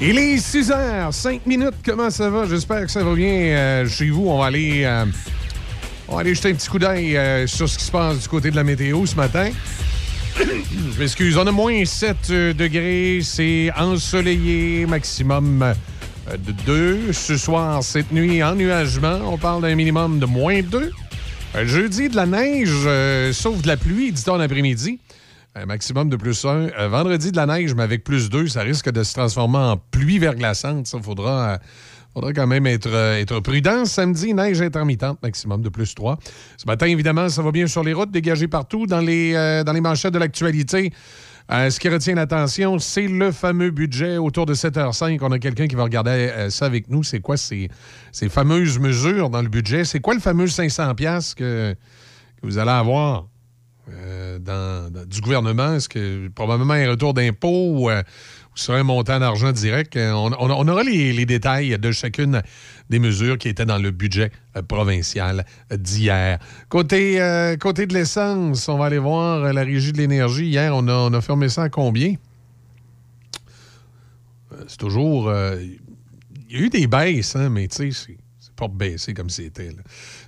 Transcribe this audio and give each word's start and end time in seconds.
Il 0.00 0.18
est 0.18 0.38
6 0.38 0.70
h 0.70 1.12
5 1.12 1.44
minutes. 1.44 1.74
Comment 1.84 2.08
ça 2.08 2.30
va? 2.30 2.46
J'espère 2.46 2.86
que 2.86 2.90
ça 2.90 3.04
va 3.04 3.14
bien 3.14 3.28
euh, 3.28 3.86
chez 3.86 4.08
vous. 4.08 4.26
On 4.26 4.38
va 4.38 4.46
aller, 4.46 4.84
euh, 4.84 5.04
on 6.08 6.14
va 6.14 6.22
aller 6.22 6.34
jeter 6.34 6.48
un 6.48 6.54
petit 6.54 6.68
coup 6.70 6.78
d'œil 6.78 7.14
euh, 7.14 7.46
sur 7.46 7.68
ce 7.68 7.76
qui 7.76 7.84
se 7.84 7.90
passe 7.90 8.20
du 8.22 8.28
côté 8.28 8.50
de 8.50 8.56
la 8.56 8.64
météo 8.64 9.04
ce 9.04 9.16
matin. 9.16 9.50
Je 10.38 10.98
m'excuse. 10.98 11.36
On 11.36 11.46
a 11.46 11.52
moins 11.52 11.84
7 11.84 12.16
euh, 12.30 12.54
degrés. 12.54 13.20
C'est 13.22 13.70
ensoleillé, 13.76 14.86
maximum 14.86 15.74
de 16.32 16.52
2. 16.64 17.12
Ce 17.12 17.36
soir, 17.36 17.84
cette 17.84 18.12
nuit, 18.12 18.42
ennuagement. 18.42 19.20
On 19.26 19.36
parle 19.36 19.60
d'un 19.60 19.74
minimum 19.74 20.18
de 20.18 20.24
moins 20.24 20.62
2. 20.62 20.90
Euh, 21.56 21.66
jeudi, 21.66 22.08
de 22.08 22.16
la 22.16 22.24
neige, 22.24 23.34
sauf 23.34 23.60
de 23.60 23.66
la 23.66 23.76
pluie, 23.76 24.10
dit-on 24.10 24.38
l'après-midi. 24.38 25.00
Un 25.56 25.66
maximum 25.66 26.08
de 26.08 26.16
plus 26.16 26.44
1. 26.44 26.88
vendredi, 26.88 27.32
de 27.32 27.36
la 27.36 27.46
neige, 27.46 27.74
mais 27.74 27.82
avec 27.82 28.04
plus 28.04 28.30
2, 28.30 28.46
ça 28.48 28.62
risque 28.62 28.90
de 28.90 29.02
se 29.02 29.14
transformer 29.14 29.58
en 29.58 29.76
pluie 29.76 30.18
verglaçante. 30.18 30.86
Ça, 30.86 31.00
faudra, 31.02 31.54
euh, 31.54 31.58
faudra 32.14 32.32
quand 32.32 32.46
même 32.46 32.66
être, 32.66 32.88
euh, 32.88 33.18
être 33.20 33.40
prudent. 33.40 33.84
Samedi, 33.84 34.32
neige 34.32 34.62
intermittente, 34.62 35.18
maximum 35.22 35.60
de 35.60 35.68
plus 35.68 35.94
3. 35.94 36.18
Ce 36.56 36.66
matin, 36.66 36.86
évidemment, 36.86 37.28
ça 37.28 37.42
va 37.42 37.50
bien 37.50 37.66
sur 37.66 37.82
les 37.82 37.92
routes, 37.92 38.12
dégagé 38.12 38.46
partout. 38.46 38.86
Dans 38.86 39.00
les, 39.00 39.34
euh, 39.34 39.64
dans 39.64 39.72
les 39.72 39.80
manchettes 39.80 40.14
de 40.14 40.20
l'actualité, 40.20 40.92
euh, 41.50 41.68
ce 41.68 41.80
qui 41.80 41.88
retient 41.88 42.14
l'attention, 42.14 42.78
c'est 42.78 43.08
le 43.08 43.32
fameux 43.32 43.72
budget 43.72 44.18
autour 44.18 44.46
de 44.46 44.54
7h05. 44.54 45.18
On 45.20 45.32
a 45.32 45.38
quelqu'un 45.40 45.66
qui 45.66 45.74
va 45.74 45.82
regarder 45.82 46.10
euh, 46.10 46.50
ça 46.50 46.66
avec 46.66 46.88
nous. 46.88 47.02
C'est 47.02 47.18
quoi 47.18 47.36
ces, 47.36 47.68
ces 48.12 48.28
fameuses 48.28 48.78
mesures 48.78 49.30
dans 49.30 49.42
le 49.42 49.48
budget? 49.48 49.84
C'est 49.84 49.98
quoi 49.98 50.14
le 50.14 50.20
fameux 50.20 50.46
500$ 50.46 50.94
piastres 50.94 51.34
que, 51.34 51.74
que 52.40 52.46
vous 52.46 52.58
allez 52.58 52.70
avoir? 52.70 53.26
Euh, 53.92 55.04
du 55.06 55.20
gouvernement? 55.20 55.74
Est-ce 55.74 55.88
que 55.88 56.28
probablement 56.28 56.74
un 56.74 56.90
retour 56.90 57.14
d'impôt 57.14 57.72
ou, 57.72 57.90
euh, 57.90 58.02
ou 58.68 58.72
un 58.72 58.82
montant 58.82 59.18
d'argent 59.18 59.52
direct? 59.52 59.96
Euh, 59.96 60.12
On, 60.12 60.68
aura 60.68 60.82
les, 60.82 61.26
détails 61.26 61.78
de 61.78 61.92
chacune 61.92 62.42
des 62.88 62.98
mesures 62.98 63.38
qui 63.38 63.48
étaient 63.48 63.64
dans 63.64 63.78
le 63.78 63.90
budget 63.90 64.30
euh, 64.56 64.62
provincial 64.62 65.44
d'hier. 65.70 66.38
Côté, 66.68 67.18
côté 67.60 67.86
de 67.86 67.94
l'essence, 67.94 68.68
on 68.68 68.78
va 68.78 68.86
aller 68.86 68.98
voir 68.98 69.52
la 69.52 69.62
régie 69.62 69.92
de 69.92 69.98
l'énergie. 69.98 70.46
Hier, 70.46 70.74
on 70.74 70.86
a, 70.88 70.92
on 70.92 71.12
a 71.12 71.20
fermé 71.20 71.48
ça 71.48 71.64
à 71.64 71.68
combien? 71.68 72.14
C'est 74.66 74.78
toujours. 74.78 75.32
Il 76.48 76.56
y 76.56 76.60
a 76.60 76.64
eu 76.64 76.68
des 76.68 76.86
baisses, 76.86 77.36
hein, 77.36 77.48
mais 77.48 77.68
tu 77.68 77.92
sais, 77.92 78.16
c'est 78.38 78.54
pas 78.56 78.68
baissé 78.68 79.14
comme 79.14 79.30
c'était. 79.30 79.70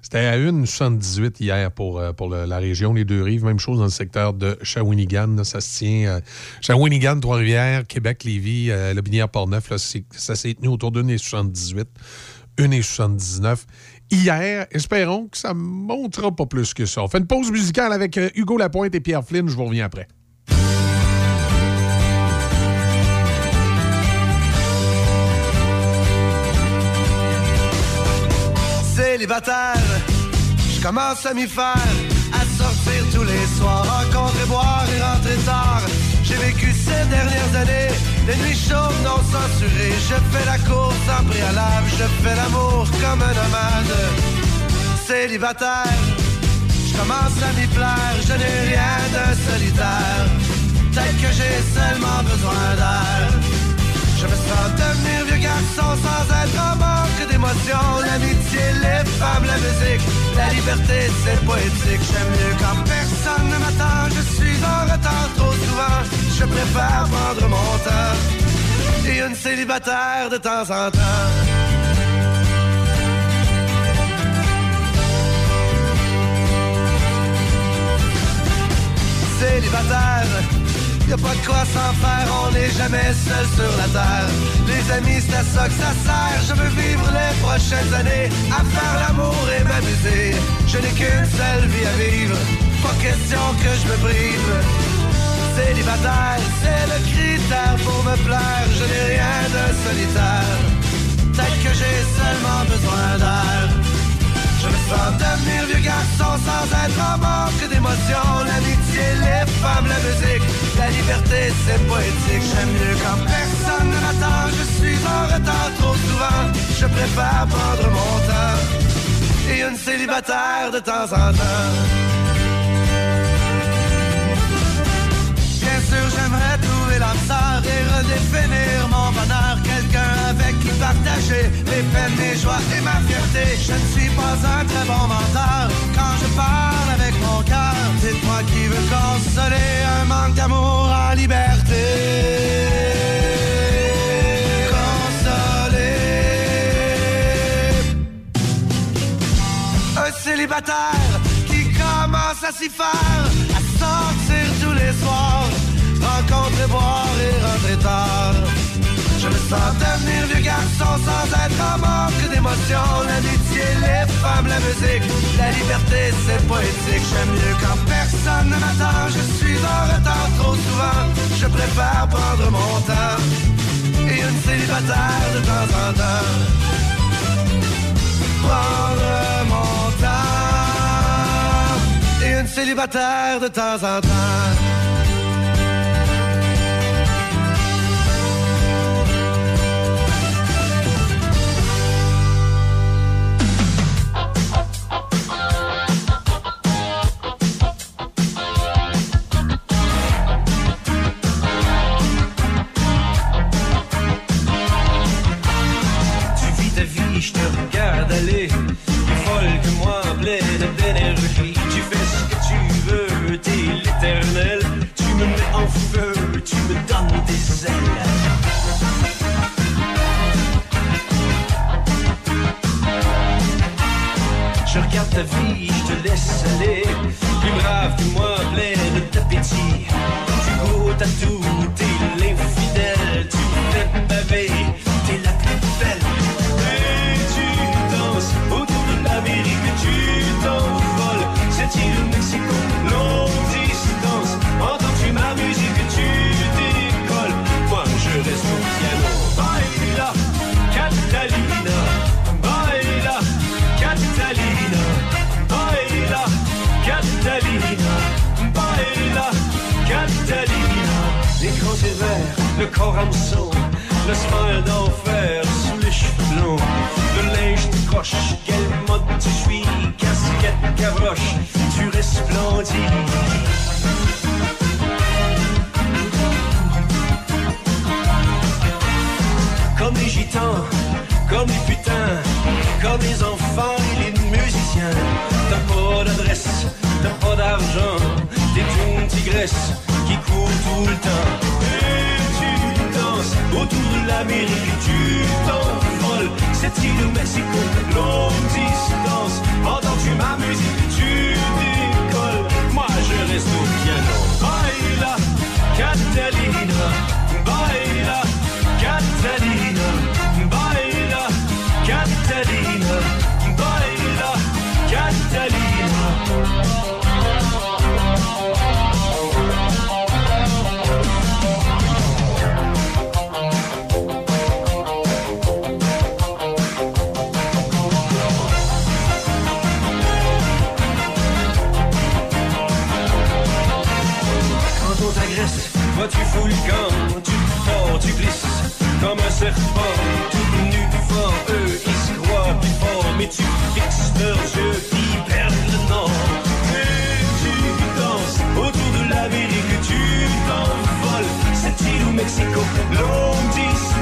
C'était 0.03 0.19
à 0.27 0.36
1,78 0.36 1.36
hier 1.41 1.70
pour, 1.70 2.00
euh, 2.00 2.12
pour 2.12 2.28
la 2.28 2.58
région, 2.58 2.92
les 2.92 3.05
deux 3.05 3.22
rives. 3.22 3.45
Même 3.45 3.61
chose 3.61 3.78
dans 3.78 3.84
le 3.84 3.91
secteur 3.91 4.34
de 4.34 4.58
Shawinigan. 4.61 5.45
ça 5.45 5.61
se 5.61 5.78
tient. 5.78 6.08
euh, 6.08 6.20
Shawinigan, 6.61 7.20
Trois-Rivières, 7.20 7.86
Québec, 7.86 8.25
Lévis, 8.25 8.70
euh, 8.70 8.95
Le 8.95 9.00
Binière-Portneuf. 9.00 9.73
Ça 10.11 10.34
s'est 10.34 10.55
tenu 10.55 10.69
autour 10.69 10.91
de 10.91 11.03
1,78, 11.03 11.86
1,79. 12.58 13.64
Hier, 14.11 14.67
espérons 14.73 15.28
que 15.28 15.39
ça 15.39 15.50
ne 15.55 15.58
montera 15.61 16.34
pas 16.34 16.47
plus 16.47 16.75
que 16.75 16.84
ça. 16.84 17.03
On 17.03 17.08
fait 17.08 17.19
une 17.19 17.27
pause 17.27 17.50
musicale 17.50 17.92
avec 17.92 18.19
euh, 18.19 18.28
Hugo 18.34 18.58
Lapointe 18.58 18.95
et 18.95 19.00
Pierre 19.00 19.25
Flynn. 19.25 19.48
Je 19.48 19.55
vous 19.55 19.64
reviens 19.64 19.86
après. 19.86 20.08
Célibataire, 29.12 29.77
je 30.74 30.80
commence 30.80 31.27
à 31.27 31.34
m'y 31.34 31.46
faire, 31.46 31.92
à 32.32 32.42
sortir 32.58 33.05
tous 33.12 33.24
les 33.24 33.46
soirs, 33.58 33.84
rencontrer, 33.84 34.46
boire 34.46 34.86
et 34.88 35.02
rentrer 35.02 35.36
tard. 35.44 35.82
J'ai 36.24 36.36
vécu 36.36 36.72
ces 36.72 37.05
dernières 37.14 37.52
années, 37.60 37.92
des 38.27 38.36
nuits 38.36 38.56
chaudes 38.56 39.02
non 39.05 39.20
censurées. 39.34 39.96
Je 40.08 40.16
fais 40.33 40.46
la 40.46 40.56
course 40.60 41.06
en 41.12 41.24
préalable, 41.24 41.88
je 41.90 42.06
fais 42.22 42.36
l'amour 42.36 42.88
comme 43.02 43.20
un 43.20 43.34
nomade. 43.40 43.96
Célibataire, 45.06 46.00
je 46.86 46.96
commence 46.96 47.36
à 47.48 47.52
m'y 47.61 47.67
plaire, 47.67 48.17
je 48.27 48.33
n'ai 48.33 48.56
rien 48.73 48.96
de 49.17 49.24
solitaire. 49.50 50.24
Peut-être 50.90 51.18
que 51.20 51.33
j'ai 51.36 51.56
seulement 51.77 52.20
besoin 52.33 52.64
d'air. 52.80 53.29
Je 54.17 54.24
me 54.24 54.36
sens 54.46 54.68
devenir 54.80 55.27
vieux 55.27 55.42
garçon 55.42 56.00
sans 56.00 56.24
être 56.44 56.58
en 56.73 56.77
manque 57.42 57.55
d'émotion. 57.64 57.83
L'amitié, 58.07 58.64
les 58.85 59.05
femmes, 59.19 59.45
la 59.47 59.58
musique, 59.64 60.05
la 60.36 60.48
liberté, 60.51 60.98
c'est 61.25 61.45
poétique. 61.45 62.03
J'aime 62.11 62.30
mieux 62.39 62.55
quand 62.58 62.79
personne 62.85 63.47
ne 63.53 63.58
m'attend. 63.63 64.03
Je 64.17 64.23
suis 64.35 64.58
en 64.64 64.83
retard 64.92 65.29
trop 65.36 65.53
souvent. 65.53 65.98
Je 66.39 66.45
préfère 66.45 67.05
prendre 67.11 67.48
mon 67.48 67.73
temps. 67.86 68.17
Et 69.08 69.20
une 69.20 69.35
célibataire 69.35 70.29
de 70.30 70.36
temps 70.36 70.63
en 70.63 70.91
temps. 70.91 71.29
Célibataire, 79.41 80.61
y 81.12 81.14
a 81.14 81.18
pas 81.18 81.34
de 81.34 81.45
quoi 81.46 81.62
s'en 81.74 81.92
faire, 82.00 82.28
on 82.42 82.50
n'est 82.52 82.73
jamais 82.80 83.12
seul 83.12 83.46
sur 83.56 83.73
la 83.80 83.89
terre. 83.98 84.30
Les 84.70 84.84
amis, 84.96 85.20
c'est 85.20 85.36
à 85.36 85.45
ça 85.45 85.68
que 85.68 85.77
ça 85.84 85.92
sert. 86.06 86.40
Je 86.48 86.55
veux 86.55 86.73
vivre 86.83 87.06
les 87.18 87.33
prochaines 87.45 87.92
années 88.00 88.28
à 88.58 88.61
faire 88.74 88.96
l'amour 89.02 89.45
et 89.55 89.62
m'amuser. 89.70 90.33
Je 90.70 90.78
n'ai 90.83 90.92
qu'une 90.98 91.28
seule 91.39 91.67
vie 91.73 91.86
à 91.92 91.96
vivre, 92.00 92.39
pas 92.83 92.96
question 93.06 93.45
que 93.62 93.70
je 93.80 93.84
me 93.90 93.96
prive. 94.06 94.52
Célibataire, 95.56 96.40
c'est 96.61 96.84
le 96.92 96.98
critère 97.11 97.77
pour 97.84 98.00
me 98.08 98.17
plaire. 98.27 98.67
Je 98.79 98.84
n'ai 98.90 99.05
rien 99.12 99.39
de 99.56 99.64
solitaire. 99.84 100.61
Peut-être 101.29 101.58
que 101.64 101.73
j'ai 101.80 101.98
seulement 102.17 102.62
besoin 102.73 103.08
d'air. 103.23 103.68
Je 104.62 104.68
me 104.74 104.79
sens 104.89 105.11
devenir 105.20 105.61
vieux 105.68 105.84
garçon 105.92 106.33
sans 106.46 106.64
être 106.84 107.00
en 107.11 107.18
manque 107.18 107.64
d'émotion. 107.68 108.24
L'amitié, 108.48 109.06
les 109.27 109.44
femmes, 109.61 109.89
la 109.94 110.00
musique, 110.06 110.46
la 110.78 110.90
liberté, 110.90 111.40
c'est 111.64 111.80
poétique. 111.86 112.44
J'aime 112.50 112.72
mieux 112.72 112.96
quand 113.02 113.18
personne 113.27 113.88
ne 113.94 113.98
m'attend. 114.05 114.42
Je 114.58 114.64
suis 114.77 114.98
en 115.06 115.22
retard 115.33 115.70
trop 115.78 115.94
souvent. 115.94 116.42
Je 116.80 116.86
préfère 116.86 117.46
prendre 117.55 117.88
mon 117.90 118.14
temps. 118.28 118.58
Et 119.50 119.61
une 119.62 119.77
célibataire 119.77 120.70
de 120.72 120.78
temps 120.78 121.08
en 121.22 121.32
temps. 121.40 121.72
Bien 125.64 125.80
sûr, 125.90 126.05
j'aimerais 126.14 126.58
trouver 126.66 126.98
l'âme 126.98 127.62
et 127.64 127.82
redéfinir 127.94 128.88
partager 130.93 131.50
mes 131.70 131.82
peines, 131.93 132.17
mes 132.19 132.37
joies 132.37 132.64
et 132.76 132.81
ma 132.81 132.97
fierté. 133.08 133.44
Je 133.67 133.73
ne 133.73 133.87
suis 133.94 134.11
pas 134.11 134.37
un 134.56 134.64
très 134.64 134.85
bon 134.85 135.06
menteur 135.14 135.70
quand 135.94 136.14
je 136.23 136.29
parle 136.37 136.91
avec 136.99 137.14
mon 137.20 137.43
cœur. 137.43 137.75
Dites-moi 138.00 138.41
qui 138.50 138.67
veut 138.67 138.87
consoler 138.97 139.73
un 140.00 140.05
manque 140.05 140.35
d'amour 140.35 140.91
en 141.11 141.14
liberté. 141.14 141.82
Consoler 144.75 145.99
un 149.97 150.12
célibataire 150.25 151.20
qui 151.49 151.62
commence 151.82 152.43
à 152.49 152.53
s'y 152.53 152.69
faire, 152.69 153.25
à 153.56 153.61
sortir 153.81 154.44
tous 154.62 154.75
les 154.82 154.93
soirs, 155.03 155.50
rencontrer, 156.00 156.67
boire 156.69 157.17
et 157.26 157.35
rentrer 157.47 157.79
tard. 157.82 158.62
Sens 159.52 159.75
devenir 159.85 160.23
vieux 160.31 160.44
garçon 160.52 160.93
sans 161.06 161.26
être 161.44 161.61
en 161.70 161.76
manque 161.85 162.25
d'émotion. 162.32 162.85
L'amitié, 163.08 163.67
les 163.85 164.05
femmes, 164.23 164.49
la 164.49 164.61
musique, 164.67 165.05
la 165.37 165.50
liberté, 165.58 166.00
c'est 166.25 166.43
poétique. 166.49 167.05
J'aime 167.11 167.32
mieux 167.37 167.56
quand 167.61 167.79
personne 167.85 168.49
ne 168.49 168.58
m'attend. 168.62 169.02
Je 169.17 169.23
suis 169.37 169.58
en 169.75 169.81
retard 169.93 170.29
trop 170.38 170.56
souvent. 170.64 171.02
Je 171.41 171.46
préfère 171.56 172.09
prendre 172.09 172.47
mon 172.56 172.75
temps. 172.88 173.21
Et 174.11 174.19
une 174.29 174.38
célibataire 174.47 175.29
de 175.37 175.41
temps 175.50 175.71
en 175.85 175.93
temps 176.00 176.62
prendre 178.43 179.12
mon 179.53 179.91
temps 180.03 180.43
et 182.25 182.41
une 182.41 182.47
célibataire 182.47 183.38
de 183.41 183.49
temps 183.49 183.76
en 183.76 184.00
temps. 184.00 184.72
je 207.23 207.33
te 207.33 207.39
regarde 207.39 208.11
aller, 208.11 208.49
plus 208.49 209.21
folle 209.25 209.61
que 209.63 209.71
moi, 209.79 210.03
pleine 210.21 210.65
d'énergie. 210.77 211.55
Tu 211.71 211.81
fais 211.89 212.05
ce 212.13 212.23
que 212.31 212.37
tu 212.49 212.59
veux, 212.87 213.39
t'es 213.39 213.65
l'éternel. 213.85 214.61
Tu 214.97 215.05
me 215.15 215.27
mets 215.27 215.53
en 215.55 215.69
feu, 215.69 216.13
tu 216.45 216.57
me 216.57 216.75
donnes 216.89 217.23
des 217.29 217.67
ailes. 217.67 218.03
Je 224.67 224.79
regarde 224.81 225.11
ta 225.11 225.23
vie, 225.23 225.69
je 225.69 225.95
te 225.95 226.09
laisse 226.09 226.45
aller. 226.57 226.83
Plus 227.41 227.53
brave 227.61 227.95
que 227.99 228.19
moi, 228.19 228.35
pleine 228.53 229.01
d'appétit. 229.13 229.87
Tu 230.45 230.51
goûtes 230.61 231.03
à 231.03 231.11
tout, 231.21 231.45
t'es 231.77 231.95
l'infidèle. 232.19 233.29
Tu 233.31 233.37
me 233.37 233.63
fais 233.71 233.89
baver, 234.09 234.51
t'es 235.07 235.21
la 235.23 235.33
plus 235.35 235.61
belle. 235.79 236.22
Le 262.58 262.67
corps 262.67 262.96
hameçon, 262.96 263.50
le 264.06 264.14
smile 264.14 264.62
d'enfer 264.64 265.43
sous 265.44 265.84
les 265.84 265.90
cheveux 265.90 266.37
blonds. 266.37 266.56
Le 267.17 267.23
linge 267.34 267.69
te 267.70 267.90
croche, 267.90 268.14
quelle 268.46 268.69
mode 268.87 269.02
tu 269.19 269.29
suis, 269.29 269.64
casquette 269.99 270.75
cabroche, 270.76 271.34
tu 271.76 271.88
resplendis. 271.88 272.73
Comme 279.76 279.94
les 279.94 280.08
gitans, 280.08 280.64
comme 281.28 281.49
les 281.49 281.75
putains, 281.75 282.23
comme 282.81 283.00
les 283.00 283.23
enfants 283.25 283.76
et 283.93 284.12
les 284.12 284.20
musiciens. 284.31 284.90
T'as 285.50 285.75
pas 285.75 286.05
d'adresse, 286.05 286.67
t'as 287.02 287.26
pas 287.26 287.35
d'argent, 287.35 287.96
t'es 288.55 289.00
une 289.00 289.08
tigresse 289.08 289.73
qui 290.06 290.17
court 290.19 290.49
tout 290.49 290.87
le 290.87 290.94
temps. 290.96 291.72
Autour 293.54 293.78
de 293.94 294.08
l'Amérique, 294.08 294.78
tu 294.84 295.25
t'envoles. 295.46 296.31
Cette 296.52 296.78
île 296.82 297.08
Mexico, 297.14 297.60
longue 297.94 298.46
distance. 298.49 299.37
Entends-tu 299.64 300.10
ma 300.16 300.37
musique, 300.44 300.88
tu 300.96 301.34
décolles. 301.58 302.46
Moi 302.72 302.87
je 303.08 303.32
reste 303.32 303.49
au 303.49 303.64
piano. 303.82 304.16
Baila, 304.40 305.16
Catalina, 305.76 306.88
comme 339.02 339.19
un 339.19 339.31
serpent, 339.31 339.94
tout 340.31 340.64
nu 340.70 340.82
fort, 341.08 341.34
eux 341.50 341.81
ils 341.90 342.00
se 342.06 342.14
croient 342.22 342.54
plus 342.60 342.76
forts, 342.82 343.14
mais 343.19 343.28
tu 343.28 343.43
fixes 343.75 344.12
leurs 344.20 344.46
yeux 344.58 344.78
qui 344.90 345.06
perdent 345.28 345.64
le 345.72 345.78
nord. 345.90 346.10
Et 346.82 347.19
tu 347.43 347.54
danses 347.99 348.38
autour 348.56 348.90
de 348.99 349.10
l'Amérique, 349.10 349.75
tu 349.82 350.00
t'envoles, 350.46 351.32
cette 351.52 351.81
île 351.81 352.04
au 352.08 352.12
Mexico, 352.12 352.60
longue 352.93 353.49
distance, 353.50 354.01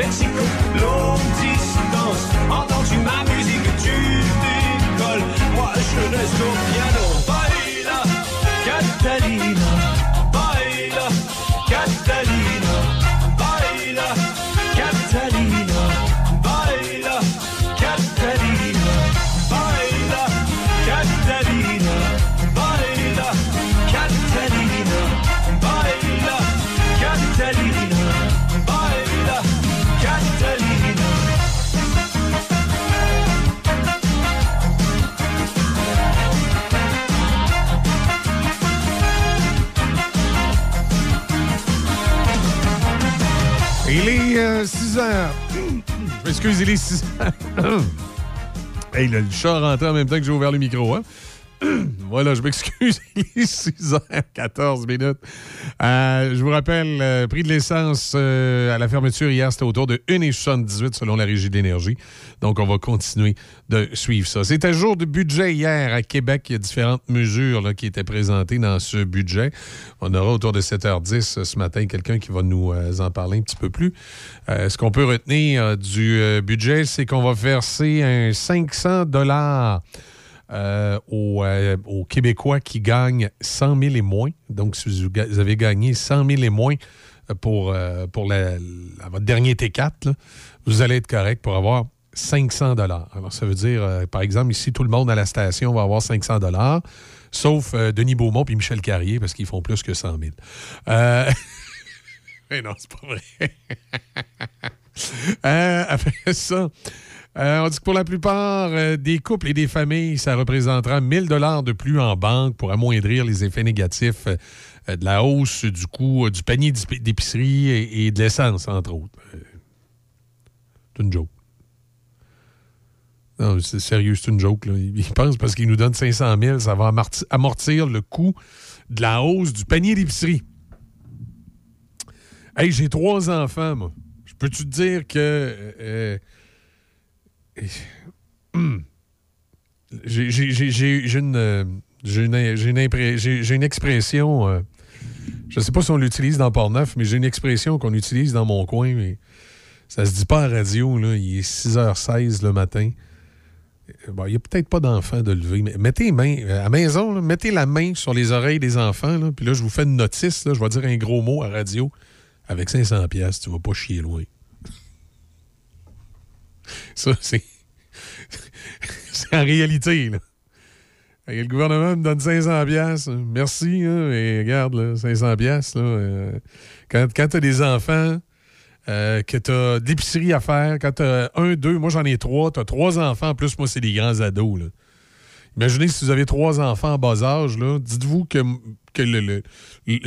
Mexico, 0.00 0.69
Il 44.30 44.36
est 44.36 44.64
6 44.64 44.98
heures. 44.98 45.34
Je 45.52 46.28
m'excuse, 46.28 46.60
il 46.60 46.70
est 46.70 46.76
6 46.76 47.02
heures. 47.20 47.32
hey, 48.94 49.08
là, 49.08 49.18
le 49.18 49.26
chat 49.28 49.58
rentré 49.58 49.88
en 49.88 49.92
même 49.92 50.06
temps 50.06 50.18
que 50.18 50.22
j'ai 50.22 50.30
ouvert 50.30 50.52
le 50.52 50.58
micro. 50.58 50.94
Hein? 50.94 51.02
Voilà, 52.10 52.34
je 52.34 52.42
m'excuse. 52.42 53.00
Il 53.16 53.42
est 53.42 53.46
6 53.46 53.94
h 53.94 54.00
14 54.34 54.86
minutes. 54.86 55.18
Euh, 55.82 56.34
je 56.34 56.42
vous 56.42 56.50
rappelle, 56.50 56.98
le 56.98 57.26
prix 57.26 57.42
de 57.42 57.48
l'essence 57.48 58.12
euh, 58.14 58.74
à 58.74 58.78
la 58.78 58.88
fermeture 58.88 59.30
hier, 59.30 59.50
c'était 59.52 59.64
autour 59.64 59.86
de 59.86 60.02
1,78 60.08 60.94
selon 60.94 61.16
la 61.16 61.24
Régie 61.24 61.50
d'énergie. 61.50 61.96
Donc, 62.40 62.58
on 62.58 62.66
va 62.66 62.78
continuer 62.78 63.34
de 63.68 63.88
suivre 63.94 64.26
ça. 64.26 64.44
C'était 64.44 64.72
jour 64.72 64.96
de 64.96 65.04
budget 65.04 65.54
hier 65.54 65.94
à 65.94 66.02
Québec. 66.02 66.46
Il 66.48 66.52
y 66.52 66.56
a 66.56 66.58
différentes 66.58 67.08
mesures 67.08 67.74
qui 67.74 67.86
étaient 67.86 68.04
présentées 68.04 68.58
dans 68.58 68.78
ce 68.78 69.04
budget. 69.04 69.52
On 70.00 70.12
aura 70.12 70.32
autour 70.32 70.52
de 70.52 70.60
7h10 70.60 71.44
ce 71.44 71.58
matin 71.58 71.86
quelqu'un 71.86 72.18
qui 72.18 72.32
va 72.32 72.42
nous 72.42 72.72
euh, 72.72 72.98
en 72.98 73.10
parler 73.10 73.38
un 73.38 73.42
petit 73.42 73.56
peu 73.56 73.70
plus. 73.70 73.92
Euh, 74.48 74.68
ce 74.68 74.76
qu'on 74.76 74.90
peut 74.90 75.04
retenir 75.04 75.62
euh, 75.62 75.76
du 75.76 76.18
euh, 76.18 76.40
budget, 76.40 76.84
c'est 76.84 77.06
qu'on 77.06 77.22
va 77.22 77.32
verser 77.32 78.02
un 78.02 78.32
500 78.32 79.04
dollars 79.06 79.82
euh, 80.52 80.98
aux, 81.08 81.44
euh, 81.44 81.76
Québécois 82.08 82.60
qui 82.60 82.80
gagnent 82.80 83.30
100 83.40 83.78
000 83.80 83.94
et 83.94 84.02
moins. 84.02 84.30
Donc, 84.48 84.74
si 84.74 84.88
vous 84.88 85.38
avez 85.38 85.56
gagné 85.56 85.94
100 85.94 86.26
000 86.28 86.42
et 86.42 86.50
moins 86.50 86.74
euh, 87.30 87.34
pour, 87.34 87.74
pour 88.12 88.26
votre 88.26 89.24
dernier 89.24 89.54
T4, 89.54 90.06
là, 90.06 90.12
vous 90.66 90.82
allez 90.82 90.96
être 90.96 91.06
correct 91.06 91.40
pour 91.42 91.56
avoir 91.56 91.84
500 92.14 92.74
dollars. 92.74 93.08
Alors, 93.14 93.32
ça 93.32 93.46
veut 93.46 93.54
dire, 93.54 94.06
par 94.10 94.22
exemple, 94.22 94.50
ici, 94.50 94.72
tout 94.72 94.82
le 94.82 94.90
monde 94.90 95.10
à 95.10 95.14
la 95.14 95.26
station 95.26 95.72
va 95.72 95.82
avoir 95.82 96.02
500 96.02 96.40
dollars, 96.40 96.82
sauf 97.30 97.72
Denis 97.74 98.16
Beaumont 98.16 98.44
et 98.44 98.56
Michel 98.56 98.80
Carrier, 98.80 99.20
parce 99.20 99.34
qu'ils 99.34 99.46
font 99.46 99.62
plus 99.62 99.84
que 99.84 99.94
100 99.94 100.18
000. 100.18 100.32
Euh... 100.88 101.30
Mais 102.50 102.62
non, 102.62 102.74
c'est 102.76 102.90
pas 102.90 103.06
vrai. 103.06 103.22
Après 105.88 106.34
ça, 106.34 106.68
euh, 107.38 107.60
on 107.64 107.68
dit 107.68 107.78
que 107.78 107.84
pour 107.84 107.94
la 107.94 108.04
plupart 108.04 108.70
euh, 108.72 108.96
des 108.96 109.18
couples 109.20 109.48
et 109.48 109.54
des 109.54 109.68
familles, 109.68 110.18
ça 110.18 110.34
représentera 110.36 111.00
1000 111.00 111.26
dollars 111.28 111.62
de 111.62 111.72
plus 111.72 112.00
en 112.00 112.16
banque 112.16 112.56
pour 112.56 112.72
amoindrir 112.72 113.24
les 113.24 113.44
effets 113.44 113.62
négatifs 113.62 114.26
euh, 114.26 114.96
de 114.96 115.04
la 115.04 115.22
hausse 115.22 115.64
du 115.64 115.86
coût 115.86 116.28
du 116.30 116.42
panier 116.42 116.72
d'ép- 116.72 117.00
d'épicerie 117.02 117.68
et, 117.68 118.10
de 118.10 118.20
l'essence, 118.22 118.66
entre 118.66 118.92
autres. 118.92 119.18
C'est 120.96 121.02
une 121.04 121.12
joke. 121.12 121.28
Non, 123.38 123.58
c'est 123.60 123.80
sérieux, 123.80 124.16
c'est 124.16 124.30
une 124.30 124.40
joke. 124.40 124.66
Là. 124.66 124.74
Ils 124.76 125.04
pensent 125.14 125.36
parce 125.38 125.54
qu'ils 125.54 125.68
nous 125.68 125.76
donnent 125.76 125.94
500 125.94 126.36
000, 126.42 126.58
ça 126.58 126.74
va 126.74 126.90
amorti- 126.90 127.24
amortir 127.30 127.86
le 127.86 128.02
coût 128.02 128.34
de 128.90 129.00
la 129.02 129.22
hausse 129.22 129.52
du 129.52 129.64
panier 129.64 129.94
d'épicerie. 129.94 130.42
Hey, 132.56 132.72
j'ai 132.72 132.88
trois 132.88 133.30
enfants, 133.30 133.76
moi. 133.76 133.92
Je 134.26 134.34
peux-tu 134.34 134.64
te 134.64 134.68
dire 134.68 135.06
que. 135.06 136.18
Euh, 138.56 138.78
euh, 139.92 139.98
j'ai 140.06 141.18
une, 141.18 141.36
euh, 141.36 141.64
une, 142.04 143.52
une 143.52 143.62
expression. 143.62 144.48
euh, 144.48 144.60
Je 145.48 145.60
sais 145.60 145.72
pas 145.72 145.82
si 145.82 145.90
on 145.90 145.96
l'utilise 145.96 146.38
dans 146.38 146.50
Port-Neuf, 146.50 146.96
mais 146.96 147.04
j'ai 147.04 147.16
une 147.16 147.24
expression 147.24 147.78
qu'on 147.78 147.94
utilise 147.94 148.32
dans 148.32 148.44
mon 148.44 148.64
coin, 148.66 148.94
mais 148.94 149.18
ça 149.88 150.04
se 150.06 150.14
dit 150.14 150.26
pas 150.26 150.44
à 150.44 150.48
radio. 150.48 150.98
Là. 150.98 151.16
Il 151.16 151.38
est 151.38 151.42
6h16 151.42 152.42
le 152.42 152.52
matin. 152.52 152.90
Bon, 154.08 154.24
il 154.26 154.30
n'y 154.30 154.36
a 154.36 154.38
peut-être 154.38 154.68
pas 154.68 154.78
d'enfants 154.78 155.20
de 155.22 155.32
lever, 155.32 155.62
mais 155.62 155.76
mettez 155.76 156.04
les 156.04 156.12
mains 156.12 156.36
à 156.64 156.68
maison, 156.68 157.20
mettez 157.20 157.50
la 157.50 157.66
main 157.66 157.94
sur 157.96 158.14
les 158.14 158.30
oreilles 158.30 158.60
des 158.60 158.76
enfants, 158.76 159.18
là, 159.18 159.32
puis 159.32 159.44
là, 159.44 159.52
je 159.52 159.62
vous 159.64 159.68
fais 159.68 159.82
une 159.82 159.96
notice, 159.96 160.44
je 160.46 160.58
vais 160.58 160.68
dire 160.68 160.84
un 160.84 160.96
gros 160.96 161.22
mot 161.22 161.42
à 161.42 161.48
radio. 161.48 161.90
Avec 162.46 162.70
500 162.70 163.08
pièces, 163.08 163.40
tu 163.40 163.50
vas 163.50 163.58
pas 163.58 163.72
chier 163.72 164.00
loin. 164.00 164.22
Ça, 166.94 167.12
c'est... 167.20 167.42
c'est 169.12 169.34
en 169.34 169.44
réalité, 169.44 170.10
là. 170.10 170.18
Le 171.26 171.44
gouvernement 171.44 171.96
me 171.96 172.02
donne 172.02 172.18
500 172.18 172.66
pièces. 172.66 173.06
Merci, 173.06 173.84
hein, 173.84 174.10
et 174.10 174.40
regarde, 174.40 174.74
là, 174.74 174.96
500 174.96 175.36
pièces. 175.36 175.74
Euh, 175.76 176.32
quand 176.88 177.06
quand 177.14 177.28
tu 177.28 177.36
as 177.36 177.40
des 177.40 177.62
enfants, 177.62 178.18
euh, 178.88 179.22
que 179.22 179.36
tu 179.36 179.50
as 179.50 179.78
d'épicerie 179.78 180.32
à 180.32 180.40
faire, 180.40 180.78
quand 180.80 180.92
tu 180.92 181.02
as 181.02 181.30
un, 181.36 181.54
deux, 181.54 181.78
moi 181.78 181.90
j'en 181.90 182.04
ai 182.04 182.16
trois, 182.18 182.50
tu 182.50 182.58
as 182.58 182.64
trois 182.64 182.98
enfants, 182.98 183.28
en 183.28 183.34
plus 183.34 183.56
moi 183.58 183.68
c'est 183.68 183.80
des 183.80 183.92
grands 183.92 184.20
ados. 184.20 184.58
Là. 184.58 184.66
Imaginez 185.56 185.88
si 185.88 186.04
vous 186.04 186.10
avez 186.10 186.24
trois 186.24 186.60
enfants 186.60 186.94
en 186.94 186.98
bas 186.98 187.22
âge, 187.22 187.56
dites-vous 187.56 188.24
que, 188.24 188.38
que 188.94 189.02
le, 189.02 189.42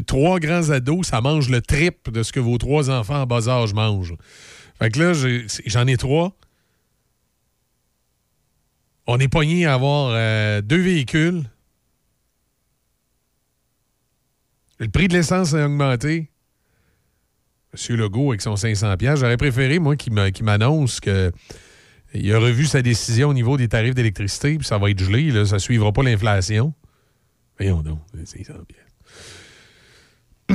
trois 0.07 0.39
grands 0.39 0.71
ados, 0.71 1.07
ça 1.07 1.21
mange 1.21 1.49
le 1.49 1.61
triple 1.61 2.11
de 2.11 2.23
ce 2.23 2.31
que 2.31 2.39
vos 2.39 2.57
trois 2.57 2.89
enfants 2.89 3.21
en 3.21 3.25
bas 3.25 3.47
âge 3.47 3.73
mangent. 3.73 4.15
Fait 4.79 4.89
que 4.89 4.99
là, 4.99 5.13
j'en 5.67 5.87
ai 5.87 5.97
trois 5.97 6.35
on 9.07 9.19
est 9.19 9.27
pogné 9.27 9.65
à 9.65 9.74
avoir 9.74 10.12
euh, 10.13 10.62
deux 10.62 10.81
véhicules. 10.81 11.43
Le 14.79 14.89
prix 14.89 15.07
de 15.07 15.13
l'essence 15.13 15.53
a 15.53 15.65
augmenté. 15.65 16.29
Monsieur 17.74 17.95
Legault 17.95 18.31
avec 18.31 18.41
son 18.41 18.55
500 18.55 18.95
j'aurais 19.15 19.38
préféré, 19.38 19.79
moi, 19.79 19.95
qu'il 19.95 20.13
m'annonce 20.13 21.00
qu'il 21.00 21.31
a 22.13 22.39
revu 22.39 22.65
sa 22.65 22.83
décision 22.83 23.29
au 23.29 23.33
niveau 23.33 23.57
des 23.57 23.67
tarifs 23.67 23.95
d'électricité, 23.95 24.57
puis 24.57 24.67
ça 24.67 24.77
va 24.77 24.91
être 24.91 25.03
gelé, 25.03 25.31
là, 25.31 25.45
ça 25.45 25.55
ne 25.55 25.60
suivra 25.60 25.91
pas 25.91 26.03
l'inflation. 26.03 26.74
Voyons 27.57 27.81
donc, 27.81 28.00
500 28.25 28.53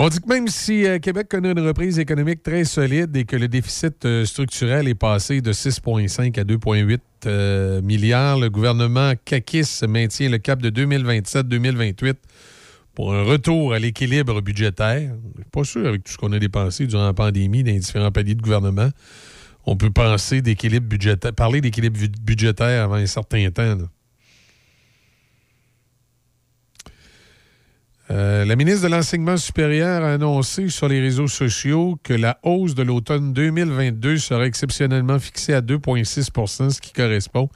On 0.00 0.08
dit 0.08 0.20
que 0.20 0.28
même 0.28 0.46
si 0.46 0.86
euh, 0.86 1.00
Québec 1.00 1.26
connaît 1.28 1.50
une 1.50 1.66
reprise 1.66 1.98
économique 1.98 2.44
très 2.44 2.62
solide 2.62 3.16
et 3.16 3.24
que 3.24 3.34
le 3.34 3.48
déficit 3.48 4.04
euh, 4.04 4.24
structurel 4.24 4.86
est 4.86 4.94
passé 4.94 5.40
de 5.40 5.52
6,5 5.52 6.38
à 6.38 6.44
2,8 6.44 7.00
euh, 7.26 7.82
milliards, 7.82 8.38
le 8.38 8.48
gouvernement 8.48 9.14
CACIS 9.24 9.84
maintient 9.88 10.28
le 10.28 10.38
cap 10.38 10.62
de 10.62 10.70
2027-2028 10.70 12.14
pour 12.94 13.12
un 13.12 13.24
retour 13.24 13.72
à 13.72 13.80
l'équilibre 13.80 14.40
budgétaire. 14.40 15.10
Pas 15.50 15.64
sûr, 15.64 15.88
avec 15.88 16.04
tout 16.04 16.12
ce 16.12 16.16
qu'on 16.16 16.32
a 16.32 16.38
dépensé 16.38 16.86
durant 16.86 17.06
la 17.06 17.12
pandémie 17.12 17.64
dans 17.64 17.72
les 17.72 17.80
différents 17.80 18.12
paliers 18.12 18.36
de 18.36 18.42
gouvernement, 18.42 18.90
on 19.66 19.76
peut 19.76 19.90
penser 19.90 20.42
d'équilibre 20.42 20.86
budgétaire, 20.86 21.32
parler 21.32 21.60
d'équilibre 21.60 21.98
budgétaire 22.22 22.84
avant 22.84 22.94
un 22.94 23.06
certain 23.06 23.50
temps. 23.50 23.78
Euh, 28.10 28.44
la 28.46 28.56
ministre 28.56 28.84
de 28.84 28.88
l'Enseignement 28.88 29.36
supérieur 29.36 30.02
a 30.02 30.14
annoncé 30.14 30.70
sur 30.70 30.88
les 30.88 31.00
réseaux 31.00 31.28
sociaux 31.28 31.98
que 32.02 32.14
la 32.14 32.38
hausse 32.42 32.74
de 32.74 32.82
l'automne 32.82 33.34
2022 33.34 34.16
sera 34.16 34.46
exceptionnellement 34.46 35.18
fixée 35.18 35.52
à 35.52 35.60
2,6% 35.60 36.70
ce 36.70 36.80
qui 36.80 36.92
correspond 36.92 37.50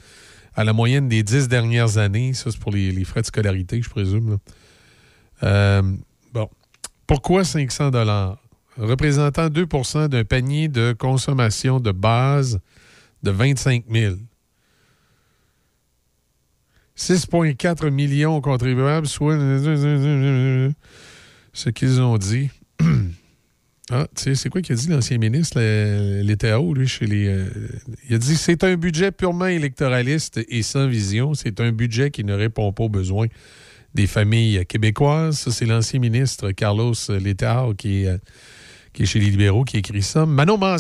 à 0.55 0.65
la 0.65 0.75
moyenne 0.75 1.09
des 1.09 1.23
dix 1.23 1.49
dernières 1.49 1.97
années. 1.97 2.35
Ça, 2.35 2.51
c'est 2.51 2.59
pour 2.59 2.73
les, 2.73 3.05
frais 3.05 3.23
de 3.23 3.27
scolarité, 3.27 3.81
je 3.81 3.89
présume. 3.89 4.39
Euh, 5.43 5.83
bon. 6.35 6.49
Pourquoi 7.07 7.45
500 7.45 7.91
Représentant 8.79 9.49
2% 9.49 10.09
d'un 10.09 10.25
panier 10.25 10.69
de 10.69 10.95
consommation 10.99 11.81
de 11.81 11.93
base 11.93 12.61
de 13.23 13.31
25 13.31 13.85
000 13.91 14.17
6,4 16.97 17.91
millions 17.91 18.41
contribuables, 18.41 19.07
soit 19.07 19.37
ce 21.53 21.71
qu'ils 21.71 22.01
ont 22.01 22.19
dit. 22.19 22.51
ah, 23.91 24.07
tu 24.15 24.23
sais, 24.23 24.35
c'est 24.35 24.49
quoi 24.49 24.63
qu'il 24.63 24.75
a 24.75 24.77
dit 24.77 24.89
l'ancien 24.89 25.19
ministre, 25.19 25.59
haut, 26.57 26.75
lui, 26.75 26.89
chez 26.89 27.07
les. 27.07 27.27
Euh, 27.29 27.49
il 28.09 28.15
a 28.15 28.19
dit 28.19 28.37
c'est 28.37 28.65
un 28.65 28.77
budget 28.77 29.13
purement 29.13 29.47
électoraliste 29.47 30.41
et 30.49 30.63
sans 30.63 30.87
vision. 30.87 31.35
C'est 31.35 31.61
un 31.61 31.73
budget 31.73 32.11
qui 32.11 32.25
ne 32.25 32.35
répond 32.35 32.73
pas 32.73 32.85
aux 32.85 32.89
besoins 32.89 33.27
des 33.95 34.07
familles 34.07 34.65
québécoises. 34.67 35.49
C'est 35.51 35.67
l'ancien 35.67 36.01
ministre 36.01 36.53
Carlos 36.53 36.95
Letao 37.09 37.75
qui 37.75 38.05
est, 38.05 38.09
euh, 38.09 38.19
qui 38.93 39.03
est 39.03 39.07
chez 39.07 39.19
les 39.19 39.31
libéraux 39.31 39.65
qui 39.65 39.79
écrit 39.79 40.03
ça. 40.03 40.27
Manon 40.27 40.59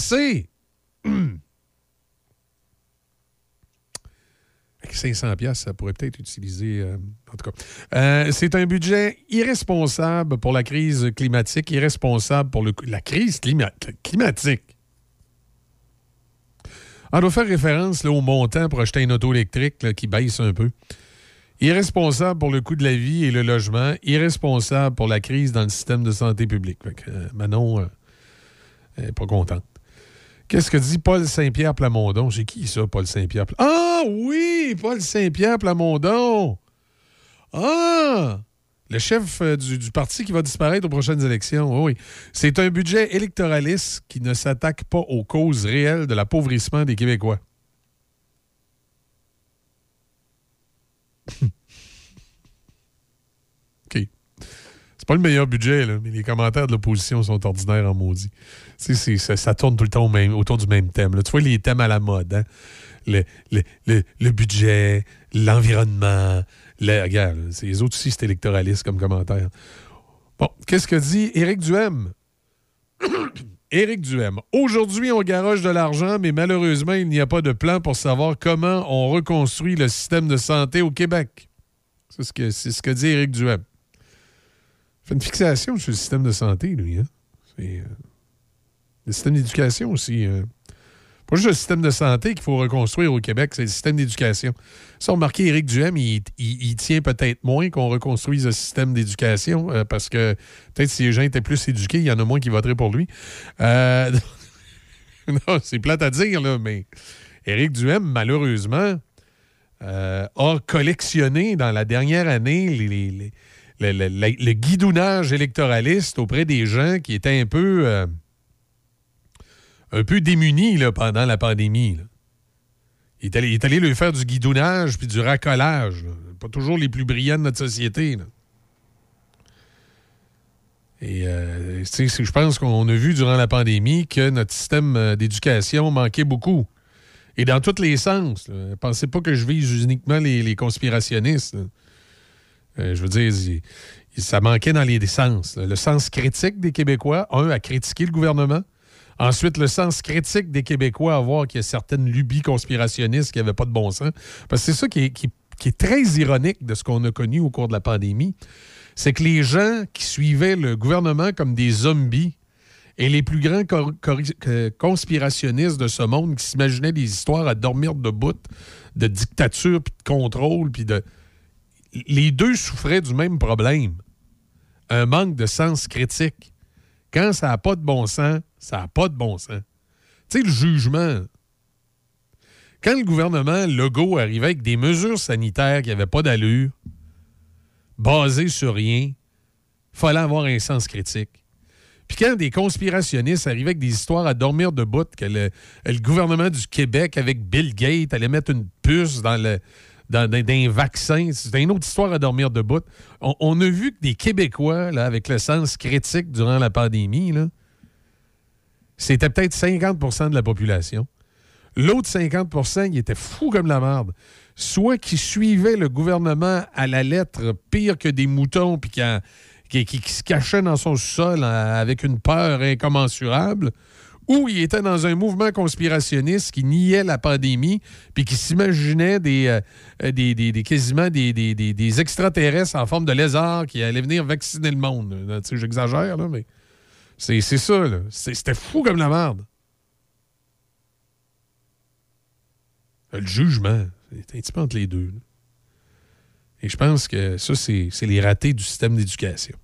Massé! 4.92 5.14
500 5.14 5.36
pièces, 5.36 5.58
ça 5.60 5.74
pourrait 5.74 5.92
peut-être 5.92 6.18
utiliser. 6.18 6.80
Euh, 6.80 6.96
en 7.32 7.36
tout 7.36 7.50
cas, 7.50 7.56
euh, 7.94 8.30
c'est 8.32 8.54
un 8.54 8.66
budget 8.66 9.18
irresponsable 9.28 10.38
pour 10.38 10.52
la 10.52 10.62
crise 10.62 11.10
climatique, 11.16 11.70
irresponsable 11.70 12.50
pour 12.50 12.62
le, 12.62 12.72
la 12.86 13.00
crise 13.00 13.40
climatique. 13.40 14.76
On 17.12 17.20
doit 17.20 17.30
faire 17.30 17.46
référence 17.46 18.04
là, 18.04 18.10
au 18.10 18.22
montant 18.22 18.68
pour 18.68 18.80
acheter 18.80 19.02
une 19.02 19.12
auto 19.12 19.34
électrique 19.34 19.94
qui 19.94 20.06
baisse 20.06 20.40
un 20.40 20.52
peu. 20.52 20.70
Irresponsable 21.60 22.38
pour 22.38 22.50
le 22.50 22.60
coût 22.60 22.74
de 22.74 22.82
la 22.82 22.96
vie 22.96 23.24
et 23.24 23.30
le 23.30 23.42
logement. 23.42 23.94
Irresponsable 24.02 24.96
pour 24.96 25.08
la 25.08 25.20
crise 25.20 25.52
dans 25.52 25.62
le 25.62 25.68
système 25.68 26.02
de 26.02 26.10
santé 26.10 26.46
publique. 26.46 26.78
Euh, 27.08 27.28
Manon 27.34 27.88
n'est 28.96 29.12
pas 29.12 29.26
contente. 29.26 29.62
Qu'est-ce 30.48 30.70
que 30.70 30.76
dit 30.76 30.98
Paul 30.98 31.26
Saint-Pierre 31.26 31.74
Plamondon? 31.74 32.30
C'est 32.30 32.44
qui 32.44 32.66
ça, 32.66 32.86
Paul 32.86 33.06
Saint-Pierre? 33.06 33.46
Ah 33.58 34.02
oui, 34.06 34.74
Paul 34.80 35.00
Saint-Pierre 35.00 35.58
Plamondon! 35.58 36.58
Ah! 37.52 38.40
Le 38.92 38.98
chef 38.98 39.40
euh, 39.40 39.56
du, 39.56 39.90
parti 39.90 40.22
qui 40.22 40.32
va 40.32 40.42
disparaître 40.42 40.86
aux 40.86 40.90
prochaines 40.90 41.24
élections. 41.24 41.82
Oui. 41.82 41.96
C'est 42.34 42.58
un 42.58 42.68
budget 42.68 43.16
électoraliste 43.16 44.04
qui 44.06 44.20
ne 44.20 44.34
s'attaque 44.34 44.84
pas 44.84 44.98
aux 44.98 45.24
causes 45.24 45.64
réelles 45.64 46.06
de 46.06 46.14
l'appauvrissement 46.14 46.84
des 46.84 46.94
Québécois. 46.94 47.38
OK. 51.42 51.50
C'est 54.98 55.01
pas 55.12 55.16
le 55.16 55.20
meilleur 55.20 55.46
budget, 55.46 55.86
mais 56.02 56.08
les 56.08 56.22
commentaires 56.22 56.66
de 56.66 56.72
l'opposition 56.72 57.22
sont 57.22 57.44
ordinaires 57.44 57.90
en 57.90 57.92
maudit. 57.92 58.30
Ça, 58.78 59.54
tourne 59.54 59.76
tout 59.76 59.84
le 59.84 59.90
temps 59.90 60.10
autour 60.34 60.56
du 60.56 60.66
même 60.66 60.88
thème. 60.88 61.22
Tu 61.22 61.30
vois 61.30 61.42
les 61.42 61.58
thèmes 61.58 61.80
à 61.80 61.88
la 61.88 62.00
mode. 62.00 62.32
Hein? 62.32 62.44
Le, 63.06 64.30
budget, 64.30 65.04
l'environnement. 65.34 66.42
regarde, 66.80 67.36
les 67.60 67.82
autres 67.82 67.94
aussi, 67.94 68.10
c'est 68.10 68.22
électoraliste 68.22 68.84
comme 68.84 68.96
commentaire. 68.96 69.50
Bon, 70.38 70.48
qu'est-ce 70.66 70.88
que 70.88 70.96
dit 70.96 71.30
Éric 71.34 71.58
Duhem? 71.58 72.12
Éric 73.70 74.00
Duhem. 74.00 74.38
Aujourd'hui, 74.50 75.12
on 75.12 75.20
garoche 75.20 75.60
de 75.60 75.68
l'argent, 75.68 76.16
mais 76.18 76.32
malheureusement, 76.32 76.94
il 76.94 77.10
n'y 77.10 77.20
a 77.20 77.26
pas 77.26 77.42
de 77.42 77.52
plan 77.52 77.80
pour 77.80 77.96
savoir 77.96 78.36
comment 78.40 78.86
on 78.88 79.10
reconstruit 79.10 79.76
le 79.76 79.88
système 79.88 80.26
de 80.26 80.38
santé 80.38 80.80
au 80.80 80.90
Québec. 80.90 81.50
C'est 82.08 82.22
ce 82.22 82.32
que, 82.32 82.50
ce 82.50 82.80
que 82.80 82.90
dit 82.90 83.08
Éric 83.08 83.32
Duhem. 83.32 83.62
Il 85.04 85.08
fait 85.08 85.14
une 85.14 85.20
fixation 85.20 85.76
sur 85.76 85.90
le 85.90 85.96
système 85.96 86.22
de 86.22 86.32
santé, 86.32 86.68
lui. 86.68 86.98
Hein? 86.98 87.04
C'est. 87.56 87.80
Euh, 87.80 87.84
le 89.06 89.12
système 89.12 89.34
d'éducation 89.34 89.90
aussi. 89.90 90.26
Euh. 90.26 90.42
Pas 91.26 91.36
juste 91.36 91.48
le 91.48 91.54
système 91.54 91.82
de 91.82 91.90
santé 91.90 92.34
qu'il 92.34 92.42
faut 92.42 92.58
reconstruire 92.58 93.12
au 93.12 93.20
Québec, 93.20 93.52
c'est 93.54 93.62
le 93.62 93.68
système 93.68 93.96
d'éducation. 93.96 94.52
Ça, 94.98 95.12
remarqué, 95.12 95.46
Éric 95.46 95.66
Duhem, 95.66 95.96
il, 95.96 96.76
tient 96.76 97.00
peut-être 97.00 97.42
moins 97.42 97.70
qu'on 97.70 97.88
reconstruise 97.88 98.44
le 98.44 98.52
système 98.52 98.92
d'éducation 98.92 99.70
euh, 99.70 99.84
parce 99.84 100.08
que 100.08 100.34
peut-être 100.74 100.90
si 100.90 101.04
les 101.04 101.12
gens 101.12 101.22
étaient 101.22 101.40
plus 101.40 101.66
éduqués, 101.68 101.98
il 101.98 102.04
y 102.04 102.12
en 102.12 102.18
a 102.18 102.24
moins 102.24 102.38
qui 102.38 102.50
voteraient 102.50 102.74
pour 102.74 102.92
lui. 102.92 103.06
Euh, 103.60 104.10
non, 105.28 105.58
c'est 105.62 105.78
plate 105.78 106.02
à 106.02 106.10
dire, 106.10 106.40
là, 106.40 106.58
mais 106.58 106.86
Éric 107.46 107.72
Duhem, 107.72 108.02
malheureusement, 108.02 109.00
a 109.80 110.58
collectionné 110.66 111.56
dans 111.56 111.72
la 111.72 111.84
dernière 111.84 112.28
année 112.28 112.68
le 113.80 114.52
guidounage 114.52 115.32
électoraliste 115.32 116.18
auprès 116.18 116.44
des 116.44 116.66
gens 116.66 116.98
qui 117.00 117.14
étaient 117.14 117.40
un 117.40 117.46
peu 117.46 118.06
un 119.92 120.04
peu 120.04 120.20
démuni 120.20 120.76
là, 120.78 120.90
pendant 120.90 121.26
la 121.26 121.36
pandémie. 121.36 121.98
Il, 123.20 123.26
est 123.26 123.36
allé, 123.36 123.76
il, 123.76 123.80
lui 123.80 123.94
faire 123.94 124.12
du 124.12 124.24
guidonnage 124.24 124.98
puis 124.98 125.06
du 125.06 125.20
racolage. 125.20 126.04
Pas 126.40 126.48
toujours 126.48 126.76
les 126.76 126.88
plus 126.88 127.04
brillants 127.04 127.38
de 127.38 127.44
notre 127.44 127.58
société. 127.58 128.16
Et 131.00 131.26
euh, 131.26 131.84
je 131.84 132.30
pense 132.32 132.58
qu'on 132.58 132.88
a 132.88 132.94
vu 132.94 133.14
durant 133.14 133.36
la 133.36 133.46
pandémie 133.46 134.06
que 134.06 134.30
notre 134.30 134.52
système 134.52 134.96
euh, 134.96 135.16
d'éducation 135.16 135.90
manquait 135.90 136.24
beaucoup. 136.24 136.66
Et 137.36 137.44
dans 137.44 137.60
tous 137.60 137.80
les 137.80 137.96
sens. 137.96 138.50
Pensez 138.80 139.06
pas 139.06 139.20
que 139.20 139.34
je 139.34 139.46
vise 139.46 139.84
uniquement 139.84 140.18
les, 140.18 140.54
conspirationnistes. 140.54 141.56
Euh, 142.78 142.94
je 142.94 143.02
veux 143.02 143.08
dire, 143.08 143.60
ça 144.16 144.40
manquait 144.40 144.72
dans 144.72 144.82
les 144.82 145.04
sens. 145.06 145.56
Le 145.56 145.76
sens 145.76 146.10
critique 146.10 146.60
des 146.60 146.72
Québécois, 146.72 147.26
un, 147.30 147.50
à 147.50 147.58
critiquer 147.58 148.06
le 148.06 148.12
gouvernement. 148.12 148.62
Ensuite, 149.18 149.56
le 149.58 149.66
sens 149.66 150.02
critique 150.02 150.50
des 150.50 150.62
Québécois 150.62 151.16
à 151.16 151.20
voir 151.20 151.46
qu'il 151.46 151.58
y 151.58 151.60
a 151.60 151.62
certaines 151.62 152.06
lubies 152.06 152.42
conspirationnistes 152.42 153.32
qui 153.32 153.38
n'avaient 153.38 153.52
pas 153.52 153.66
de 153.66 153.70
bon 153.70 153.90
sens. 153.90 154.10
Parce 154.48 154.64
que 154.64 154.72
c'est 154.72 154.78
ça 154.78 154.88
qui 154.88 155.00
est, 155.04 155.78
très 155.78 156.02
ironique 156.02 156.64
de 156.64 156.74
ce 156.74 156.82
qu'on 156.82 157.04
a 157.04 157.12
connu 157.12 157.38
au 157.38 157.50
cours 157.50 157.68
de 157.68 157.72
la 157.72 157.80
pandémie. 157.80 158.34
C'est 158.96 159.12
que 159.12 159.22
les 159.22 159.42
gens 159.42 159.84
qui 159.92 160.04
suivaient 160.04 160.56
le 160.56 160.76
gouvernement 160.76 161.30
comme 161.32 161.54
des 161.54 161.70
zombies 161.70 162.36
et 162.98 163.08
les 163.08 163.22
plus 163.22 163.40
grands 163.40 163.62
conspirationnistes 164.78 165.78
de 165.78 165.88
ce 165.88 166.02
monde 166.02 166.36
qui 166.36 166.44
s'imaginaient 166.44 166.92
des 166.92 167.04
histoires 167.04 167.46
à 167.46 167.54
dormir 167.54 167.94
debout 167.94 168.34
de 168.96 169.06
dictature 169.06 169.80
puis 169.82 169.94
de 169.96 170.02
contrôle 170.02 170.70
puis 170.70 170.84
de 170.84 171.02
les 171.92 172.30
deux 172.30 172.56
souffraient 172.56 173.00
du 173.00 173.14
même 173.14 173.38
problème. 173.38 173.96
Un 174.88 175.06
manque 175.06 175.36
de 175.36 175.46
sens 175.46 175.88
critique. 175.88 176.52
Quand 177.12 177.32
ça 177.32 177.48
n'a 177.48 177.58
pas 177.58 177.76
de 177.76 177.82
bon 177.82 178.06
sens, 178.06 178.40
ça 178.58 178.78
n'a 178.78 178.88
pas 178.88 179.08
de 179.08 179.14
bon 179.14 179.38
sens. 179.38 179.60
Tu 180.30 180.38
sais, 180.38 180.44
le 180.44 180.50
jugement. 180.50 181.20
Quand 182.82 182.96
le 182.96 183.04
gouvernement 183.04 183.66
Legault 183.66 184.18
arrivait 184.18 184.46
avec 184.46 184.62
des 184.62 184.76
mesures 184.76 185.18
sanitaires 185.18 185.82
qui 185.82 185.90
n'avaient 185.90 186.06
pas 186.06 186.22
d'allure, 186.22 186.70
basées 187.98 188.48
sur 188.48 188.74
rien, 188.74 189.12
fallait 189.92 190.20
avoir 190.20 190.44
un 190.44 190.58
sens 190.58 190.88
critique. 190.88 191.44
Puis 192.08 192.16
quand 192.16 192.34
des 192.34 192.50
conspirationnistes 192.50 193.46
arrivaient 193.46 193.70
avec 193.70 193.78
des 193.78 193.90
histoires 193.90 194.26
à 194.26 194.34
dormir 194.34 194.72
debout, 194.72 195.06
que 195.16 195.24
le, 195.24 195.50
le 195.86 195.98
gouvernement 196.00 196.50
du 196.50 196.66
Québec, 196.66 197.16
avec 197.16 197.44
Bill 197.48 197.74
Gates, 197.74 198.12
allait 198.12 198.28
mettre 198.28 198.50
une 198.50 198.66
puce 198.82 199.22
dans 199.22 199.40
le, 199.40 199.60
dans, 200.12 200.30
un 200.32 200.68
vaccin. 200.68 201.30
C'est 201.32 201.60
une 201.60 201.70
autre 201.70 201.86
histoire 201.86 202.12
à 202.12 202.18
dormir 202.18 202.50
debout. 202.50 202.82
On, 203.20 203.34
on 203.40 203.60
a 203.60 203.68
vu 203.68 203.92
que 203.92 204.00
des 204.00 204.14
Québécois, 204.14 204.88
avec 204.98 205.28
le 205.28 205.38
sens 205.38 205.76
critique 205.76 206.30
durant 206.30 206.58
la 206.58 206.70
pandémie, 206.70 207.32
c'était 208.96 209.30
peut-être 209.30 209.54
50% 209.54 210.30
de 210.30 210.34
la 210.34 210.42
population. 210.42 211.06
L'autre 211.76 212.08
50% 212.08 212.90
il 212.92 212.98
était 212.98 213.14
fou 213.14 213.50
comme 213.50 213.66
la 213.66 213.80
merde. 213.80 214.12
Soit 214.54 214.98
qui 214.98 215.16
suivait 215.16 215.76
le 215.76 215.88
gouvernement 215.88 216.62
à 216.74 216.86
la 216.86 217.02
lettre 217.02 217.54
pire 217.70 217.96
que 217.96 218.08
des 218.08 218.26
moutons, 218.26 218.78
puis 218.78 218.90
qui, 218.90 220.02
se 220.06 220.22
cachait 220.22 220.60
dans 220.60 220.76
son 220.76 220.96
sol 220.96 221.42
avec 221.42 222.04
une 222.04 222.20
peur 222.20 222.60
incommensurable, 222.60 223.70
ou 224.28 224.48
il 224.48 224.58
était 224.62 224.82
dans 224.82 225.06
un 225.06 225.14
mouvement 225.14 225.50
conspirationniste 225.50 226.52
qui 226.52 226.64
niait 226.64 227.04
la 227.04 227.18
pandémie, 227.18 227.80
puis 228.14 228.24
qui 228.24 228.36
s'imaginait 228.36 229.20
des, 229.20 229.60
euh, 230.02 230.12
des, 230.12 230.62
quasiment 230.64 231.10
des, 231.10 232.00
extraterrestres 232.00 232.76
en 232.76 232.86
forme 232.86 233.04
de 233.04 233.12
lézard 233.12 233.66
qui 233.66 233.82
allaient 233.82 234.00
venir 234.00 234.24
vacciner 234.24 234.70
le 234.70 234.76
monde. 234.76 235.42
J'exagère, 235.52 236.16
là, 236.16 236.28
mais 236.28 236.46
c'est 237.18 237.40
ça. 237.40 237.84
C'était 238.10 238.54
fou 238.54 238.82
comme 238.82 238.96
la 238.96 239.08
merde. 239.08 239.44
Le 243.12 243.26
jugement, 243.26 243.86
c'est 244.10 244.36
un 244.36 244.40
petit 244.40 244.52
peu 244.52 244.60
entre 244.60 244.76
les 244.76 244.86
deux. 244.86 245.12
Et 246.62 246.68
je 246.68 246.76
pense 246.76 247.08
que 247.08 247.36
ça, 247.36 247.54
c'est 247.54 247.90
les 248.02 248.20
ratés 248.20 248.54
du 248.54 248.62
système 248.62 248.96
d'éducation. 248.96 249.56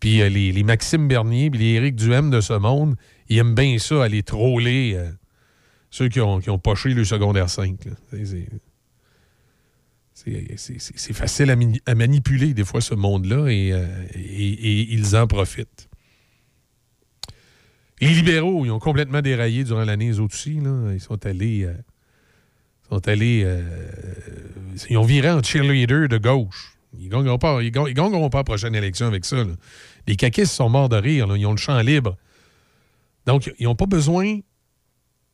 Puis 0.00 0.20
euh, 0.20 0.28
les, 0.28 0.62
Maxime 0.62 1.08
Bernier 1.08 1.50
puis 1.50 1.60
les 1.60 1.72
Éric 1.74 1.96
Duhem 1.96 2.30
de 2.30 2.40
ce 2.40 2.52
monde, 2.52 2.96
ils 3.28 3.38
aiment 3.38 3.54
bien 3.54 3.78
ça, 3.78 4.04
aller 4.04 4.22
troller 4.22 4.94
euh, 4.94 5.10
ceux 5.90 6.08
qui 6.08 6.20
ont, 6.20 6.40
qui 6.40 6.50
ont 6.50 6.58
poché 6.58 6.90
le 6.90 7.04
secondaire 7.04 7.48
5. 7.48 7.78
C'est 10.14 11.12
facile 11.12 11.50
à, 11.86 11.94
manipuler 11.94 12.54
des 12.54 12.64
fois 12.64 12.80
ce 12.80 12.94
monde-là 12.94 13.48
et, 13.48 13.72
euh, 13.72 13.86
ils 14.14 15.16
en 15.16 15.26
profitent. 15.26 15.88
les 18.00 18.08
libéraux, 18.08 18.64
ils 18.64 18.70
ont 18.70 18.78
complètement 18.78 19.22
déraillé 19.22 19.64
durant 19.64 19.84
l'année, 19.84 20.08
les 20.08 20.20
autres 20.20 20.34
aussi. 20.34 20.58
Ils 20.92 21.00
sont 21.00 21.24
allés. 21.26 21.68
sont 22.88 23.06
allés. 23.08 23.46
ils 24.90 24.98
ont 24.98 25.04
viré 25.04 25.30
en 25.30 25.42
cheerleader 25.42 26.08
de 26.08 26.18
gauche. 26.18 26.75
Ils 26.98 27.06
ne 27.06 27.10
gagneront 27.10 27.38
pas, 27.38 27.62
ils 27.62 27.72
pas 27.72 28.38
la 28.38 28.44
prochaine 28.44 28.74
élection 28.74 29.06
avec 29.06 29.24
ça. 29.24 29.36
Les 30.06 30.16
caquistes 30.16 30.52
sont 30.52 30.68
morts 30.68 30.88
de 30.88 30.96
rire. 30.96 31.34
Ils 31.36 31.46
ont 31.46 31.52
le 31.52 31.56
champ 31.56 31.78
libre. 31.80 32.16
Donc, 33.26 33.52
ils 33.58 33.64
n'ont 33.64 33.74
pas 33.74 33.86
besoin. 33.86 34.40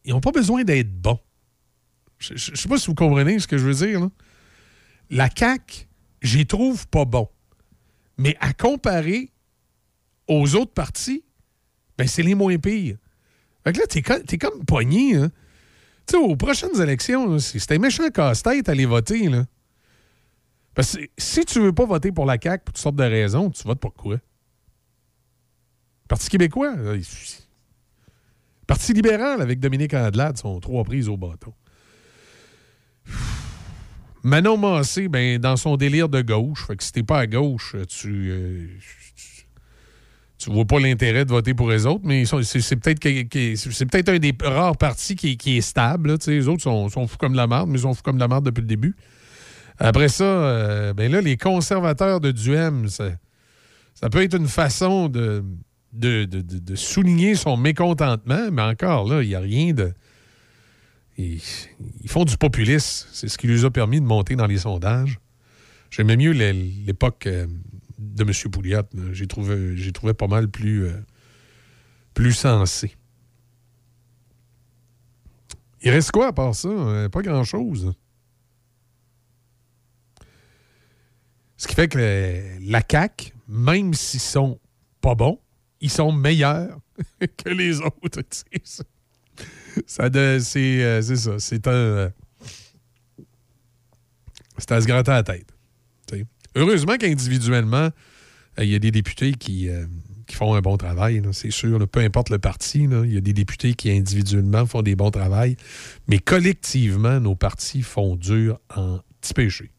Ils 0.05 0.13
n'ont 0.13 0.21
pas 0.21 0.33
besoin 0.33 0.65
d'être 0.65 0.93
bons. 0.93 1.21
Je 2.19 2.35
ne 2.35 2.57
sais 2.57 2.69
pas 2.69 2.79
si 2.79 2.87
vous 2.87 2.95
comprenez 2.95 3.39
ce 3.39 3.47
que 3.47 3.59
je 3.59 3.65
veux 3.65 3.87
dire. 3.87 4.09
La 5.11 5.29
CAQ, 5.35 5.87
j'y 6.23 6.47
trouve 6.47 6.87
pas 6.89 7.05
bon. 7.05 7.29
Mais 8.17 8.37
à 8.41 8.53
comparer 8.53 9.33
aux 10.29 10.55
autres 10.55 10.73
partis, 10.73 11.25
ben 11.99 12.07
c'est 12.07 12.23
les 12.23 12.35
moins 12.35 12.57
pires. 12.59 12.97
Fait 13.65 13.73
que 13.73 13.79
là, 13.79 13.87
t'es, 13.87 14.01
es 14.01 14.39
comme 14.39 14.65
pogné. 14.65 15.17
Hein? 15.17 15.31
Tu 16.07 16.17
sais, 16.17 16.17
aux 16.17 16.37
prochaines 16.37 16.81
élections, 16.81 17.39
c'était 17.39 17.79
méchant 17.79 18.09
casse-tête 18.11 18.69
aller 18.69 18.87
voter. 18.87 19.29
Là. 19.29 19.45
Parce 20.75 20.97
que 20.97 21.03
si 21.19 21.45
tu 21.45 21.61
veux 21.61 21.73
pas 21.73 21.85
voter 21.85 22.13
pour 22.13 22.25
la 22.25 22.39
CAQ 22.43 22.65
pour 22.65 22.73
toutes 22.73 22.83
sortes 22.83 22.97
de 22.97 23.05
raisons, 23.05 23.51
tu 23.51 23.63
votes 23.65 23.81
pour 23.81 23.95
quoi? 23.95 24.17
Parti 26.09 26.29
québécois. 26.29 26.75
Parti 28.67 28.93
libéral 28.93 29.43
avec 29.43 29.61
Dominique 29.61 29.95
Andelade 29.95 30.39
sont 30.39 30.61
trois 30.61 30.85
prises 30.85 31.09
au 31.09 31.17
bâton. 31.17 31.53
Manon 34.23 34.57
Massé, 34.57 35.09
ben, 35.09 35.39
dans 35.39 35.57
son 35.57 35.77
délire 35.77 36.09
de 36.09 36.23
gauche, 36.23 36.67
fait 36.67 36.77
que 36.77 36.85
si 36.85 36.93
t'es 36.93 37.03
pas 37.03 37.19
à 37.19 37.27
gauche, 37.27 37.75
tu, 37.89 38.31
euh, 38.31 38.67
tu, 40.39 40.51
vois 40.51 40.65
pas 40.65 40.79
l'intérêt 40.79 41.25
de 41.25 41.31
voter 41.31 41.55
pour 41.55 41.69
les 41.69 41.87
autres, 41.87 42.05
mais 42.05 42.25
c'est 42.25 42.77
peut-être 42.77 43.01
c'est 43.57 43.87
peut-être 43.87 44.09
un 44.11 44.19
des 44.19 44.35
rares 44.41 44.77
partis 44.77 45.17
qui, 45.17 45.59
est 45.59 45.61
stable. 45.61 46.17
les 46.27 46.47
autres 46.47 46.63
sont, 46.63 46.89
sont 46.89 47.09
fous 47.09 47.19
comme 47.19 47.35
la 47.35 47.49
merde, 47.49 47.69
mais 47.69 47.79
ils 47.79 47.83
sont 47.83 47.95
fous 47.95 48.03
comme 48.03 48.19
la 48.19 48.29
merde 48.29 48.45
depuis 48.45 48.61
le 48.61 48.69
début. 48.69 48.95
Après 49.79 50.09
ça, 50.09 50.25
euh, 50.25 50.93
ben 50.93 51.11
là, 51.11 51.21
les 51.21 51.37
conservateurs 51.37 52.21
de 52.21 52.31
Duhem, 52.31 52.89
ça, 52.89 53.11
peut 54.11 54.23
être 54.23 54.37
une 54.37 54.49
façon 54.49 55.09
de, 55.09 55.45
de, 55.93 56.75
souligner 56.75 57.35
son 57.35 57.57
mécontentement, 57.57 58.51
mais 58.51 58.63
encore 58.63 59.09
là, 59.09 59.23
il 59.23 59.29
n'y 59.29 59.35
a 59.35 59.41
rien 59.41 59.73
de. 59.73 59.93
Ils, 61.19 61.41
font 62.07 62.25
du 62.25 62.37
populisme. 62.37 63.07
C'est 63.13 63.29
ce 63.29 63.37
qui 63.37 63.47
lui 63.47 63.65
a 63.65 63.71
permis 63.71 64.01
de 64.01 64.07
monter 64.07 64.35
dans 64.35 64.47
les 64.47 64.59
sondages. 64.59 65.19
J'aimais 65.91 66.17
mieux 66.17 66.33
l'époque 66.33 67.27
euh, 67.27 67.47
de 67.99 68.23
M. 68.23 68.51
Pouliot. 68.51 68.83
J'ai 69.13 69.27
trouvé, 69.27 69.93
trouvé 69.93 70.15
pas 70.15 70.27
mal 70.27 70.49
plus, 70.49 70.87
euh, 70.87 70.97
plus 72.15 72.33
sensé. 72.33 72.97
Il 75.83 75.91
reste 75.91 76.13
quoi 76.13 76.29
à 76.29 76.33
part 76.33 76.55
ça? 76.55 76.71
Pas 77.11 77.23
grand-chose. 77.23 77.93
Ce 81.63 81.69
qui 81.69 81.77
fait 81.77 81.87
que 81.87 82.59
la 82.61 82.83
CAQ, 82.91 83.33
même 83.47 83.95
s'ils 83.95 84.19
sont 84.19 84.59
pas 85.01 85.15
bons, 85.15 85.39
ils 85.81 85.93
sont 85.93 86.11
meilleurs 86.11 86.77
que 87.21 87.51
les 87.51 87.81
autres. 87.81 88.19
Euh, 90.01 90.41
c'est 90.41 91.17
ça. 91.17 91.39
C'est 91.39 91.69
un. 91.69 91.71
Euh, 91.71 92.11
c'est 94.59 94.73
à 94.73 94.81
se 94.81 94.87
gratter 94.89 95.13
la 95.13 95.23
tête. 95.23 95.55
Heureusement 96.57 96.97
qu'individuellement, 96.97 97.91
euh, 98.59 98.65
il 98.65 98.69
y 98.69 98.75
a 98.75 98.81
des 98.81 98.91
députés 98.91 99.35
qui, 99.35 99.69
qui 100.27 100.35
font 100.35 100.55
un 100.55 100.61
bon 100.61 100.77
travail, 100.77 101.23
c'est 101.31 101.53
sûr. 101.53 101.89
peu 101.89 102.01
importe 102.01 102.31
le 102.31 102.41
parti, 102.41 102.89
il 102.91 103.13
y 103.13 103.17
a 103.17 103.21
des 103.21 103.33
députés 103.33 103.75
qui 103.75 103.89
individuellement 103.89 104.67
font 104.67 104.83
des 104.83 104.97
bons 104.97 105.13
travails. 105.13 105.57
Mais 106.09 106.19
collectivement, 106.19 107.21
nos 107.21 107.37
partis 107.37 107.83
font 107.83 108.17
dur 108.17 108.59
en 108.75 108.99
petit 109.21 109.33
péché. 109.33 109.71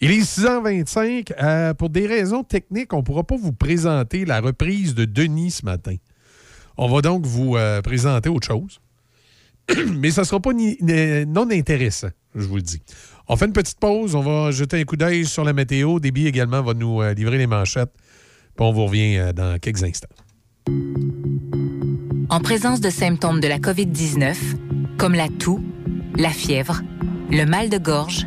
Il 0.00 0.10
est 0.10 0.20
6h25. 0.20 1.32
Euh, 1.40 1.74
pour 1.74 1.88
des 1.88 2.06
raisons 2.06 2.44
techniques, 2.44 2.92
on 2.92 2.98
ne 2.98 3.02
pourra 3.02 3.24
pas 3.24 3.36
vous 3.36 3.52
présenter 3.52 4.24
la 4.24 4.40
reprise 4.40 4.94
de 4.94 5.04
Denis 5.04 5.52
ce 5.52 5.64
matin. 5.64 5.96
On 6.76 6.88
va 6.88 7.00
donc 7.00 7.24
vous 7.24 7.56
euh, 7.56 7.80
présenter 7.80 8.28
autre 8.28 8.46
chose. 8.46 8.80
Mais 9.94 10.10
ça 10.10 10.22
ne 10.22 10.26
sera 10.26 10.40
pas 10.40 10.52
non 10.52 11.50
intéressant, 11.50 12.08
je 12.34 12.46
vous 12.46 12.56
le 12.56 12.62
dis. 12.62 12.82
On 13.28 13.36
fait 13.36 13.46
une 13.46 13.54
petite 13.54 13.80
pause. 13.80 14.14
On 14.14 14.20
va 14.20 14.50
jeter 14.50 14.80
un 14.80 14.84
coup 14.84 14.96
d'œil 14.96 15.24
sur 15.24 15.44
la 15.44 15.54
météo. 15.54 15.98
Déby 15.98 16.26
également 16.26 16.62
va 16.62 16.74
nous 16.74 17.00
euh, 17.00 17.14
livrer 17.14 17.38
les 17.38 17.46
manchettes. 17.46 17.92
Puis 18.54 18.64
on 18.64 18.72
vous 18.72 18.86
revient 18.86 19.32
dans 19.34 19.58
quelques 19.58 19.82
instants. 19.82 20.08
En 22.28 22.40
présence 22.40 22.80
de 22.80 22.90
symptômes 22.90 23.40
de 23.40 23.48
la 23.48 23.58
COVID-19, 23.58 24.34
comme 24.98 25.14
la 25.14 25.28
toux, 25.28 25.62
la 26.16 26.30
fièvre, 26.30 26.82
le 27.30 27.44
mal 27.44 27.68
de 27.68 27.78
gorge, 27.78 28.26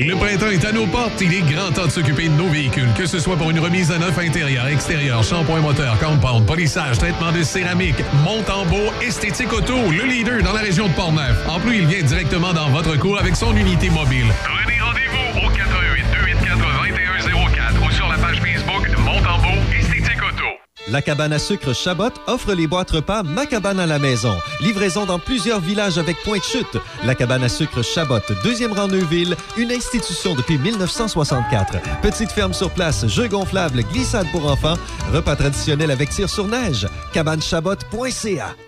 Le 0.00 0.14
printemps 0.14 0.50
est 0.50 0.64
à 0.64 0.70
nos 0.70 0.86
portes. 0.86 1.20
Il 1.20 1.34
est 1.34 1.40
grand 1.40 1.72
temps 1.72 1.86
de 1.86 1.90
s'occuper 1.90 2.28
de 2.28 2.34
nos 2.34 2.48
véhicules, 2.48 2.88
que 2.96 3.04
ce 3.04 3.18
soit 3.18 3.36
pour 3.36 3.50
une 3.50 3.58
remise 3.58 3.90
à 3.90 3.98
neuf 3.98 4.16
intérieur, 4.16 4.68
extérieur, 4.68 5.24
shampoing 5.24 5.60
moteur, 5.60 5.98
compound, 5.98 6.46
polissage, 6.46 6.98
traitement 6.98 7.32
de 7.32 7.42
céramique, 7.42 7.96
monte 8.24 8.48
en 8.48 8.64
beau, 8.64 8.92
esthétique 9.02 9.52
auto, 9.52 9.90
le 9.90 10.04
leader 10.04 10.40
dans 10.44 10.52
la 10.52 10.60
région 10.60 10.86
de 10.86 10.92
Portneuf. 10.92 11.36
En 11.48 11.58
plus, 11.58 11.78
il 11.78 11.86
vient 11.86 12.02
directement 12.02 12.52
dans 12.52 12.68
votre 12.68 12.96
cour 12.96 13.18
avec 13.18 13.34
son 13.34 13.56
unité 13.56 13.90
mobile. 13.90 14.32
La 20.90 21.02
cabane 21.02 21.34
à 21.34 21.38
sucre 21.38 21.74
Chabot 21.74 22.10
offre 22.26 22.54
les 22.54 22.66
boîtes 22.66 22.92
repas 22.92 23.22
Ma 23.22 23.44
cabane 23.44 23.78
à 23.78 23.86
la 23.86 23.98
maison. 23.98 24.34
Livraison 24.60 25.04
dans 25.04 25.18
plusieurs 25.18 25.60
villages 25.60 25.98
avec 25.98 26.16
point 26.22 26.38
de 26.38 26.42
chute. 26.42 26.78
La 27.04 27.14
cabane 27.14 27.44
à 27.44 27.48
sucre 27.48 27.82
Chabot, 27.82 28.20
deuxième 28.42 28.72
rang 28.72 28.88
Neuville, 28.88 29.36
une 29.58 29.70
institution 29.70 30.34
depuis 30.34 30.56
1964. 30.56 32.00
Petite 32.00 32.32
ferme 32.32 32.54
sur 32.54 32.70
place, 32.70 33.06
jeux 33.06 33.28
gonflables, 33.28 33.82
glissade 33.92 34.26
pour 34.32 34.46
enfants, 34.46 34.78
repas 35.12 35.36
traditionnels 35.36 35.90
avec 35.90 36.08
tir 36.08 36.30
sur 36.30 36.46
neige. 36.46 36.86
Cabanechabot.ca 37.12 38.67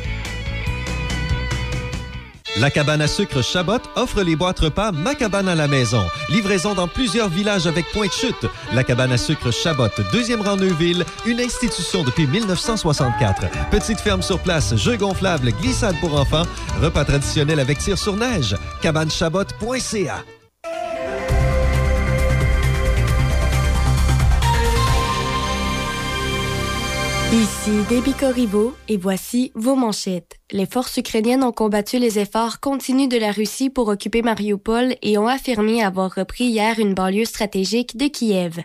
La 2.57 2.69
cabane 2.69 3.01
à 3.01 3.07
sucre 3.07 3.41
Chabot 3.41 3.79
offre 3.95 4.23
les 4.23 4.35
boîtes 4.35 4.59
repas 4.59 4.91
Ma 4.91 5.15
cabane 5.15 5.47
à 5.47 5.55
la 5.55 5.69
maison. 5.69 6.03
Livraison 6.29 6.73
dans 6.73 6.87
plusieurs 6.87 7.29
villages 7.29 7.65
avec 7.65 7.85
point 7.93 8.07
de 8.07 8.11
chute. 8.11 8.45
La 8.73 8.83
cabane 8.83 9.13
à 9.13 9.17
sucre 9.17 9.51
Chabot, 9.51 9.87
deuxième 10.11 10.41
rang 10.41 10.57
Neuville, 10.57 11.05
une 11.25 11.39
institution 11.39 12.03
depuis 12.03 12.27
1964. 12.27 13.69
Petite 13.69 14.01
ferme 14.01 14.21
sur 14.21 14.39
place, 14.39 14.75
jeux 14.75 14.97
gonflables, 14.97 15.51
glissade 15.61 15.95
pour 16.01 16.19
enfants, 16.19 16.43
repas 16.81 17.05
traditionnels 17.05 17.59
avec 17.59 17.77
tir 17.77 17.97
sur 17.97 18.17
neige. 18.17 18.55
Cabanechabot.ca 18.81 20.25
Ici 27.31 27.71
Déby 27.87 28.11
Corriveau 28.11 28.75
et 28.89 28.97
voici 28.97 29.53
vos 29.55 29.77
manchettes. 29.77 30.40
Les 30.53 30.65
forces 30.65 30.97
ukrainiennes 30.97 31.45
ont 31.45 31.53
combattu 31.53 31.97
les 31.97 32.19
efforts 32.19 32.59
continus 32.59 33.07
de 33.07 33.15
la 33.15 33.31
Russie 33.31 33.69
pour 33.69 33.87
occuper 33.87 34.21
Mariupol 34.21 34.95
et 35.01 35.17
ont 35.17 35.29
affirmé 35.29 35.81
avoir 35.81 36.13
repris 36.13 36.43
hier 36.43 36.77
une 36.77 36.93
banlieue 36.93 37.23
stratégique 37.23 37.95
de 37.95 38.07
Kiev. 38.07 38.59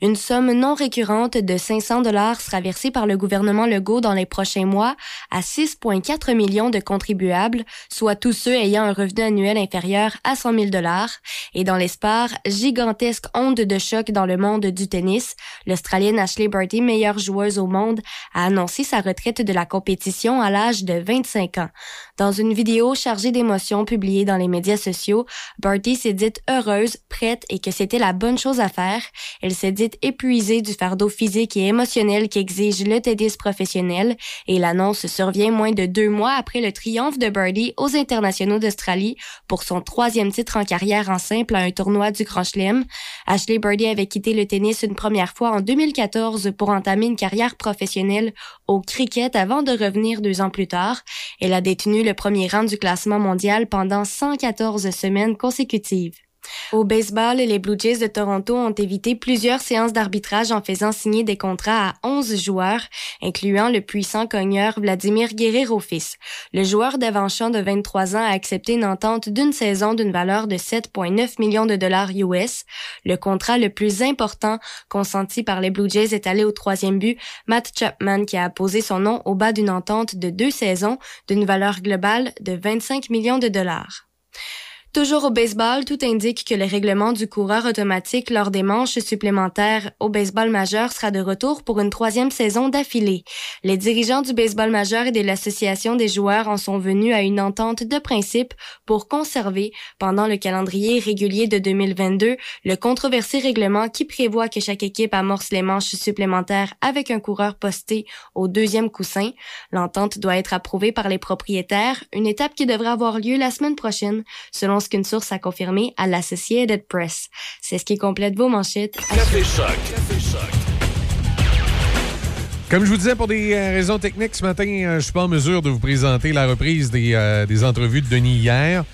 Une 0.00 0.16
somme 0.16 0.50
non 0.52 0.72
récurrente 0.72 1.36
de 1.36 1.58
500 1.58 2.00
dollars 2.00 2.40
sera 2.40 2.62
versée 2.62 2.90
par 2.90 3.06
le 3.06 3.18
gouvernement 3.18 3.66
Legault 3.66 4.00
dans 4.00 4.14
les 4.14 4.24
prochains 4.24 4.64
mois 4.64 4.96
à 5.30 5.40
6,4 5.40 6.34
millions 6.34 6.70
de 6.70 6.80
contribuables, 6.80 7.64
soit 7.92 8.16
tous 8.16 8.32
ceux 8.32 8.54
ayant 8.54 8.84
un 8.84 8.94
revenu 8.94 9.22
annuel 9.22 9.58
inférieur 9.58 10.16
à 10.24 10.36
100 10.36 10.54
000 10.54 10.64
dollars. 10.70 11.10
Et 11.52 11.64
dans 11.64 11.76
l'espoir, 11.76 12.30
gigantesque 12.46 13.26
onde 13.34 13.60
de 13.60 13.78
choc 13.78 14.10
dans 14.10 14.24
le 14.24 14.38
monde 14.38 14.64
du 14.64 14.88
tennis, 14.88 15.36
l'Australienne 15.66 16.18
Ashley 16.18 16.48
Barty, 16.48 16.80
meilleure 16.80 17.18
joueuse 17.18 17.58
au 17.58 17.66
monde, 17.66 18.00
a 18.32 18.46
annoncé 18.46 18.84
sa 18.84 19.02
retraite 19.02 19.42
de 19.42 19.52
la 19.52 19.66
compétition 19.66 20.40
à 20.40 20.48
l'âge 20.48 20.84
de 20.84 20.94
25 21.26 21.58
ans. 21.58 21.70
Dans 22.16 22.32
une 22.32 22.54
vidéo 22.54 22.94
chargée 22.94 23.30
d'émotions 23.30 23.84
publiée 23.84 24.24
dans 24.24 24.38
les 24.38 24.48
médias 24.48 24.78
sociaux, 24.78 25.26
Barty 25.58 25.96
s'est 25.96 26.14
dite 26.14 26.40
heureuse, 26.48 26.96
prête 27.10 27.44
et 27.50 27.58
que 27.58 27.70
c'était 27.70 27.98
la 27.98 28.14
bonne 28.14 28.38
chose 28.38 28.58
à 28.58 28.70
faire. 28.70 29.02
Elle 29.42 29.54
s'est 29.54 29.70
dite 29.70 29.98
épuisée 30.00 30.62
du 30.62 30.72
fardeau 30.72 31.10
physique 31.10 31.58
et 31.58 31.66
émotionnel 31.66 32.30
qu'exige 32.30 32.82
le 32.86 33.00
tennis 33.00 33.36
professionnel 33.36 34.16
et 34.46 34.58
l'annonce 34.58 35.06
survient 35.06 35.50
moins 35.50 35.72
de 35.72 35.84
deux 35.84 36.08
mois 36.08 36.32
après 36.32 36.62
le 36.62 36.72
triomphe 36.72 37.18
de 37.18 37.28
Birdie 37.28 37.74
aux 37.76 37.94
internationaux 37.94 38.58
d'Australie 38.58 39.16
pour 39.46 39.62
son 39.62 39.82
troisième 39.82 40.32
titre 40.32 40.56
en 40.56 40.64
carrière 40.64 41.10
en 41.10 41.18
simple 41.18 41.54
à 41.54 41.58
un 41.58 41.70
tournoi 41.70 42.12
du 42.12 42.24
Grand 42.24 42.44
Chelem. 42.44 42.86
Ashley 43.26 43.58
Birdie 43.58 43.88
avait 43.88 44.06
quitté 44.06 44.32
le 44.32 44.46
tennis 44.46 44.82
une 44.82 44.94
première 44.94 45.34
fois 45.34 45.50
en 45.50 45.60
2014 45.60 46.52
pour 46.56 46.70
entamer 46.70 47.04
une 47.04 47.16
carrière 47.16 47.56
professionnelle 47.56 48.32
au 48.68 48.80
cricket 48.80 49.36
avant 49.36 49.62
de 49.62 49.72
revenir 49.72 50.22
deux 50.22 50.40
ans 50.40 50.50
plus 50.50 50.66
tard. 50.66 51.02
Elle 51.42 51.52
a 51.52 51.60
détenu 51.60 52.05
le 52.06 52.14
premier 52.14 52.46
rang 52.46 52.64
du 52.64 52.78
classement 52.78 53.18
mondial 53.18 53.66
pendant 53.66 54.04
114 54.04 54.90
semaines 54.90 55.36
consécutives. 55.36 56.25
Au 56.72 56.84
baseball, 56.84 57.36
les 57.36 57.58
Blue 57.58 57.76
Jays 57.78 57.98
de 57.98 58.06
Toronto 58.06 58.56
ont 58.56 58.72
évité 58.72 59.14
plusieurs 59.14 59.60
séances 59.60 59.92
d'arbitrage 59.92 60.52
en 60.52 60.62
faisant 60.62 60.92
signer 60.92 61.24
des 61.24 61.36
contrats 61.36 61.90
à 61.90 61.94
11 62.02 62.36
joueurs, 62.42 62.82
incluant 63.22 63.68
le 63.68 63.80
puissant 63.80 64.26
cogneur 64.26 64.78
Vladimir 64.80 65.34
Guerrero 65.34 65.80
fils. 65.80 66.16
Le 66.52 66.64
joueur 66.64 66.98
d'avant-champ 66.98 67.50
de 67.50 67.58
23 67.58 68.16
ans 68.16 68.24
a 68.24 68.32
accepté 68.32 68.74
une 68.74 68.84
entente 68.84 69.28
d'une 69.28 69.52
saison 69.52 69.94
d'une 69.94 70.12
valeur 70.12 70.46
de 70.46 70.56
7,9 70.56 71.34
millions 71.38 71.66
de 71.66 71.76
dollars 71.76 72.10
US. 72.10 72.64
Le 73.04 73.16
contrat 73.16 73.58
le 73.58 73.70
plus 73.70 74.02
important 74.02 74.58
consenti 74.88 75.42
par 75.42 75.60
les 75.60 75.70
Blue 75.70 75.88
Jays 75.88 76.14
est 76.14 76.26
allé 76.26 76.44
au 76.44 76.52
troisième 76.52 76.98
but, 76.98 77.18
Matt 77.46 77.72
Chapman 77.78 78.24
qui 78.24 78.36
a 78.36 78.44
apposé 78.44 78.80
son 78.80 78.98
nom 78.98 79.22
au 79.24 79.34
bas 79.34 79.52
d'une 79.52 79.70
entente 79.70 80.16
de 80.16 80.30
deux 80.30 80.50
saisons 80.50 80.98
d'une 81.28 81.44
valeur 81.44 81.80
globale 81.80 82.32
de 82.40 82.52
25 82.52 83.10
millions 83.10 83.38
de 83.38 83.48
dollars. 83.48 84.06
Toujours 84.96 85.24
au 85.24 85.30
baseball, 85.30 85.84
tout 85.84 85.98
indique 86.00 86.42
que 86.48 86.54
le 86.54 86.64
règlement 86.64 87.12
du 87.12 87.28
coureur 87.28 87.66
automatique 87.66 88.30
lors 88.30 88.50
des 88.50 88.62
manches 88.62 88.98
supplémentaires 88.98 89.90
au 90.00 90.08
baseball 90.08 90.48
majeur 90.48 90.90
sera 90.90 91.10
de 91.10 91.20
retour 91.20 91.64
pour 91.64 91.80
une 91.80 91.90
troisième 91.90 92.30
saison 92.30 92.70
d'affilée. 92.70 93.22
Les 93.62 93.76
dirigeants 93.76 94.22
du 94.22 94.32
baseball 94.32 94.70
majeur 94.70 95.06
et 95.06 95.12
de 95.12 95.20
l'association 95.20 95.96
des 95.96 96.08
joueurs 96.08 96.48
en 96.48 96.56
sont 96.56 96.78
venus 96.78 97.14
à 97.14 97.20
une 97.20 97.42
entente 97.42 97.82
de 97.82 97.98
principe 97.98 98.54
pour 98.86 99.06
conserver, 99.06 99.70
pendant 99.98 100.26
le 100.26 100.38
calendrier 100.38 100.98
régulier 100.98 101.46
de 101.46 101.58
2022, 101.58 102.38
le 102.64 102.76
controversé 102.76 103.38
règlement 103.38 103.90
qui 103.90 104.06
prévoit 104.06 104.48
que 104.48 104.60
chaque 104.60 104.82
équipe 104.82 105.12
amorce 105.12 105.50
les 105.50 105.60
manches 105.60 105.94
supplémentaires 105.94 106.72
avec 106.80 107.10
un 107.10 107.20
coureur 107.20 107.56
posté 107.56 108.06
au 108.34 108.48
deuxième 108.48 108.88
coussin. 108.88 109.32
L'entente 109.72 110.18
doit 110.18 110.38
être 110.38 110.54
approuvée 110.54 110.90
par 110.90 111.10
les 111.10 111.18
propriétaires, 111.18 112.02
une 112.14 112.26
étape 112.26 112.54
qui 112.54 112.64
devrait 112.64 112.88
avoir 112.88 113.18
lieu 113.18 113.36
la 113.36 113.50
semaine 113.50 113.76
prochaine, 113.76 114.24
selon 114.52 114.80
qu'une 114.88 115.04
source 115.04 115.32
a 115.32 115.38
confirmé 115.38 115.94
à 115.96 116.06
l'Associated 116.06 116.86
Press. 116.86 117.28
C'est 117.60 117.78
ce 117.78 117.84
qui 117.84 117.96
complète 117.96 118.36
vos 118.36 118.48
manchettes. 118.48 118.96
Café 118.96 119.42
Comme 122.70 122.84
je 122.84 122.90
vous 122.90 122.96
disais, 122.96 123.14
pour 123.14 123.28
des 123.28 123.52
euh, 123.52 123.70
raisons 123.70 123.98
techniques, 123.98 124.34
ce 124.34 124.42
matin, 124.42 124.66
euh, 124.66 124.96
je 124.96 125.04
suis 125.04 125.12
pas 125.12 125.24
en 125.24 125.28
mesure 125.28 125.62
de 125.62 125.70
vous 125.70 125.78
présenter 125.78 126.32
la 126.32 126.46
reprise 126.46 126.90
des, 126.90 127.12
euh, 127.14 127.46
des 127.46 127.64
entrevues 127.64 128.02
de 128.02 128.08
Denis 128.08 128.36
hier. 128.36 128.84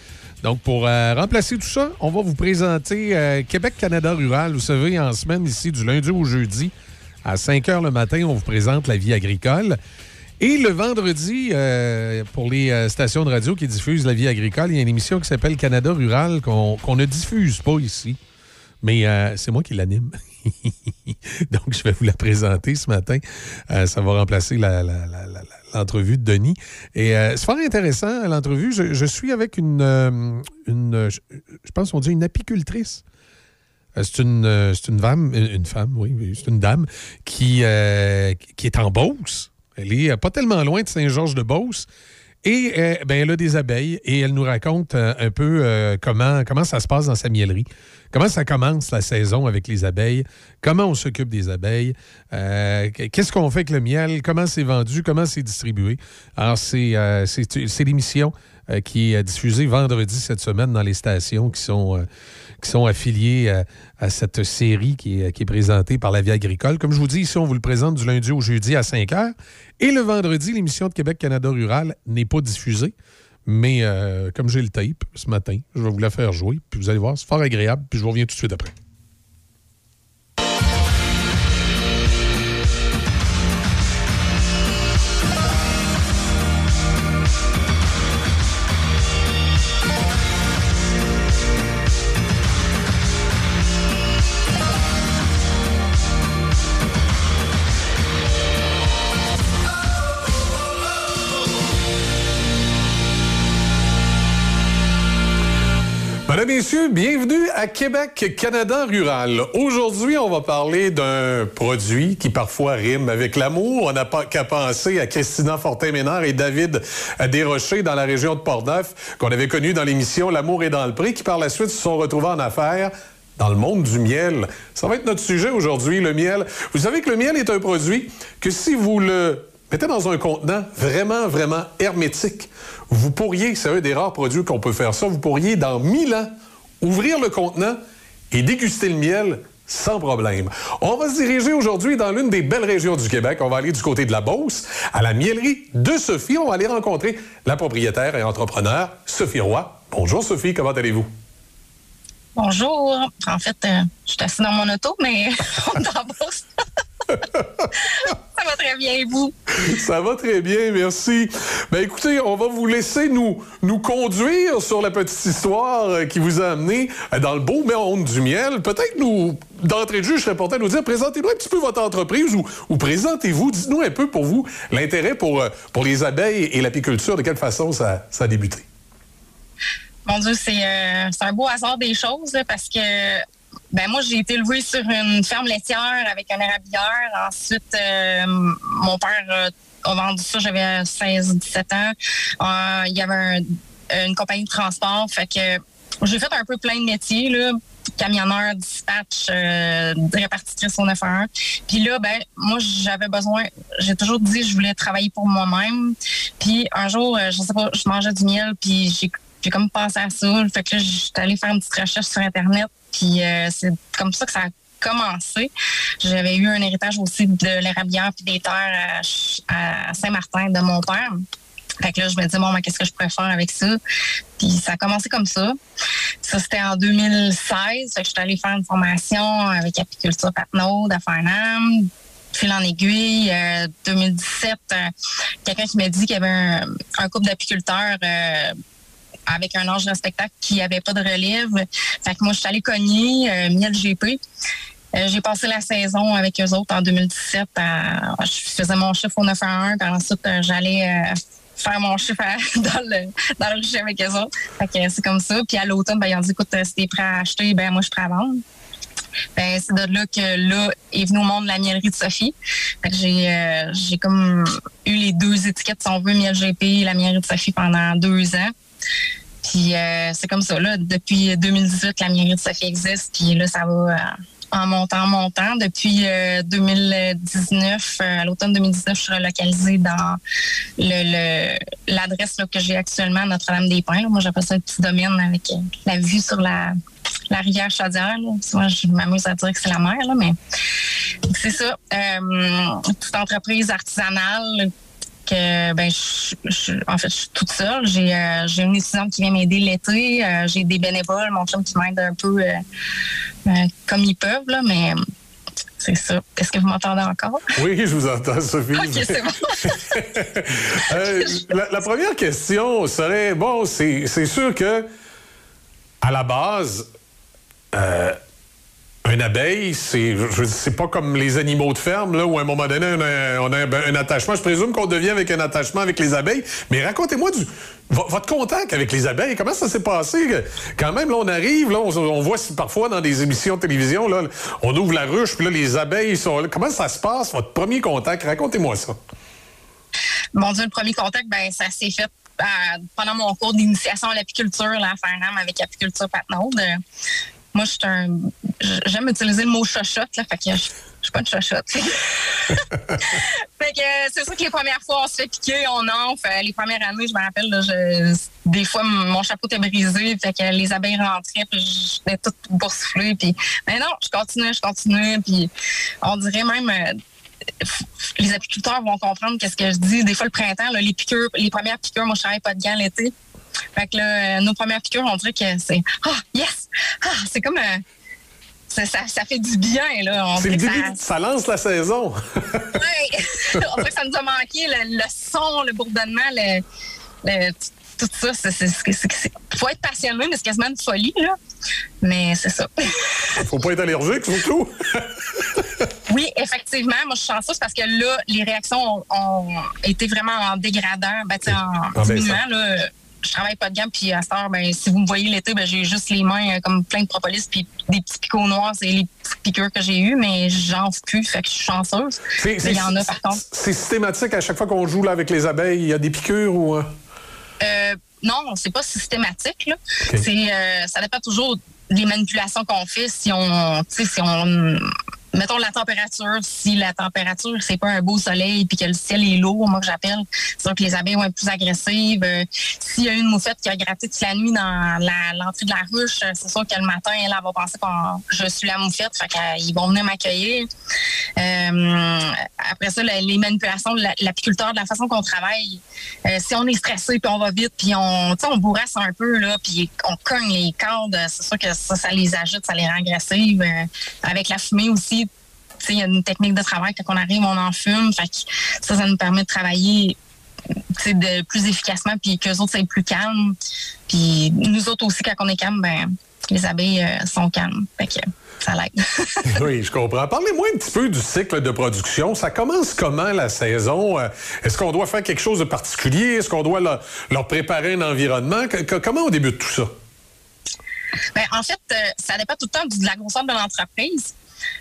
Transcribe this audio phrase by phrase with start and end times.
[0.43, 4.55] Donc, pour remplacer tout ça, on va vous présenter Québec-Canada rural.
[4.55, 6.73] Vous savez, en semaine, ici, du lundi au jeudi,
[7.25, 9.77] à 5 heures le matin, on vous présente la vie agricole.
[10.43, 14.73] Et le vendredi, euh, pour les euh, stations de radio qui diffusent la vie agricole,
[14.73, 18.17] il y a une émission qui s'appelle Canada Rural qu'on ne diffuse pas ici.
[18.83, 20.11] Mais euh, c'est moi qui l'anime.
[21.53, 23.19] Donc, je vais vous la présenter ce matin.
[23.69, 24.59] ça va remplacer
[25.73, 26.55] l'entrevue de Denis.
[26.97, 28.73] Et c'est fort intéressant, l'entrevue.
[28.73, 29.79] Je, suis avec une,
[30.67, 33.05] je pense qu'on dit une apicultrice
[33.95, 34.47] c'est une,
[34.89, 36.87] une femme, une femme, oui, c'est une dame
[37.27, 37.63] qui,
[38.57, 39.52] qui est en Beauce.
[39.77, 41.87] Elle est euh, pas tellement loin de Saint-Georges-de-Beauce.
[42.45, 46.43] Et euh, ben, elle a des abeilles et elle nous raconte euh, un peu comment,
[46.45, 47.65] comment ça se passe dans sa miellerie.
[48.11, 50.25] Comment ça commence la saison avec les abeilles?
[50.61, 51.95] Comment on s'occupe des abeilles?
[52.31, 54.23] Qu'est-ce qu'on fait avec le miel?
[54.23, 55.03] Comment c'est vendu?
[55.05, 55.97] Comment c'est distribué?
[56.37, 56.95] Alors, c'est
[57.85, 58.33] l'émission
[58.71, 63.63] euh, qui est diffusée vendredi cette semaine dans les stations qui sont, euh, affiliées
[63.99, 66.79] à cette série qui est, présentée par la Vie agricole.
[66.79, 69.11] Comme je vous dis, ici, on vous le présente du lundi au jeudi à 5
[69.11, 69.33] h.
[69.81, 72.95] Et le vendredi, l'émission de Québec-Canada Rural n'est pas diffusée.
[73.47, 76.61] Mais euh, comme j'ai le tape ce matin, je vais vous la faire jouer.
[76.71, 77.85] Puis vous allez voir, c'est fort agréable.
[77.91, 78.71] Puis je reviens tout de suite après.
[106.33, 109.43] Mesdames, Messieurs, bienvenue à Québec, Canada rural.
[109.53, 113.83] Aujourd'hui, on va parler d'un produit qui parfois rime avec l'amour.
[113.83, 116.81] On n'a pas qu'à penser à Christina Fortin-Ménard et David
[117.31, 120.95] Desrochers dans la région de Portneuf, qu'on avait connu dans l'émission L'amour est dans le
[120.95, 122.93] prix, qui par la suite se sont retrouvés en affaires
[123.37, 124.49] dans le monde du miel.
[124.73, 126.47] Ça va être notre sujet aujourd'hui, le miel.
[126.73, 130.19] Vous savez que le miel est un produit que si vous le mettez dans un
[130.19, 132.51] contenant vraiment, vraiment hermétique,
[132.91, 136.15] vous pourriez, c'est un des rares produits qu'on peut faire ça, vous pourriez, dans 1000
[136.15, 136.31] ans,
[136.83, 137.77] ouvrir le contenant
[138.33, 140.51] et déguster le miel sans problème.
[140.83, 143.39] On va se diriger aujourd'hui dans l'une des belles régions du Québec.
[143.41, 146.37] On va aller du côté de la Beauce, à la miellerie de Sophie.
[146.37, 149.81] On va aller rencontrer la propriétaire et entrepreneur, Sophie Roy.
[149.91, 151.07] Bonjour Sophie, comment allez-vous?
[152.35, 152.95] Bonjour.
[153.27, 155.31] En fait, euh, je suis assis dans mon auto, mais
[155.75, 156.45] on est en bourse.
[158.43, 159.33] Ça va très bien, vous?
[159.79, 161.29] Ça va très bien, merci.
[161.71, 166.19] Ben écoutez, on va vous laisser nous, nous conduire sur la petite histoire euh, qui
[166.19, 168.61] vous a amené euh, dans le beau monde du miel.
[168.63, 171.59] Peut-être nous, d'entrée de jeu, je serais porté à nous dire, présentez-nous un petit peu
[171.59, 176.03] votre entreprise ou, ou présentez-vous, dites-nous un peu pour vous l'intérêt pour, euh, pour les
[176.03, 178.59] abeilles et l'apiculture, de quelle façon ça, ça a débuté.
[180.07, 182.81] Mon Dieu, c'est euh, un beau hasard des choses là, parce que
[183.73, 187.27] ben moi, j'ai été élevée sur une ferme laitière avec un érablière.
[187.29, 189.51] Ensuite, euh, mon père euh,
[189.85, 191.93] a vendu ça, j'avais 16-17 ans.
[192.43, 193.15] Euh, il y avait
[193.91, 195.07] un- une compagnie de transport.
[195.11, 195.41] Fait que
[196.07, 197.53] j'ai fait un peu plein de métiers, là.
[197.97, 201.27] Camionneur, dispatch, euh, répartitrice au 911.
[201.67, 203.43] Puis là, ben, moi, j'avais besoin,
[203.81, 205.95] j'ai toujours dit je voulais travailler pour moi-même.
[206.39, 209.11] Puis un jour, euh, je sais pas, je mangeais du miel, puis j'ai
[209.43, 210.45] j'ai comme pensé à ça.
[210.55, 212.67] Fait que là, j'étais allée faire une petite recherche sur Internet.
[212.93, 214.49] Puis euh, c'est comme ça que ça a
[214.81, 215.51] commencé.
[216.01, 219.03] J'avais eu un héritage aussi de l'érablière puis des terres
[219.49, 221.13] à Saint-Martin de mon père.
[221.81, 223.77] Fait que là, je me disais, bon, ben, qu'est-ce que je pourrais faire avec ça?
[224.39, 225.53] Puis ça a commencé comme ça.
[226.21, 227.93] Ça, c'était en 2016.
[227.95, 231.89] Fait que j'étais allée faire une formation avec Apiculture Patnaud à Farnham.
[232.33, 234.77] Fil en aiguille, euh, 2017, euh,
[235.45, 236.67] quelqu'un qui m'a dit qu'il y avait un,
[236.99, 238.53] un couple d'apiculteurs euh,
[239.27, 241.51] avec un âge respectable qui n'avait pas de relève.
[242.05, 244.19] Fait que moi, je suis allée cogner, euh, miel GP.
[244.95, 247.49] Euh, j'ai passé la saison avec eux autres en 2017.
[247.57, 251.15] à- je faisais mon chiffre au 9 à 1, puis ensuite, euh, j'allais euh,
[251.57, 252.23] faire mon chiffre
[252.57, 253.07] dans le
[253.39, 254.37] dans le avec eux autres.
[254.59, 255.41] Fait que c'est comme ça.
[255.49, 257.71] Puis à l'automne, ben, ils ont dit, écoute, euh, si t'es prêt à acheter, ben
[257.71, 258.35] moi, je suis prêt à vendre.
[259.37, 262.35] Ben, c'est de là que là est venu au monde la miellerie de Sophie.
[262.91, 264.45] J'ai euh, j'ai comme
[264.87, 267.95] eu les deux étiquettes, si on veut, miel GP et la miellerie de Sophie pendant
[267.97, 268.51] deux ans.
[269.43, 270.77] Puis euh, c'est comme ça, là.
[270.77, 273.15] Depuis 2018, la miellerie de Sophie existe.
[273.15, 273.97] Puis là, ça va euh,
[274.53, 275.57] en montant, en montant.
[275.57, 280.17] Depuis euh, 2019, euh, à l'automne 2019, je suis relocalisée dans
[281.89, 284.09] l'adresse que j'ai actuellement à Notre-Dame-des-Pins.
[284.09, 285.51] Moi, j'appelle ça un petit domaine avec
[285.87, 286.75] la vue sur la,
[287.31, 288.17] rivière Chaudière.
[288.43, 290.33] Souvent, je m'amuse à dire que c'est la mer, là, mais
[291.35, 291.77] c'est ça.
[293.01, 294.71] Toute entreprise artisanale
[295.27, 297.87] que ben je, je- en fait je suis toute seule.
[297.87, 300.25] J'ai euh, j'ai une étudiante qui vient m'aider l'été.
[300.25, 303.51] Euh, j'ai des bénévoles, mon chum qui m'aide un peu euh,
[303.87, 304.93] comme ils peuvent là, mais
[305.79, 306.21] c'est ça.
[306.37, 307.41] Est-ce que vous m'entendez encore?
[307.61, 308.75] Oui, je vous entends, Sophie.
[308.77, 309.31] ok, c'est bon.
[311.51, 314.87] La, la première question serait bon, c'est c'est sûr que
[316.01, 316.87] à la base,
[319.07, 322.45] euh, Un abeille, c'est c'est pas comme les animaux de ferme, là, où à un
[322.45, 322.87] moment donné,
[323.41, 324.35] on a, a un, attachement.
[324.35, 326.45] Je présume qu'on devient avec un attachement avec les abeilles.
[326.71, 327.31] Mais racontez-moi
[327.93, 329.37] votre contact avec les abeilles.
[329.37, 330.45] Comment ça s'est passé?
[330.79, 334.23] Quand même, là, on arrive, là, on, voit parfois dans des émissions de télévision, là,
[334.63, 336.49] on ouvre la ruche, puis là, les abeilles sont là.
[336.49, 338.23] Comment ça se passe, votre premier contact?
[338.23, 338.97] Racontez-moi ça.
[340.33, 342.11] Mon Dieu, le premier contact, ben, ça s'est fait
[342.41, 342.45] euh,
[342.97, 346.51] pendant mon cours d'initiation à l'apiculture, là, à Farnham, avec Apiculture Patnaud.
[347.55, 348.19] Moi, je un.
[348.87, 350.63] J'aime utiliser le mot chochotte, là, fait que je
[351.03, 351.69] suis pas une chochotte.
[351.71, 351.81] fait
[353.73, 356.27] que euh, c'est sûr que les premières fois, on se fait piquer, on enfle.
[356.27, 358.15] Euh, Les premières années, je me rappelle, là, je-
[358.47, 363.15] des fois, mon chapeau était brisé, fait que les abeilles rentraient, puis j'étais toute boursouflée.
[363.15, 363.35] Puis,
[363.67, 365.49] mais non, je continuais, je continuais, puis
[366.03, 366.69] on dirait même.
[366.71, 366.93] euh,
[368.19, 370.05] les apiculteurs vont comprendre qu'est-ce que je dis.
[370.05, 372.63] Des fois, le printemps, là, les piqûres, les premières piqûres, moi, je travaille pas de
[372.63, 373.13] gants l'été.
[373.75, 376.69] Fait que là, euh, nos premières piqûres, on dirait que c'est Ah, yes!
[377.05, 377.79] Ah, c'est comme euh,
[378.69, 380.37] ça, ça, ça fait du bien, là.
[380.41, 382.13] C'est le début, ça lance la saison.
[382.15, 383.25] Ouais.
[383.55, 386.63] on dirait que ça nous a manqué le, le son, le bourdonnement, le,
[387.25, 387.53] le-
[387.99, 388.33] tout ça.
[388.35, 391.35] C'est- faut être passionné, mais c'est quasiment une folie, là.
[392.01, 392.67] Mais c'est ça.
[393.47, 394.69] Faut pas être allergique, surtout.
[396.11, 396.95] Oui, effectivement.
[397.07, 399.49] Moi, je suis chanceuse parce que là, les réactions ont, ont
[399.83, 402.35] été vraiment en dégradant, ben, en En diminuant.
[402.35, 402.49] baissant.
[402.51, 402.77] Là,
[403.25, 405.55] je travaille pas de gamme, puis à cette heure, ben, si vous me voyez l'été,
[405.55, 408.73] ben, j'ai juste les mains euh, comme plein de propolis, puis des petits picots noirs,
[408.79, 411.65] c'est les petites piqûres que j'ai eues, mais j'en fais plus, fait que je suis
[411.65, 412.21] chanceuse.
[412.45, 413.43] Mais il y en a, par contre.
[413.53, 415.81] C'est systématique à chaque fois qu'on joue là, avec les abeilles.
[415.83, 416.77] Il y a des piqûres ou.
[416.77, 416.85] euh?
[417.63, 419.67] Euh, non, c'est pas systématique.
[419.67, 419.77] Là.
[419.87, 421.57] C'est, euh, ça dépend toujours
[421.91, 423.09] des manipulations qu'on fait.
[423.09, 424.79] Si on, si on,
[425.35, 429.23] mettons la température, si la température c'est pas un beau soleil puis que le ciel
[429.25, 432.23] est lourd, moi que j'appelle, c'est sûr que les abeilles vont être plus agressives.
[432.25, 432.45] Euh,
[432.81, 434.99] S'il y a une moufette qui a gratté toute la nuit dans
[435.35, 438.49] l'entrée de la ruche, euh, c'est sûr que le matin, elle, va penser que je
[438.49, 440.67] suis la moufette, fait qu'ils vont venir m'accueillir.
[441.39, 442.33] Euh,
[442.71, 445.81] après ça, les manipulations de la- l'apiculteur, de la façon qu'on travaille,
[446.39, 449.57] si on est stressé puis on va vite puis on, on bourrasse un peu là
[449.63, 452.97] puis on cogne les cordes, c'est sûr que ça, ça les agite, ça les rend
[452.99, 453.63] agressives.
[454.23, 455.22] Avec la fumée aussi,
[455.91, 458.37] il y a une technique de travail quand on arrive, on en fume, fait que
[458.81, 460.17] ça, ça nous permet de travailler
[461.07, 463.55] de plus efficacement puis qu'eux autres c'est plus calme.
[464.09, 466.15] Puis nous autres aussi quand on est calme, ben
[466.51, 468.21] les abeilles euh, sont calmes, fait que
[468.61, 469.05] ça l'aide.
[469.61, 470.29] Oui, je comprends.
[470.29, 472.35] Parlez-moi un petit peu du cycle de production.
[472.35, 474.19] Ça commence comment la saison?
[474.19, 474.29] Euh,
[474.63, 476.35] Est-ce qu'on doit faire quelque chose de particulier?
[476.37, 478.69] Est-ce qu'on doit leur, leur préparer un environnement?
[478.69, 479.89] Que- comment on débute tout ça?
[481.35, 484.35] Ben, en fait, euh, ça dépend tout le temps de la grosseur de l'entreprise.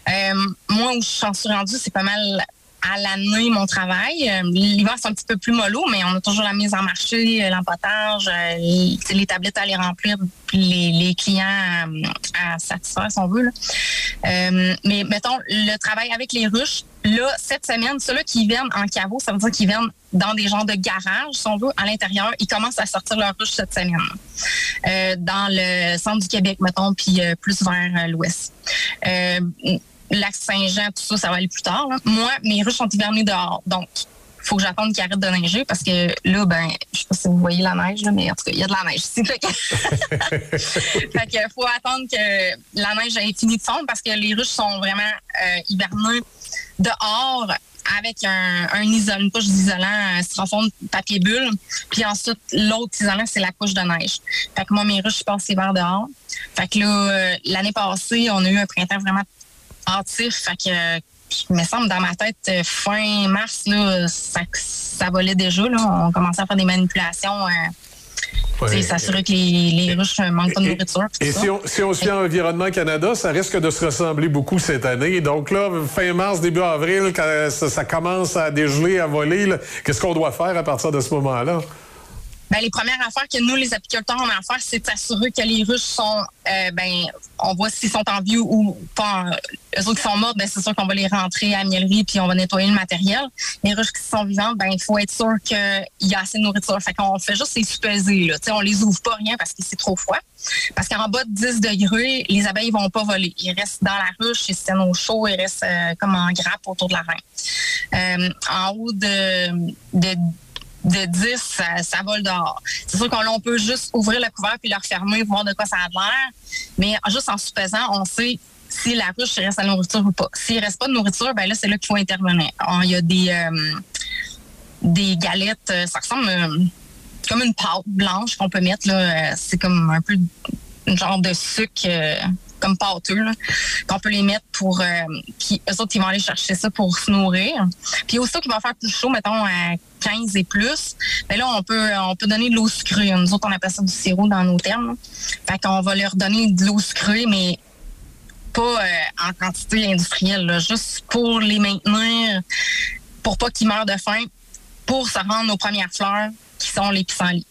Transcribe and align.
Euh, 0.09 0.33
moi, 0.69 0.93
où 0.95 1.01
je 1.01 1.07
suis 1.33 1.49
rendue, 1.49 1.75
c'est 1.77 1.93
pas 1.93 2.03
mal 2.03 2.45
à 2.81 2.97
l'année 2.99 3.49
mon 3.51 3.67
travail. 3.67 4.27
Euh, 4.27 4.41
L'hiver, 4.51 4.95
c'est 4.99 5.07
un 5.07 5.13
petit 5.13 5.25
peu 5.25 5.37
plus 5.37 5.53
mollo, 5.53 5.85
mais 5.91 6.03
on 6.03 6.15
a 6.15 6.21
toujours 6.21 6.43
la 6.43 6.53
mise 6.53 6.73
en 6.73 6.81
marché, 6.81 7.45
euh, 7.45 7.49
l'empotage, 7.49 8.29
les, 8.57 9.25
tablettes 9.27 9.57
à 9.57 9.65
les 9.65 9.75
remplir, 9.75 10.17
puis 10.47 10.57
les, 10.57 11.13
clients 11.15 11.45
à, 11.45 12.57
satisfaire, 12.57 13.11
si 13.11 13.19
on 13.19 13.27
veut. 13.27 13.43
là. 13.43 13.51
Mais 14.83 15.03
mettons, 15.03 15.37
le 15.47 15.77
travail 15.77 16.11
avec 16.11 16.33
les 16.33 16.47
ruches, 16.47 16.83
là, 17.03 17.29
cette 17.37 17.65
semaine, 17.65 17.99
ceux-là 17.99 18.23
qui 18.23 18.47
viennent 18.47 18.69
en 18.75 18.85
caveau, 18.87 19.19
ça 19.19 19.31
veut 19.31 19.37
dire 19.37 19.51
qu'ils 19.51 19.67
viennent 19.67 19.91
dans 20.13 20.34
des 20.34 20.47
genres 20.47 20.65
de 20.65 20.74
garages, 20.74 21.34
si 21.34 21.47
on 21.47 21.58
veut, 21.58 21.71
à 21.78 21.86
l'intérieur. 21.86 22.32
Ils 22.39 22.47
commencent 22.47 22.80
à 22.80 22.86
sortir 22.86 23.17
leurs 23.17 23.36
ruches 23.39 23.52
cette 23.52 23.74
semaine. 23.74 23.97
Euh, 24.88 25.15
dans 25.17 25.47
le 25.50 25.97
centre 25.97 26.19
du 26.19 26.28
Québec, 26.28 26.58
mettons, 26.60 26.93
puis 26.93 27.21
euh, 27.21 27.36
plus 27.36 27.62
vers 27.63 27.91
euh, 27.95 28.08
l'ouest. 28.08 28.54
Euh, 29.08 29.39
Lac 30.12 30.36
Saint-Jean, 30.36 30.88
tout 30.88 31.04
ça, 31.04 31.17
ça 31.17 31.30
va 31.30 31.36
aller 31.36 31.47
plus 31.47 31.62
tard. 31.62 31.88
là. 31.89 31.97
Moi, 32.04 32.32
mes 32.43 32.62
ruches 32.63 32.76
sont 32.76 32.89
hivernées 32.89 33.24
dehors. 33.24 33.62
Donc, 33.65 33.88
il 34.43 34.47
faut 34.47 34.56
que 34.58 34.63
j'attende 34.63 34.93
qu'il 34.93 35.04
arrête 35.04 35.19
de 35.19 35.28
neiger 35.28 35.65
parce 35.65 35.84
que 35.84 36.08
là, 36.26 36.45
ben, 36.45 36.67
je 36.91 37.00
sais 37.00 37.06
pas 37.08 37.15
si 37.15 37.28
vous 37.28 37.38
voyez 37.38 37.62
la 37.62 37.76
neige, 37.76 38.02
là, 38.02 38.12
mais 38.12 38.30
en 38.32 38.36
tout 38.36 38.43
cas, 38.45 38.52
il 38.52 38.58
y 38.58 38.63
a 38.63 38.67
de 38.67 38.74
la 38.74 38.84
neige 38.89 39.02
ici. 39.02 39.24
Fait 39.26 39.39
que 39.39 41.38
faut 41.54 41.65
attendre 41.65 42.06
que 42.12 42.80
la 42.80 42.95
neige 42.95 43.15
ait 43.17 43.34
fini 43.38 43.58
de 43.58 43.62
fondre 43.62 43.86
parce 43.88 44.02
que 44.02 44.10
les 44.12 44.34
ruches 44.34 44.47
sont 44.47 44.80
vraiment 44.80 45.04
euh, 45.43 45.60
hivernées 45.69 46.21
dehors 46.80 47.54
avec 47.99 48.23
un, 48.23 48.67
un 48.73 48.83
isolant, 48.83 49.19
une 49.19 49.31
couche 49.31 49.45
d'isolant, 49.45 49.87
un 50.17 50.21
styrofoam 50.21 50.69
papier 50.91 51.19
bulle. 51.19 51.49
Puis 51.89 52.05
ensuite, 52.05 52.39
l'autre 52.53 52.93
isolant, 52.99 53.25
c'est 53.25 53.39
la 53.39 53.51
couche 53.51 53.73
de 53.73 53.81
neige. 53.81 54.17
Fait 54.55 54.65
que 54.65 54.73
moi, 54.73 54.83
mes 54.83 55.01
ruches, 55.01 55.19
je 55.19 55.23
passe 55.23 55.47
l'hiver 55.47 55.73
dehors. 55.73 56.07
Fait 56.55 56.67
que 56.67 56.79
là, 56.79 56.87
euh, 56.87 57.35
l'année 57.45 57.71
passée, 57.71 58.29
on 58.31 58.43
a 58.43 58.49
eu 58.49 58.57
un 58.57 58.65
printemps 58.65 58.99
vraiment 58.99 59.23
hâtif. 59.87 60.35
Fait 60.35 60.55
que, 60.55 60.69
euh, 60.69 60.99
il 61.49 61.55
me 61.55 61.63
semble, 61.63 61.87
dans 61.87 61.99
ma 62.01 62.13
tête, 62.15 62.35
euh, 62.49 62.61
fin 62.63 63.27
mars, 63.27 63.63
là, 63.65 64.07
ça, 64.07 64.41
ça 64.53 65.09
volait 65.09 65.35
déjà. 65.35 65.63
Là. 65.63 66.05
On 66.07 66.11
commençait 66.11 66.41
à 66.41 66.45
faire 66.45 66.57
des 66.57 66.65
manipulations. 66.65 67.47
S'assurer 68.84 69.23
que 69.23 69.31
les, 69.31 69.95
manquent 69.95 70.53
pas 70.53 70.62
de 70.62 70.67
nourriture. 70.67 71.07
Et 71.19 71.31
si 71.31 71.49
on, 71.49 71.60
si 71.65 71.81
on 71.81 71.93
se 71.93 72.07
à 72.07 72.17
Environnement 72.17 72.69
Canada, 72.69 73.15
ça 73.15 73.31
risque 73.31 73.60
de 73.60 73.69
se 73.71 73.86
ressembler 73.86 74.29
beaucoup 74.29 74.60
cette 74.60 74.86
année. 74.86 75.19
Donc 75.19 75.49
là, 75.49 75.69
fin 75.88 76.13
mars, 76.13 76.41
début 76.41 76.62
avril, 76.62 77.12
quand 77.15 77.49
ça, 77.49 77.69
ça 77.69 77.86
commence 77.86 78.38
à 78.38 78.51
dégeler, 78.51 78.99
à 78.99 79.07
voler, 79.07 79.55
qu'est-ce 79.84 79.99
qu'on 79.99 80.13
doit 80.13 80.31
faire 80.31 80.55
à 80.55 80.63
partir 80.63 80.91
de 80.91 80.99
ce 80.99 81.12
moment-là? 81.15 81.62
Ben, 82.51 82.59
les 82.61 82.69
premières 82.69 82.99
affaires 83.07 83.27
que 83.31 83.41
nous, 83.41 83.55
les 83.55 83.73
apiculteurs, 83.73 84.17
on 84.19 84.27
a 84.29 84.33
à 84.33 84.41
faire, 84.41 84.57
c'est 84.59 84.79
de 84.79 84.85
s'assurer 84.85 85.31
que 85.31 85.41
les 85.41 85.63
ruches 85.63 85.79
sont, 85.81 86.21
euh, 86.49 86.71
ben, 86.73 87.05
on 87.39 87.55
voit 87.55 87.69
s'ils 87.69 87.89
sont 87.89 88.03
en 88.09 88.21
vie 88.21 88.37
ou 88.37 88.77
pas. 88.93 89.23
en- 89.23 89.31
Eux 89.79 89.87
autres 89.87 89.95
qui 90.01 90.03
sont 90.03 90.17
morts, 90.17 90.33
ben, 90.35 90.47
c'est 90.53 90.61
sûr 90.61 90.75
qu'on 90.75 90.85
va 90.85 90.93
les 90.93 91.07
rentrer 91.07 91.55
à 91.55 91.59
la 91.59 91.63
miellerie 91.63 92.03
puis 92.03 92.19
on 92.19 92.27
va 92.27 92.35
nettoyer 92.35 92.67
le 92.67 92.73
matériel. 92.73 93.21
Les 93.63 93.73
ruches 93.73 93.93
qui 93.93 94.03
sont 94.03 94.25
vivantes, 94.25 94.57
ben, 94.57 94.67
il 94.69 94.83
faut 94.83 94.97
être 94.99 95.11
sûr 95.11 95.31
qu'il 95.45 95.57
y 96.01 96.13
a 96.13 96.19
assez 96.19 96.39
de 96.39 96.43
nourriture. 96.43 96.77
Fait 96.81 96.93
qu'on 96.93 97.17
fait 97.19 97.35
juste 97.37 97.55
les 97.55 97.63
supposer, 97.63 98.26
là. 98.26 98.38
Tu 98.38 98.45
sais, 98.47 98.51
on 98.51 98.59
les 98.59 98.84
ouvre 98.84 99.01
pas 99.01 99.15
rien 99.15 99.36
parce 99.38 99.51
que 99.53 99.63
c'est 99.65 99.78
trop 99.78 99.95
froid. 99.95 100.17
Parce 100.76 100.89
qu'en 100.89 101.07
bas 101.07 101.23
de 101.23 101.30
10 101.34 101.61
degrés, 101.61 102.26
les 102.28 102.45
abeilles 102.47 102.71
vont 102.71 102.89
pas 102.89 103.03
voler. 103.05 103.34
Ils 103.38 103.53
restent 103.57 103.82
dans 103.84 103.93
la 103.93 104.09
ruche, 104.19 104.43
ils 104.49 104.55
se 104.55 104.65
tiennent 104.65 104.80
au 104.80 104.93
chaud, 104.93 105.26
ils 105.28 105.36
restent 105.36 105.63
euh, 105.63 105.93
comme 105.99 106.15
en 106.15 106.32
grappe 106.34 106.67
autour 106.67 106.89
de 106.89 106.93
la 106.95 107.03
reine. 107.03 108.30
Euh, 108.30 108.34
en 108.51 108.71
haut 108.76 108.91
de, 108.91 109.71
de 109.93 110.15
de 110.84 111.05
10, 111.05 111.38
ça, 111.84 112.01
vole 112.03 112.23
dehors. 112.23 112.61
C'est 112.88 112.97
sûr 112.97 113.09
qu'on 113.09 113.39
peut 113.39 113.57
juste 113.57 113.91
ouvrir 113.93 114.19
le 114.19 114.29
couvert 114.32 114.57
puis 114.59 114.69
le 114.69 114.75
refermer, 114.75 115.23
voir 115.23 115.43
de 115.43 115.53
quoi 115.53 115.65
ça 115.65 115.77
a 115.77 115.89
l'air. 115.89 116.29
Mais 116.77 116.95
juste 117.09 117.29
en 117.29 117.38
sous-pesant, 117.38 117.99
on 117.99 118.05
sait 118.05 118.39
si 118.71 118.95
la 118.95 119.11
ruche 119.17 119.36
reste 119.36 119.59
à 119.59 119.63
la 119.63 119.69
nourriture 119.69 120.03
ou 120.05 120.11
pas. 120.11 120.29
S'il 120.34 120.59
reste 120.59 120.79
pas 120.79 120.88
de 120.88 120.93
nourriture, 120.93 121.34
ben 121.36 121.47
là, 121.47 121.55
c'est 121.55 121.67
là 121.67 121.77
qu'il 121.77 121.88
faut 121.88 121.97
intervenir. 121.97 122.49
Il 122.84 122.89
y 122.89 122.95
a 122.95 123.01
des, 123.01 123.29
euh, 123.29 123.79
des 124.82 125.17
galettes, 125.17 125.69
euh, 125.69 125.86
ça 125.86 125.99
ressemble 125.99 126.27
euh, 126.29 126.65
comme 127.29 127.41
une 127.43 127.53
pâte 127.53 127.84
blanche 127.86 128.38
qu'on 128.38 128.49
peut 128.49 128.61
mettre. 128.61 128.88
C'est 129.36 129.57
comme 129.57 129.89
un 129.89 130.01
peu 130.01 130.15
un 130.88 130.95
genre 130.95 131.19
de 131.19 131.34
sucre. 131.34 131.88
comme 132.59 132.77
pâteux, 132.77 133.25
qu'on 133.88 133.99
peut 133.99 134.09
les 134.09 134.21
mettre 134.21 134.45
pour... 134.51 134.84
Puis 135.39 135.61
eux 135.67 135.82
autres, 135.82 135.95
ils 135.95 135.99
vont 135.99 136.07
aller 136.07 136.19
chercher 136.19 136.53
ça 136.53 136.69
pour 136.69 136.97
se 136.97 137.09
nourrir. 137.09 137.53
Puis 138.07 138.19
aussitôt 138.19 138.39
qu'ils 138.39 138.51
vont 138.51 138.59
faire 138.59 138.75
plus 138.75 138.89
chaud, 138.89 139.09
mettons 139.09 139.34
à 139.34 139.75
15 140.02 140.36
et 140.36 140.43
plus, 140.43 140.95
ben 141.30 141.38
là, 141.38 141.47
on 141.56 141.64
peut, 141.64 141.89
on 142.10 142.16
peut 142.16 142.28
donner 142.28 142.49
de 142.49 142.56
l'eau 142.56 142.68
sucrée. 142.68 143.12
Nous 143.12 143.34
autres, 143.34 143.47
on 143.47 143.52
appelle 143.52 143.72
ça 143.72 143.82
du 143.82 143.93
sirop 143.93 144.28
dans 144.28 144.43
nos 144.43 144.58
termes. 144.58 144.95
Fait 145.47 145.60
qu'on 145.62 145.82
va 145.82 145.95
leur 145.95 146.16
donner 146.16 146.52
de 146.52 146.66
l'eau 146.66 146.80
sucrée, 146.80 147.26
mais 147.28 147.60
pas 148.54 148.84
euh, 148.84 149.28
en 149.30 149.34
quantité 149.34 149.91
industrielle, 149.91 150.60
juste 150.60 151.06
pour 151.10 151.39
les 151.39 151.60
maintenir, 151.60 152.41
pour 153.24 153.38
pas 153.38 153.49
qu'ils 153.49 153.68
meurent 153.68 153.86
de 153.86 153.97
faim, 153.97 154.24
pour 154.86 155.08
se 155.08 155.20
rendre 155.20 155.54
aux 155.54 155.58
premières 155.58 155.91
fleurs 155.93 156.30
qui 156.60 156.70
sont 156.70 156.89
les 156.89 157.04
pissenlits 157.04 157.45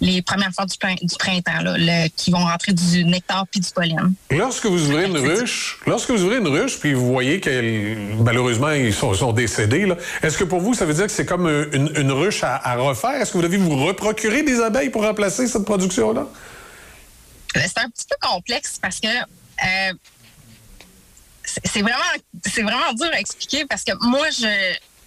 les 0.00 0.22
premières 0.22 0.52
fleurs 0.52 0.66
du, 0.66 0.76
printemps, 1.18 1.62
là, 1.62 2.08
qui 2.16 2.30
vont 2.30 2.44
rentrer 2.44 2.72
du 2.72 3.04
nectar 3.04 3.46
puis 3.50 3.60
du 3.60 3.70
pollen. 3.70 4.14
Lorsque 4.30 4.66
vous 4.66 4.90
ouvrez 4.90 5.06
une 5.06 5.16
ruche, 5.16 5.78
lorsque 5.86 6.10
vous 6.10 6.22
ouvrez 6.22 6.38
une 6.38 6.48
ruche, 6.48 6.78
puis 6.78 6.94
vous 6.94 7.06
voyez 7.06 7.40
que 7.40 8.22
malheureusement 8.22 8.70
ils 8.70 8.94
sont, 8.94 9.32
décédés, 9.32 9.92
est-ce 10.22 10.36
que 10.36 10.44
pour 10.44 10.60
vous 10.60 10.74
ça 10.74 10.84
veut 10.84 10.94
dire 10.94 11.06
que 11.06 11.12
c'est 11.12 11.26
comme 11.26 11.46
une, 11.46 12.12
ruche 12.12 12.42
à, 12.42 12.74
refaire? 12.76 13.20
Est-ce 13.20 13.32
que 13.32 13.38
vous 13.38 13.42
devez 13.42 13.56
vous 13.56 13.84
reprocurer 13.84 14.42
des 14.42 14.60
abeilles 14.60 14.90
pour 14.90 15.02
remplacer 15.02 15.46
cette 15.46 15.64
production-là? 15.64 16.26
Euh, 17.56 17.60
C'est 17.60 17.78
un 17.78 17.88
petit 17.88 18.06
peu 18.08 18.16
complexe 18.20 18.78
parce 18.80 19.00
que 19.00 19.08
euh, 19.08 19.92
c'est 21.44 21.82
vraiment, 21.82 21.98
c'est 22.44 22.62
vraiment 22.62 22.92
dur 22.94 23.08
à 23.12 23.20
expliquer 23.20 23.64
parce 23.66 23.84
que 23.84 23.92
moi, 24.00 24.26
je, 24.30 24.46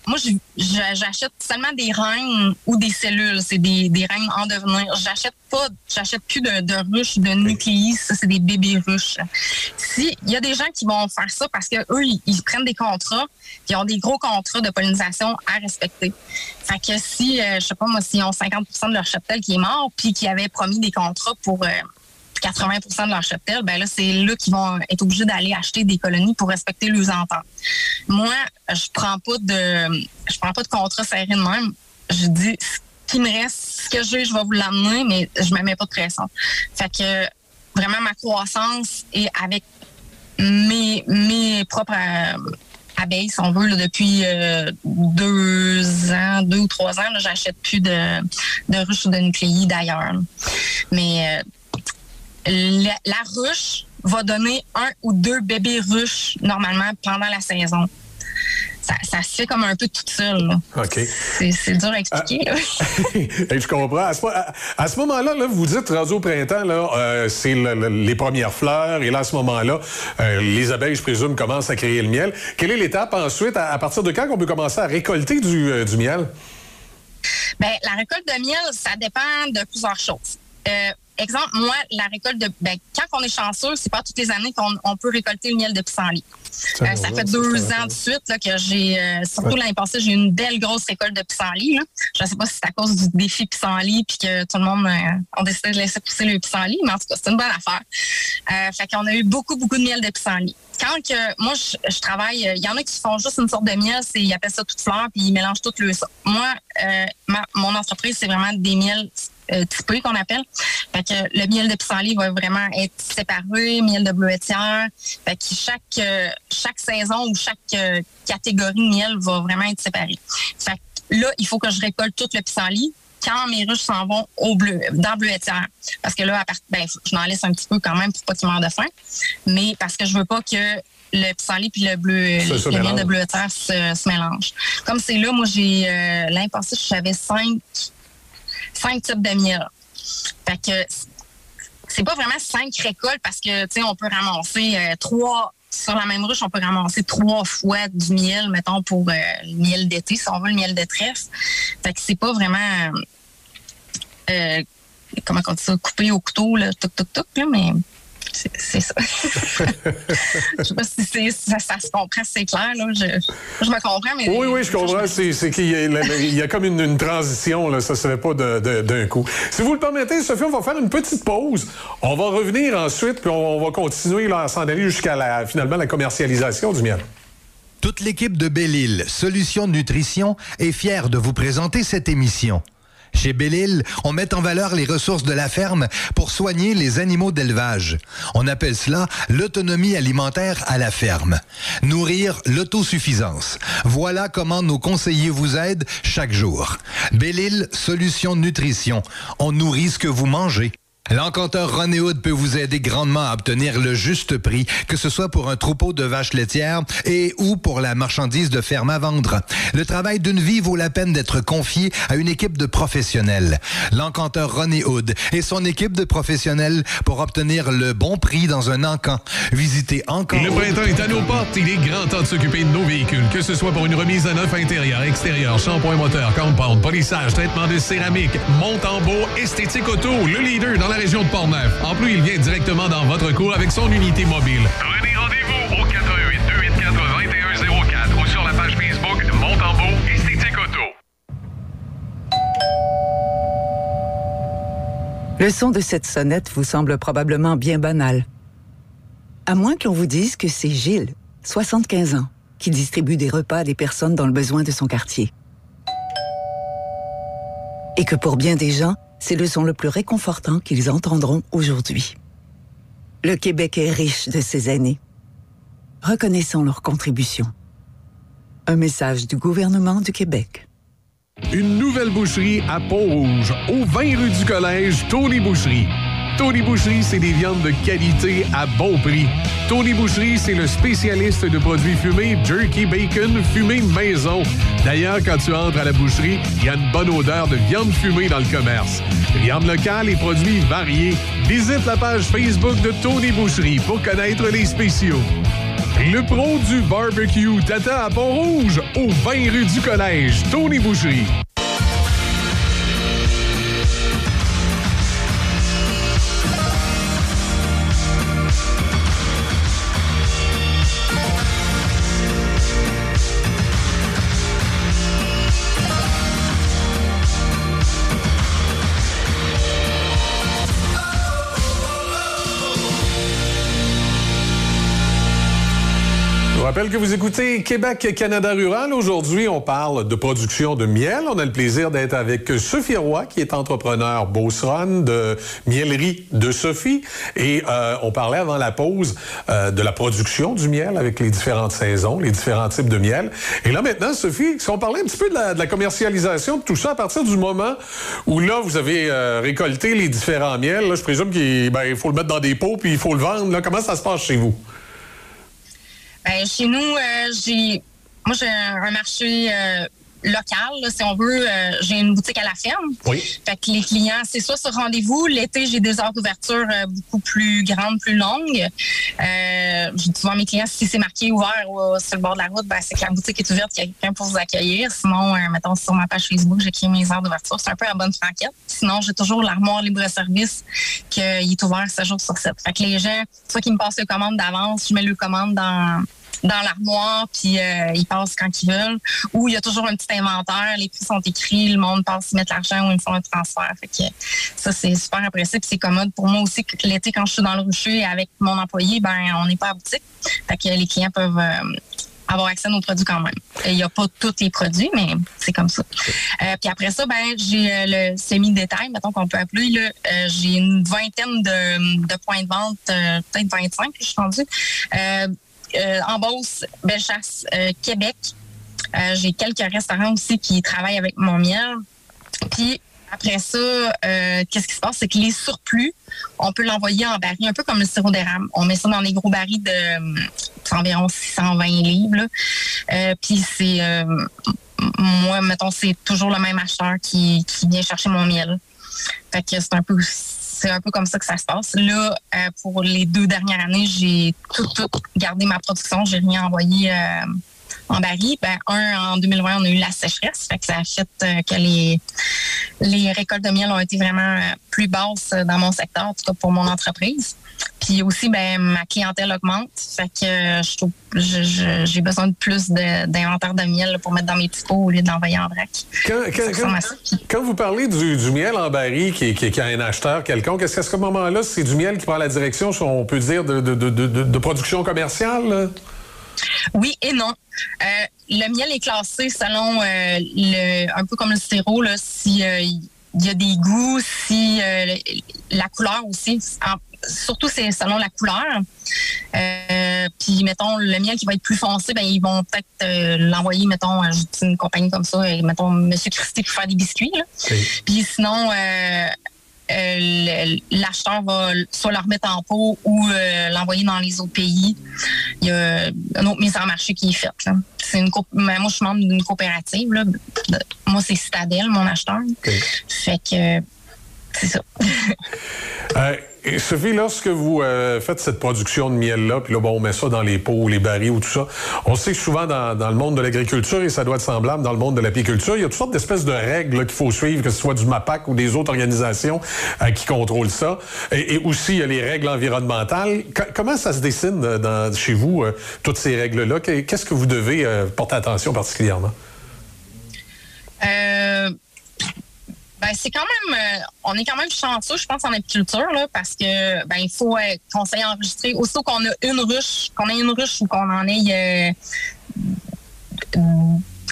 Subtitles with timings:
[0.08, 0.18] moi,
[0.58, 3.42] j'achète seulement des reines ou des cellules.
[3.42, 4.94] C'est des, des reines en devenir.
[4.96, 7.94] J'achète pas, j'achète plus de, de ruches, de nucléis.
[7.94, 9.18] Ça, c'est des bébés ruches.
[9.78, 12.66] Si, il y a des gens qui vont faire ça parce que eux, ils, prennent
[12.66, 13.26] des contrats,
[13.70, 16.14] ils ont des gros contrats de pollinisation à respecter.
[16.64, 19.56] Fait que si, euh, je sais pas moi, s'ils ont 50 de leur cheptel qui
[19.56, 21.70] est mort, puis qui avaient promis des contrats pour euh,
[22.46, 25.98] 80% de leur cheptel, ben là, c'est là qu'ils vont être obligés d'aller acheter des
[25.98, 27.46] colonies pour respecter leurs ententes.
[28.08, 28.34] Moi,
[28.70, 31.74] je prends pas de je prends pas de contrat serré de même.
[32.10, 35.54] Je dis ce qui me reste, ce que j'ai, je vais vous l'amener, mais je
[35.54, 36.24] me mets pas de pression.
[36.76, 37.26] Fait que
[37.76, 39.64] vraiment ma croissance est avec
[40.40, 42.52] mes, mes propres euh,
[42.98, 48.22] abeilles, si on veut, depuis euh, deux ans, deux ou trois ans, j'achète plus de,
[48.70, 50.14] de ruches ou de nucléi d'ailleurs.
[50.92, 51.44] Mais euh,
[52.48, 57.88] la, ruche va donner un ou deux bébés ruches normalement pendant la saison.
[58.82, 60.58] Ça, se fait comme un peu tout seul.
[60.76, 61.00] OK.
[61.40, 62.48] C'est dur à expliquer.
[62.48, 62.56] Ah.
[63.16, 64.06] je comprends.
[64.78, 66.64] À ce, moment-là, là, vous dites, rendu au printemps,
[66.96, 69.02] euh, c'est les premières fleurs.
[69.02, 69.80] Et là, à ce moment-là,
[70.20, 72.32] euh, les abeilles, je présume, commencent à créer le miel.
[72.58, 73.58] Quelle est l'étape ensuite?
[73.58, 76.28] À, partir de quand on peut commencer à récolter du, euh, miel?
[77.60, 80.38] Bien, la récolte de miel, ça dépend de plusieurs choses
[81.18, 82.50] exemple, moi, la récolte de.
[82.62, 85.74] Ben, quand on est chanceux, c'est pas toutes les années qu'on peut récolter le miel
[85.74, 86.24] de pissenlit.
[86.52, 90.00] Ça, euh, ça fait deux ans de suite là, que j'ai, euh, surtout l'année passée,
[90.00, 91.76] j'ai eu une belle grosse récolte de pissenlit.
[91.76, 91.82] Là.
[92.18, 94.64] Je ne sais pas si c'est à cause du défi pissenlit puis que tout le
[94.64, 97.38] monde euh, a décidé de laisser pousser le pissenlit, mais en tout cas, c'est une
[97.38, 97.82] bonne affaire.
[98.52, 100.56] Euh, fait qu'on a eu beaucoup, beaucoup de miel de pissenlit.
[100.80, 103.74] Quand que moi, je, travaille, il y en a qui font juste une sorte de
[103.74, 105.92] miel, c'est, ils appellent ça toute fleur, puis ils mélangent tout le
[106.26, 106.54] Moi,
[107.56, 109.35] mon entreprise, c'est vraiment des miels euh,
[109.70, 110.44] typé qu'on appelle.
[110.94, 114.88] Fait que le miel de pissenlit va vraiment être séparé, miel de bleuetière.
[115.26, 119.82] Fait que chaque euh, chaque saison ou chaque euh, catégorie de miel va vraiment être
[119.82, 120.20] séparée.
[120.60, 122.94] Fait que là, il faut que je récolte tout le pissenlit
[123.24, 125.68] quand mes ruches s'en vont au bleu, dans bleuetière.
[126.02, 128.24] Parce que là, à part, ben, je m'en laisse un petit peu quand même pour
[128.24, 128.86] pas qu'ils meurent de faim.
[129.48, 130.82] Mais parce que je veux pas que
[131.14, 134.54] le pissenlit puis le bleu, le miel de bleuetière se, se mélangent.
[134.86, 137.60] Comme c'est là, moi, j'ai, euh, l'année passée, j'avais cinq
[138.86, 139.68] cinq types de miel.
[140.48, 140.94] Fait que
[141.88, 145.96] c'est pas vraiment cinq récoltes parce que, tu sais, on peut ramasser euh, trois sur
[145.96, 149.14] la même ruche, on peut ramasser trois fois du miel, mettons, pour euh,
[149.44, 151.24] le miel d'été, si on veut le miel de trèfle.
[151.84, 152.92] Fait que c'est pas vraiment,
[154.30, 154.64] euh,
[155.26, 157.72] comment on dit ça, coupé au couteau, là, toc, toc, toc, là, mais
[158.32, 158.94] c'est ça.
[160.58, 162.72] je sais pas si ça, se comprend, c'est clair.
[162.76, 162.86] Là.
[162.94, 164.30] Je, me comprends, mais.
[164.30, 165.08] Oui, oui, je comprends.
[165.08, 167.82] C'est qu'il y, a comme une, transition, là.
[167.82, 169.26] ça ne se fait pas d'un coup.
[169.52, 171.68] Si vous le permettez, Sophie, on va faire une petite pause.
[172.02, 175.78] On va revenir ensuite, puis on, va continuer là, à s'en aller jusqu'à la, finalement
[175.78, 177.00] la commercialisation du miel.
[177.82, 182.62] Toute l'équipe de Belle-Île, Solutions Nutrition, est fière de vous présenter cette émission.
[183.16, 187.32] Chez Belle-Île, on met en valeur les ressources de la ferme pour soigner les animaux
[187.32, 187.98] d'élevage.
[188.36, 191.40] On appelle cela l'autonomie alimentaire à la ferme.
[191.82, 193.58] Nourrir l'autosuffisance.
[193.86, 196.78] Voilà comment nos conseillers vous aident chaque jour.
[197.14, 199.02] Belle-Île, solution nutrition.
[199.40, 200.72] On nourrit ce que vous mangez.
[201.12, 205.30] L'encanteur René Hood peut vous aider grandement à obtenir le juste prix, que ce soit
[205.30, 209.42] pour un troupeau de vaches laitières et ou pour la marchandise de ferme à vendre.
[209.76, 213.60] Le travail d'une vie vaut la peine d'être confié à une équipe de professionnels.
[213.92, 218.84] L'encanteur René Hood et son équipe de professionnels pour obtenir le bon prix dans un
[218.84, 219.20] encan.
[219.54, 220.42] Visitez encore.
[220.42, 221.56] Le printemps est à nos portes.
[221.56, 224.26] Il est grand temps de s'occuper de nos véhicules, que ce soit pour une remise
[224.26, 229.88] à neuf intérieur, extérieur, shampoing moteur, compound, polissage, traitement de céramique, monte en beau, esthétique
[229.88, 231.84] auto, le leader dans la région de Portneuf.
[231.84, 234.62] En plus, il vient directement dans votre cour avec son unité mobile.
[234.80, 236.40] Prenez rendez-vous au 88
[236.72, 237.20] 284
[237.60, 240.80] 2104 ou sur la page Facebook Montembeau Esthétique Auto.
[245.40, 248.26] Le son de cette sonnette vous semble probablement bien banal.
[249.46, 252.28] À moins que l'on vous dise que c'est Gilles, 75 ans,
[252.58, 255.32] qui distribue des repas à des personnes dans le besoin de son quartier.
[257.98, 262.16] Et que pour bien des gens, c'est le son le plus réconfortant qu'ils entendront aujourd'hui.
[263.24, 265.00] Le Québec est riche de ces années.
[266.02, 267.46] Reconnaissons leur contribution.
[268.68, 270.68] Un message du gouvernement du Québec.
[271.52, 275.88] Une nouvelle boucherie à Pont-Rouge, au 20 rue du Collège, Tony Boucherie.
[276.38, 279.28] Tony Boucherie, c'est des viandes de qualité à bon prix.
[279.70, 284.44] Tony Boucherie, c'est le spécialiste de produits fumés, jerky, bacon, fumé maison.
[284.84, 287.92] D'ailleurs, quand tu entres à la boucherie, il y a une bonne odeur de viande
[287.92, 289.02] fumée dans le commerce.
[289.42, 291.16] Viande locale et produits variés.
[291.48, 295.22] Visite la page Facebook de Tony Boucherie pour connaître les spéciaux.
[296.12, 301.26] Le pro du barbecue Tata à Pont-Rouge, au 20 rue du Collège, Tony Boucherie.
[326.66, 328.92] Rappelle que vous écoutez Québec Canada Rural.
[328.92, 331.26] Aujourd'hui, on parle de production de miel.
[331.30, 335.38] On a le plaisir d'être avec Sophie Roy, qui est entrepreneur Beauceron de
[335.68, 337.04] Mielerie de Sophie.
[337.36, 339.14] Et euh, on parlait avant la pause
[339.48, 343.30] euh, de la production du miel avec les différentes saisons, les différents types de miel.
[343.64, 346.76] Et là maintenant, Sophie, si on parlait un petit peu de la, commercialisation de tout
[346.76, 347.76] ça à partir du moment
[348.26, 352.10] où là, vous avez euh, récolté les différents miels, là, je présume qu'il ben, faut
[352.10, 353.52] le mettre dans des pots puis il faut le vendre.
[353.52, 353.62] Là.
[353.62, 354.56] Comment ça se passe chez vous?
[356.26, 357.84] Ben, chez nous, euh, j'ai
[358.26, 359.54] moi j'ai un marché
[360.26, 361.48] euh, local, là, si on veut.
[361.48, 362.86] Euh, j'ai une boutique à la ferme.
[363.06, 363.22] Oui.
[363.46, 365.28] Fait que les clients, c'est soit sur rendez-vous.
[365.28, 368.68] L'été, j'ai des heures d'ouverture euh, beaucoup plus grandes, plus longues.
[369.20, 372.34] Euh, je dis souvent à mes clients, si c'est marqué ouvert ou sur le bord
[372.34, 374.28] de la route, ben, c'est que la boutique est ouverte, qu'il y a quelqu'un pour
[374.28, 374.92] vous accueillir.
[374.92, 377.60] Sinon, euh, mettons, sur ma page Facebook, j'écris mes heures d'ouverture.
[377.60, 378.54] C'est un peu à bonne franquette.
[378.68, 380.64] Sinon, j'ai toujours l'armoire libre-service
[381.10, 382.54] qu'il est ouvert 7 jours sur 7.
[382.66, 385.54] Fait que les gens, soit qu'ils me passent le commande d'avance, je mets le commande
[385.54, 386.04] dans
[386.44, 389.00] dans l'armoire, puis euh, ils passent quand ils veulent.
[389.34, 392.32] Ou il y a toujours un petit inventaire, les prix sont écrits, le monde passe,
[392.32, 393.72] ils mettent l'argent ou ils font un transfert.
[393.80, 394.14] Fait que
[394.56, 397.56] ça, c'est super apprécié, puis c'est commode pour moi aussi l'été, quand je suis dans
[397.56, 400.04] le rucher avec mon employé, ben on n'est pas à boutique.
[400.48, 401.76] Fait que les clients peuvent euh,
[402.28, 403.34] avoir accès à nos produits quand même.
[403.66, 405.84] Il n'y a pas tous les produits, mais c'est comme ça.
[406.42, 409.70] Euh, puis après ça, ben j'ai euh, le semi-détail, mettons qu'on peut appeler.
[409.70, 409.82] là.
[409.82, 414.46] Euh, j'ai une vingtaine de, de points de vente, euh, peut-être 25, je suis rendue.
[415.76, 418.16] Euh, en Beauce, Bellechasse, euh, Québec.
[418.96, 421.76] Euh, j'ai quelques restaurants aussi qui travaillent avec mon miel.
[422.52, 422.80] Puis
[423.12, 423.58] après ça,
[424.02, 424.98] qu'est-ce qui se passe?
[424.98, 425.94] C'est que les surplus,
[426.38, 428.48] on peut l'envoyer en baril, un peu comme le sirop d'érable.
[428.54, 432.28] On met ça dans des gros barils de environ 620 livres.
[433.22, 434.06] Puis c'est,
[434.98, 438.60] moi, mettons, c'est toujours le même acheteur qui, qui vient chercher mon miel.
[439.32, 439.98] Fait que c'est un peu
[440.56, 441.74] c'est un peu comme ça que ça se passe.
[441.76, 444.88] Là, euh, pour les deux dernières années, j'ai tout, tout
[445.18, 446.06] gardé ma production.
[446.06, 447.26] J'ai rien envoyé euh,
[447.90, 448.38] en baril.
[448.42, 450.48] Ben, un, en 2020, on a eu la sécheresse.
[450.50, 452.00] Fait que ça a fait euh, que les,
[452.80, 454.40] les récoltes de miel ont été vraiment
[454.72, 457.36] plus basses dans mon secteur, en tout cas pour mon entreprise.
[457.80, 459.70] Puis aussi, ben, ma clientèle augmente.
[459.76, 464.50] Fait que euh, j'ai besoin de plus d'inventaire de, miel là, pour mettre dans mes
[464.50, 465.70] petits pots au lieu de l'envoyer en vrac.
[467.30, 470.64] Quand, vous parlez du, du miel en baril qui, qui, qui a un acheteur quelconque,
[470.64, 474.38] est-ce qu'à ce moment-là, c'est du miel qui prend la direction, on peut dire, de,
[474.40, 475.48] production commerciale?
[475.48, 475.68] là?
[476.74, 477.34] Oui et non.
[477.82, 477.86] Euh,
[478.30, 482.44] le miel est classé selon euh, le, un peu comme le sirop, là, si
[483.18, 484.96] il y a des goûts, si euh,
[485.52, 486.40] la couleur aussi.
[486.66, 486.76] En-
[487.08, 488.62] surtout c'est selon la couleur.
[489.36, 493.18] Euh, puis mettons le miel qui va être plus foncé, ben ils vont peut-être euh,
[493.18, 494.10] l'envoyer, mettons, à
[494.42, 497.12] une compagnie comme ça, et, mettons Monsieur Christie pour faire des biscuits.
[497.14, 497.24] là.
[497.86, 499.08] Puis sinon, euh,
[499.72, 504.76] euh, l'acheteur va soit le remettre en pot ou euh, l'envoyer dans les autres pays.
[505.42, 507.46] Il y a une autre mise en marché qui est faite.
[507.46, 507.54] là.
[507.84, 509.92] C'est une mais moi, je suis membre d'une coopérative.
[509.92, 510.04] Là.
[510.88, 512.20] Moi, c'est Citadel, mon acheteur.
[512.88, 513.62] Fait que
[514.34, 514.62] c'est ça.
[515.96, 516.18] Euh,
[516.60, 520.10] Sophie, lorsque vous euh, faites cette production de miel-là, puis là, bon, on met ça
[520.10, 521.48] dans les pots, les barils ou tout ça,
[521.86, 524.72] on sait que souvent dans, le monde de l'agriculture, et ça doit être semblable dans
[524.72, 527.44] le monde de l'apiculture, il y a toutes sortes d'espèces de règles qu'il faut suivre,
[527.44, 529.42] que ce soit du MAPAC ou des autres organisations
[529.82, 530.80] euh, qui contrôlent ça.
[531.12, 533.24] Et, aussi, il y a les règles environnementales.
[533.36, 535.46] Co- comment ça se dessine euh, dans, chez vous,
[535.84, 536.60] toutes ces règles-là?
[536.60, 537.66] Que- Qu'est-ce que vous devez
[537.96, 539.12] porter attention particulièrement?
[542.86, 546.08] Ben, c'est quand même, euh, on est quand même chanceux, je pense, en apiculture, là,
[546.14, 547.42] parce que ben il faut euh,
[547.74, 548.54] qu'on s'aille enregistrer.
[548.54, 551.74] Aussitôt qu'on a une ruche, qu'on ait une ruche ou qu'on en ait
[553.36, 553.40] euh,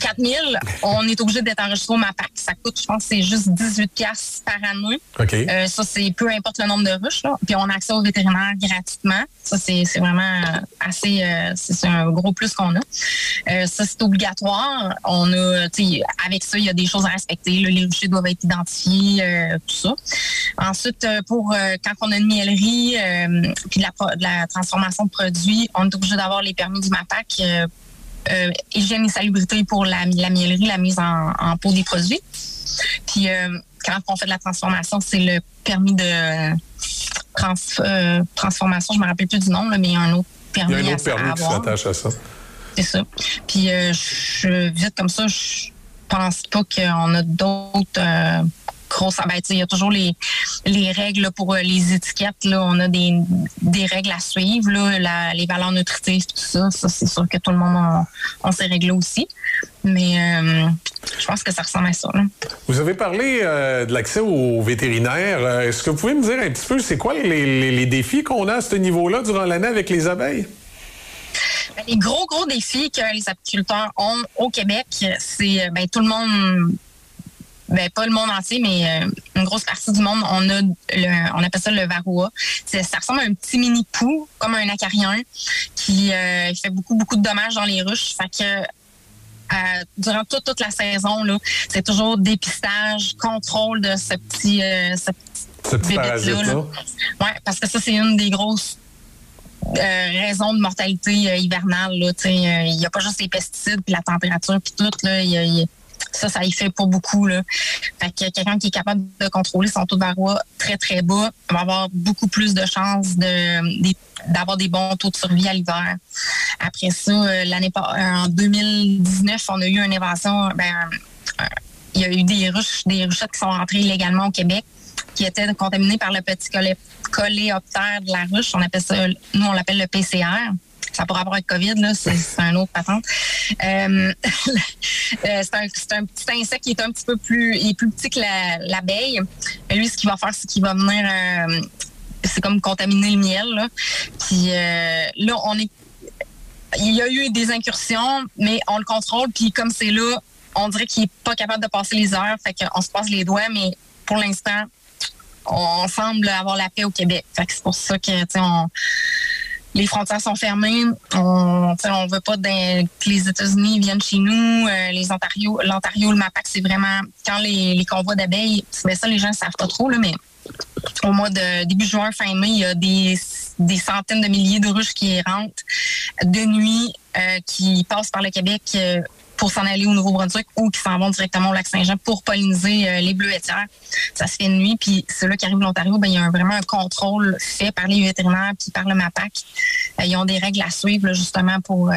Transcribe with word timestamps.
4000, 0.03 0.59
on 0.81 1.07
est 1.07 1.19
obligé 1.21 1.41
d'être 1.41 1.61
enregistré 1.63 1.93
au 1.93 1.97
MAPAC. 1.97 2.31
Ça 2.35 2.53
coûte, 2.61 2.79
je 2.79 2.85
pense, 2.85 3.03
c'est 3.05 3.21
juste 3.21 3.49
18 3.49 3.91
pièces 3.93 4.43
par 4.45 4.57
année. 4.69 4.99
Euh, 5.49 5.67
ça, 5.67 5.83
c'est 5.83 6.13
peu 6.15 6.29
importe 6.29 6.57
le 6.59 6.67
nombre 6.67 6.83
de 6.83 7.03
ruches. 7.03 7.23
Là. 7.23 7.35
Puis 7.45 7.55
on 7.55 7.63
a 7.69 7.73
accès 7.73 7.93
au 7.93 8.01
vétérinaire 8.01 8.51
gratuitement. 8.61 9.23
Ça, 9.41 9.57
c'est 9.57 9.83
vraiment 9.99 10.41
assez... 10.81 11.23
euh, 11.23 11.53
c'est 11.55 11.87
un 11.87 12.11
gros 12.11 12.33
plus 12.33 12.53
qu'on 12.53 12.75
a. 12.75 12.79
Euh, 13.49 13.65
ça, 13.65 13.85
c'est 13.85 14.01
obligatoire. 14.01 14.93
On 15.05 15.31
a, 15.31 15.69
tu 15.69 15.85
sais, 15.85 16.01
avec 16.25 16.43
ça, 16.43 16.57
il 16.57 16.65
y 16.65 16.69
a 16.69 16.73
des 16.73 16.85
choses 16.85 17.05
à 17.05 17.09
respecter. 17.09 17.61
là. 17.61 17.69
Les 17.69 17.85
ruchers 17.85 18.09
doivent 18.09 18.27
être 18.27 18.43
identifiés, 18.43 19.23
tout 19.65 19.75
ça. 19.75 19.95
Ensuite, 20.57 21.07
pour 21.27 21.55
quand 21.83 22.07
on 22.07 22.11
a 22.11 22.17
une 22.17 22.27
miellerie, 22.27 22.97
puis 23.69 23.79
de 23.79 23.85
la, 23.85 24.15
de 24.15 24.23
la 24.23 24.47
transformation 24.47 25.05
de 25.05 25.09
produits, 25.09 25.69
on 25.75 25.89
est 25.89 25.95
obligé 25.95 26.15
d'avoir 26.15 26.41
les 26.41 26.53
permis 26.53 26.81
du 26.81 26.89
MAPAC. 26.89 27.41
Euh, 28.29 28.47
euh, 28.47 28.51
hygiène 28.73 29.05
et 29.05 29.09
salubrité 29.09 29.63
pour 29.63 29.85
la, 29.85 30.05
la 30.05 30.29
miellerie, 30.29 30.65
la 30.65 30.77
mise 30.77 30.99
en, 30.99 31.31
en 31.39 31.57
pot 31.57 31.71
des 31.73 31.83
produits. 31.83 32.19
Puis 33.07 33.29
euh, 33.29 33.59
quand 33.85 33.97
on 34.07 34.15
fait 34.15 34.25
de 34.25 34.31
la 34.31 34.39
transformation, 34.39 34.99
c'est 34.99 35.19
le 35.19 35.39
permis 35.63 35.93
de 35.93 36.51
trans- 37.35 37.53
euh, 37.79 38.21
transformation. 38.35 38.93
Je 38.93 38.99
me 38.99 39.05
rappelle 39.05 39.27
plus 39.27 39.39
du 39.39 39.49
nom, 39.49 39.69
là, 39.69 39.77
mais 39.77 39.89
il 39.89 39.93
y 39.93 39.97
a 39.97 40.01
un 40.01 40.13
autre 40.13 40.29
Il 40.55 40.61
y 40.61 40.65
permis, 40.65 40.73
a 40.75 40.91
un 40.91 40.93
autre 40.93 41.03
permis 41.03 41.33
qui 41.33 41.41
s'attache 41.43 41.85
à 41.85 41.93
ça. 41.93 42.09
C'est 42.75 42.83
ça. 42.83 43.03
Puis 43.47 43.69
euh, 43.69 43.93
je 43.93 44.69
vite 44.69 44.95
comme 44.97 45.09
ça, 45.09 45.27
je 45.27 45.69
pense 46.09 46.41
pas 46.43 46.63
qu'on 46.63 47.13
a 47.15 47.21
d'autres 47.21 47.99
Ben, 49.27 49.39
il 49.49 49.57
y 49.57 49.61
a 49.61 49.67
toujours 49.67 49.91
les, 49.91 50.15
les 50.65 50.91
règles 50.91 51.21
là, 51.21 51.31
pour 51.31 51.53
euh, 51.53 51.61
les 51.61 51.93
étiquettes. 51.93 52.43
Là, 52.45 52.63
on 52.63 52.79
a 52.79 52.87
des, 52.87 53.13
des 53.61 53.85
règles 53.85 54.11
à 54.11 54.19
suivre, 54.19 54.69
là, 54.71 54.99
la- 54.99 55.33
les 55.33 55.45
valeurs 55.45 55.71
nutritives, 55.71 56.25
tout 56.25 56.37
ça. 56.37 56.69
Ça, 56.71 56.89
c'est 56.89 57.07
sûr 57.07 57.25
que 57.29 57.37
tout 57.37 57.51
le 57.51 57.57
monde 57.57 57.75
a, 57.75 58.05
a 58.43 58.51
ses 58.51 58.65
règles 58.65 58.91
aussi. 58.91 59.27
Mais 59.83 60.41
euh, 60.41 60.67
je 61.19 61.25
pense 61.25 61.43
que 61.43 61.51
ça 61.53 61.61
ressemble 61.63 61.87
à 61.87 61.93
ça. 61.93 62.09
là. 62.13 62.23
Vous 62.67 62.79
avez 62.79 62.93
parlé 62.93 63.39
euh, 63.43 63.85
de 63.85 63.93
l'accès 63.93 64.19
aux 64.19 64.61
vétérinaires. 64.61 65.59
Est-ce 65.61 65.83
que 65.83 65.89
vous 65.89 65.97
pouvez 65.97 66.13
me 66.13 66.21
dire 66.23 66.39
un 66.39 66.49
petit 66.51 66.65
peu, 66.67 66.79
c'est 66.79 66.97
quoi 66.97 67.13
les, 67.13 67.23
les- 67.59 67.71
les 67.71 67.85
défis 67.85 68.23
qu'on 68.23 68.47
a 68.47 68.55
à 68.55 68.61
ce 68.61 68.75
niveau-là 68.75 69.21
durant 69.23 69.45
l'année 69.45 69.67
avec 69.67 69.89
les 69.89 70.07
abeilles? 70.07 70.47
Ben, 71.75 71.83
Les 71.87 71.97
gros, 71.97 72.25
gros 72.27 72.45
défis 72.45 72.91
que 72.91 73.01
les 73.15 73.27
apiculteurs 73.27 73.91
ont 73.97 74.17
au 74.37 74.49
Québec, 74.49 74.85
c'est 75.19 75.69
ben, 75.71 75.87
tout 75.91 75.99
le 75.99 76.07
monde, 76.07 76.75
ben, 77.69 77.89
pas 77.89 78.05
le 78.05 78.11
monde 78.11 78.29
entier, 78.29 78.59
mais 78.61 79.01
euh, 79.03 79.09
une 79.35 79.43
grosse 79.45 79.63
partie 79.63 79.91
du 79.91 80.01
monde, 80.01 80.19
on 80.29 80.49
a 80.49 80.61
le, 80.61 81.33
on 81.35 81.43
appelle 81.43 81.61
ça 81.61 81.71
le 81.71 81.87
varroa. 81.87 82.31
Ça 82.65 82.97
ressemble 82.99 83.21
à 83.21 83.23
un 83.23 83.33
petit 83.33 83.57
mini 83.57 83.85
pou, 83.91 84.27
comme 84.37 84.53
un 84.55 84.69
acarien, 84.69 85.21
qui 85.75 86.11
euh, 86.13 86.53
fait 86.55 86.69
beaucoup, 86.69 86.95
beaucoup 86.95 87.15
de 87.15 87.21
dommages 87.21 87.55
dans 87.55 87.63
les 87.65 87.81
ruches. 87.81 88.13
Fait 88.15 88.29
que 88.29 88.43
euh, 89.53 89.55
durant 89.97 90.23
toute, 90.25 90.43
toute 90.43 90.59
la 90.59 90.71
saison, 90.71 91.23
là, 91.23 91.37
c'est 91.69 91.83
toujours 91.85 92.17
dépistage, 92.17 93.13
contrôle 93.19 93.81
de 93.81 93.95
ce 93.95 94.15
petit, 94.15 94.59
ce 94.97 95.11
petit 95.11 95.95
parasite-là. 95.95 96.43
là. 96.43 96.55
Ouais, 97.21 97.33
parce 97.45 97.59
que 97.59 97.69
ça, 97.69 97.79
c'est 97.79 97.93
une 97.93 98.17
des 98.17 98.29
grosses 98.29 98.77
euh, 99.77 100.07
raisons 100.27 100.53
de 100.53 100.59
mortalité 100.59 101.31
euh, 101.31 101.35
hivernale. 101.37 101.93
là. 101.97 102.07
Euh, 102.07 102.29
Il 102.65 102.77
n'y 102.77 102.85
a 102.85 102.89
pas 102.89 102.99
juste 102.99 103.21
les 103.21 103.29
pesticides, 103.29 103.81
puis 103.85 103.93
la 103.93 104.01
température, 104.01 104.59
puis 104.61 104.73
tout. 104.77 104.89
Là, 105.03 105.13
a- 105.15 105.21
y 105.21 105.61
a- 105.61 105.65
ça, 106.13 106.29
ça 106.29 106.43
y 106.43 106.51
fait 106.51 106.69
pas 106.69 106.85
beaucoup. 106.85 107.25
Là. 107.25 107.41
Fait 107.99 108.09
que 108.11 108.29
quelqu'un 108.31 108.57
qui 108.57 108.67
est 108.67 108.71
capable 108.71 109.01
de 109.19 109.27
contrôler 109.27 109.67
son 109.67 109.85
taux 109.85 109.95
de 109.95 110.01
varroa 110.01 110.41
très, 110.57 110.77
très 110.77 111.01
bas 111.01 111.31
va 111.49 111.59
avoir 111.59 111.89
beaucoup 111.91 112.27
plus 112.27 112.53
de 112.53 112.65
chances 112.65 113.17
de, 113.17 113.93
d'avoir 114.31 114.57
des 114.57 114.69
bons 114.69 114.95
taux 114.95 115.09
de 115.09 115.15
survie 115.15 115.47
à 115.47 115.53
l'hiver. 115.53 115.97
Après 116.59 116.91
ça, 116.91 117.11
euh, 117.11 117.43
l'année 117.45 117.71
euh, 117.75 117.79
en 117.79 118.27
2019, 118.27 119.43
on 119.49 119.61
a 119.61 119.67
eu 119.67 119.79
une 119.83 119.93
invention. 119.93 120.49
Ben, 120.55 120.73
euh, 121.41 121.45
il 121.95 122.01
y 122.01 122.05
a 122.05 122.09
eu 122.09 122.23
des 122.23 122.49
ruches, 122.49 122.83
des 122.85 123.05
ruchettes 123.05 123.31
qui 123.31 123.39
sont 123.39 123.51
rentrées 123.51 123.79
illégalement 123.79 124.27
au 124.27 124.31
Québec 124.31 124.63
qui 125.15 125.25
étaient 125.25 125.53
contaminées 125.53 125.97
par 125.97 126.11
le 126.11 126.21
petit 126.21 126.49
colé- 126.49 126.75
coléoptère 127.11 128.01
de 128.01 128.11
la 128.11 128.25
ruche. 128.31 128.51
On 128.55 128.61
appelle 128.61 128.81
ça, 128.81 129.07
nous, 129.07 129.45
on 129.45 129.53
l'appelle 129.53 129.77
le 129.77 129.87
PCR. 129.87 130.25
Ça 130.93 131.05
pourrait 131.05 131.21
avoir 131.21 131.33
avec 131.35 131.47
COVID, 131.47 131.75
là, 131.75 131.93
c'est 131.93 132.13
un 132.37 132.55
autre 132.55 132.71
patente. 132.71 133.03
Euh, 133.63 134.13
euh, 135.25 135.41
c'est 135.43 135.93
un, 135.93 136.05
petit 136.05 136.25
insecte 136.31 136.63
qui 136.63 136.71
est 136.71 136.81
un 136.81 136.91
petit 136.91 137.05
peu 137.05 137.17
plus, 137.17 137.55
il 137.57 137.71
est 137.71 137.73
plus 137.77 137.89
petit 137.89 138.09
que 138.09 138.19
la- 138.19 138.59
l'abeille. 138.59 139.19
Lui, 139.71 139.87
ce 139.89 139.97
qu'il 139.97 140.09
va 140.09 140.17
faire, 140.17 140.33
c'est 140.33 140.47
qu'il 140.47 140.61
va 140.61 140.73
venir, 140.73 141.05
euh, 141.05 141.61
c'est 142.23 142.41
comme 142.41 142.61
contaminer 142.61 143.11
le 143.11 143.17
miel. 143.17 143.47
Là. 143.53 143.67
Puis 144.19 144.47
là, 145.25 145.35
on 145.45 145.57
est 145.59 145.69
il 146.79 146.95
y 146.95 147.01
a 147.01 147.07
eu 147.07 147.29
des 147.29 147.51
incursions, 147.51 148.23
mais 148.37 148.59
on 148.67 148.77
le 148.77 148.85
contrôle. 148.85 149.29
Puis 149.31 149.51
comme 149.51 149.71
c'est 149.71 149.91
là, 149.91 150.19
on 150.55 150.69
dirait 150.69 150.85
qu'il 150.85 151.03
est 151.03 151.11
pas 151.23 151.35
capable 151.35 151.63
de 151.63 151.69
passer 151.69 151.95
les 151.95 152.13
heures. 152.13 152.35
Fait 152.43 152.53
qu'on 152.53 152.81
se 152.81 152.89
passe 152.89 153.09
les 153.09 153.23
doigts, 153.23 153.49
mais 153.51 153.71
pour 154.05 154.17
l'instant, 154.17 154.63
on 155.45 155.87
semble 155.87 156.27
avoir 156.29 156.55
la 156.55 156.69
paix 156.69 156.83
au 156.83 156.89
Québec. 156.89 157.25
Fait 157.33 157.45
que 157.45 157.53
c'est 157.53 157.63
pour 157.63 157.75
ça 157.75 157.99
que, 157.99 158.21
tu 158.21 158.25
sais, 158.29 158.39
on- 158.39 158.69
les 159.73 159.87
frontières 159.87 160.21
sont 160.21 160.35
fermées. 160.35 160.85
On, 161.15 161.75
on 161.83 162.07
veut 162.07 162.19
pas 162.19 162.37
que 162.37 163.09
les 163.09 163.27
États-Unis 163.27 163.79
viennent 163.79 164.01
chez 164.01 164.17
nous. 164.17 164.67
Euh, 164.67 164.91
les 164.91 165.11
Ontario, 165.11 165.59
l'Ontario, 165.63 166.11
le 166.11 166.17
MAPAC, 166.17 166.47
c'est 166.47 166.61
vraiment 166.61 167.01
quand 167.25 167.39
les, 167.39 167.73
les 167.73 167.85
convois 167.85 168.15
d'abeilles. 168.15 168.63
Mais 168.85 168.95
ça, 168.95 169.07
les 169.07 169.17
gens 169.17 169.29
ne 169.29 169.33
savent 169.33 169.55
pas 169.57 169.67
trop, 169.67 169.89
là, 169.89 169.97
mais 169.99 170.13
au 171.03 171.13
mois 171.13 171.29
de 171.29 171.65
début 171.65 171.85
juin, 171.85 172.11
fin 172.11 172.35
mai, 172.35 172.49
il 172.49 172.57
y 172.59 172.65
a 172.65 172.75
des, 172.75 173.17
des 173.59 173.77
centaines 173.77 174.21
de 174.21 174.27
milliers 174.27 174.59
de 174.59 174.67
ruches 174.67 174.93
qui 174.93 175.21
rentrent 175.21 175.63
de 176.23 176.45
nuit, 176.45 176.93
euh, 177.17 177.39
qui 177.45 177.85
passent 177.87 178.09
par 178.09 178.21
le 178.21 178.29
Québec 178.29 178.61
euh, 178.75 179.01
pour 179.37 179.51
s'en 179.51 179.65
aller 179.65 179.85
au 179.85 179.93
Nouveau-Brunswick 179.93 180.47
ou 180.55 180.69
qui 180.69 180.79
s'en 180.79 180.97
vont 180.99 181.09
directement 181.09 181.49
au 181.49 181.53
lac 181.53 181.67
Saint-Jean 181.67 181.97
pour 181.97 182.23
polliniser 182.23 182.87
euh, 182.87 182.99
les 183.01 183.13
bleuetières. 183.13 183.65
Ça 184.13 184.27
se 184.27 184.35
fait 184.35 184.45
de 184.47 184.53
nuit, 184.53 184.77
puis 184.79 185.05
ceux-là 185.09 185.35
qui 185.37 185.45
arrivent 185.45 185.57
de 185.59 185.63
l'Ontario, 185.63 185.97
ben, 185.97 186.07
il 186.07 186.13
y 186.13 186.17
a 186.17 186.23
un- 186.23 186.31
vraiment 186.31 186.53
un 186.55 186.61
contrôle 186.61 187.35
fait 187.39 187.71
par 187.71 187.87
les 187.87 188.03
vétérinaires 188.03 188.53
puis 188.59 188.71
par 188.71 188.87
le 188.87 188.95
MAPAC. 188.95 189.31
Euh, 189.99 190.05
ils 190.05 190.15
ont 190.15 190.25
des 190.25 190.37
règles 190.37 190.61
à 190.61 190.69
suivre 190.69 191.07
là, 191.07 191.13
justement 191.13 191.59
pour 191.61 191.91
euh, 191.91 191.95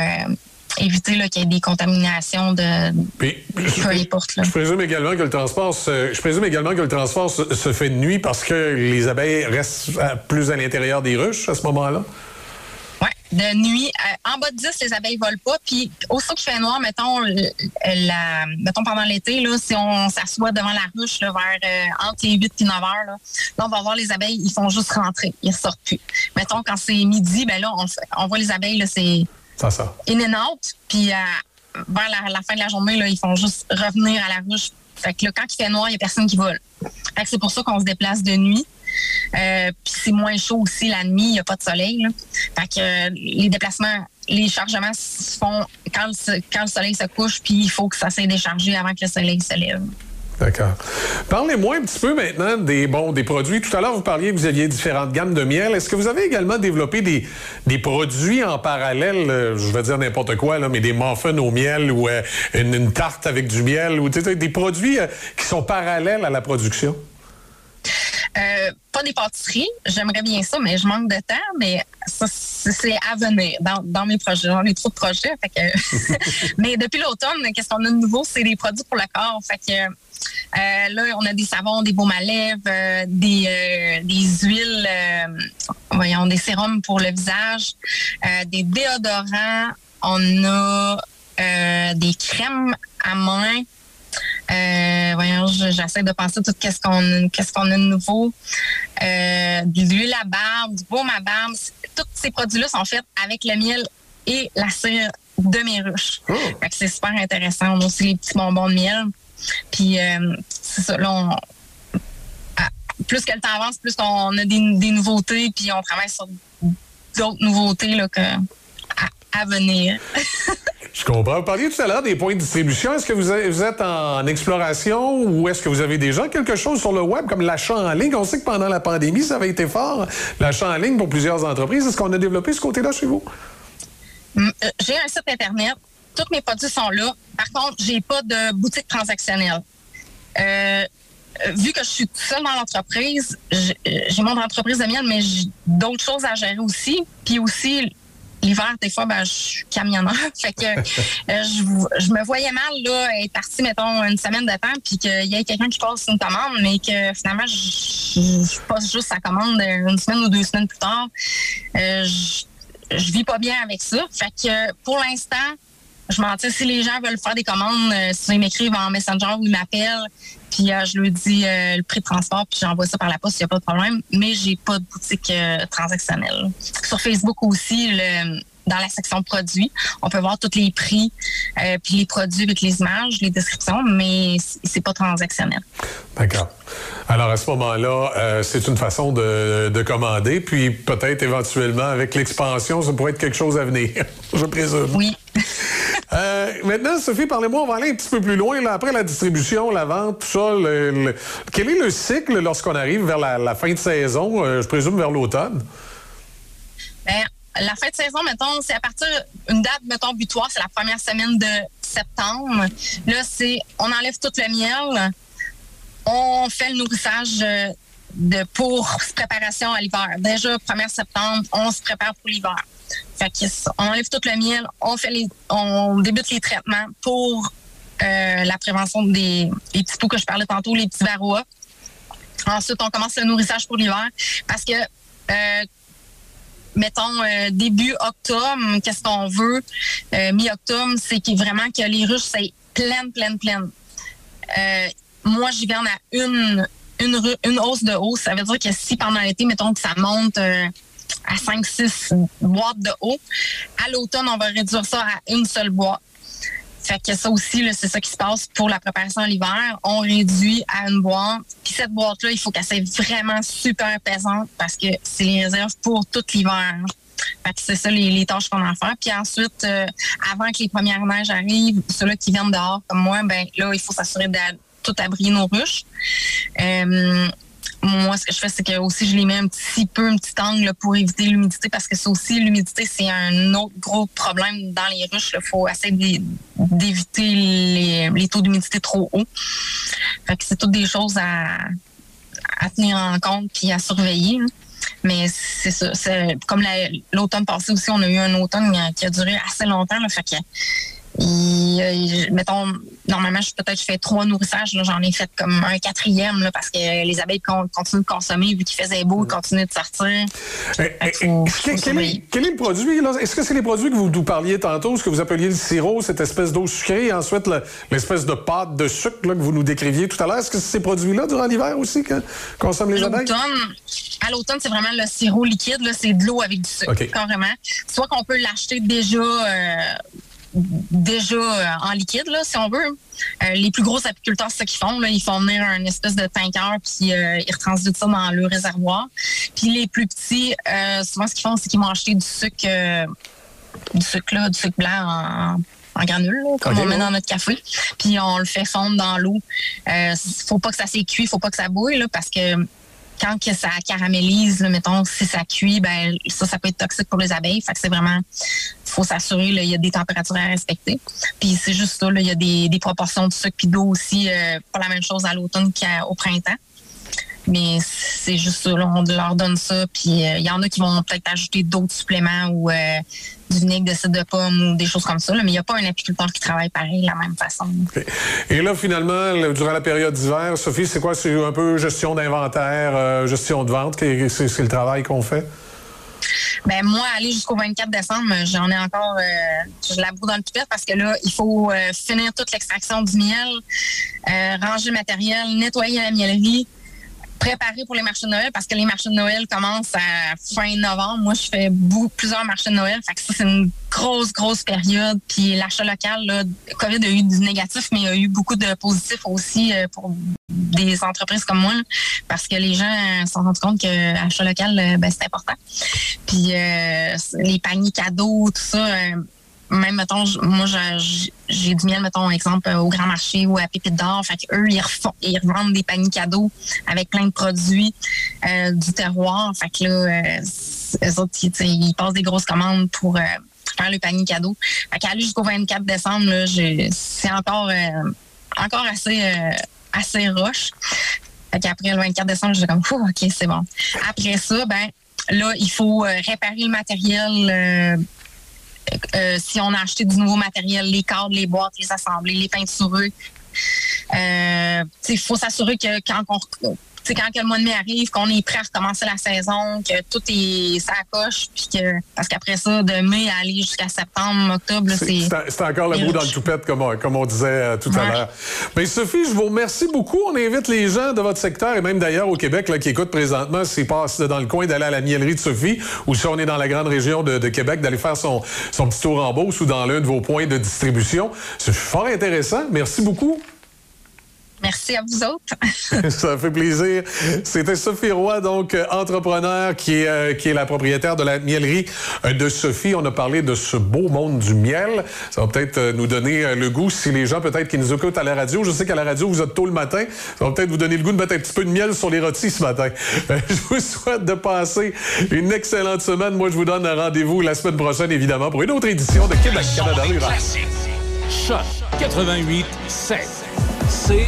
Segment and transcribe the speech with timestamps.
[0.78, 4.37] éviter qu'il y ait des contaminations de Puis, je, peu importe.
[4.37, 4.43] Là.
[4.43, 7.72] je présume également que le transport se, je présume également que le transport se, se
[7.72, 9.91] fait de nuit parce que les abeilles restent
[10.28, 12.05] plus à l'intérieur des ruches à ce moment-là?
[13.33, 13.87] De nuit.
[13.89, 15.57] Euh, en bas de 10, les abeilles volent pas.
[15.66, 17.53] Puis, aussitôt qu'il fait noir, mettons, l-
[17.85, 22.24] la, mettons pendant l'été, là, si on s'assoit devant la ruche là, vers euh, entre
[22.24, 23.16] les 8 et 9 heures, là,
[23.59, 25.35] là, on va voir les abeilles, ils font juste rentrer.
[25.43, 25.99] Ils sortent plus.
[26.37, 27.85] Mettons, quand c'est midi, ben là, on,
[28.16, 29.24] on voit les abeilles, là, c'est
[29.57, 29.95] Ça, ça.
[30.09, 30.61] in and out.
[30.89, 31.16] Puis, euh,
[31.89, 34.68] vers la, la fin de la journée, là, ils font juste revenir à la ruche.
[34.95, 36.59] Fait que là, quand il fait noir, il n'y a personne qui vole.
[37.16, 38.64] Fait que c'est pour ça qu'on se déplace de nuit.
[39.34, 42.07] Euh, puis c'est moins chaud aussi la nuit, il n'y a pas de soleil.
[42.59, 47.55] Fait que euh, les déplacements, les chargements se font quand le, soleil se couche, puis
[47.55, 49.82] il faut que ça s'est déchargé avant que le soleil se lève.
[50.38, 50.74] D'accord.
[51.30, 53.62] Parlez-moi un petit peu maintenant des, des produits.
[53.62, 55.74] Tout à l'heure, vous parliez que vous aviez différentes gammes de miel.
[55.74, 57.26] Est-ce que vous avez également développé des,
[57.66, 61.90] des produits en parallèle, euh, je vais dire n'importe quoi, mais des muffins au miel
[61.90, 62.09] ou
[62.53, 64.99] une, tarte avec du miel ou des produits
[65.38, 66.94] qui sont parallèles à la production?
[68.39, 72.97] Euh, pas des pâtisseries, j'aimerais bien ça, mais je manque de temps, mais ça, c'est
[73.11, 74.49] à venir dans, dans mes projets.
[74.49, 75.32] J'en ai trop de projets.
[75.41, 78.24] Fait que mais depuis l'automne, qu'est-ce qu'on a de nouveau?
[78.24, 79.41] C'est des produits pour le corps.
[79.47, 84.01] Fait que euh, là, on a des savons, des baumes à lèvres, euh, des, euh,
[84.05, 85.39] des huiles, euh,
[85.91, 87.72] voyons, des sérums pour le visage,
[88.24, 89.72] euh, des déodorants,
[90.03, 90.99] on a
[91.41, 93.62] euh, des crèmes à main.
[94.51, 98.32] Euh, voyons, je- j'essaie de penser tout qu'est-ce qu'on qu'est-ce qu'on a de nouveau.
[99.03, 101.53] Euh, de l'huile à barbe, du baume à barbe.
[101.97, 103.82] Tous ces produits-là sont faits avec le miel
[104.26, 106.20] et la cire de mes ruches.
[106.26, 107.72] Fait que c'est super intéressant.
[107.76, 109.05] On a aussi les petits bonbons de miel.
[109.70, 111.36] Puis euh, c'est ça, là, on-
[113.07, 116.26] plus que le temps avance, plus qu'on a des, des nouveautés, puis on travaille sur
[117.16, 118.20] d'autres nouveautés là, que,
[119.33, 120.01] à, venir.
[120.93, 121.37] Je comprends.
[121.37, 122.95] Vous parliez tout à l'heure des points de distribution.
[122.95, 126.93] Est-ce que vous êtes, en exploration ou est-ce que vous avez déjà quelque chose sur
[126.93, 128.14] le web comme l'achat en ligne?
[128.14, 130.07] On sait que pendant la pandémie, ça avait été fort,
[130.41, 131.87] l'achat en ligne pour plusieurs entreprises.
[131.87, 133.22] Est-ce qu'on a développé ce côté-là chez vous?
[134.35, 135.74] Mm, euh, J'ai un site Internet.
[136.14, 137.12] Tous mes produits sont là.
[137.37, 139.62] Par contre, j'ai pas de boutique transactionnelle.
[140.39, 140.85] Euh,
[141.47, 145.20] euh, vu que je suis toute seule dans l'entreprise, j'ai mon entreprise de miel, mais
[145.20, 147.03] j'ai d'autres choses à gérer aussi.
[147.24, 147.95] Puis aussi,
[148.47, 150.14] l'hiver, des fois, ben, je suis camionneur.
[150.40, 150.82] fait que euh,
[151.42, 155.24] je, je me voyais mal là, être partie, mettons, une semaine de temps, puis qu'il
[155.24, 159.61] y ait quelqu'un qui passe une commande, mais que finalement, je, passe juste sa commande
[159.61, 161.09] une semaine ou deux semaines plus tard.
[161.76, 162.44] Euh, je,
[162.97, 164.07] je vis pas bien avec ça.
[164.11, 165.36] Fait que pour l'instant,
[166.09, 166.50] je m'en tire.
[166.52, 169.50] Si les gens veulent faire des commandes, euh, si ils m'écrivent en Messenger ou ils
[169.50, 170.07] m'appellent,
[170.50, 173.18] puis euh, je leur dis euh, le prix de transport, puis j'envoie ça par la
[173.18, 174.00] poste, il n'y a pas de problème.
[174.12, 176.50] Mais j'ai pas de boutique euh, transactionnelle.
[176.82, 179.70] Sur Facebook aussi, le- dans la section produits,
[180.02, 181.12] on peut voir tous les prix,
[181.84, 185.61] puis les produits avec les images, les descriptions, mais c'est pas transactionnel.
[186.16, 186.48] D'accord.
[187.09, 192.16] Alors, à ce moment-là, euh, c'est une façon de, de commander, puis peut-être éventuellement, avec
[192.16, 194.04] l'expansion, ça pourrait être quelque chose à venir,
[194.34, 194.88] je présume.
[194.96, 195.16] Oui.
[196.67, 198.64] Maintenant, Sophie, parlez-moi, on va aller un petit peu plus loin.
[198.67, 200.53] Après la distribution, la vente, tout ça,
[201.53, 204.97] quel est le cycle lorsqu'on arrive vers la, la fin de saison, euh, je présume
[204.97, 205.64] vers l'automne?
[207.07, 207.23] Ben,
[207.61, 209.07] la fin de saison, mettons, c'est à partir
[209.49, 211.47] d'une date, mettons, butoir, c'est la première semaine de
[211.81, 212.67] septembre.
[213.07, 215.12] Là, c'est on enlève tout le miel,
[216.05, 217.69] on fait le nourrissage euh,
[218.14, 220.09] de, pour préparation à l'hiver.
[220.19, 222.57] Déjà, 1er septembre, on se prépare pour l'hiver.
[223.78, 227.51] On enlève tout le miel, on fait les, on débute les traitements pour
[228.03, 231.43] euh, la prévention des petits poux que je parlais tantôt, les petits varroa.
[232.47, 234.09] Ensuite, on commence le nourrissage pour l'hiver
[234.47, 235.64] parce que euh,
[236.74, 239.62] mettons, euh, début octobre, qu'est-ce qu'on veut?
[240.12, 243.70] Mi-octobre, c'est vraiment que les ruches, c'est pleine, pleine, pleine.
[245.24, 246.68] Moi, j'hiverne à une,
[247.01, 248.20] une, une hausse de hausse.
[248.20, 250.39] Ça veut dire que si pendant l'été, mettons que ça monte
[251.24, 253.18] à 5-6 boîtes de haut,
[253.84, 256.00] à l'automne, on va réduire ça à une seule boîte.
[256.86, 259.78] Fait que ça aussi, c'est ça qui se passe pour la préparation à l'hiver.
[259.82, 261.42] On réduit à une boîte.
[261.64, 265.74] Puis cette boîte-là, il faut qu'elle soit vraiment super pesante parce que c'est les réserves
[265.82, 266.76] pour tout l'hiver.
[267.44, 268.94] Fait que c'est ça les, tâches qu'on a à faire.
[269.00, 269.86] Puis ensuite, euh,
[270.32, 273.80] avant que les premières neiges arrivent, ceux-là qui viennent dehors comme moi, ben là, il
[273.80, 274.38] faut s'assurer de
[274.84, 275.82] tout abrier nos ruches.
[276.61, 277.28] Euh,
[277.83, 280.16] moi, ce que je fais, c'est que aussi je les mets un petit peu, un
[280.16, 284.72] petit angle pour éviter l'humidité parce que ça aussi, l'humidité, c'est un autre gros problème
[284.72, 285.33] dans les ruches.
[285.35, 286.22] Il faut essayer d'é-
[286.57, 289.24] d'éviter les, les taux d'humidité trop hauts.
[290.27, 291.59] Fait que c'est toutes des choses à,
[292.59, 294.39] à tenir en compte puis à surveiller.
[294.39, 294.47] là.
[295.05, 295.95] Mais c'est ça.
[295.95, 299.37] c'est- Comme la- l'automne passé aussi, on a eu un automne euh, qui a duré
[299.49, 299.99] assez longtemps.
[300.01, 300.37] Là, fait que,
[301.19, 302.73] il- il- mettons,
[303.09, 304.73] normalement, je, peut-être je fais trois nourrissages.
[304.75, 308.07] là, J'en ai fait comme un quatrième là, parce que les abeilles con- continuent de
[308.07, 310.27] consommer vu qu'il faisait beau, ils continuent de sortir.
[310.77, 312.25] Que faut- faut Quel, quel est, surveiller.
[312.31, 312.99] quel est le produit?
[313.21, 315.55] Est-ce que c'est les produits que vous nous parliez tantôt, ce que vous appeliez le
[315.55, 319.41] sirop, cette espèce d'eau sucrée, et ensuite le- l'espèce de pâte de sucre là, que
[319.41, 320.39] vous nous décriviez tout à l'heure?
[320.39, 322.23] Est-ce que c'est ces produits-là durant l'hiver aussi que
[322.59, 323.21] consomment les abeilles?
[323.27, 323.75] l'automne,
[324.27, 327.47] à l'automne, c'est vraiment le sirop liquide, là, c'est de l'eau avec du sucre, carrément.
[327.87, 329.77] Soit qu'on peut l'acheter déjà euh,
[330.90, 332.98] déjà euh, en liquide, là, si on veut.
[333.42, 334.98] Euh, les plus gros apiculteurs, c'est ça qu'ils font.
[335.00, 338.46] Là, ils font venir un espèce de tanker, puis euh, ils retransduisent ça dans le
[338.46, 339.07] réservoir.
[339.54, 342.66] Puis les plus petits, euh, souvent, ce qu'ils font, c'est qu'ils vont acheter du sucre,
[343.94, 345.61] du sucre, là, du sucre blanc en,
[345.96, 347.59] en granules, là, comme on met dans notre café.
[347.98, 349.40] Puis on le fait fondre dans l'eau.
[349.88, 350.14] Euh,
[350.46, 352.66] faut pas que ça s'écuit, faut pas que ça bouille, là, parce que
[353.21, 357.09] quand que ça caramélise, là, mettons, si ça cuit, ben ça, ça peut être toxique
[357.09, 357.61] pour les abeilles.
[357.61, 358.19] Fait que c'est vraiment,
[358.85, 360.99] faut s'assurer, il y a des températures à respecter.
[361.41, 364.29] Puis c'est juste ça, il y a des, des proportions de sucre puis d'eau aussi,
[364.29, 366.57] euh, pas la même chose à l'automne qu'au printemps.
[367.49, 369.86] Mais c'est juste ça, là, on leur donne ça.
[369.92, 372.74] Puis euh, il y en a qui vont peut-être ajouter d'autres suppléments ou euh,
[373.51, 375.32] du vinaigre de cidre de pomme ou des choses comme ça.
[375.34, 375.42] là.
[375.44, 377.66] mais il n'y a pas un apiculteur qui travaille pareil, de la même façon.
[378.51, 381.14] Et là, finalement, le- durant la période d'hiver, Sophie, c'est quoi?
[381.14, 383.97] C'est un peu gestion d'inventaire, euh, gestion de vente?
[384.01, 385.47] C'est le travail qu'on fait?
[386.64, 390.42] Ben moi, aller jusqu'au 24 décembre, j'en ai encore, euh, je la boue dans le
[390.42, 393.49] pipette parce que là, il faut euh, finir toute l'extraction du miel,
[394.28, 396.66] euh, ranger le matériel, nettoyer la miellerie,
[397.39, 400.76] préparer pour les marchés de Noël parce que les marchés de Noël commencent à fin
[400.76, 401.22] novembre.
[401.22, 403.01] Moi, je fais beaucoup, plusieurs marchés de Noël.
[403.07, 405.20] Fait que ça, c'est une grosse, grosse période.
[405.28, 406.43] Puis l'achat local, là,
[406.78, 409.87] COVID a eu du négatif, mais il y a eu beaucoup de positifs aussi euh,
[409.89, 410.14] pour
[410.49, 411.72] des entreprises comme moi.
[412.28, 415.24] parce que les gens euh, se sont rendus compte que l'achat local, euh, ben, c'est
[415.24, 415.55] important.
[416.26, 418.87] Puis euh, les paniers cadeaux, tout ça.
[419.71, 423.97] Même, mettons, moi, j'ai- du miel, mettons, exemple, euh, au Grand Marché ou à Pépite
[423.97, 424.25] d'Or.
[424.25, 426.51] Fait qu'eux, ils, refont, ils revendent des paniers cadeaux
[426.87, 427.95] avec plein de produits
[428.49, 429.53] euh, du terroir.
[429.57, 430.41] Fait que là, euh,
[431.05, 433.21] eux autres, ils, ils passent des grosses commandes pour euh,
[433.77, 434.57] faire le panier cadeau.
[434.93, 436.27] Fait qu'aller jusqu'au 24 décembre,
[436.93, 438.12] c'est encore, euh,
[438.57, 439.51] encore assez, euh,
[439.93, 440.71] assez roche.
[441.53, 443.62] Fait qu'après le 24 décembre, j'ai comme, OK, c'est bon.
[444.09, 444.89] Après ça, ben,
[445.31, 447.99] là, il faut réparer le matériel.
[449.14, 452.49] Euh, si on a acheté du nouveau matériel, les cadres, les boîtes, les assemblées, les
[452.49, 453.09] peintureux.
[454.14, 456.76] Euh, il faut s'assurer que quand on
[457.07, 459.82] sais, quand que le mois de mai arrive, qu'on est prêt à recommencer la saison,
[459.82, 463.88] que tout est ça coche, puis que parce qu'après ça, de mai à aller jusqu'à
[463.88, 465.20] septembre, octobre, C'est c'est.
[465.20, 467.90] c'est- c'est encore le bout dans le toupette, comme on, comme on disait euh, tout
[467.96, 468.28] à l'heure.
[468.76, 470.18] Mais Sophie, je vous remercie beaucoup.
[470.26, 473.11] On invite les gens de votre secteur et même d'ailleurs au Québec là, qui écoutent
[473.11, 476.38] présentement, s'ils passent dans le coin, d'aller à la miellerie de Sophie ou si on
[476.38, 478.42] est dans la grande région de, de Québec, d'aller faire son,
[478.72, 481.30] son petit tour en Beauce ou dans l'un de vos points de distribution.
[481.59, 482.64] C'est fort intéressant.
[482.70, 483.40] Merci beaucoup.
[484.67, 486.11] Merci à vous autres.
[486.11, 487.05] Ça fait plaisir.
[487.45, 491.39] C'était Sophie Roy, donc euh, entrepreneur qui est, euh, qui est la propriétaire de la
[491.39, 491.87] miellerie
[492.25, 492.97] euh, de Sophie.
[492.97, 495.05] On a parlé de ce beau monde du miel.
[495.31, 498.25] Ça va peut-être nous donner le goût si les gens peut-être qui nous écoutent à
[498.25, 498.64] la radio.
[498.64, 500.05] Je sais qu'à la radio, vous êtes tôt le matin.
[500.37, 502.11] Ça va peut-être vous donner le goût de mettre un petit peu de miel sur
[502.11, 502.89] les rôtis ce matin.
[503.29, 504.95] Je vous souhaite de passer
[505.31, 506.35] une excellente semaine.
[506.35, 509.35] Moi, je vous donne un rendez-vous la semaine prochaine, évidemment, pour une autre édition de
[509.37, 510.39] Québec Canada Rural.
[511.31, 511.64] Choc
[512.01, 513.47] 88 7.
[513.89, 514.27] C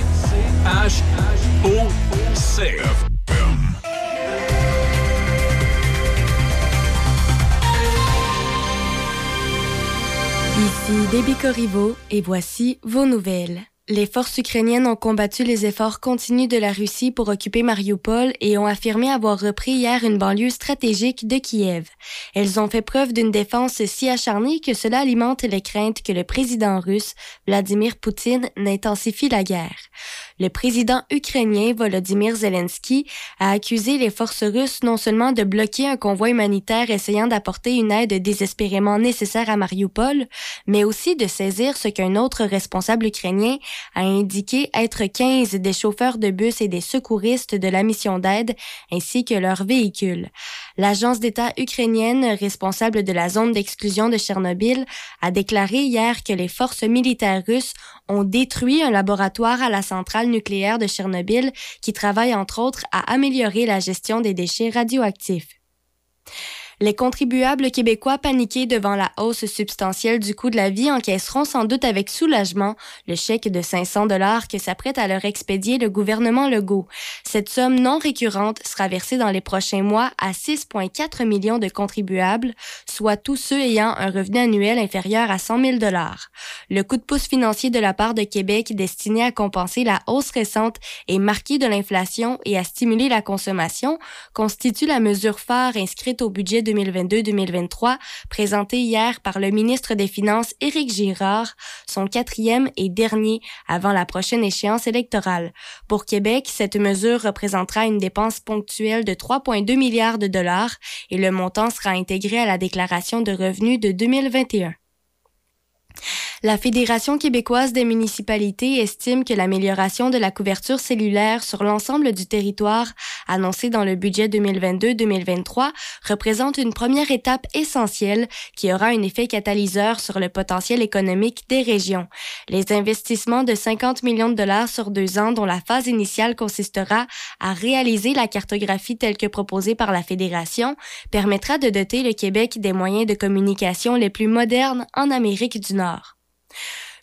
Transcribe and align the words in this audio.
Ici 10.58 11.06
Déby 11.10 11.34
Corriveau 11.34 11.96
et 12.10 12.20
voici 12.20 12.78
vos 12.82 13.06
nouvelles. 13.06 13.62
Les 13.90 14.04
forces 14.04 14.36
ukrainiennes 14.36 14.86
ont 14.86 14.96
combattu 14.96 15.44
les 15.44 15.64
efforts 15.64 16.00
continus 16.00 16.46
de 16.46 16.58
la 16.58 16.72
Russie 16.72 17.10
pour 17.10 17.30
occuper 17.30 17.62
Mariupol 17.62 18.34
et 18.42 18.58
ont 18.58 18.66
affirmé 18.66 19.10
avoir 19.10 19.40
repris 19.40 19.70
hier 19.70 20.04
une 20.04 20.18
banlieue 20.18 20.50
stratégique 20.50 21.26
de 21.26 21.38
Kiev. 21.38 21.88
Elles 22.34 22.60
ont 22.60 22.68
fait 22.68 22.82
preuve 22.82 23.14
d'une 23.14 23.30
défense 23.30 23.82
si 23.86 24.10
acharnée 24.10 24.60
que 24.60 24.74
cela 24.74 24.98
alimente 24.98 25.42
les 25.42 25.62
craintes 25.62 26.02
que 26.02 26.12
le 26.12 26.24
président 26.24 26.80
russe, 26.80 27.14
Vladimir 27.46 27.96
Poutine, 27.96 28.50
n'intensifie 28.58 29.30
la 29.30 29.42
guerre. 29.42 29.78
Le 30.40 30.48
président 30.48 31.02
ukrainien 31.10 31.74
Volodymyr 31.74 32.36
Zelensky 32.36 33.06
a 33.40 33.50
accusé 33.50 33.98
les 33.98 34.10
forces 34.10 34.44
russes 34.44 34.82
non 34.84 34.96
seulement 34.96 35.32
de 35.32 35.42
bloquer 35.42 35.88
un 35.88 35.96
convoi 35.96 36.30
humanitaire 36.30 36.90
essayant 36.90 37.26
d'apporter 37.26 37.74
une 37.74 37.90
aide 37.90 38.22
désespérément 38.22 38.98
nécessaire 38.98 39.50
à 39.50 39.56
Mariupol, 39.56 40.26
mais 40.66 40.84
aussi 40.84 41.16
de 41.16 41.26
saisir 41.26 41.76
ce 41.76 41.88
qu'un 41.88 42.14
autre 42.14 42.44
responsable 42.44 43.06
ukrainien 43.06 43.56
a 43.94 44.02
indiqué 44.02 44.70
être 44.74 45.04
15 45.06 45.54
des 45.54 45.72
chauffeurs 45.72 46.18
de 46.18 46.30
bus 46.30 46.60
et 46.60 46.68
des 46.68 46.80
secouristes 46.80 47.56
de 47.56 47.68
la 47.68 47.82
mission 47.82 48.20
d'aide 48.20 48.54
ainsi 48.92 49.24
que 49.24 49.34
leurs 49.34 49.64
véhicules. 49.64 50.28
L'agence 50.76 51.18
d'État 51.18 51.52
ukrainienne 51.58 52.24
responsable 52.38 53.02
de 53.02 53.12
la 53.12 53.28
zone 53.28 53.52
d'exclusion 53.52 54.08
de 54.08 54.18
Tchernobyl 54.18 54.84
a 55.20 55.32
déclaré 55.32 55.78
hier 55.78 56.22
que 56.22 56.32
les 56.32 56.48
forces 56.48 56.84
militaires 56.84 57.42
russes 57.46 57.74
ont 58.08 58.24
détruit 58.24 58.82
un 58.82 58.90
laboratoire 58.90 59.62
à 59.62 59.68
la 59.68 59.82
centrale 59.82 60.28
nucléaire 60.28 60.78
de 60.78 60.86
Tchernobyl 60.86 61.52
qui 61.82 61.92
travaille 61.92 62.34
entre 62.34 62.60
autres 62.60 62.84
à 62.92 63.12
améliorer 63.12 63.66
la 63.66 63.80
gestion 63.80 64.20
des 64.20 64.34
déchets 64.34 64.70
radioactifs. 64.70 65.48
Les 66.80 66.94
contribuables 66.94 67.72
québécois 67.72 68.18
paniqués 68.18 68.66
devant 68.66 68.94
la 68.94 69.10
hausse 69.16 69.46
substantielle 69.46 70.20
du 70.20 70.36
coût 70.36 70.48
de 70.48 70.56
la 70.56 70.70
vie 70.70 70.92
encaisseront 70.92 71.44
sans 71.44 71.64
doute 71.64 71.84
avec 71.84 72.08
soulagement 72.08 72.76
le 73.08 73.16
chèque 73.16 73.50
de 73.50 73.60
500 73.60 74.06
dollars 74.06 74.46
que 74.46 74.58
s'apprête 74.58 74.96
à 74.96 75.08
leur 75.08 75.24
expédier 75.24 75.78
le 75.78 75.90
gouvernement 75.90 76.48
Legault. 76.48 76.86
Cette 77.24 77.48
somme 77.48 77.80
non 77.80 77.98
récurrente 77.98 78.64
sera 78.64 78.86
versée 78.86 79.18
dans 79.18 79.32
les 79.32 79.40
prochains 79.40 79.82
mois 79.82 80.12
à 80.18 80.30
6,4 80.30 81.26
millions 81.26 81.58
de 81.58 81.68
contribuables, 81.68 82.54
soit 82.88 83.16
tous 83.16 83.34
ceux 83.34 83.58
ayant 83.58 83.92
un 83.98 84.12
revenu 84.12 84.38
annuel 84.38 84.78
inférieur 84.78 85.32
à 85.32 85.38
100 85.38 85.60
000 85.60 85.78
dollars. 85.78 86.30
Le 86.70 86.82
coup 86.82 86.96
de 86.96 87.02
pouce 87.02 87.26
financier 87.26 87.70
de 87.70 87.80
la 87.80 87.92
part 87.92 88.14
de 88.14 88.22
Québec 88.22 88.76
destiné 88.76 89.24
à 89.24 89.32
compenser 89.32 89.82
la 89.82 89.98
hausse 90.06 90.30
récente 90.30 90.76
et 91.08 91.18
marquée 91.18 91.58
de 91.58 91.66
l'inflation 91.66 92.38
et 92.44 92.56
à 92.56 92.62
stimuler 92.62 93.08
la 93.08 93.20
consommation 93.20 93.98
constitue 94.32 94.86
la 94.86 95.00
mesure 95.00 95.40
phare 95.40 95.76
inscrite 95.76 96.22
au 96.22 96.30
budget 96.30 96.62
2022-2023 96.72 97.98
présenté 98.28 98.78
hier 98.78 99.20
par 99.20 99.38
le 99.38 99.50
ministre 99.50 99.94
des 99.94 100.08
Finances 100.08 100.54
Éric 100.60 100.92
Girard, 100.92 101.54
son 101.86 102.06
quatrième 102.06 102.70
et 102.76 102.88
dernier 102.88 103.40
avant 103.66 103.92
la 103.92 104.06
prochaine 104.06 104.44
échéance 104.44 104.86
électorale. 104.86 105.52
Pour 105.88 106.04
Québec, 106.04 106.48
cette 106.48 106.76
mesure 106.76 107.22
représentera 107.22 107.86
une 107.86 107.98
dépense 107.98 108.40
ponctuelle 108.40 109.04
de 109.04 109.12
3,2 109.12 109.76
milliards 109.76 110.18
de 110.18 110.26
dollars 110.26 110.76
et 111.10 111.18
le 111.18 111.30
montant 111.30 111.70
sera 111.70 111.90
intégré 111.90 112.38
à 112.38 112.46
la 112.46 112.58
déclaration 112.58 113.20
de 113.20 113.32
revenus 113.32 113.80
de 113.80 113.92
2021. 113.92 114.74
La 116.44 116.56
Fédération 116.56 117.18
québécoise 117.18 117.72
des 117.72 117.84
municipalités 117.84 118.80
estime 118.80 119.24
que 119.24 119.34
l'amélioration 119.34 120.08
de 120.08 120.18
la 120.18 120.30
couverture 120.30 120.78
cellulaire 120.78 121.42
sur 121.42 121.64
l'ensemble 121.64 122.12
du 122.12 122.26
territoire 122.26 122.86
annoncée 123.26 123.70
dans 123.70 123.82
le 123.82 123.96
budget 123.96 124.28
2022-2023 124.28 125.70
représente 126.08 126.58
une 126.58 126.72
première 126.72 127.10
étape 127.10 127.46
essentielle 127.54 128.28
qui 128.56 128.72
aura 128.72 128.86
un 128.86 129.02
effet 129.02 129.26
catalyseur 129.26 129.98
sur 129.98 130.20
le 130.20 130.28
potentiel 130.28 130.80
économique 130.80 131.44
des 131.48 131.62
régions. 131.62 132.06
Les 132.48 132.72
investissements 132.72 133.42
de 133.42 133.56
50 133.56 134.04
millions 134.04 134.28
de 134.28 134.34
dollars 134.34 134.68
sur 134.68 134.92
deux 134.92 135.18
ans 135.18 135.32
dont 135.32 135.44
la 135.44 135.60
phase 135.60 135.88
initiale 135.88 136.36
consistera 136.36 137.08
à 137.40 137.52
réaliser 137.52 138.14
la 138.14 138.28
cartographie 138.28 138.96
telle 138.96 139.16
que 139.16 139.26
proposée 139.26 139.74
par 139.74 139.90
la 139.90 140.04
Fédération 140.04 140.76
permettra 141.10 141.58
de 141.58 141.68
doter 141.68 142.04
le 142.04 142.12
Québec 142.12 142.60
des 142.60 142.72
moyens 142.72 143.06
de 143.06 143.14
communication 143.14 143.96
les 143.96 144.10
plus 144.10 144.28
modernes 144.28 144.86
en 144.94 145.10
Amérique 145.10 145.58
du 145.60 145.74
Nord. 145.74 145.87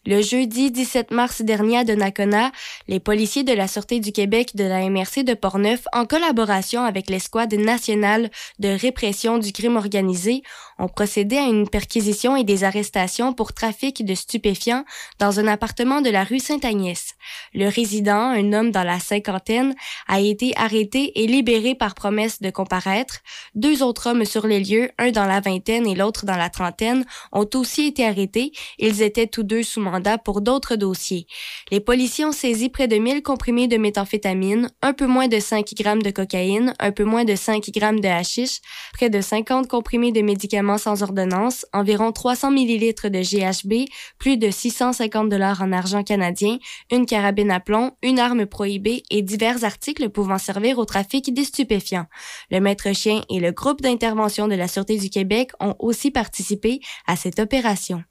Le 0.07 0.21
jeudi 0.21 0.69
17 0.69 1.09
mars 1.09 1.41
dernier 1.41 1.79
à 1.79 1.83
Donnacona, 1.83 2.51
les 2.87 2.99
policiers 2.99 3.43
de 3.43 3.53
la 3.53 3.67
Sûreté 3.67 3.99
du 3.99 4.11
Québec 4.11 4.55
de 4.55 4.63
la 4.63 4.87
MRC 4.87 5.23
de 5.23 5.33
Portneuf, 5.33 5.87
en 5.93 6.05
collaboration 6.05 6.83
avec 6.83 7.09
l'escouade 7.09 7.55
nationale 7.55 8.29
de 8.59 8.69
répression 8.69 9.39
du 9.39 9.51
crime 9.51 9.77
organisé, 9.77 10.43
ont 10.77 10.87
procédé 10.87 11.37
à 11.37 11.45
une 11.45 11.69
perquisition 11.69 12.35
et 12.35 12.43
des 12.43 12.63
arrestations 12.63 13.33
pour 13.33 13.53
trafic 13.53 14.05
de 14.05 14.15
stupéfiants 14.15 14.83
dans 15.19 15.39
un 15.39 15.47
appartement 15.47 16.01
de 16.01 16.09
la 16.09 16.23
rue 16.23 16.39
Sainte-Agnès. 16.39 17.13
Le 17.53 17.67
résident, 17.67 18.29
un 18.29 18.53
homme 18.53 18.71
dans 18.71 18.83
la 18.83 18.99
cinquantaine, 18.99 19.73
a 20.07 20.19
été 20.19 20.53
arrêté 20.57 21.23
et 21.23 21.27
libéré 21.27 21.75
par 21.75 21.95
promesse 21.95 22.41
de 22.41 22.49
comparaître. 22.49 23.19
Deux 23.55 23.83
autres 23.83 24.09
hommes 24.09 24.25
sur 24.25 24.47
les 24.47 24.59
lieux, 24.59 24.89
un 24.97 25.11
dans 25.11 25.25
la 25.25 25.39
vingtaine 25.39 25.87
et 25.87 25.95
l'autre 25.95 26.25
dans 26.25 26.37
la 26.37 26.49
trentaine, 26.49 27.05
ont 27.31 27.49
aussi 27.55 27.87
été 27.87 28.05
arrêtés. 28.05 28.51
Ils 28.77 29.01
étaient 29.01 29.27
tous 29.27 29.43
deux 29.43 29.63
sous 29.63 29.81
mandat 29.81 30.17
pour 30.17 30.41
d'autres 30.41 30.75
dossiers. 30.75 31.27
Les 31.71 31.79
policiers 31.79 32.25
ont 32.25 32.31
saisi 32.31 32.69
près 32.69 32.87
de 32.87 32.97
1000 32.97 33.23
comprimés 33.23 33.67
de 33.67 33.77
méthamphétamine, 33.77 34.69
un 34.81 34.93
peu 34.93 35.05
moins 35.05 35.27
de 35.27 35.39
5 35.39 35.73
grammes 35.75 36.03
de 36.03 36.11
cocaïne, 36.11 36.73
un 36.79 36.91
peu 36.91 37.05
moins 37.05 37.23
de 37.23 37.35
5 37.35 37.69
grammes 37.71 38.01
de 38.01 38.07
hashish, 38.07 38.59
près 38.93 39.09
de 39.09 39.21
50 39.21 39.67
comprimés 39.67 40.11
de 40.11 40.21
médicaments 40.21 40.64
sans 40.77 41.03
ordonnance, 41.03 41.65
environ 41.73 42.11
300 42.11 42.51
millilitres 42.51 43.09
de 43.09 43.19
GHB, 43.19 43.87
plus 44.19 44.37
de 44.37 44.49
650 44.49 45.29
dollars 45.29 45.61
en 45.61 45.71
argent 45.71 46.03
canadien, 46.03 46.57
une 46.91 47.05
carabine 47.05 47.51
à 47.51 47.59
plomb, 47.59 47.91
une 48.01 48.19
arme 48.19 48.45
prohibée 48.45 49.03
et 49.09 49.21
divers 49.21 49.63
articles 49.63 50.09
pouvant 50.09 50.37
servir 50.37 50.79
au 50.79 50.85
trafic 50.85 51.33
des 51.33 51.45
stupéfiants. 51.45 52.07
Le 52.51 52.59
maître 52.59 52.93
chien 52.93 53.21
et 53.29 53.39
le 53.39 53.51
groupe 53.51 53.81
d'intervention 53.81 54.47
de 54.47 54.55
la 54.55 54.67
Sûreté 54.67 54.97
du 54.97 55.09
Québec 55.09 55.51
ont 55.59 55.75
aussi 55.79 56.11
participé 56.11 56.79
à 57.07 57.15
cette 57.15 57.39
opération. 57.39 58.03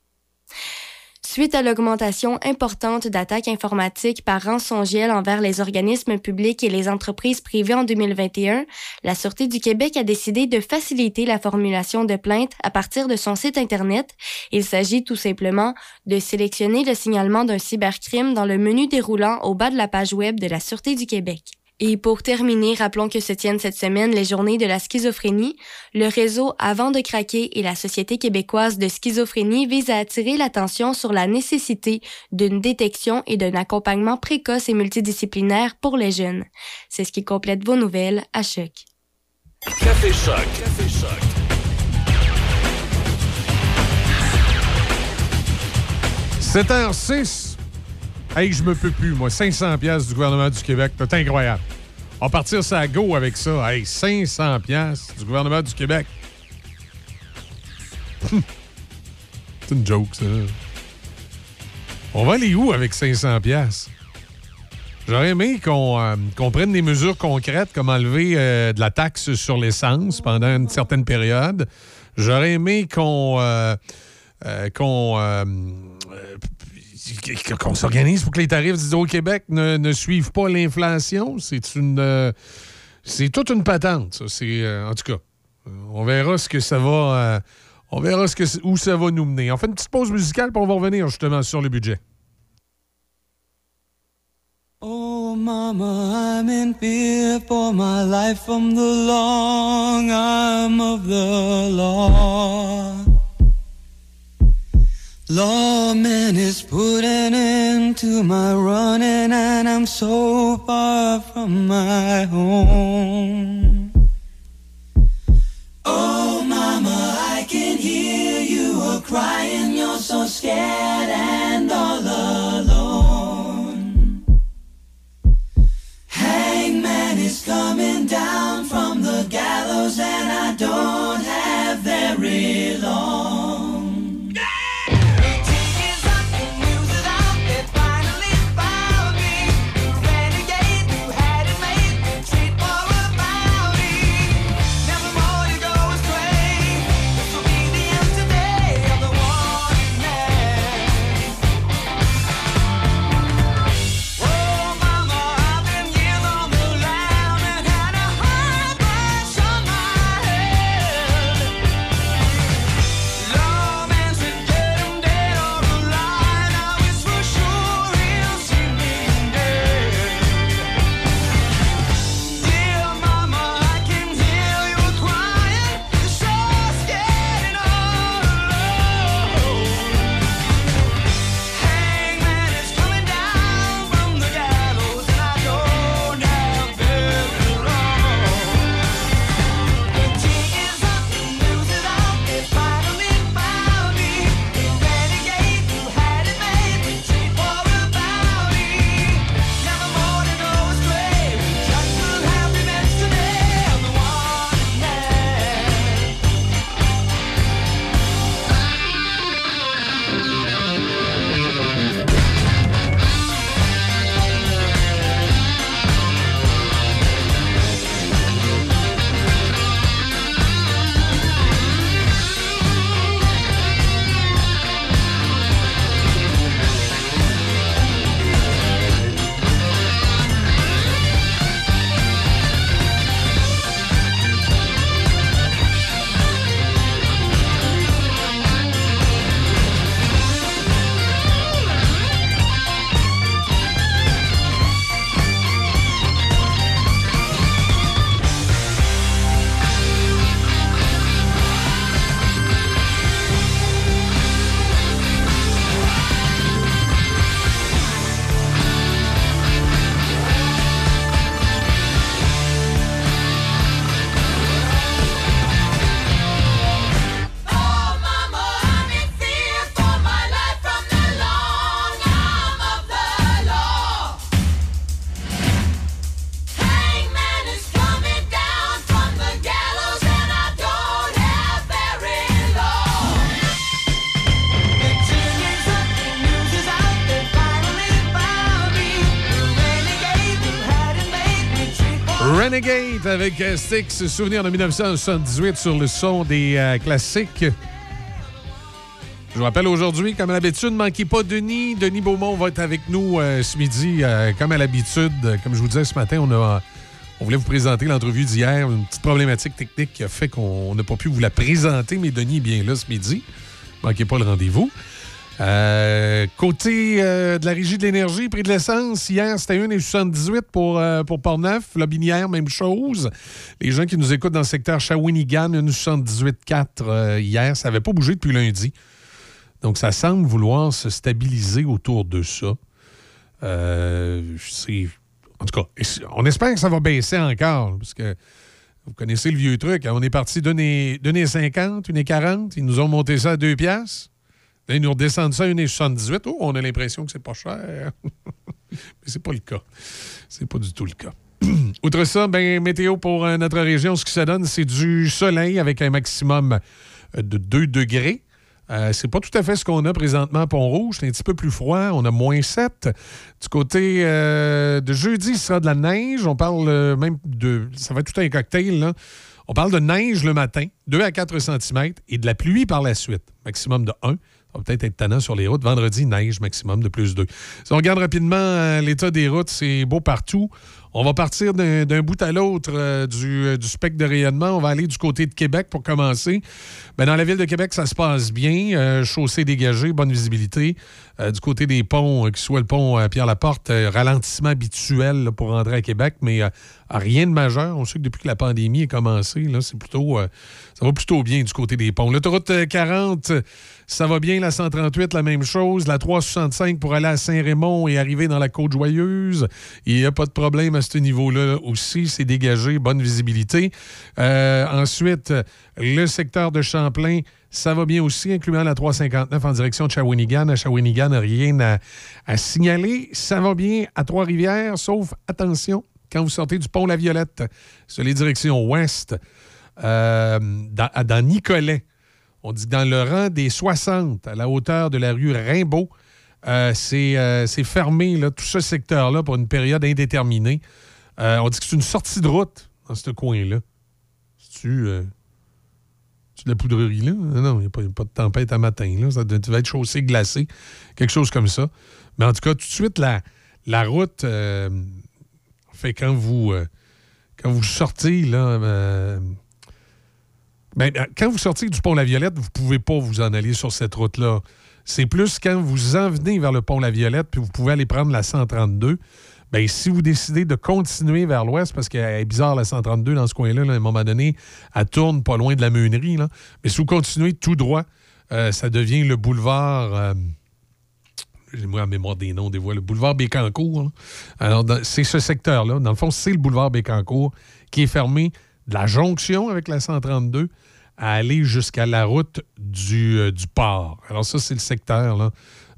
Suite 1.34 1.56
à 1.56 1.62
l'augmentation 1.62 2.38
importante 2.44 3.08
d'attaques 3.08 3.48
informatiques 3.48 4.24
par 4.24 4.40
rançongiciel 4.40 5.10
envers 5.10 5.40
les 5.40 5.60
organismes 5.60 6.16
publics 6.16 6.62
et 6.62 6.68
les 6.68 6.88
entreprises 6.88 7.40
privées 7.40 7.74
en 7.74 7.82
2021, 7.82 8.64
la 9.02 9.16
Sûreté 9.16 9.48
du 9.48 9.58
Québec 9.58 9.96
a 9.96 10.04
décidé 10.04 10.46
de 10.46 10.60
faciliter 10.60 11.26
la 11.26 11.40
formulation 11.40 12.04
de 12.04 12.14
plaintes 12.14 12.52
à 12.62 12.70
partir 12.70 13.08
de 13.08 13.16
son 13.16 13.34
site 13.34 13.58
Internet. 13.58 14.10
Il 14.52 14.62
s'agit 14.62 15.02
tout 15.02 15.16
simplement 15.16 15.74
de 16.06 16.20
sélectionner 16.20 16.84
le 16.84 16.94
signalement 16.94 17.44
d'un 17.44 17.58
cybercrime 17.58 18.32
dans 18.32 18.46
le 18.46 18.56
menu 18.56 18.86
déroulant 18.86 19.40
au 19.42 19.56
bas 19.56 19.70
de 19.70 19.76
la 19.76 19.88
page 19.88 20.12
web 20.12 20.38
de 20.38 20.46
la 20.46 20.60
Sûreté 20.60 20.94
du 20.94 21.06
Québec. 21.06 21.42
Et 21.80 21.96
pour 21.96 22.22
terminer, 22.22 22.74
rappelons 22.74 23.08
que 23.08 23.18
se 23.18 23.32
tiennent 23.32 23.58
cette 23.58 23.76
semaine 23.76 24.12
les 24.12 24.24
journées 24.24 24.58
de 24.58 24.66
la 24.66 24.78
schizophrénie. 24.78 25.56
Le 25.92 26.06
réseau 26.06 26.54
Avant 26.58 26.92
de 26.92 27.00
craquer 27.00 27.58
et 27.58 27.62
la 27.62 27.74
Société 27.74 28.16
québécoise 28.16 28.78
de 28.78 28.86
schizophrénie 28.86 29.66
visent 29.66 29.90
à 29.90 29.98
attirer 29.98 30.36
l'attention 30.36 30.94
sur 30.94 31.12
la 31.12 31.26
nécessité 31.26 32.00
d'une 32.30 32.60
détection 32.60 33.24
et 33.26 33.36
d'un 33.36 33.54
accompagnement 33.54 34.16
précoce 34.16 34.68
et 34.68 34.74
multidisciplinaire 34.74 35.74
pour 35.80 35.96
les 35.96 36.12
jeunes. 36.12 36.44
C'est 36.88 37.04
ce 37.04 37.12
qui 37.12 37.24
complète 37.24 37.64
vos 37.64 37.76
nouvelles 37.76 38.22
à 38.32 38.42
Choc. 38.42 38.70
Café 39.80 40.12
Choc. 40.12 40.36
Café 40.36 40.88
Choc. 40.88 41.34
C'est 46.40 46.70
h 46.70 46.92
6 46.92 47.53
Hey, 48.36 48.52
je 48.52 48.64
me 48.64 48.74
peux 48.74 48.90
plus, 48.90 49.12
moi. 49.12 49.30
500 49.30 49.78
pièces 49.78 50.08
du 50.08 50.14
gouvernement 50.14 50.50
du 50.50 50.60
Québec, 50.60 50.92
c'est 50.98 51.14
incroyable. 51.14 51.62
On 52.20 52.26
va 52.26 52.30
partir 52.30 52.64
ça 52.64 52.80
à 52.80 52.88
go 52.88 53.14
avec 53.14 53.36
ça. 53.36 53.72
Hey, 53.72 53.86
500 53.86 54.58
pièces 54.58 55.14
du 55.16 55.24
gouvernement 55.24 55.62
du 55.62 55.72
Québec. 55.72 56.04
c'est 59.60 59.74
une 59.76 59.86
joke, 59.86 60.08
ça. 60.12 60.24
On 62.12 62.24
va 62.24 62.34
aller 62.34 62.56
où 62.56 62.72
avec 62.72 62.92
500 62.92 63.40
pièces 63.40 63.88
J'aurais 65.06 65.28
aimé 65.28 65.60
qu'on 65.62 66.00
euh, 66.00 66.16
qu'on 66.34 66.50
prenne 66.50 66.72
des 66.72 66.82
mesures 66.82 67.16
concrètes 67.16 67.72
comme 67.72 67.88
enlever 67.88 68.32
euh, 68.36 68.72
de 68.72 68.80
la 68.80 68.90
taxe 68.90 69.34
sur 69.34 69.58
l'essence 69.58 70.20
pendant 70.20 70.56
une 70.56 70.68
certaine 70.68 71.04
période. 71.04 71.68
J'aurais 72.16 72.54
aimé 72.54 72.88
qu'on 72.92 73.36
euh, 73.38 73.76
qu'on 74.74 75.44
qu'on 77.58 77.74
s'organise 77.74 78.22
pour 78.22 78.32
que 78.32 78.40
les 78.40 78.48
tarifs 78.48 78.76
d'Hydro-Québec 78.76 79.44
ne, 79.48 79.76
ne 79.76 79.92
suivent 79.92 80.32
pas 80.32 80.48
l'inflation. 80.48 81.38
C'est 81.38 81.74
une. 81.74 81.98
euh, 81.98 82.32
c'est 83.04 83.28
toute 83.28 83.50
une 83.50 83.62
patente, 83.62 84.14
ça. 84.14 84.24
Euh, 84.42 84.88
en 84.88 84.94
tout 84.94 85.04
cas, 85.04 85.18
euh, 85.66 85.70
on 85.92 86.04
verra 86.04 86.34
où 86.34 86.38
ça 88.76 88.96
va 88.96 89.10
nous 89.10 89.24
mener. 89.24 89.52
On 89.52 89.56
fait 89.56 89.66
une 89.66 89.74
petite 89.74 89.90
pause 89.90 90.10
musicale, 90.10 90.52
puis 90.52 90.62
on 90.62 90.66
va 90.66 90.74
revenir 90.74 91.06
justement 91.08 91.42
sur 91.42 91.60
le 91.60 91.68
budget. 91.68 92.00
Oh, 94.80 95.34
mama, 95.36 96.40
I'm 96.40 96.48
in 96.48 96.74
fear 96.74 97.40
for 97.40 97.72
my 97.72 98.04
life 98.04 98.40
from 98.44 98.74
the 98.74 99.06
long 99.06 100.10
arm 100.10 100.80
of 100.80 101.06
the 101.06 101.70
law. 101.70 103.13
Lawman 105.34 106.36
is 106.36 106.62
putting 106.62 107.04
an 107.04 107.34
end 107.34 107.96
to 107.96 108.22
my 108.22 108.54
running, 108.54 109.32
and 109.32 109.68
I'm 109.68 109.84
so 109.84 110.58
far 110.58 111.20
from 111.20 111.66
my 111.66 112.22
home. 112.22 113.92
Oh, 115.84 116.44
mama, 116.46 117.16
I 117.36 117.44
can 117.48 117.78
hear 117.78 118.42
you 118.42 118.80
a 118.80 119.00
crying. 119.04 119.72
You're 119.72 119.98
so 119.98 120.24
scared 120.26 121.10
and 121.10 121.68
all 121.72 121.98
alone. 122.60 124.24
Hangman 126.06 127.18
is 127.18 127.44
coming 127.44 128.06
down 128.06 128.66
from 128.66 129.02
the 129.02 129.26
gallows, 129.28 129.98
and 129.98 130.30
I 130.30 130.54
don't 130.54 131.24
have 131.24 131.78
very 131.80 132.76
long. 132.76 133.23
Avec 292.54 293.40
euh, 293.40 293.56
Styx, 293.56 294.06
souvenir 294.06 294.44
de 294.44 294.48
1978 294.48 295.56
sur 295.56 295.76
le 295.76 295.88
son 295.88 296.22
des 296.22 296.54
euh, 296.56 296.78
classiques. 296.78 297.46
Je 299.32 299.38
vous 299.38 299.42
rappelle 299.42 299.66
aujourd'hui, 299.66 300.14
comme 300.14 300.30
à 300.30 300.34
l'habitude, 300.34 300.70
ne 300.70 300.76
manquez 300.76 301.04
pas 301.04 301.24
Denis. 301.24 301.74
Denis 301.74 302.00
Beaumont 302.00 302.36
va 302.36 302.46
être 302.46 302.60
avec 302.60 302.82
nous 302.88 303.18
euh, 303.18 303.42
ce 303.42 303.58
midi, 303.58 304.02
comme 304.38 304.52
à 304.52 304.58
l'habitude. 304.58 305.10
Comme 305.42 305.56
je 305.56 305.58
vous 305.58 305.66
disais 305.66 305.82
ce 305.82 305.96
matin, 305.96 306.20
on, 306.20 306.30
a, 306.30 306.62
on 307.20 307.24
voulait 307.24 307.38
vous 307.38 307.42
présenter 307.42 307.86
l'entrevue 307.86 308.24
d'hier. 308.24 308.70
Une 308.70 308.84
petite 308.86 309.02
problématique 309.02 309.56
technique 309.56 309.92
qui 309.92 310.04
a 310.04 310.08
fait 310.08 310.28
qu'on 310.28 310.76
n'a 310.76 310.84
pas 310.84 310.94
pu 310.94 311.08
vous 311.08 311.18
la 311.18 311.30
présenter, 311.30 311.98
mais 311.98 312.12
Denis 312.12 312.36
est 312.36 312.40
bien 312.40 312.62
là 312.62 312.76
ce 312.76 312.86
midi. 312.88 313.24
Ne 313.82 313.88
manquez 313.88 314.04
pas 314.04 314.18
le 314.18 314.26
rendez-vous. 314.26 314.70
Euh, 315.40 316.26
côté 316.36 317.02
euh, 317.02 317.38
de 317.38 317.46
la 317.46 317.52
régie 317.52 317.76
de 317.76 317.82
l'énergie, 317.82 318.28
prix 318.28 318.42
de 318.42 318.48
l'essence, 318.48 319.10
hier, 319.10 319.38
c'était 319.38 319.58
1,78 319.58 320.42
pour, 320.52 320.78
euh, 320.78 321.02
pour 321.02 321.20
Port-Neuf. 321.20 321.74
Lobinière, 321.74 322.28
même 322.28 322.48
chose. 322.48 323.10
Les 323.60 323.72
gens 323.72 323.84
qui 323.84 323.96
nous 323.96 324.12
écoutent 324.12 324.32
dans 324.32 324.40
le 324.40 324.44
secteur 324.44 324.80
Shawinigan, 324.80 325.50
1,78,4 325.50 326.66
euh, 326.82 327.20
hier. 327.20 327.56
Ça 327.56 327.68
n'avait 327.68 327.80
pas 327.80 327.92
bougé 327.92 328.14
depuis 328.14 328.32
lundi. 328.32 328.72
Donc, 329.62 329.78
ça 329.78 329.92
semble 329.92 330.26
vouloir 330.26 330.72
se 330.72 330.90
stabiliser 330.90 331.64
autour 331.64 332.04
de 332.04 332.22
ça. 332.22 332.54
En 335.40 335.44
tout 335.46 335.60
cas, 335.60 335.68
on 336.16 336.24
espère 336.26 336.54
que 336.54 336.60
ça 336.60 336.68
va 336.68 336.80
baisser 336.80 337.18
encore, 337.18 337.76
parce 337.78 337.92
que 337.92 338.14
vous 338.86 338.92
connaissez 338.92 339.30
le 339.30 339.36
vieux 339.36 339.58
truc. 339.58 339.84
hein. 339.86 339.92
On 339.94 340.00
est 340.02 340.10
parti 340.10 340.40
d'un 340.40 340.56
et 340.58 341.26
50, 341.26 341.88
une 341.88 341.96
et 341.96 342.04
40. 342.04 342.56
Ils 342.56 342.64
nous 342.64 342.78
ont 342.80 342.88
monté 342.88 343.18
ça 343.18 343.32
à 343.32 343.36
2 343.36 343.56
piastres. 343.56 344.10
Ils 344.68 344.80
nous 344.80 344.90
redescendent 344.90 345.34
ça 345.34 345.44
à 345.44 345.48
1,78. 345.48 346.22
Oh, 346.26 346.36
on 346.40 346.54
a 346.54 346.62
l'impression 346.62 347.04
que 347.04 347.12
c'est 347.12 347.22
pas 347.22 347.34
cher. 347.34 347.92
Mais 348.72 348.78
c'est 349.06 349.22
pas 349.22 349.32
le 349.32 349.38
cas. 349.38 349.62
C'est 350.28 350.46
pas 350.46 350.58
du 350.58 350.72
tout 350.72 350.86
le 350.86 350.92
cas. 350.92 351.12
Outre 351.82 352.04
ça, 352.04 352.26
ben, 352.26 352.62
météo 352.62 352.96
pour 352.96 353.24
euh, 353.24 353.36
notre 353.36 353.60
région, 353.60 353.94
ce 353.96 354.04
que 354.04 354.10
ça 354.10 354.24
donne, 354.24 354.46
c'est 354.46 354.64
du 354.64 355.08
soleil 355.10 355.58
avec 355.58 355.82
un 355.82 355.90
maximum 355.90 356.58
euh, 357.16 357.22
de 357.22 357.38
2 357.38 357.66
degrés. 357.66 358.22
Euh, 358.70 358.94
c'est 358.94 359.08
pas 359.08 359.20
tout 359.20 359.36
à 359.36 359.42
fait 359.42 359.56
ce 359.56 359.64
qu'on 359.64 359.84
a 359.84 359.92
présentement 359.92 360.40
à 360.40 360.46
Pont-Rouge. 360.46 360.96
C'est 360.98 361.06
un 361.06 361.10
petit 361.10 361.22
peu 361.22 361.34
plus 361.34 361.50
froid. 361.50 361.90
On 361.92 362.04
a 362.06 362.10
moins 362.10 362.40
7. 362.40 362.88
Du 363.42 363.48
côté 363.48 364.02
euh, 364.04 364.80
de 364.80 364.92
jeudi, 364.94 365.34
ce 365.34 365.46
sera 365.48 365.60
de 365.60 365.66
la 365.66 365.74
neige. 365.74 366.26
On 366.26 366.36
parle 366.36 366.96
même 366.96 367.18
de. 367.26 367.68
Ça 367.76 367.92
va 367.92 368.00
être 368.00 368.12
tout 368.12 368.20
un 368.20 368.28
cocktail, 368.30 368.80
là. 368.80 368.94
On 369.46 369.52
parle 369.52 369.72
de 369.72 369.78
neige 369.78 370.24
le 370.24 370.32
matin, 370.32 370.64
2 370.86 371.02
à 371.02 371.12
4 371.12 371.38
cm, 371.38 371.92
et 372.08 372.16
de 372.16 372.24
la 372.24 372.34
pluie 372.34 372.64
par 372.64 372.80
la 372.80 372.94
suite, 372.94 373.24
maximum 373.44 373.84
de 373.84 373.92
1. 374.02 374.16
Va 374.54 374.62
peut-être 374.62 374.84
être 374.84 374.96
tannant 374.96 375.20
sur 375.20 375.34
les 375.34 375.48
routes. 375.48 375.64
Vendredi, 375.64 376.06
neige, 376.06 376.40
maximum 376.40 376.82
de 376.82 376.88
plus 376.88 377.14
2. 377.14 377.26
Si 377.64 377.72
on 377.72 377.76
regarde 377.76 377.98
rapidement 377.98 378.36
euh, 378.36 378.80
l'état 378.80 379.10
des 379.10 379.28
routes, 379.28 379.50
c'est 379.50 379.84
beau 379.84 380.00
partout. 380.00 380.48
On 380.96 381.02
va 381.02 381.12
partir 381.12 381.54
d'un 381.54 382.02
bout 382.02 382.22
à 382.22 382.30
l'autre 382.30 382.70
euh, 382.72 383.08
du, 383.08 383.46
euh, 383.46 383.56
du 383.56 383.66
spectre 383.66 383.98
de 383.98 384.04
rayonnement. 384.04 384.56
On 384.56 384.60
va 384.60 384.68
aller 384.68 384.86
du 384.86 384.96
côté 384.96 385.26
de 385.26 385.34
Québec 385.34 385.66
pour 385.68 385.82
commencer. 385.82 386.40
Ben, 386.96 387.06
dans 387.06 387.16
la 387.16 387.24
ville 387.24 387.36
de 387.36 387.44
Québec, 387.46 387.74
ça 387.74 387.86
se 387.86 387.96
passe 387.96 388.32
bien. 388.32 389.02
Chaussée 389.02 389.44
dégagée, 389.44 389.92
bonne 389.92 390.12
visibilité. 390.12 390.76
Du 391.18 391.40
côté 391.40 391.66
des 391.66 391.82
ponts, 391.82 392.30
que 392.30 392.38
soit 392.38 392.60
le 392.60 392.66
pont 392.66 392.98
Pierre-Laporte, 393.08 393.70
ralentissement 393.92 394.50
habituel 394.50 395.30
pour 395.36 395.50
rentrer 395.50 395.76
à 395.76 395.82
Québec, 395.82 396.14
mais 396.22 396.42
rien 396.90 397.26
de 397.26 397.32
majeur. 397.32 397.76
On 397.76 397.84
sait 397.84 397.98
que 397.98 398.04
depuis 398.04 398.22
que 398.22 398.28
la 398.28 398.36
pandémie 398.36 398.84
a 398.84 398.86
commencé, 398.86 399.40
là, 399.42 399.60
c'est 399.60 399.78
plutôt, 399.78 400.18
ça 400.74 400.84
va 400.84 400.92
plutôt 400.92 401.22
bien 401.22 401.42
du 401.42 401.52
côté 401.52 401.76
des 401.76 401.92
ponts. 401.92 402.10
L'autoroute 402.10 402.50
euh, 402.50 402.66
40, 402.66 403.32
ça 403.86 404.06
va 404.06 404.20
bien. 404.20 404.40
La 404.40 404.50
138, 404.50 405.14
la 405.14 405.22
même 405.22 405.42
chose. 405.42 405.86
La 405.86 405.98
365 405.98 406.78
pour 406.78 406.94
aller 406.94 407.06
à 407.06 407.16
Saint-Raymond 407.16 407.88
et 407.88 407.98
arriver 407.98 408.28
dans 408.28 408.38
la 408.38 408.48
Côte-Joyeuse. 408.48 409.48
Il 409.86 409.96
n'y 409.96 410.04
a 410.04 410.12
pas 410.12 410.26
de 410.26 410.30
problème 410.30 410.74
à 410.74 410.82
ce 410.82 410.98
niveau-là 410.98 411.56
aussi. 411.62 412.08
C'est 412.08 412.24
dégagé, 412.24 412.78
bonne 412.78 413.02
visibilité. 413.02 413.70
Euh, 414.18 414.66
ensuite, 414.68 415.32
le 415.76 416.06
secteur 416.06 416.52
de 416.52 416.62
Champlain, 416.62 417.20
ça 417.50 417.72
va 417.72 417.84
bien 417.84 418.02
aussi, 418.02 418.32
incluant 418.32 418.64
la 418.64 418.74
359 418.74 419.44
en 419.44 419.52
direction 419.52 419.86
de 419.86 419.92
Shawinigan. 419.92 420.48
À 420.48 420.56
Shawinigan, 420.56 421.20
rien 421.20 421.78
à, 422.26 422.36
signaler. 422.36 423.10
Ça 423.12 423.40
va 423.40 423.54
bien 423.54 423.84
à 423.94 424.04
Trois-Rivières, 424.04 424.78
sauf, 424.78 425.14
attention, 425.28 425.84
quand 426.10 426.22
vous 426.22 426.30
sortez 426.30 426.58
du 426.58 426.68
pont 426.68 426.86
La 426.86 426.96
Violette 426.96 427.44
sur 427.86 428.02
les 428.02 428.14
directions 428.14 428.64
ouest, 428.64 429.14
euh, 429.82 430.38
dans 430.38 431.26
Nicolet, 431.26 431.84
on 432.44 432.52
dit 432.52 432.66
que 432.66 432.70
dans 432.70 432.88
le 432.88 433.02
rang 433.02 433.30
des 433.30 433.48
60, 433.48 434.26
à 434.28 434.34
la 434.34 434.48
hauteur 434.48 434.90
de 434.90 434.98
la 434.98 435.14
rue 435.14 435.32
Rimbaud, 435.32 435.88
euh, 436.46 436.72
c'est 436.74 437.16
euh, 437.16 437.46
c'est 437.46 437.64
fermé, 437.64 438.20
tout 438.36 438.44
ce 438.44 438.60
secteur-là, 438.60 439.22
pour 439.22 439.36
une 439.36 439.48
période 439.48 439.82
indéterminée. 439.82 440.60
Euh, 441.18 441.38
on 441.38 441.48
dit 441.48 441.58
que 441.58 441.64
c'est 441.64 441.74
une 441.74 441.82
sortie 441.82 442.20
de 442.20 442.28
route 442.28 442.68
dans 442.86 442.94
ce 442.94 443.10
coin-là. 443.10 443.60
C'est-tu 444.38 444.88
c'est 446.34 446.44
de 446.44 446.50
la 446.50 446.56
poudrerie, 446.56 447.00
là? 447.00 447.12
Non, 447.12 447.60
il 447.60 447.60
n'y 447.60 447.66
a, 447.66 447.70
pas- 447.70 447.82
de 447.82 448.08
tempête 448.12 448.52
à 448.52 448.58
matin. 448.58 448.94
Là. 449.00 449.10
Ça 449.10 449.24
doit 449.24 449.38
va 449.48 449.58
être 449.60 449.66
chaussé, 449.68 450.02
glacé, 450.02 450.46
quelque 450.96 451.12
chose 451.12 451.30
comme 451.30 451.48
ça. 451.48 451.70
Mais 452.18 452.26
en 452.26 452.32
tout 452.32 452.40
cas, 452.40 452.50
tout 452.50 452.58
de 452.58 452.62
suite, 452.62 452.98
la, 452.98 453.22
la 453.66 453.84
route 453.84 454.26
fait 455.72 455.94
quand 455.94 456.12
vous, 456.12 456.52
quand 457.36 457.50
vous 457.50 457.62
sortez, 457.62 458.22
là, 458.22 459.18
euh, 460.82 460.90
ben, 460.90 460.92
euh, 460.96 461.06
quand 461.16 461.30
vous 461.30 461.38
sortez 461.38 461.68
du 461.68 461.80
pont 461.80 461.94
La 461.94 462.04
Violette, 462.04 462.34
vous 462.36 462.44
ne 462.44 462.48
pouvez 462.48 462.78
pas 462.78 462.98
vous 462.98 463.20
en 463.20 463.32
aller 463.32 463.54
sur 463.54 463.72
cette 463.72 463.94
route-là. 463.94 464.40
C'est 464.84 465.06
plus 465.06 465.38
quand 465.38 465.60
vous 465.60 465.96
en 465.96 466.10
venez 466.10 466.38
vers 466.38 466.52
le 466.52 466.62
pont 466.62 466.78
La 466.78 466.90
Violette, 466.90 467.28
puis 467.30 467.40
vous 467.40 467.48
pouvez 467.48 467.72
aller 467.72 467.86
prendre 467.86 468.10
la 468.10 468.22
132. 468.22 468.98
Bien, 469.52 469.66
si 469.68 469.88
vous 469.88 470.02
décidez 470.02 470.44
de 470.44 470.56
continuer 470.56 471.26
vers 471.26 471.44
l'ouest, 471.44 471.72
parce 471.72 471.88
qu'elle 471.88 472.20
est 472.20 472.24
bizarre 472.24 472.56
la 472.56 472.64
132 472.64 473.14
dans 473.14 473.26
ce 473.26 473.34
coin-là, 473.34 473.64
là, 473.64 473.72
à 473.72 473.76
un 473.76 473.80
moment 473.80 474.02
donné, 474.02 474.36
elle 474.74 474.86
tourne 474.86 475.22
pas 475.22 475.36
loin 475.36 475.54
de 475.54 475.60
la 475.60 475.70
meunerie. 475.70 476.16
Là. 476.16 476.28
Mais 476.62 476.70
si 476.70 476.78
vous 476.78 476.86
continuez 476.86 477.34
tout 477.34 477.54
droit, 477.54 477.84
euh, 478.32 478.50
ça 478.52 478.68
devient 478.68 479.04
le 479.04 479.16
boulevard. 479.16 479.94
euh, 479.94 480.14
j'ai 481.52 481.66
moi 481.66 481.82
en 481.82 481.86
mémoire 481.86 482.16
des 482.16 482.32
noms 482.32 482.50
des 482.50 482.58
voies, 482.58 482.74
le 482.74 482.80
boulevard 482.80 483.14
Bécancourt. 483.14 483.92
Alors, 484.40 484.64
c'est 484.82 485.04
ce 485.04 485.20
secteur-là. 485.20 485.78
Dans 485.78 485.90
le 485.90 485.96
fond, 485.96 486.10
c'est 486.10 486.32
le 486.32 486.38
boulevard 486.38 486.72
Bécancourt 486.72 487.32
qui 487.70 487.82
est 487.82 487.86
fermé 487.86 488.32
de 488.66 488.74
la 488.74 488.86
jonction 488.86 489.50
avec 489.50 489.68
la 489.68 489.78
132 489.78 490.48
à 490.96 491.14
aller 491.14 491.44
jusqu'à 491.44 491.86
la 491.86 492.04
route 492.04 492.40
du, 492.58 493.18
euh, 493.18 493.30
du 493.32 493.46
port. 493.48 494.00
Alors, 494.08 494.24
ça, 494.24 494.38
c'est 494.38 494.54
le 494.54 494.60
secteur 494.60 495.16
là, 495.16 495.30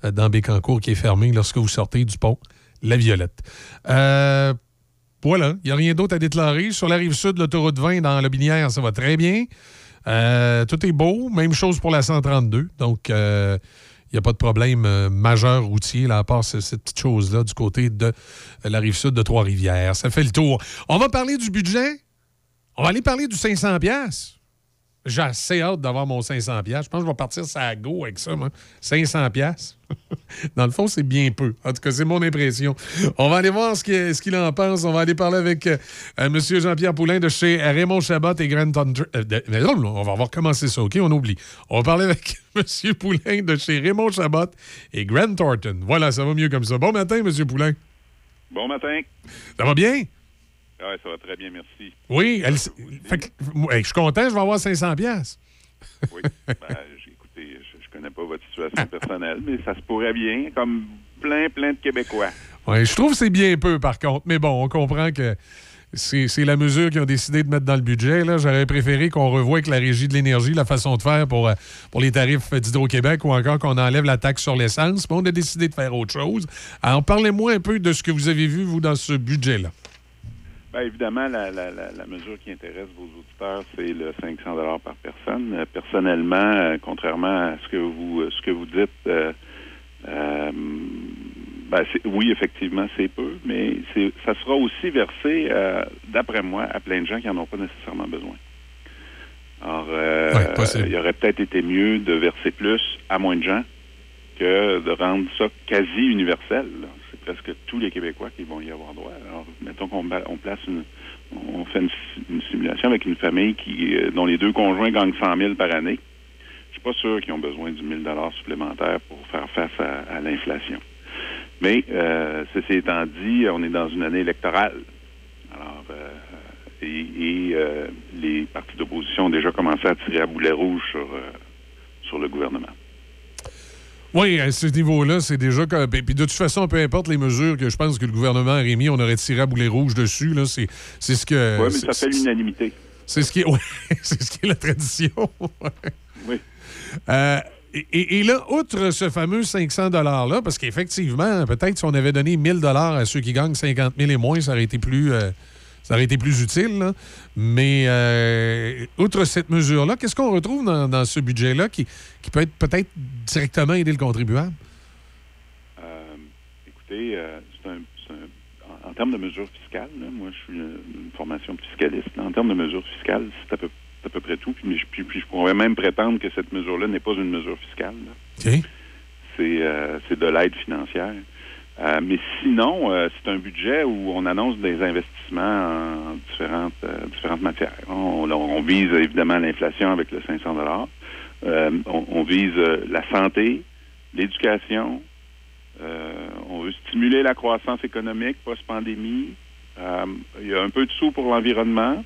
euh, 0.04 0.10
dans 0.10 0.28
Bécancourt 0.28 0.80
qui 0.80 0.90
est 0.90 0.94
fermé 0.96 1.32
lorsque 1.32 1.56
vous 1.56 1.68
sortez 1.68 2.04
du 2.04 2.18
pont 2.18 2.38
La 2.82 2.96
Violette. 2.96 3.40
Euh, 3.88 4.52
voilà, 5.22 5.54
il 5.64 5.66
n'y 5.68 5.70
a 5.72 5.76
rien 5.76 5.94
d'autre 5.94 6.14
à 6.14 6.18
déclarer. 6.18 6.70
Sur 6.72 6.88
la 6.88 6.96
rive 6.96 7.14
sud, 7.14 7.38
l'autoroute 7.38 7.78
20 7.78 8.00
dans 8.02 8.20
la 8.20 8.28
Binière, 8.28 8.70
ça 8.70 8.80
va 8.80 8.92
très 8.92 9.16
bien. 9.16 9.44
Tout 10.04 10.86
est 10.86 10.92
beau. 10.92 11.28
Même 11.30 11.52
chose 11.52 11.80
pour 11.80 11.90
la 11.90 12.02
132. 12.02 12.68
Donc, 12.78 13.08
il 13.08 13.12
n'y 14.12 14.18
a 14.18 14.22
pas 14.22 14.30
de 14.32 14.36
problème 14.36 15.08
majeur 15.08 15.64
routier, 15.64 16.06
là, 16.06 16.18
à 16.18 16.24
part 16.24 16.44
ce- 16.44 16.60
cette 16.60 16.82
petite 16.82 17.00
chose-là 17.00 17.42
du 17.42 17.54
côté 17.54 17.90
de 17.90 18.12
la 18.62 18.78
rive 18.78 18.94
sud 18.94 19.14
de 19.14 19.22
Trois-Rivières. 19.22 19.96
Ça 19.96 20.10
fait 20.10 20.22
le 20.22 20.30
tour. 20.30 20.62
On 20.88 20.98
va 20.98 21.08
parler 21.08 21.36
du 21.38 21.50
budget. 21.50 22.02
On 22.76 22.84
va 22.84 22.90
aller 22.90 23.02
parler 23.02 23.26
du 23.26 23.34
500$. 23.36 24.35
J'ai 25.06 25.22
assez 25.22 25.60
hâte 25.62 25.80
d'avoir 25.80 26.06
mon 26.06 26.20
500$. 26.20 26.62
piastres. 26.64 26.84
Je 26.86 26.90
pense 26.90 27.00
que 27.00 27.06
je 27.06 27.10
vais 27.10 27.14
partir 27.16 27.44
ça 27.44 27.62
à 27.68 27.76
go 27.76 28.04
avec 28.04 28.18
ça, 28.18 28.34
moi. 28.36 28.50
500$. 28.82 29.30
piastres? 29.30 29.76
Dans 30.56 30.64
le 30.66 30.72
fond, 30.72 30.88
c'est 30.88 31.04
bien 31.04 31.30
peu. 31.30 31.54
En 31.64 31.72
tout 31.72 31.80
cas, 31.80 31.92
c'est 31.92 32.04
mon 32.04 32.20
impression. 32.20 32.74
On 33.18 33.28
va 33.30 33.36
aller 33.36 33.50
voir 33.50 33.76
ce 33.76 34.20
qu'il 34.20 34.34
en 34.36 34.52
pense. 34.52 34.82
On 34.84 34.92
va 34.92 35.00
aller 35.00 35.14
parler 35.14 35.36
avec 35.38 35.66
euh, 35.68 35.76
euh, 36.18 36.26
M. 36.26 36.40
Jean-Pierre 36.40 36.92
Poulain 36.94 37.20
de 37.20 37.28
chez 37.28 37.56
Raymond 37.62 38.00
Chabot 38.00 38.34
et 38.34 38.48
Grant 38.48 38.72
Thunder. 38.72 39.02
euh, 39.14 39.22
de- 39.22 39.44
mais 39.48 39.60
non, 39.60 39.74
on 39.86 40.02
va 40.02 40.14
voir 40.14 40.28
comment 40.30 40.52
c'est 40.52 40.66
ça, 40.68 40.82
OK? 40.82 40.98
On 41.00 41.10
oublie. 41.12 41.36
On 41.70 41.76
va 41.78 41.82
parler 41.84 42.04
avec 42.06 42.36
M. 42.56 42.94
Poulain 42.94 43.42
de 43.42 43.54
chez 43.56 43.78
Raymond 43.78 44.10
Chabot 44.10 44.46
et 44.92 45.06
Grant 45.06 45.34
Thornton. 45.36 45.78
Voilà, 45.82 46.10
ça 46.10 46.24
va 46.24 46.34
mieux 46.34 46.48
comme 46.48 46.64
ça. 46.64 46.78
Bon 46.78 46.90
matin, 46.90 47.18
M. 47.24 47.46
Poulain. 47.46 47.72
Bon 48.50 48.66
matin. 48.66 49.00
Ça 49.58 49.64
va 49.64 49.74
bien? 49.74 50.02
Ouais, 50.80 50.96
ça 51.02 51.08
va 51.08 51.16
très 51.18 51.36
bien, 51.36 51.50
merci. 51.50 51.92
Oui. 52.08 52.42
elle- 52.44 52.56
fait 52.58 53.18
que, 53.18 53.26
moi, 53.54 53.74
hey, 53.74 53.80
je 53.82 53.86
suis 53.86 53.94
content, 53.94 54.28
je 54.28 54.34
vais 54.34 54.40
avoir 54.40 54.58
500$. 54.58 54.94
piastres. 54.96 55.38
Oui. 56.12 56.22
Ben, 56.46 56.54
écoutez, 57.06 57.58
je, 57.60 57.84
je 57.84 57.90
connais 57.92 58.10
pas 58.10 58.24
votre 58.24 58.42
situation 58.48 58.86
personnelle, 58.86 59.38
mais 59.46 59.58
ça 59.64 59.74
se 59.74 59.80
pourrait 59.80 60.12
bien, 60.12 60.50
comme 60.54 60.84
plein, 61.20 61.48
plein 61.48 61.72
de 61.72 61.78
Québécois. 61.78 62.28
Ouais, 62.66 62.84
je 62.84 62.94
trouve 62.94 63.12
que 63.12 63.16
c'est 63.16 63.30
bien 63.30 63.56
peu, 63.56 63.78
par 63.78 63.98
contre. 63.98 64.22
Mais 64.26 64.38
bon, 64.38 64.64
on 64.64 64.68
comprend 64.68 65.10
que 65.12 65.36
c'est 65.92 66.26
la 66.44 66.56
mesure 66.56 66.90
qu'ils 66.90 67.00
ont 67.00 67.04
décidé 67.06 67.42
de 67.42 67.48
mettre 67.48 67.64
dans 67.64 67.76
le 67.76 67.80
budget. 67.80 68.24
là. 68.24 68.36
J'aurais 68.38 68.66
préféré 68.66 69.08
qu'on 69.08 69.30
revoie 69.30 69.58
avec 69.58 69.68
la 69.68 69.76
Régie 69.78 70.08
de 70.08 70.14
l'énergie 70.14 70.52
la 70.52 70.64
façon 70.64 70.96
de 70.96 71.02
faire 71.02 71.26
pour, 71.28 71.48
euh, 71.48 71.54
pour 71.90 72.00
les 72.00 72.10
tarifs 72.12 72.50
d'Hydro-Québec 72.52 73.24
ou 73.24 73.32
encore 73.32 73.58
qu'on 73.58 73.78
enlève 73.78 74.04
la 74.04 74.18
taxe 74.18 74.42
sur 74.42 74.56
l'essence. 74.56 75.08
Mais 75.08 75.16
on 75.16 75.24
a 75.24 75.30
décidé 75.32 75.68
de 75.68 75.74
faire 75.74 75.94
autre 75.94 76.12
chose. 76.12 76.46
Alors, 76.82 77.02
parlez-moi 77.04 77.52
un 77.52 77.60
peu 77.60 77.78
de 77.78 77.92
ce 77.92 78.02
que 78.02 78.10
vous 78.10 78.28
avez 78.28 78.46
vu, 78.46 78.64
vous, 78.64 78.80
dans 78.80 78.96
ce 78.96 79.12
budget-là. 79.14 79.70
Ben, 80.76 80.82
évidemment, 80.82 81.26
la, 81.26 81.50
la, 81.50 82.06
mesure 82.06 82.38
qui 82.44 82.50
intéresse 82.50 82.88
vos 82.98 83.04
auditeurs, 83.18 83.64
c'est 83.74 83.94
le 83.94 84.12
500 84.20 84.78
par 84.80 84.94
personne. 84.96 85.54
Euh, 85.54 85.64
personnellement, 85.72 86.36
euh, 86.36 86.76
contrairement 86.82 87.46
à 87.48 87.54
ce 87.64 87.68
que 87.70 87.78
vous 87.78 88.20
euh, 88.20 88.30
ce 88.30 88.42
que 88.42 88.50
vous 88.50 88.66
dites, 88.66 88.90
euh, 89.06 89.32
euh, 90.06 90.50
ben, 90.52 91.82
c'est- 91.90 92.06
oui, 92.06 92.30
effectivement, 92.30 92.86
c'est 92.94 93.08
peu, 93.08 93.38
mais 93.46 93.76
c'est, 93.94 94.12
ça 94.26 94.34
sera 94.34 94.54
aussi 94.54 94.90
versé, 94.90 95.48
euh, 95.50 95.82
d'après 96.08 96.42
moi, 96.42 96.64
à 96.64 96.78
plein 96.80 97.00
de 97.00 97.06
gens 97.06 97.22
qui 97.22 97.26
n'en 97.26 97.38
ont 97.38 97.46
pas 97.46 97.56
nécessairement 97.56 98.06
besoin. 98.06 98.36
Alors, 99.62 99.86
euh, 99.88 100.30
Ouais, 100.58 100.88
il 100.88 100.94
aurait 100.96 101.14
peut-être 101.14 101.40
été 101.40 101.62
mieux 101.62 102.00
de 102.00 102.12
verser 102.12 102.50
plus 102.50 102.82
à 103.08 103.18
moins 103.18 103.36
de 103.36 103.42
gens 103.44 103.64
que 104.38 104.80
de 104.80 104.90
rendre 104.90 105.26
ça 105.38 105.46
quasi 105.66 106.06
universel. 106.06 106.66
là. 106.82 106.88
Presque 107.26 107.50
tous 107.66 107.80
les 107.80 107.90
Québécois 107.90 108.30
qui 108.30 108.44
vont 108.44 108.60
y 108.60 108.70
avoir 108.70 108.94
droit. 108.94 109.10
Alors, 109.28 109.44
mettons 109.60 109.88
qu'on 109.88 110.04
place 110.36 110.60
une, 110.68 110.84
on 111.34 111.64
fait 111.64 111.80
une, 111.80 111.88
si- 111.90 112.22
une 112.30 112.40
simulation 112.42 112.88
avec 112.88 113.04
une 113.04 113.16
famille 113.16 113.56
qui, 113.56 113.96
euh, 113.96 114.12
dont 114.12 114.26
les 114.26 114.38
deux 114.38 114.52
conjoints 114.52 114.92
gagnent 114.92 115.12
100 115.20 115.36
000 115.36 115.54
par 115.56 115.74
année. 115.74 115.98
Je 116.68 116.74
suis 116.74 116.80
pas 116.82 116.92
sûr 116.92 117.20
qu'ils 117.20 117.32
ont 117.32 117.38
besoin 117.38 117.72
du 117.72 117.82
1000 117.82 118.04
dollars 118.04 118.32
supplémentaire 118.34 119.00
pour 119.08 119.18
faire 119.26 119.50
face 119.50 119.72
à, 119.80 120.20
l'inflation. 120.20 120.78
Mais 121.60 121.84
euh, 121.90 122.44
ceci 122.54 122.74
étant 122.74 123.04
dit, 123.06 123.46
on 123.50 123.60
est 123.64 123.70
dans 123.70 123.88
une 123.88 124.04
année 124.04 124.20
électorale. 124.20 124.76
Alors, 125.52 125.84
euh, 125.90 126.10
et, 126.80 127.56
les 128.14 128.42
partis 128.44 128.76
d'opposition 128.76 129.26
ont 129.26 129.30
déjà 129.30 129.50
commencé 129.50 129.84
à 129.88 129.96
tirer 129.96 130.20
à 130.20 130.26
boulet 130.26 130.52
rouge 130.52 130.82
sur, 130.92 131.08
sur 132.02 132.20
le 132.20 132.28
gouvernement. 132.28 132.68
Oui, 134.16 134.40
à 134.40 134.50
ce 134.50 134.66
niveau-là, 134.66 135.20
c'est 135.20 135.36
déjà. 135.36 135.66
comme- 135.66 135.88
Puis 135.88 136.02
puis 136.02 136.14
de 136.14 136.24
toute 136.24 136.32
façon, 136.32 136.66
peu 136.68 136.80
importe 136.82 137.08
les 137.08 137.18
mesures 137.18 137.56
que 137.56 137.68
je 137.68 137.76
pense 137.76 137.98
que 137.98 138.06
le 138.06 138.12
gouvernement 138.12 138.52
aurait 138.52 138.76
mis, 138.76 138.88
on 138.88 138.98
aurait 138.98 139.16
tiré 139.16 139.42
à 139.42 139.46
boulet 139.46 139.68
rouge 139.68 139.94
dessus. 139.94 140.32
là. 140.34 140.46
C'est 140.46 140.68
c'est 141.00 141.14
ce 141.14 141.26
que. 141.26 141.58
oui, 141.58 141.64
mais 141.66 141.70
c'est- 141.70 141.86
ça 141.92 141.92
fait 141.92 142.08
l'unanimité. 142.08 142.72
C'est 143.06 143.22
ce 143.22 143.30
qui 143.30 143.40
est, 143.40 143.44
ouais, 143.48 143.58
c'est 144.02 144.22
ce 144.22 144.30
qui 144.32 144.38
est 144.42 144.48
la 144.48 144.54
tradition. 144.54 145.10
Oui. 146.28 146.40
Euh, 147.08 147.38
et 147.92 148.22
là, 148.24 148.42
outre 148.50 148.90
ce 148.90 149.10
fameux 149.10 149.42
500 149.42 149.90
$-là, 149.90 150.40
parce 150.42 150.56
qu'effectivement, 150.58 151.44
peut-être 151.46 151.78
si 151.78 151.84
on 151.84 151.92
avait 151.94 152.10
donné 152.10 152.36
1000 152.38 152.64
à 152.64 153.04
ceux 153.04 153.20
qui 153.20 153.32
gagnent 153.34 153.54
50 153.54 153.94
000 153.98 154.10
et 154.10 154.16
moins, 154.16 154.40
ça 154.40 154.52
aurait 154.52 154.64
été 154.64 154.78
plus, 154.78 155.12
euh, 155.12 155.30
ça 155.86 155.94
aurait 155.94 156.04
été 156.04 156.18
plus 156.18 156.42
utile. 156.42 156.78
là. 156.80 156.92
Mais 157.36 157.84
euh, 157.86 158.86
outre 158.98 159.24
cette 159.24 159.50
mesure-là, 159.50 159.94
qu'est-ce 159.96 160.16
qu'on 160.16 160.32
retrouve 160.32 160.64
dans, 160.64 160.88
dans 160.88 161.04
ce 161.04 161.20
budget-là 161.20 161.68
qui, 161.68 161.86
qui 162.22 162.30
peut 162.32 162.40
être 162.40 162.52
peut-être 162.58 162.88
directement 162.96 163.74
aider 163.74 163.92
le 163.92 163.98
contribuable? 163.98 164.52
Euh, 165.80 166.16
écoutez, 166.66 167.16
euh, 167.16 167.38
c'est 167.62 167.68
un, 167.70 167.78
en, 168.84 168.90
en 168.90 168.92
termes 168.94 169.12
de 169.12 169.16
mesures 169.18 169.46
fiscales, 169.62 169.90
là, 170.00 170.06
moi 170.10 170.30
je 170.32 170.38
suis 170.44 170.52
une, 170.60 170.78
une 171.04 171.10
formation 171.16 171.56
fiscaliste. 171.70 172.08
en 172.18 172.32
termes 172.32 172.48
de 172.48 172.54
mesures 172.54 172.84
fiscales, 172.96 173.28
c'est 173.46 173.54
à 173.54 173.56
peu, 173.56 173.68
c'est 174.02 174.08
à 174.08 174.10
peu 174.10 174.20
près 174.20 174.36
tout. 174.38 174.52
Puis, 174.54 174.76
je- 174.78 174.86
puis- 174.90 175.04
puis 175.04 175.20
je 175.20 175.26
pourrais 175.26 175.54
même 175.54 175.76
prétendre 175.76 176.18
que 176.18 176.28
cette 176.34 176.52
mesure-là 176.52 176.88
n'est 176.88 177.00
pas 177.00 177.12
une 177.12 177.30
mesure 177.30 177.58
fiscale. 177.68 177.94
là. 178.06 178.12
OK. 178.52 178.62
C'est 179.36 179.62
euh, 179.62 179.98
c'est 180.08 180.18
de 180.18 180.26
l'aide 180.26 180.54
financière. 180.64 181.14
Euh, 181.78 182.00
mais 182.02 182.18
sinon, 182.40 182.90
euh, 182.90 183.08
c'est 183.12 183.30
un 183.30 183.36
budget 183.36 183.84
où 183.84 184.10
on 184.14 184.24
annonce 184.24 184.56
des 184.58 184.82
investissements 184.82 185.42
en 185.42 186.14
différentes, 186.30 186.72
euh, 186.84 187.06
différentes 187.12 187.42
matières. 187.42 187.74
On, 187.88 188.62
vise 188.62 188.90
évidemment 188.94 189.38
l'inflation 189.38 189.92
avec 189.92 190.10
le 190.10 190.22
500 190.26 190.54
dollars. 190.54 190.88
on, 191.86 192.22
vise 192.24 192.56
la 192.88 193.08
santé, 193.10 193.62
l'éducation. 194.14 195.02
On 196.48 196.62
veut 196.62 196.72
stimuler 196.88 197.22
la 197.22 197.34
croissance 197.34 197.84
économique 197.84 198.38
post-pandémie. 198.44 199.34
Il 199.78 200.48
y 200.48 200.54
a 200.54 200.62
un 200.62 200.70
peu 200.70 200.86
de 200.86 200.90
sous 200.92 201.12
pour 201.12 201.30
l'environnement. 201.30 202.02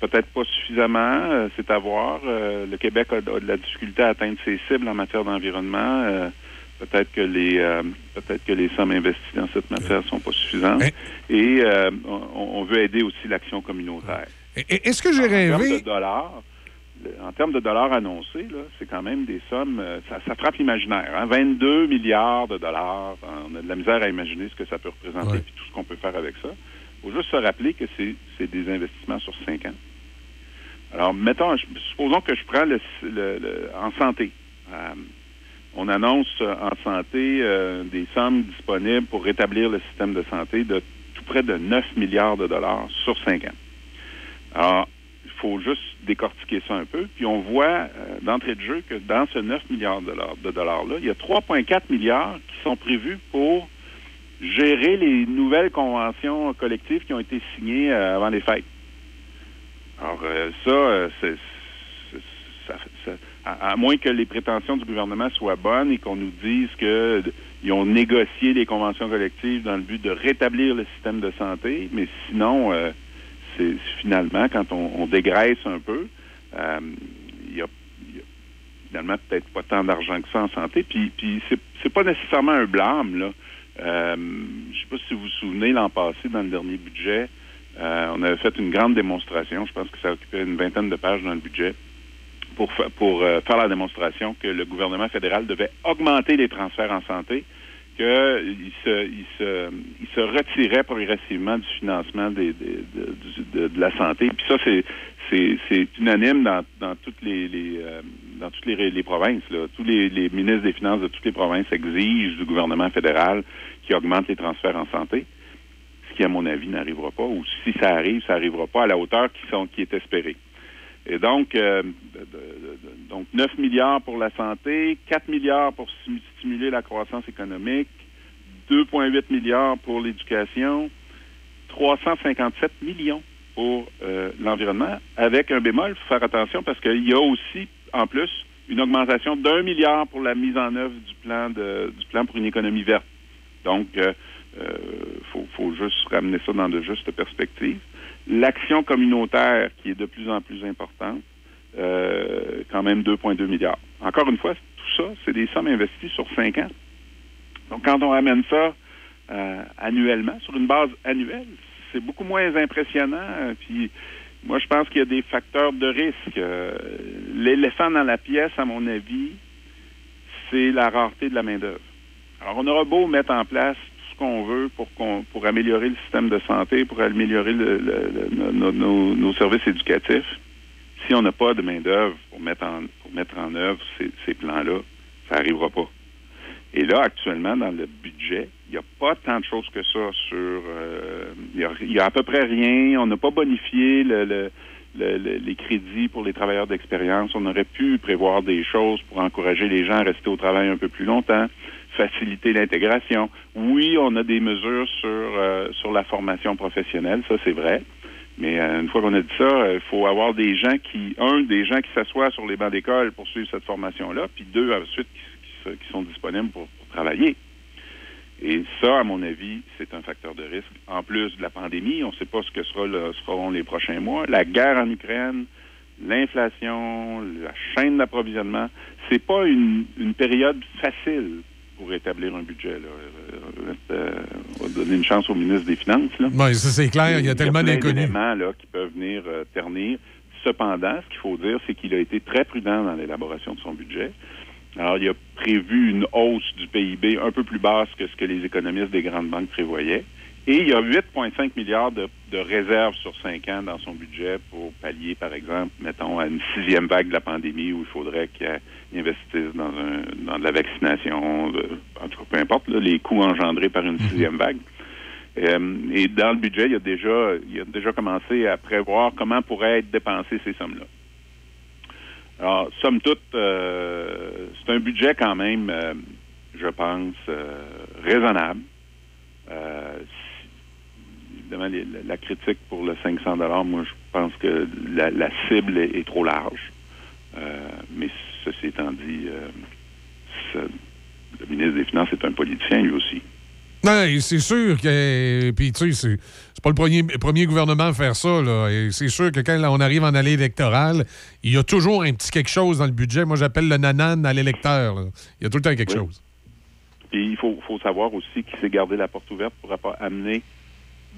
Peut-être 0.00 0.28
pas 0.28 0.44
suffisamment, 0.44 1.48
c'est 1.56 1.70
à 1.70 1.78
voir. 1.78 2.20
Le 2.24 2.76
Québec 2.76 3.08
a 3.12 3.20
de 3.20 3.46
la 3.46 3.56
difficulté 3.56 4.02
à 4.02 4.08
atteindre 4.08 4.38
ses 4.44 4.58
cibles 4.68 4.88
en 4.88 4.94
matière 4.94 5.24
d'environnement. 5.24 6.30
Peut-être 6.78 7.10
que 7.12 7.22
les 7.22 7.58
euh, 7.58 7.82
peut-être 8.14 8.44
que 8.44 8.52
les 8.52 8.68
sommes 8.76 8.90
investies 8.90 9.34
dans 9.34 9.48
cette 9.54 9.70
matière 9.70 10.02
sont 10.04 10.20
pas 10.20 10.32
suffisantes. 10.32 10.82
Et 11.30 11.60
euh, 11.64 11.90
on, 12.04 12.60
on 12.60 12.64
veut 12.64 12.82
aider 12.82 13.02
aussi 13.02 13.26
l'action 13.28 13.62
communautaire. 13.62 14.26
Est-ce 14.56 15.02
que 15.02 15.12
j'ai 15.12 15.24
En 15.24 15.28
termes 15.28 15.62
rêvé? 15.62 15.80
de 15.80 15.84
dollars, 15.84 16.42
en 17.22 17.32
termes 17.32 17.52
de 17.52 17.60
dollars 17.60 17.92
annoncés, 17.94 18.46
c'est 18.78 18.88
quand 18.88 19.02
même 19.02 19.24
des 19.24 19.40
sommes, 19.48 19.80
euh, 19.80 20.00
ça, 20.08 20.18
ça 20.26 20.34
frappe 20.34 20.56
l'imaginaire. 20.56 21.10
hein? 21.16 21.26
22 21.26 21.86
milliards 21.86 22.48
de 22.48 22.58
dollars. 22.58 23.16
On 23.22 23.54
a 23.54 23.62
de 23.62 23.68
la 23.68 23.76
misère 23.76 24.02
à 24.02 24.08
imaginer 24.08 24.48
ce 24.50 24.54
que 24.54 24.66
ça 24.68 24.78
peut 24.78 24.90
représenter 24.90 25.38
et 25.38 25.40
tout 25.40 25.64
ce 25.68 25.72
qu'on 25.72 25.84
peut 25.84 25.96
faire 25.96 26.16
avec 26.16 26.34
ça. 26.42 26.48
Il 27.04 27.10
faut 27.10 27.16
juste 27.16 27.30
se 27.30 27.36
rappeler 27.36 27.72
que 27.74 27.84
c'est 27.96 28.50
des 28.50 28.70
investissements 28.70 29.18
sur 29.20 29.32
cinq 29.46 29.64
ans. 29.66 29.74
Alors, 30.92 31.12
mettons, 31.14 31.56
supposons 31.90 32.20
que 32.20 32.34
je 32.34 32.44
prends 32.46 32.64
le, 32.64 32.80
le- 33.02 33.38
le- 33.38 33.70
en 33.74 33.90
santé. 33.92 34.30
Euh, 34.72 34.94
on 35.76 35.88
annonce 35.88 36.26
euh, 36.40 36.54
en 36.54 36.70
santé 36.82 37.40
euh, 37.42 37.84
des 37.84 38.06
sommes 38.14 38.42
disponibles 38.44 39.06
pour 39.06 39.22
rétablir 39.24 39.68
le 39.68 39.80
système 39.88 40.14
de 40.14 40.24
santé 40.30 40.64
de 40.64 40.82
tout 41.14 41.24
près 41.24 41.42
de 41.42 41.56
9 41.56 41.84
milliards 41.96 42.36
de 42.36 42.46
dollars 42.46 42.86
sur 43.04 43.16
cinq 43.24 43.44
ans. 43.44 43.54
Alors, 44.54 44.88
il 45.24 45.30
faut 45.32 45.60
juste 45.60 45.82
décortiquer 46.04 46.62
ça 46.66 46.74
un 46.74 46.86
peu. 46.86 47.06
Puis 47.14 47.26
on 47.26 47.40
voit 47.40 47.66
euh, 47.66 47.88
d'entrée 48.22 48.54
de 48.54 48.60
jeu 48.62 48.82
que 48.88 48.94
dans 48.94 49.26
ce 49.32 49.38
9 49.38 49.68
milliards 49.70 50.00
de 50.00 50.06
dollars- 50.06 50.36
de 50.42 50.50
dollars-là, 50.50 50.96
il 50.98 51.06
y 51.06 51.10
a 51.10 51.14
3,4 51.14 51.82
milliards 51.90 52.38
qui 52.48 52.62
sont 52.64 52.76
prévus 52.76 53.18
pour 53.30 53.68
gérer 54.40 54.96
les 54.96 55.26
nouvelles 55.26 55.70
conventions 55.70 56.52
collectives 56.54 57.04
qui 57.04 57.12
ont 57.14 57.20
été 57.20 57.40
signées 57.54 57.92
avant 57.92 58.28
les 58.28 58.40
fêtes. 58.40 58.64
Alors, 60.00 60.20
ça, 60.64 61.08
c'est, 61.20 61.36
c'est- 62.10 62.18
ça- 62.66 62.78
ça- 63.04 63.12
à, 63.46 63.76
moins 63.76 63.96
que 63.96 64.08
les 64.08 64.26
prétentions 64.26 64.76
du 64.76 64.84
gouvernement 64.84 65.30
soient 65.30 65.56
bonnes 65.56 65.92
et 65.92 65.98
qu'on 65.98 66.16
nous 66.16 66.32
dise 66.42 66.68
que 66.78 67.20
d- 67.20 67.32
ils 67.62 67.72
ont 67.72 67.86
négocié 67.86 68.52
les 68.54 68.66
conventions 68.66 69.08
collectives 69.08 69.62
dans 69.62 69.76
le 69.76 69.82
but 69.82 70.02
de 70.02 70.10
rétablir 70.10 70.74
le 70.74 70.84
système 70.94 71.20
de 71.20 71.32
santé, 71.38 71.88
mais 71.92 72.08
sinon, 72.28 72.72
euh, 72.72 72.90
c'est 73.56 73.76
finalement, 74.00 74.48
quand 74.48 74.72
on, 74.72 75.06
dégraisse 75.06 75.58
un 75.64 75.78
peu, 75.78 76.08
euh, 76.58 76.80
il 77.48 77.56
y 77.56 77.62
a 77.62 77.66
finalement 78.88 79.16
peut-être 79.28 79.48
pas 79.50 79.62
tant 79.62 79.84
d'argent 79.84 80.20
que 80.20 80.28
ça 80.32 80.42
en 80.42 80.48
santé. 80.48 80.82
Puis, 80.82 81.10
puis 81.16 81.40
c'est, 81.48 81.58
c'est 81.82 81.92
pas 81.92 82.02
nécessairement 82.02 82.52
un 82.52 82.66
blâme, 82.66 83.18
là. 83.18 83.30
Euh, 83.78 84.16
je 84.72 84.78
sais 84.80 84.86
pas 84.88 84.96
si 85.06 85.14
vous 85.14 85.20
vous 85.20 85.28
souvenez, 85.40 85.72
l'an 85.72 85.90
passé, 85.90 86.28
dans 86.30 86.42
le 86.42 86.48
dernier 86.48 86.78
budget, 86.78 87.28
euh, 87.78 88.12
on 88.16 88.22
avait 88.22 88.38
fait 88.38 88.56
une 88.58 88.70
grande 88.70 88.94
démonstration. 88.94 89.66
Je 89.66 89.72
pense 89.72 89.88
que 89.90 89.98
ça 90.02 90.12
occupait 90.12 90.42
une 90.42 90.56
vingtaine 90.56 90.88
de 90.88 90.96
pages 90.96 91.22
dans 91.22 91.34
le 91.34 91.40
budget 91.40 91.74
pour, 92.56 92.72
pour 92.96 93.22
euh, 93.22 93.40
faire 93.42 93.56
la 93.58 93.68
démonstration 93.68 94.34
que 94.40 94.48
le 94.48 94.64
gouvernement 94.64 95.08
fédéral 95.08 95.46
devait 95.46 95.70
augmenter 95.84 96.36
les 96.36 96.48
transferts 96.48 96.90
en 96.90 97.02
santé, 97.02 97.44
qu'il 97.96 98.72
se, 98.84 99.06
il 99.06 99.24
se, 99.38 99.70
il 100.00 100.06
se 100.14 100.20
retirait 100.20 100.82
progressivement 100.84 101.58
du 101.58 101.66
financement 101.78 102.30
des, 102.30 102.52
des- 102.52 102.84
de- 103.54 103.68
de 103.68 103.80
la 103.80 103.90
santé. 103.96 104.28
Puis 104.36 104.46
ça, 104.48 104.56
c'est, 104.64 104.84
c'est, 105.30 105.56
c'est 105.68 105.86
unanime 105.98 106.42
dans, 106.44 106.64
dans 106.80 106.94
toutes 106.96 107.20
les, 107.22 107.48
les, 107.48 107.78
euh, 107.78 108.02
dans 108.40 108.50
toutes 108.50 108.66
les, 108.66 108.90
les 108.90 109.02
provinces. 109.02 109.42
Là. 109.50 109.66
Tous 109.76 109.84
les, 109.84 110.08
les 110.10 110.28
ministres 110.28 110.62
des 110.62 110.72
Finances 110.74 111.00
de 111.00 111.08
toutes 111.08 111.24
les 111.24 111.32
provinces 111.32 111.66
exigent 111.72 112.36
du 112.36 112.44
gouvernement 112.44 112.90
fédéral 112.90 113.42
qui 113.86 113.94
augmente 113.94 114.28
les 114.28 114.36
transferts 114.36 114.76
en 114.76 114.86
santé 114.86 115.24
ce 116.10 116.16
qui, 116.16 116.24
à 116.24 116.28
mon 116.28 116.46
avis, 116.46 116.68
n'arrivera 116.68 117.10
pas, 117.10 117.24
ou 117.24 117.44
si 117.64 117.72
ça 117.80 117.94
arrive, 117.94 118.22
ça 118.26 118.34
n'arrivera 118.34 118.66
pas 118.66 118.84
à 118.84 118.86
la 118.86 118.96
hauteur 118.96 119.28
qui, 119.32 119.46
sont, 119.50 119.66
qui 119.66 119.82
est 119.82 119.92
espérée. 119.92 120.36
Et 121.08 121.18
donc, 121.18 121.54
euh, 121.54 121.82
donc 123.08 123.26
9 123.32 123.58
milliards 123.58 124.02
pour 124.02 124.18
la 124.18 124.30
santé, 124.30 124.98
4 125.08 125.28
milliards 125.28 125.72
pour 125.72 125.86
sti- 125.86 126.20
stimuler 126.38 126.70
la 126.70 126.82
croissance 126.82 127.28
économique, 127.28 127.88
2,8 128.70 129.24
milliards 129.30 129.78
pour 129.78 130.00
l'éducation, 130.00 130.90
357 131.68 132.72
millions 132.82 133.22
pour 133.54 133.86
euh, 134.02 134.32
l'environnement, 134.40 134.98
avec 135.16 135.50
un 135.50 135.60
bémol, 135.60 135.90
il 135.90 135.94
faut 135.94 136.08
faire 136.08 136.22
attention 136.22 136.62
parce 136.62 136.80
qu'il 136.80 137.08
y 137.08 137.12
a 137.12 137.20
aussi, 137.20 137.68
en 137.92 138.06
plus, 138.06 138.30
une 138.68 138.80
augmentation 138.80 139.36
d'un 139.36 139.62
milliard 139.62 140.08
pour 140.08 140.20
la 140.20 140.34
mise 140.34 140.56
en 140.56 140.74
œuvre 140.74 140.94
du 141.06 141.14
plan 141.22 141.50
de, 141.50 141.92
du 141.96 142.06
plan 142.06 142.26
pour 142.26 142.36
une 142.36 142.46
économie 142.46 142.82
verte. 142.82 143.04
Donc, 143.64 143.86
il 143.94 145.22
faut, 145.32 145.46
faut 145.56 145.72
juste 145.74 146.08
ramener 146.08 146.38
ça 146.44 146.52
dans 146.52 146.68
de 146.68 146.80
justes 146.82 147.10
perspectives. 147.12 147.78
L'action 148.28 148.82
communautaire, 148.82 149.70
qui 149.82 149.90
est 149.90 149.94
de 149.94 150.06
plus 150.06 150.28
en 150.28 150.40
plus 150.40 150.64
importante, 150.64 151.22
euh, 151.78 152.62
quand 152.70 152.82
même 152.82 153.02
2,2 153.02 153.46
milliards. 153.46 153.78
Encore 154.00 154.28
une 154.28 154.38
fois, 154.38 154.54
tout 154.54 154.96
ça, 154.96 155.04
c'est 155.24 155.32
des 155.32 155.46
sommes 155.48 155.68
investies 155.68 156.08
sur 156.08 156.26
cinq 156.34 156.58
ans. 156.58 156.70
Donc, 157.70 157.84
quand 157.84 158.02
on 158.02 158.10
ramène 158.10 158.42
ça 158.48 158.74
euh, 159.30 159.62
annuellement, 159.78 160.38
sur 160.40 160.56
une 160.56 160.66
base 160.66 160.90
annuelle, 161.04 161.46
c'est 161.92 162.00
beaucoup 162.00 162.24
moins 162.24 162.54
impressionnant. 162.56 163.16
Euh, 163.20 163.54
Puis, 163.60 163.90
moi, 164.44 164.58
je 164.58 164.66
pense 164.66 164.88
qu'il 164.88 164.98
y 164.98 165.02
a 165.02 165.06
des 165.06 165.22
facteurs 165.22 165.72
de 165.72 165.86
risque. 165.86 166.38
Euh, 166.38 166.72
L'éléphant 167.34 167.90
dans 167.90 168.04
la 168.04 168.18
pièce, 168.18 168.52
à 168.56 168.64
mon 168.64 168.86
avis, 168.86 169.32
c'est 170.50 170.70
la 170.70 170.88
rareté 170.88 171.28
de 171.28 171.34
la 171.34 171.42
main-d'œuvre. 171.42 171.80
Alors, 172.40 172.58
on 172.58 172.66
aura 172.66 172.84
beau 172.84 173.06
mettre 173.06 173.32
en 173.32 173.44
place 173.44 173.76
qu'on 174.18 174.44
veut 174.44 174.68
pour, 174.76 174.92
qu'on, 174.94 175.24
pour 175.32 175.46
améliorer 175.46 175.88
le 175.90 175.96
système 176.02 176.28
de 176.28 176.38
santé, 176.40 176.84
pour 176.84 177.00
améliorer 177.00 177.54
nos, 177.54 179.32
services 179.34 179.66
éducatifs. 179.66 180.38
Si 181.06 181.14
on 181.14 181.22
n'a 181.22 181.32
pas 181.32 181.54
de 181.54 181.62
main-d'œuvre 181.62 182.16
pour 182.30 182.40
mettre 182.40 182.64
en, 182.64 182.82
pour 183.02 183.12
mettre 183.12 183.38
en 183.38 183.54
œuvre 183.54 183.78
ces, 183.98 184.34
plans-là, 184.34 184.80
ça 185.28 185.36
n'arrivera 185.36 185.68
pas. 185.70 185.88
Et 186.74 186.84
là, 186.84 187.02
actuellement, 187.02 187.56
dans 187.56 187.70
le 187.70 187.86
budget, 187.86 188.48
Il 188.68 188.72
n'y 188.72 188.78
a 188.78 188.82
pas 188.98 189.14
tant 189.14 189.38
de 189.40 189.44
choses 189.44 189.68
que 189.72 189.82
ça 189.82 190.10
sur... 190.28 190.36
euh, 190.36 191.26
Il 191.54 191.92
y 191.92 191.98
a, 192.00 192.04
à 192.04 192.10
peu 192.10 192.22
près 192.22 192.44
rien. 192.44 193.00
On 193.00 193.06
n'a 193.06 193.16
pas 193.16 193.30
bonifié 193.30 194.02
le- 194.04 194.24
le- 194.24 194.50
le- 194.98 195.18
le- 195.18 195.36
les 195.38 195.54
crédits 195.54 196.08
pour 196.08 196.24
les 196.24 196.32
travailleurs 196.32 196.66
d'expérience. 196.66 197.30
On 197.34 197.46
aurait 197.46 197.64
pu 197.64 197.98
prévoir 197.98 198.42
des 198.42 198.64
choses 198.64 199.00
pour 199.08 199.18
encourager 199.20 199.68
les 199.68 199.84
gens 199.86 199.94
à 199.98 200.02
rester 200.02 200.28
au 200.28 200.36
travail 200.36 200.68
un 200.68 200.76
peu 200.76 200.88
plus 200.88 201.04
longtemps, 201.04 201.46
faciliter 201.96 202.52
l'intégration. 202.52 203.30
Oui, 203.54 203.96
on 203.98 204.14
a 204.16 204.22
des 204.22 204.40
mesures 204.40 204.88
sur, 205.00 205.08
euh, 205.08 205.68
sur 205.72 205.92
la 205.92 206.04
formation 206.04 206.56
professionnelle, 206.56 207.22
ça 207.28 207.36
c'est 207.44 207.52
vrai. 207.52 207.82
Mais 208.38 208.60
euh, 208.60 208.82
une 208.82 208.88
fois 208.88 209.00
qu'on 209.00 209.14
a 209.14 209.22
dit 209.22 209.28
ça, 209.38 209.72
il 209.72 209.80
faut 209.90 210.06
avoir 210.06 210.34
des 210.34 210.56
gens 210.56 210.76
qui, 210.78 211.14
un, 211.18 211.40
des 211.42 211.64
gens 211.64 211.80
qui 211.80 211.88
s'assoient 211.94 212.30
sur 212.30 212.46
les 212.46 212.56
bancs 212.56 212.70
d'école 212.70 213.12
pour 213.12 213.26
suivre 213.28 213.48
cette 213.50 213.64
formation-là, 213.64 214.26
puis 214.34 214.44
deux, 214.44 214.72
ensuite, 214.72 215.08
qui, 215.64 215.90
sont 215.90 216.02
disponibles 216.02 216.50
pour, 216.50 216.68
travailler. 216.92 217.36
Et 218.40 218.62
ça, 218.80 219.00
à 219.00 219.04
mon 219.04 219.22
avis, 219.22 219.60
c'est 219.76 219.92
un 219.92 220.00
facteur 220.02 220.34
de 220.34 220.44
risque. 220.44 220.70
En 220.86 221.02
plus 221.02 221.36
de 221.36 221.42
la 221.42 221.50
pandémie, 221.50 222.04
on 222.04 222.10
ne 222.10 222.14
sait 222.14 222.26
pas 222.26 222.40
ce 222.42 222.50
que 222.52 222.62
sera 222.62 222.86
seront 223.24 223.50
les 223.50 223.64
prochains 223.64 224.00
mois. 224.00 224.24
La 224.28 224.44
guerre 224.44 224.78
en 224.78 224.88
Ukraine, 224.88 225.46
l'inflation, 226.02 227.20
la 227.20 227.52
chaîne 227.74 227.98
d'approvisionnement, 227.98 228.68
c'est 229.10 229.18
pas 229.24 229.46
une 229.46 230.14
période 230.16 230.62
facile 230.80 231.42
pour 231.76 231.92
établir 231.92 232.34
un 232.34 232.42
budget. 232.42 232.72
Là. 232.72 232.88
Euh, 232.88 233.72
euh, 233.90 234.12
on 234.60 234.64
va 234.64 234.68
donner 234.70 234.96
une 234.96 235.04
chance 235.04 235.28
au 235.30 235.34
ministre 235.34 235.66
des 235.66 235.76
Finances. 235.76 236.10
Là. 236.18 236.28
Oui, 236.32 236.54
ça 236.54 236.68
c'est 236.68 236.88
clair, 236.88 237.18
il 237.18 237.26
y 237.26 237.30
a 237.30 237.34
tellement 237.34 237.62
d'inconnus. 237.62 238.08
qui 238.58 238.66
peuvent 238.66 238.92
venir 238.94 239.22
euh, 239.26 239.44
ternir. 239.52 239.98
Cependant, 240.44 241.00
ce 241.04 241.08
qu'il 241.10 241.18
faut 241.18 241.36
dire, 241.36 241.58
c'est 241.66 241.74
qu'il 241.74 241.92
a 241.94 241.98
été 241.98 242.20
très 242.20 242.44
prudent 242.44 242.84
dans 242.84 242.94
l'élaboration 242.94 243.54
de 243.54 243.60
son 243.60 243.74
budget. 243.74 244.12
Alors, 244.78 244.98
il 244.98 245.08
a 245.08 245.14
prévu 245.36 245.90
une 245.90 246.06
hausse 246.12 246.54
du 246.56 246.68
PIB 246.68 247.18
un 247.18 247.32
peu 247.32 247.42
plus 247.42 247.58
basse 247.58 247.88
que 247.98 248.06
ce 248.06 248.14
que 248.16 248.24
les 248.24 248.44
économistes 248.44 248.90
des 248.90 249.02
grandes 249.02 249.28
banques 249.28 249.48
prévoyaient. 249.48 250.04
Et 250.46 250.58
il 250.58 250.68
y 250.68 250.72
a 250.72 250.80
8,5 250.80 251.52
milliards 251.56 251.90
de, 251.90 252.08
de 252.30 252.38
réserves 252.38 252.94
sur 252.94 253.12
cinq 253.20 253.48
ans 253.48 253.62
dans 253.62 253.78
son 253.78 253.92
budget 253.92 254.38
pour 254.50 254.72
pallier, 254.74 255.16
par 255.16 255.32
exemple, 255.32 255.72
mettons, 255.80 256.20
à 256.20 256.26
une 256.26 256.40
sixième 256.54 256.86
vague 256.86 257.08
de 257.08 257.12
la 257.12 257.20
pandémie 257.20 257.72
où 257.72 257.80
il 257.80 257.86
faudrait 257.86 258.28
qu'il 258.28 258.60
investisse 258.94 259.52
dans, 259.54 259.64
un, 259.66 260.02
dans 260.24 260.38
de 260.38 260.44
la 260.44 260.52
vaccination, 260.52 261.50
de- 261.50 261.80
en 262.00 262.08
tout 262.08 262.18
cas, 262.20 262.24
peu 262.30 262.38
importe, 262.38 262.68
là, 262.68 262.78
les 262.80 262.98
coûts 263.00 263.20
engendrés 263.22 263.68
par 263.68 263.84
une 263.84 263.98
sixième 263.98 264.36
vague. 264.36 264.58
Euh, 265.38 265.76
et 265.92 266.08
dans 266.08 266.30
le 266.30 266.36
budget, 266.38 266.66
il 266.66 266.74
a 266.76 266.78
déjà, 266.78 267.32
il 267.48 267.60
a 267.60 267.64
déjà 267.64 267.92
commencé 267.92 268.46
à 268.46 268.56
prévoir 268.56 269.12
comment 269.16 269.42
pourraient 269.42 269.80
être 269.80 269.90
dépensées 269.90 270.40
ces 270.44 270.54
sommes-là. 270.54 270.86
Alors, 272.38 272.70
somme 272.80 273.00
toute, 273.00 273.20
euh, 273.34 274.48
c'est 274.64 274.72
un 274.72 274.80
budget 274.80 275.14
quand 275.14 275.34
même, 275.34 275.68
euh, 275.70 275.94
je 276.58 276.68
pense, 276.68 277.14
raisonnable. 278.04 278.60
Évidemment, 281.38 281.66
les- 281.66 281.86
la, 282.06 282.16
critique 282.16 282.58
pour 282.68 282.84
le 282.84 282.96
500 283.02 283.36
moi, 283.36 283.84
je 283.84 283.92
pense 284.12 284.32
que 284.36 284.66
la, 284.94 285.10
la 285.10 285.30
cible 285.48 285.78
est, 285.78 285.96
est 285.98 286.06
trop 286.06 286.24
large. 286.24 286.72
Mais 287.90 288.08
ceci 288.46 288.68
étant 288.68 288.92
dit, 288.92 289.26
euh, 289.28 289.48
ça- 290.52 290.60
le 291.40 291.46
ministre 291.46 291.74
des 291.74 291.84
Finances 291.84 292.08
est 292.12 292.24
un 292.24 292.32
politicien, 292.32 292.80
lui 292.82 292.92
aussi. 292.92 293.20
Ouais, 293.84 294.18
c'est 294.20 294.40
sûr 294.40 294.80
que. 294.80 295.50
Puis, 295.52 295.70
tu 295.70 295.92
sais, 295.92 296.16
c'est 296.54 296.62
pas 296.62 296.70
le 296.70 296.74
premier, 296.74 297.02
premier 297.04 297.44
gouvernement 297.46 297.84
à 297.88 297.92
faire 297.92 298.16
ça. 298.16 298.40
Là. 298.42 298.68
Et 298.70 298.90
c'est 298.90 299.08
sûr 299.08 299.30
que 299.30 299.40
quand 299.40 299.60
on 299.70 299.78
arrive 299.80 300.02
en 300.02 300.14
allée 300.14 300.32
électorale, 300.32 301.04
il 301.44 301.52
y 301.52 301.56
a 301.56 301.62
toujours 301.62 302.02
un 302.02 302.12
petit 302.12 302.30
quelque 302.30 302.48
chose 302.50 302.78
dans 302.78 302.86
le 302.86 302.90
budget. 302.92 303.24
Moi, 303.24 303.36
j'appelle 303.36 303.68
le 303.68 303.76
nanan 303.76 304.24
à 304.24 304.32
l'électeur. 304.32 304.96
Il 305.40 305.44
y 305.44 305.46
a 305.46 305.50
tout 305.50 305.58
le 305.58 305.62
temps 305.62 305.74
quelque 305.76 305.92
Oui. 305.92 305.98
chose. 305.98 306.22
Puis 307.12 307.30
il 307.30 307.36
faut, 307.36 307.60
faut 307.66 307.78
savoir 307.78 308.12
aussi 308.12 308.42
qu'il 308.42 308.58
s'est 308.60 308.70
gardé 308.70 308.96
la 308.96 309.06
porte 309.06 309.30
ouverte 309.30 309.54
pour 309.60 309.70
amener 310.00 310.42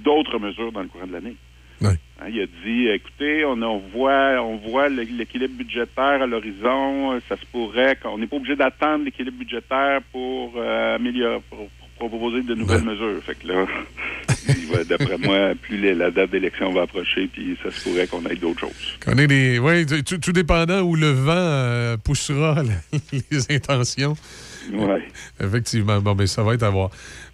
d'autres 0.05 0.39
mesures 0.39 0.71
dans 0.73 0.83
le 0.83 0.89
courant 0.89 1.07
de 1.07 1.13
l'année. 1.13 1.37
Oui. 1.81 1.91
Hein, 2.21 2.27
il 2.31 2.41
a 2.41 2.47
dit, 2.65 2.89
écoutez, 2.89 3.45
on, 3.45 3.61
on 3.63 3.79
voit, 3.95 4.43
on 4.43 4.57
voit 4.57 4.89
l'équilibre 4.89 5.55
budgétaire 5.57 6.23
à 6.23 6.27
l'horizon. 6.27 7.13
euh, 7.13 7.21
Ça 7.29 7.37
se 7.37 7.45
pourrait 7.53 7.97
qu'on 8.03 8.19
n'est 8.19 8.27
pas 8.27 8.37
obligé 8.37 8.57
d'attendre 8.57 9.05
l'équilibre 9.05 9.39
budgétaire 9.39 10.01
pour 10.11 10.55
euh, 10.57 10.97
améliorer, 10.97 11.41
pour, 11.49 11.69
pour 11.99 12.11
proposer 12.11 12.43
de 12.43 12.55
nouvelles 12.55 12.83
mesures. 12.85 13.23
Fait 13.25 13.35
que 13.37 13.47
là, 13.49 13.67
d'après 14.89 15.19
moi, 15.19 15.53
plus 15.61 15.95
la 15.95 16.11
date 16.11 16.31
d'élection 16.31 16.73
va 16.73 16.83
approcher, 16.83 17.29
puis 17.33 17.57
ça 17.63 17.71
se 17.71 17.83
pourrait 17.89 18.07
qu'on 18.07 18.25
ait 18.27 18.37
d'autres 18.37 18.61
choses. 18.61 18.99
Qu'on 19.05 19.17
ait 19.19 19.27
des. 19.27 19.59
Oui, 19.59 19.85
tout, 19.87 20.19
tout 20.19 20.33
dépendant 20.33 20.81
où 20.83 20.97
le 20.97 21.11
vent 21.11 21.33
euh, 21.37 21.97
poussera 21.97 22.63
les 23.31 23.53
intentions. 23.57 24.15
Ouais. 24.73 25.03
Effectivement. 25.41 26.01
Bon, 26.01 26.15
ben, 26.15 26.27
ça 26.27 26.43
va 26.43 26.55
être 26.55 26.63
à 26.65 26.71
voir. 26.71 26.91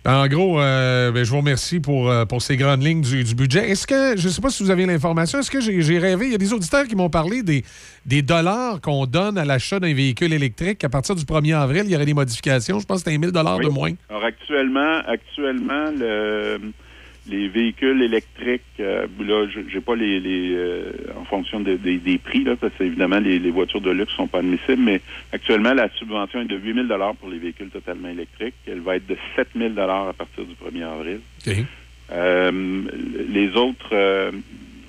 En 0.07 0.27
gros, 0.29 0.61
euh, 0.61 1.11
ben, 1.13 1.25
je 1.25 1.31
vous 1.31 1.39
remercie 1.39 1.81
pour, 1.81 2.11
euh, 2.11 2.27
pour 2.27 2.43
ces 2.43 2.59
grandes 2.59 2.83
lignes 2.83 3.01
du, 3.01 3.25
du 3.25 3.35
budget. 3.35 3.71
Est-ce 3.71 3.87
que, 3.87 4.19
je 4.19 4.27
ne 4.29 4.33
sais 4.33 4.43
pas 4.43 4.51
si 4.51 4.63
vous 4.63 4.71
avez 4.71 4.85
l'information, 4.85 5.39
est-ce 5.39 5.51
que 5.51 5.61
j'ai 5.63 5.99
rêvé? 5.99 6.27
Il 6.27 6.33
y 6.33 6.35
a 6.35 6.39
des 6.39 6.53
auditeurs 6.53 6.87
qui 6.87 6.95
m'ont 6.95 7.09
parlé 7.09 7.43
des, 7.43 7.65
des 8.05 8.21
dollars 8.21 8.83
qu'on 8.83 9.07
donne 9.07 9.39
à 9.39 9.47
l'achat 9.47 9.81
d'un 9.81 9.95
véhicule 9.95 10.35
électrique. 10.35 10.85
À 10.85 10.91
partir 10.91 11.15
du 11.15 11.25
1er 11.25 11.55
avril, 11.57 11.85
il 11.87 11.91
y 11.91 11.97
aurait 11.97 12.05
des 12.05 12.13
modifications. 12.13 12.81
Je 12.81 12.85
pense 12.87 13.03
que 13.03 13.11
c'était 13.11 13.19
1000 13.19 13.33
dollars 13.33 13.59
de 13.59 13.67
Oui. 13.69 13.73
moins. 13.73 13.93
Alors 14.11 14.25
actuellement, 14.25 14.99
actuellement, 15.09 15.91
le- 15.99 16.61
les 17.27 17.49
véhicules 17.49 18.03
électriques, 18.03 18.63
euh, 18.81 19.07
là, 19.21 19.47
je- 19.49 19.61
j'ai 19.73 19.81
pas 19.81 19.97
les, 19.97 20.21
les 20.21 20.55
euh, 20.55 20.93
en 21.17 21.25
fonction 21.25 21.61
de- 21.61 21.77
des- 21.77 21.99
des 21.99 22.19
prix, 22.19 22.45
là, 22.45 22.55
parce 22.57 22.75
que 22.75 22.85
évidemment 22.85 23.19
les, 23.19 23.39
les 23.39 23.51
voitures 23.51 23.81
de 23.81 23.91
luxe 23.91 24.13
sont 24.15 24.29
pas 24.29 24.39
admissibles, 24.41 24.83
mais 24.83 25.01
actuellement 25.33 25.73
la 25.73 25.89
subvention 25.91 26.41
est 26.43 26.45
de 26.47 26.57
8 26.59 26.75
000 26.75 26.87
dollars 26.87 27.15
pour 27.17 27.29
les 27.31 27.39
véhicules 27.39 27.71
totalement 27.71 28.09
électriques. 28.09 28.55
Elle 28.67 28.81
va 28.81 28.97
être 28.97 29.07
de 29.07 29.17
7 29.37 29.49
000 29.57 29.71
dollars 29.71 30.09
à 30.09 30.13
partir 30.13 30.45
du 30.45 30.55
1er 30.55 30.85
avril. 30.85 31.21
OK. 31.47 31.55
Euh, 32.13 32.83
les 33.31 33.49
autres, 33.57 33.89
euh, 33.93 34.31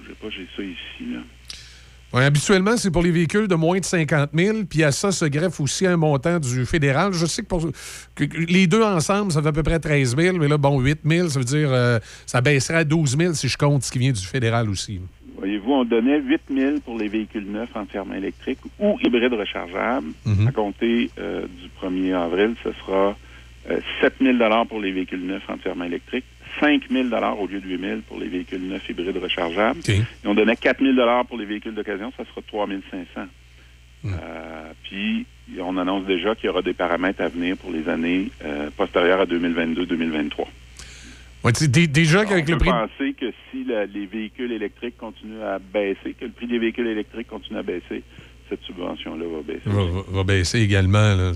je 0.04 0.10
sais 0.10 0.16
pas, 0.22 0.28
j'ai 0.30 0.48
ça 0.56 0.62
ici. 0.64 1.14
Là. 1.14 1.20
Habituellement, 2.14 2.78
c'est 2.78 2.92
pour 2.92 3.04
les 3.04 3.12
véhicules 3.12 3.48
de 3.50 3.56
moins 3.56 3.80
de 3.80 3.84
50 3.86 4.30
000, 4.34 4.60
puis 4.70 4.84
à 4.84 4.92
ça 4.94 5.12
se 5.12 5.26
greffe 5.26 5.60
aussi 5.60 5.86
un 5.86 5.98
montant 5.98 6.40
du 6.40 6.66
fédéral. 6.66 7.12
Je 7.12 7.26
sais 7.26 7.42
que, 7.42 7.48
pour, 7.48 7.68
que- 8.16 8.24
les 8.48 8.68
deux 8.68 8.84
ensemble, 8.84 9.32
ça 9.34 9.42
fait 9.42 9.50
à 9.50 9.52
peu 9.52 9.64
près 9.64 9.80
13 9.80 10.16
000, 10.16 10.38
mais 10.38 10.48
là, 10.48 10.58
bon, 10.58 10.80
8 10.80 11.00
000, 11.06 11.28
ça 11.30 11.40
veut 11.40 11.46
dire 11.46 11.70
euh, 11.72 12.00
ça 12.26 12.40
baisserait 12.40 12.78
à 12.80 12.84
12 12.86 13.18
000 13.18 13.34
si 13.34 13.50
je 13.50 13.58
compte 13.58 13.84
ce 13.84 13.92
qui 13.92 14.00
vient 14.00 14.14
du 14.14 14.26
fédéral 14.26 14.70
aussi. 14.70 15.02
Voyez-vous, 15.38 15.72
on 15.74 15.84
donnait 15.84 16.22
8 16.22 16.42
000 16.50 16.80
pour 16.86 16.98
les 16.98 17.10
véhicules 17.10 17.46
neufs 17.52 17.76
entièrement 17.76 18.14
électriques 18.16 18.60
ou 18.80 18.98
hybrides 19.04 19.34
rechargeables. 19.34 20.08
Mhm. 20.26 20.48
À 20.48 20.52
compter 20.54 21.12
euh, 21.20 21.42
du 21.48 21.70
1er 21.86 22.14
avril, 22.16 22.56
ce 22.64 22.70
sera 22.80 23.18
euh, 23.70 23.80
7 24.00 24.14
000 24.22 24.38
pour 24.70 24.80
les 24.80 24.94
véhicules 24.94 25.26
neufs 25.26 25.44
entièrement 25.50 25.84
électriques, 25.84 26.24
5 26.60 26.84
000 26.90 27.08
au 27.40 27.48
lieu 27.48 27.60
de 27.60 27.68
8 27.68 27.80
000 27.82 28.00
pour 28.08 28.20
les 28.20 28.28
véhicules 28.28 28.62
neufs 28.62 28.88
hybrides 28.90 29.18
rechargeables. 29.18 29.80
OK. 29.80 29.90
Et 29.90 30.02
on 30.26 30.34
donnait 30.36 30.56
4 30.56 30.82
000 30.84 30.96
pour 31.28 31.38
les 31.38 31.46
véhicules 31.46 31.74
d'occasion, 31.74 32.12
ça 32.18 32.24
sera 32.26 32.42
3 32.48 32.68
500 32.92 33.28
Hmm. 34.04 34.12
Euh, 34.22 34.72
puis, 34.84 35.26
on 35.60 35.78
annonce 35.78 36.06
déjà 36.06 36.36
qu'il 36.36 36.46
y 36.46 36.50
aura 36.50 36.62
des 36.62 36.74
paramètres 36.74 37.22
à 37.22 37.28
venir 37.28 37.58
pour 37.58 37.72
les 37.72 37.90
années 37.90 38.30
euh, 38.44 38.70
postérieures 38.78 39.20
à 39.22 39.26
2022-2023. 39.26 40.46
Ouais, 41.44 41.52
déjà 41.88 42.24
qu'avec 42.26 42.46
On 42.48 42.52
le 42.52 42.58
prix. 42.60 42.70
penser 42.70 43.14
que 43.20 43.32
si 43.52 43.64
la- 43.64 43.86
les 43.88 44.06
véhicules 44.06 44.52
électriques 44.52 44.98
continuent 44.98 45.42
à 45.42 45.58
baisser, 45.60 46.14
que 46.20 46.26
le 46.26 46.32
prix 46.32 46.46
des 46.46 46.60
véhicules 46.60 46.86
électriques 46.88 47.28
continue 47.28 47.58
à 47.58 47.64
baisser, 47.64 48.04
cette 48.50 48.62
subvention-là 48.64 49.26
va 49.26 49.42
baisser. 49.42 50.04
Va, 50.12 50.24
baisser 50.24 50.60
également. 50.60 51.16
là. 51.16 51.32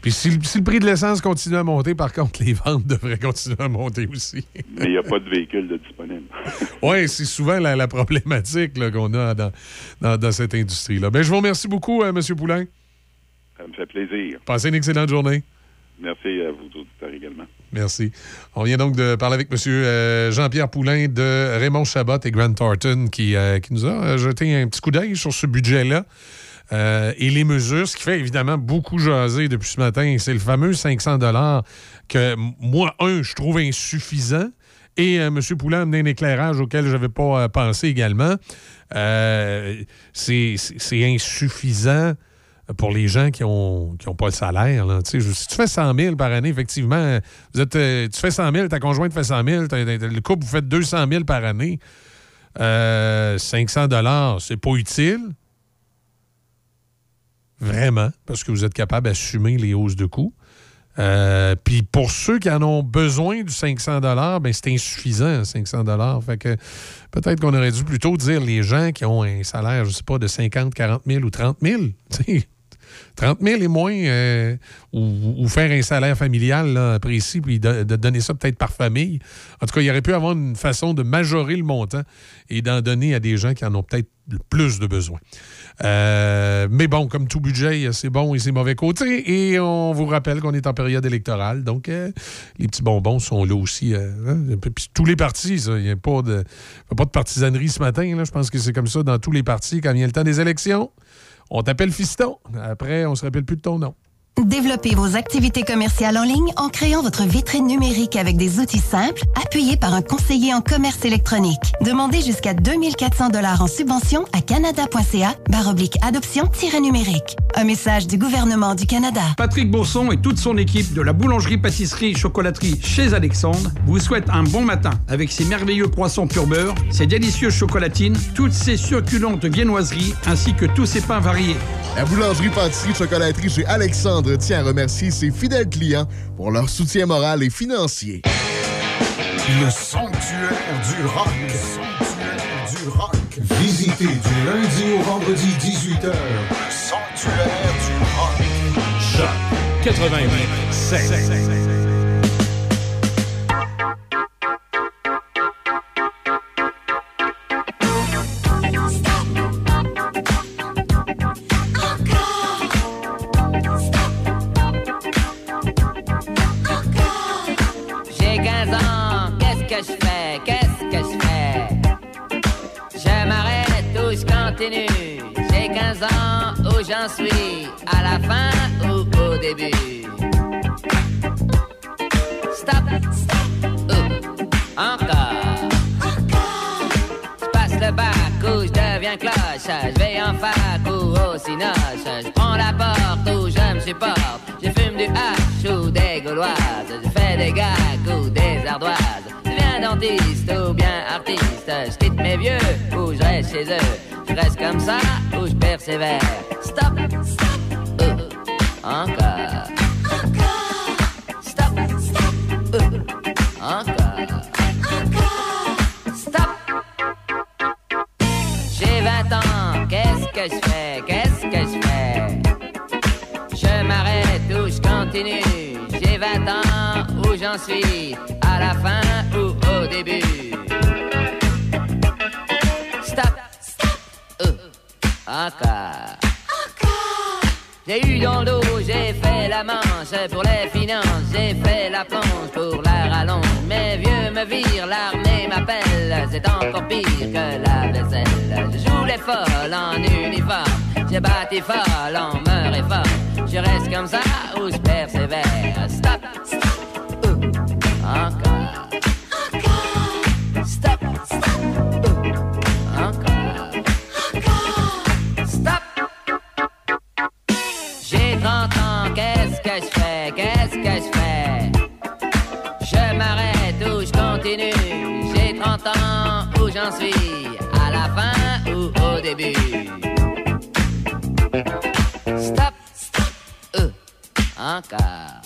Puis 0.00 0.10
si, 0.12 0.30
le- 0.30 0.42
si 0.42 0.58
le 0.58 0.64
prix 0.64 0.78
de 0.78 0.86
l'essence 0.86 1.20
continue 1.20 1.56
à 1.56 1.62
monter, 1.64 1.94
par 1.94 2.12
contre, 2.12 2.42
les 2.42 2.54
ventes 2.54 2.86
devraient 2.86 3.18
continuer 3.18 3.56
à 3.58 3.68
monter 3.68 4.06
aussi. 4.10 4.46
Mais 4.78 4.84
il 4.86 4.90
n'y 4.92 4.98
a 4.98 5.02
pas 5.02 5.18
de 5.18 5.28
véhicules 5.28 5.68
de 5.68 5.76
disponibles. 5.76 6.22
Oui, 6.82 7.08
c'est 7.08 7.24
souvent 7.24 7.58
la, 7.58 7.74
la 7.76 7.88
problématique 7.88 8.72
qu'on 8.92 9.12
a 9.14 9.34
dans, 9.34 9.52
dans, 10.00 10.16
dans 10.16 10.32
cette 10.32 10.54
industrie-là. 10.54 11.10
Ben, 11.10 11.22
je 11.22 11.28
vous 11.30 11.36
remercie 11.36 11.68
beaucoup, 11.68 12.02
euh, 12.02 12.08
M. 12.14 12.20
Poulain. 12.36 12.64
Ça 13.58 13.66
me 13.66 13.72
fait 13.72 13.86
plaisir. 13.86 14.38
Passez 14.44 14.68
une 14.68 14.74
excellente 14.74 15.08
journée. 15.08 15.42
Merci 15.98 16.28
à 16.42 16.50
vous 16.52 16.66
auditeurs 16.80 17.08
également. 17.14 17.44
Merci. 17.72 18.12
On 18.54 18.64
vient 18.64 18.76
donc 18.76 18.94
de 18.96 19.14
parler 19.16 19.34
avec 19.34 19.48
M. 19.50 19.56
euh, 19.66 20.30
Jean-Pierre 20.30 20.68
Poulain 20.70 21.08
de 21.08 21.58
Raymond 21.58 21.84
Chabot 21.84 22.18
et 22.22 22.30
Grant 22.30 22.52
Thornton 22.52 23.06
qui, 23.10 23.34
euh, 23.34 23.58
qui 23.60 23.72
nous 23.72 23.86
a 23.86 24.16
jeté 24.18 24.54
un 24.54 24.68
petit 24.68 24.80
coup 24.82 24.90
d'œil 24.90 25.16
sur 25.16 25.32
ce 25.32 25.46
budget-là. 25.46 26.04
Euh, 26.72 27.12
et 27.18 27.30
les 27.30 27.44
mesures, 27.44 27.86
ce 27.86 27.96
qui 27.96 28.02
fait 28.02 28.18
évidemment 28.18 28.58
beaucoup 28.58 28.98
jaser 28.98 29.48
depuis 29.48 29.68
ce 29.70 29.78
matin, 29.80 30.16
c'est 30.18 30.32
le 30.32 30.38
fameux 30.40 30.72
500 30.72 31.18
que 32.08 32.32
m- 32.32 32.52
moi, 32.60 32.94
un, 33.00 33.22
je 33.22 33.34
trouve 33.34 33.58
insuffisant. 33.58 34.48
Et 34.96 35.20
euh, 35.20 35.26
M. 35.28 35.40
Poulain 35.58 35.80
a 35.80 35.82
amené 35.82 36.00
un 36.00 36.04
éclairage 36.06 36.58
auquel 36.60 36.86
je 36.86 36.92
n'avais 36.92 37.08
pas 37.10 37.42
euh, 37.42 37.48
pensé 37.48 37.88
également. 37.88 38.34
C'est 40.12 40.56
insuffisant 41.14 42.14
pour 42.78 42.90
les 42.90 43.06
gens 43.06 43.30
qui 43.30 43.42
n'ont 43.44 43.94
qui 43.96 44.12
pas 44.14 44.26
le 44.26 44.32
salaire. 44.32 44.86
si 45.04 45.18
tu 45.46 45.54
fais 45.54 45.66
100 45.68 45.94
000 45.94 46.16
par 46.16 46.32
année, 46.32 46.48
effectivement, 46.48 47.18
tu 47.54 47.60
fais 48.20 48.30
100 48.30 48.52
000, 48.52 48.68
ta 48.68 48.80
conjointe 48.80 49.12
fait 49.12 49.22
100 49.22 49.44
000, 49.44 49.66
t'as- 49.68 49.84
t'as- 49.84 50.06
le 50.08 50.20
couple, 50.20 50.44
vous 50.44 50.50
faites 50.50 50.66
200 50.66 51.06
000 51.08 51.24
par 51.24 51.44
année. 51.44 51.78
Euh, 52.58 53.38
500 53.38 53.86
c'est 54.40 54.56
pas 54.56 54.72
utile. 54.74 55.20
Vraiment, 57.60 58.10
parce 58.26 58.44
que 58.44 58.50
vous 58.50 58.64
êtes 58.64 58.74
capable 58.74 59.06
d'assumer 59.08 59.56
les 59.56 59.74
hausses 59.74 59.96
de 59.96 60.06
coûts. 60.06 60.34
Euh, 60.98 61.54
Puis 61.62 61.82
pour 61.82 62.10
ceux 62.10 62.38
qui 62.38 62.50
en 62.50 62.62
ont 62.62 62.82
besoin 62.82 63.42
du 63.42 63.52
500 63.52 64.00
ben 64.00 64.52
c'est 64.52 64.72
insuffisant, 64.72 65.44
500 65.44 65.84
Fait 66.22 66.38
que 66.38 66.56
peut-être 67.10 67.40
qu'on 67.40 67.54
aurait 67.54 67.70
dû 67.70 67.84
plutôt 67.84 68.16
dire 68.16 68.40
les 68.40 68.62
gens 68.62 68.92
qui 68.92 69.04
ont 69.04 69.22
un 69.22 69.42
salaire, 69.42 69.84
je 69.84 69.90
sais 69.90 70.02
pas, 70.02 70.18
de 70.18 70.26
50, 70.26 70.72
40 70.72 71.02
000 71.06 71.22
ou 71.22 71.30
30 71.30 71.58
000. 71.60 71.82
tu 72.10 72.24
sais. 72.24 72.48
30 73.16 73.38
000 73.40 73.62
et 73.62 73.68
moins, 73.68 73.94
euh, 73.94 74.56
ou, 74.92 75.48
faire 75.48 75.70
un 75.70 75.82
salaire 75.82 76.16
familial 76.16 76.72
là, 76.72 76.98
précis, 76.98 77.40
puis 77.40 77.58
de, 77.58 77.82
de 77.82 77.96
donner 77.96 78.20
ça 78.20 78.34
peut-être 78.34 78.56
par 78.56 78.72
famille. 78.72 79.18
En 79.60 79.66
tout 79.66 79.74
cas, 79.74 79.80
il 79.80 79.90
aurait 79.90 80.02
pu 80.02 80.14
avoir 80.14 80.32
une 80.32 80.56
façon 80.56 80.94
de 80.94 81.02
majorer 81.02 81.56
le 81.56 81.64
montant 81.64 82.02
et 82.48 82.62
d'en 82.62 82.80
donner 82.80 83.14
à 83.14 83.20
des 83.20 83.36
gens 83.36 83.54
qui 83.54 83.64
en 83.64 83.74
ont 83.74 83.82
peut-être 83.82 84.08
plus 84.50 84.78
de 84.78 84.86
besoin. 84.86 85.18
Euh, 85.84 86.68
mais 86.70 86.86
bon, 86.86 87.06
comme 87.06 87.28
tout 87.28 87.40
budget, 87.40 87.92
ses 87.92 88.08
bons 88.10 88.34
et 88.34 88.38
ses 88.38 88.52
mauvais 88.52 88.74
côtés. 88.74 89.50
Et 89.50 89.60
on 89.60 89.92
vous 89.92 90.06
rappelle 90.06 90.40
qu'on 90.40 90.54
est 90.54 90.66
en 90.66 90.74
période 90.74 91.04
électorale. 91.04 91.64
Donc, 91.64 91.88
euh, 91.88 92.10
les 92.58 92.66
petits 92.66 92.82
bonbons 92.82 93.18
sont 93.18 93.44
là 93.44 93.54
aussi. 93.54 93.94
euh, 93.94 94.10
hein. 94.26 94.56
Puis 94.74 94.90
tous 94.94 95.04
les 95.04 95.16
partis. 95.16 95.56
Il 95.56 95.82
n'y 95.82 95.90
a 95.90 95.96
pas 95.96 96.22
de, 96.22 96.44
pas 96.96 97.04
de 97.04 97.10
partisanerie 97.10 97.68
ce 97.68 97.80
matin. 97.80 98.16
Là. 98.16 98.24
Je 98.24 98.30
pense 98.30 98.50
que 98.50 98.58
c'est 98.58 98.72
comme 98.72 98.86
ça 98.86 99.02
dans 99.02 99.18
tous 99.18 99.32
les 99.32 99.42
partis. 99.42 99.80
Quand 99.80 99.92
vient 99.92 100.06
le 100.06 100.12
temps 100.12 100.24
des 100.24 100.40
élections, 100.40 100.90
on 101.50 101.62
t'appelle 101.62 101.92
fiston. 101.92 102.38
Après, 102.62 103.04
on 103.06 103.14
se 103.14 103.24
rappelle 103.24 103.44
plus 103.44 103.56
de 103.56 103.62
ton 103.62 103.78
nom. 103.78 103.94
Développez 104.44 104.94
vos 104.94 105.16
activités 105.16 105.62
commerciales 105.62 106.18
en 106.18 106.22
ligne 106.22 106.52
en 106.56 106.68
créant 106.68 107.02
votre 107.02 107.22
vitrine 107.22 107.66
numérique 107.66 108.16
avec 108.16 108.36
des 108.36 108.60
outils 108.60 108.78
simples, 108.78 109.22
appuyés 109.42 109.78
par 109.78 109.94
un 109.94 110.02
conseiller 110.02 110.52
en 110.52 110.60
commerce 110.60 111.06
électronique. 111.06 111.72
Demandez 111.80 112.20
jusqu'à 112.20 112.52
2400 112.52 113.30
dollars 113.30 113.62
en 113.62 113.66
subvention 113.66 114.26
à 114.34 114.42
canada.ca 114.42 115.34
baroblique 115.48 115.96
adoption-numérique. 116.02 117.36
Un 117.54 117.64
message 117.64 118.06
du 118.06 118.18
gouvernement 118.18 118.74
du 118.74 118.84
Canada. 118.84 119.22
Patrick 119.38 119.70
Bourson 119.70 120.12
et 120.12 120.18
toute 120.18 120.36
son 120.36 120.58
équipe 120.58 120.92
de 120.92 121.00
la 121.00 121.14
boulangerie-pâtisserie-chocolaterie 121.14 122.78
chez 122.82 123.14
Alexandre 123.14 123.70
vous 123.86 123.98
souhaitent 123.98 124.28
un 124.28 124.42
bon 124.42 124.62
matin 124.62 124.90
avec 125.08 125.32
ses 125.32 125.46
merveilleux 125.46 125.88
croissants 125.88 126.26
pur 126.26 126.46
beurre, 126.46 126.74
ses 126.90 127.06
délicieuses 127.06 127.54
chocolatines, 127.54 128.16
toutes 128.34 128.52
ses 128.52 128.76
succulentes 128.76 129.46
viennoiseries 129.46 130.12
ainsi 130.26 130.52
que 130.52 130.66
tous 130.66 130.84
ses 130.84 131.00
pains 131.00 131.20
variés. 131.20 131.56
La 131.96 132.04
boulangerie-pâtisserie-chocolaterie 132.04 133.48
chez 133.48 133.64
Alexandre 133.64 134.25
tient 134.34 134.60
à 134.60 134.62
remercier 134.62 135.10
ses 135.10 135.30
fidèles 135.30 135.68
clients 135.68 136.08
pour 136.36 136.50
leur 136.50 136.68
soutien 136.68 137.06
moral 137.06 137.42
et 137.42 137.50
financier. 137.50 138.22
Le 139.60 139.70
sanctuaire 139.70 140.50
du 140.88 141.06
rock. 141.06 141.28
Le 141.42 141.48
sanctuaire 141.48 142.82
du 142.82 142.88
rock. 142.88 143.14
Visitez 143.60 144.06
du 144.06 144.34
lundi 144.44 144.84
au 144.98 145.02
vendredi 145.02 145.48
18h. 145.60 146.12
Sanctuaire 146.70 147.46
du 147.86 147.94
rock. 148.16 148.36
Choc 149.00 149.28
88 149.84 150.66
J'ai 174.58 175.68
15 175.68 176.02
ans, 176.02 176.54
où 176.64 176.82
j'en 176.82 177.08
suis 177.08 177.68
À 177.86 178.02
la 178.02 178.18
fin 178.26 178.88
ou 178.88 179.00
au 179.20 179.36
début. 179.36 179.70
Stop, 182.54 182.84
stop, 183.12 183.70
ou 183.90 184.80
encore. 184.80 185.68
Je 187.38 187.46
passe 187.52 187.74
le 187.74 187.92
bac 187.92 188.06
ou 188.44 188.62
je 188.62 188.68
deviens 188.68 189.16
cloche. 189.18 189.34
Je 189.66 189.98
vais 189.98 190.22
en 190.22 190.34
fac 190.34 190.80
ou 190.86 191.10
au 191.10 191.38
cinoche. 191.38 192.24
Je 192.24 192.30
prends 192.30 192.56
la 192.56 192.72
porte 192.72 193.28
où 193.28 193.50
je 193.50 193.74
me 193.74 193.80
supporte. 193.80 194.40
Je 194.62 194.70
fume 194.70 194.96
du 194.96 195.04
hache 195.04 195.70
ou 195.70 195.90
des 195.90 196.22
gauloises. 196.24 196.48
Je 196.88 197.10
fais 197.10 197.36
des 197.36 197.52
gags 197.52 198.18
ou 198.18 198.30
des 198.30 198.66
ardoises. 198.66 198.96
Je 199.44 199.50
deviens 199.50 199.90
dentiste 199.90 200.50
ou 200.50 200.72
bien 200.72 201.04
artiste. 201.14 201.70
Je 201.90 201.96
quitte 201.98 202.16
mes 202.16 202.38
vieux 202.38 202.96
ou 202.96 203.12
je 203.12 203.22
reste 203.22 203.52
chez 203.52 203.64
eux 203.64 204.15
reste 204.36 204.58
comme 204.58 204.78
ça 204.78 204.98
ou 205.38 205.46
je 205.46 205.54
persévère. 205.54 206.20
Stop, 206.62 206.98
stop, 207.24 207.60
ou 208.00 208.86
encore. 208.86 209.64
Stop, 211.40 211.78
stop, 211.98 212.34
ou 212.72 213.64
encore. 213.64 214.26
Stop. 216.14 216.50
J'ai 218.78 219.00
20 219.00 219.32
ans, 219.32 219.86
qu'est-ce 219.88 220.26
que 220.32 220.54
je 220.54 220.70
fais 220.70 221.02
Qu'est-ce 221.06 221.42
que 221.42 221.60
je 221.72 221.80
fais? 221.86 222.42
Je 223.52 223.84
m'arrête 223.86 224.50
ou 224.50 224.68
je 224.68 224.80
continue. 224.80 225.42
J'ai 225.92 226.18
20 226.18 226.26
ans, 226.48 227.06
où 227.24 227.36
j'en 227.36 227.58
suis 227.58 228.14
À 228.42 228.60
la 228.60 228.74
fin 228.74 229.00
ou 229.34 229.54
au 229.82 229.86
début 229.86 230.65
ou 235.26 235.30
encore 235.30 236.16
j'ai 237.86 238.04
eu 238.04 238.18
dans 238.18 238.42
l'eau, 238.42 238.60
j'ai 238.80 239.14
fait 239.14 239.48
la 239.48 239.62
manche 239.62 240.28
pour 240.32 240.42
les 240.42 240.68
finances, 240.76 241.06
j'ai 241.32 241.54
fait 241.54 241.88
la 241.88 242.04
planche 242.04 242.50
pour 242.52 242.82
la 242.82 243.14
rallonge. 243.14 243.44
Mes 243.68 243.96
vieux 243.98 244.32
me 244.34 244.44
virent, 244.44 244.86
l'armée 244.86 245.46
m'appelle, 245.48 246.28
c'est 246.32 246.48
encore 246.48 246.84
pire 246.88 247.04
que 247.04 247.64
la 247.64 247.92
vaisselle. 247.92 248.24
Je 248.72 248.78
joue 248.78 249.04
les 249.04 249.18
folles 249.18 249.72
en 249.72 250.02
uniforme, 250.02 250.64
j'ai 251.08 251.20
bâti 251.20 251.60
folle 251.60 252.16
en 252.16 252.34
me 252.38 252.74
réforme. 252.74 253.46
Je 253.46 253.58
reste 253.58 253.94
comme 253.94 254.08
ça 254.08 254.18
ou 254.60 254.68
je 254.68 254.78
persévère. 254.78 255.44
Stop, 255.88 256.20
stop, 256.44 256.75
j'en 276.86 276.96
suis 276.96 277.46
À 277.84 277.90
la 277.90 278.08
fin 278.14 278.72
ou 278.72 278.90
au 279.04 279.20
début 279.20 279.54
Stop, 282.38 282.74
stop, 282.94 283.32
ou 283.78 284.60
encore 284.60 285.42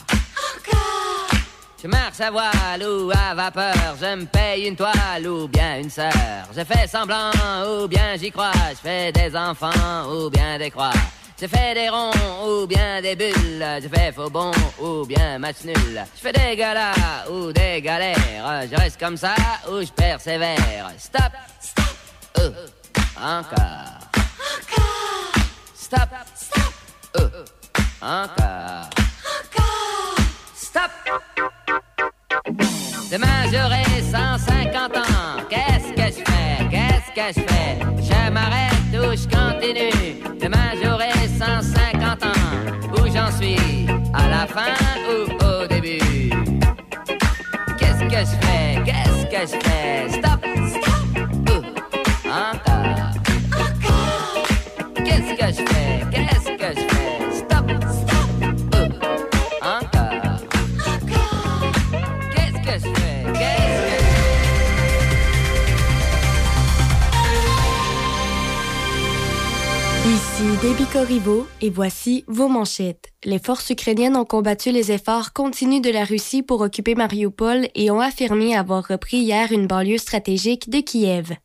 je 1.83 1.89
marche 1.89 2.21
à 2.21 2.31
voile 2.31 2.83
ou 2.87 3.11
à 3.11 3.35
vapeur, 3.35 3.73
je 3.99 4.15
me 4.15 4.27
paye 4.27 4.67
une 4.67 4.77
toile 4.77 5.27
ou 5.27 5.49
bien 5.49 5.79
une 5.79 5.89
sœur. 5.89 6.13
Je 6.55 6.63
fais 6.63 6.87
semblant 6.87 7.31
ou 7.67 7.89
bien 7.89 8.17
j'y 8.19 8.31
crois, 8.31 8.53
je 8.73 8.77
fais 8.77 9.11
des 9.11 9.35
enfants 9.35 10.13
ou 10.13 10.29
bien 10.29 10.59
des 10.59 10.71
croix. 10.71 10.93
Je 11.41 11.47
fais 11.47 11.73
des 11.73 11.89
ronds 11.89 12.11
ou 12.47 12.67
bien 12.67 13.01
des 13.01 13.17
bulles, 13.17 13.65
je 13.83 13.89
fais 13.89 14.13
faux 14.13 14.29
bon 14.29 14.51
ou 14.79 15.07
bien 15.07 15.39
match 15.39 15.65
nul. 15.65 16.05
Je 16.15 16.21
fais 16.21 16.33
des 16.33 16.55
galas 16.55 16.93
ou 17.31 17.51
des 17.51 17.81
galères, 17.81 18.67
je 18.71 18.77
reste 18.77 19.01
comme 19.01 19.17
ça 19.17 19.35
ou 19.67 19.81
je 19.81 19.91
persévère. 19.91 20.91
Stop, 20.99 21.33
stop, 21.63 21.85
ou 22.37 22.43
encore. 23.19 24.01
Stop, 25.75 26.11
stop, 26.35 26.75
ou 27.17 28.05
encore. 28.05 28.91
Stop. 30.55 30.91
Demain 33.11 33.51
j'aurai 33.51 33.85
150 34.13 34.97
ans. 34.99 35.43
Qu'est-ce 35.49 35.93
que 35.95 36.19
je 36.19 36.23
fais? 36.23 36.69
Qu'est-ce 36.71 37.11
que 37.15 37.41
je 37.41 37.47
fais? 37.47 37.79
Je 37.97 38.31
m'arrête 38.31 38.73
ou 38.93 39.17
je 39.17 39.27
continue? 39.27 40.39
Demain 40.39 40.73
j'aurai 40.83 41.20
150 41.41 42.23
ans. 42.25 42.29
Où 42.93 43.07
j'en 43.07 43.31
suis 43.31 43.87
À 44.13 44.29
la 44.29 44.47
fin 44.47 44.75
ou 45.09 45.33
au 45.43 45.67
début 45.67 46.31
Qu'est-ce 47.79 48.05
que 48.05 48.21
je 48.21 48.47
fais? 48.47 48.80
Ici 70.41 70.57
Déby 70.63 70.87
Corriveau 70.87 71.47
et 71.61 71.69
voici 71.69 72.25
vos 72.27 72.49
manchettes. 72.49 73.11
Les 73.23 73.39
forces 73.39 73.69
ukrainiennes 73.69 74.17
ont 74.17 74.25
combattu 74.25 74.73
les 74.73 74.93
efforts 74.93 75.35
continus 75.35 75.83
de 75.83 75.91
la 75.91 76.05
Russie 76.05 76.43
pour 76.43 76.63
occuper 76.63 76.95
Mariupol 76.95 77.69
et 77.75 77.91
ont 77.91 78.01
affirmé 78.01 78.57
avoir 78.57 78.89
repris 78.89 79.19
hier 79.19 79.53
une 79.53 79.67
banlieue 79.67 79.99
stratégique 79.99 80.71
de 80.71 80.81
Kiev. 80.81 81.37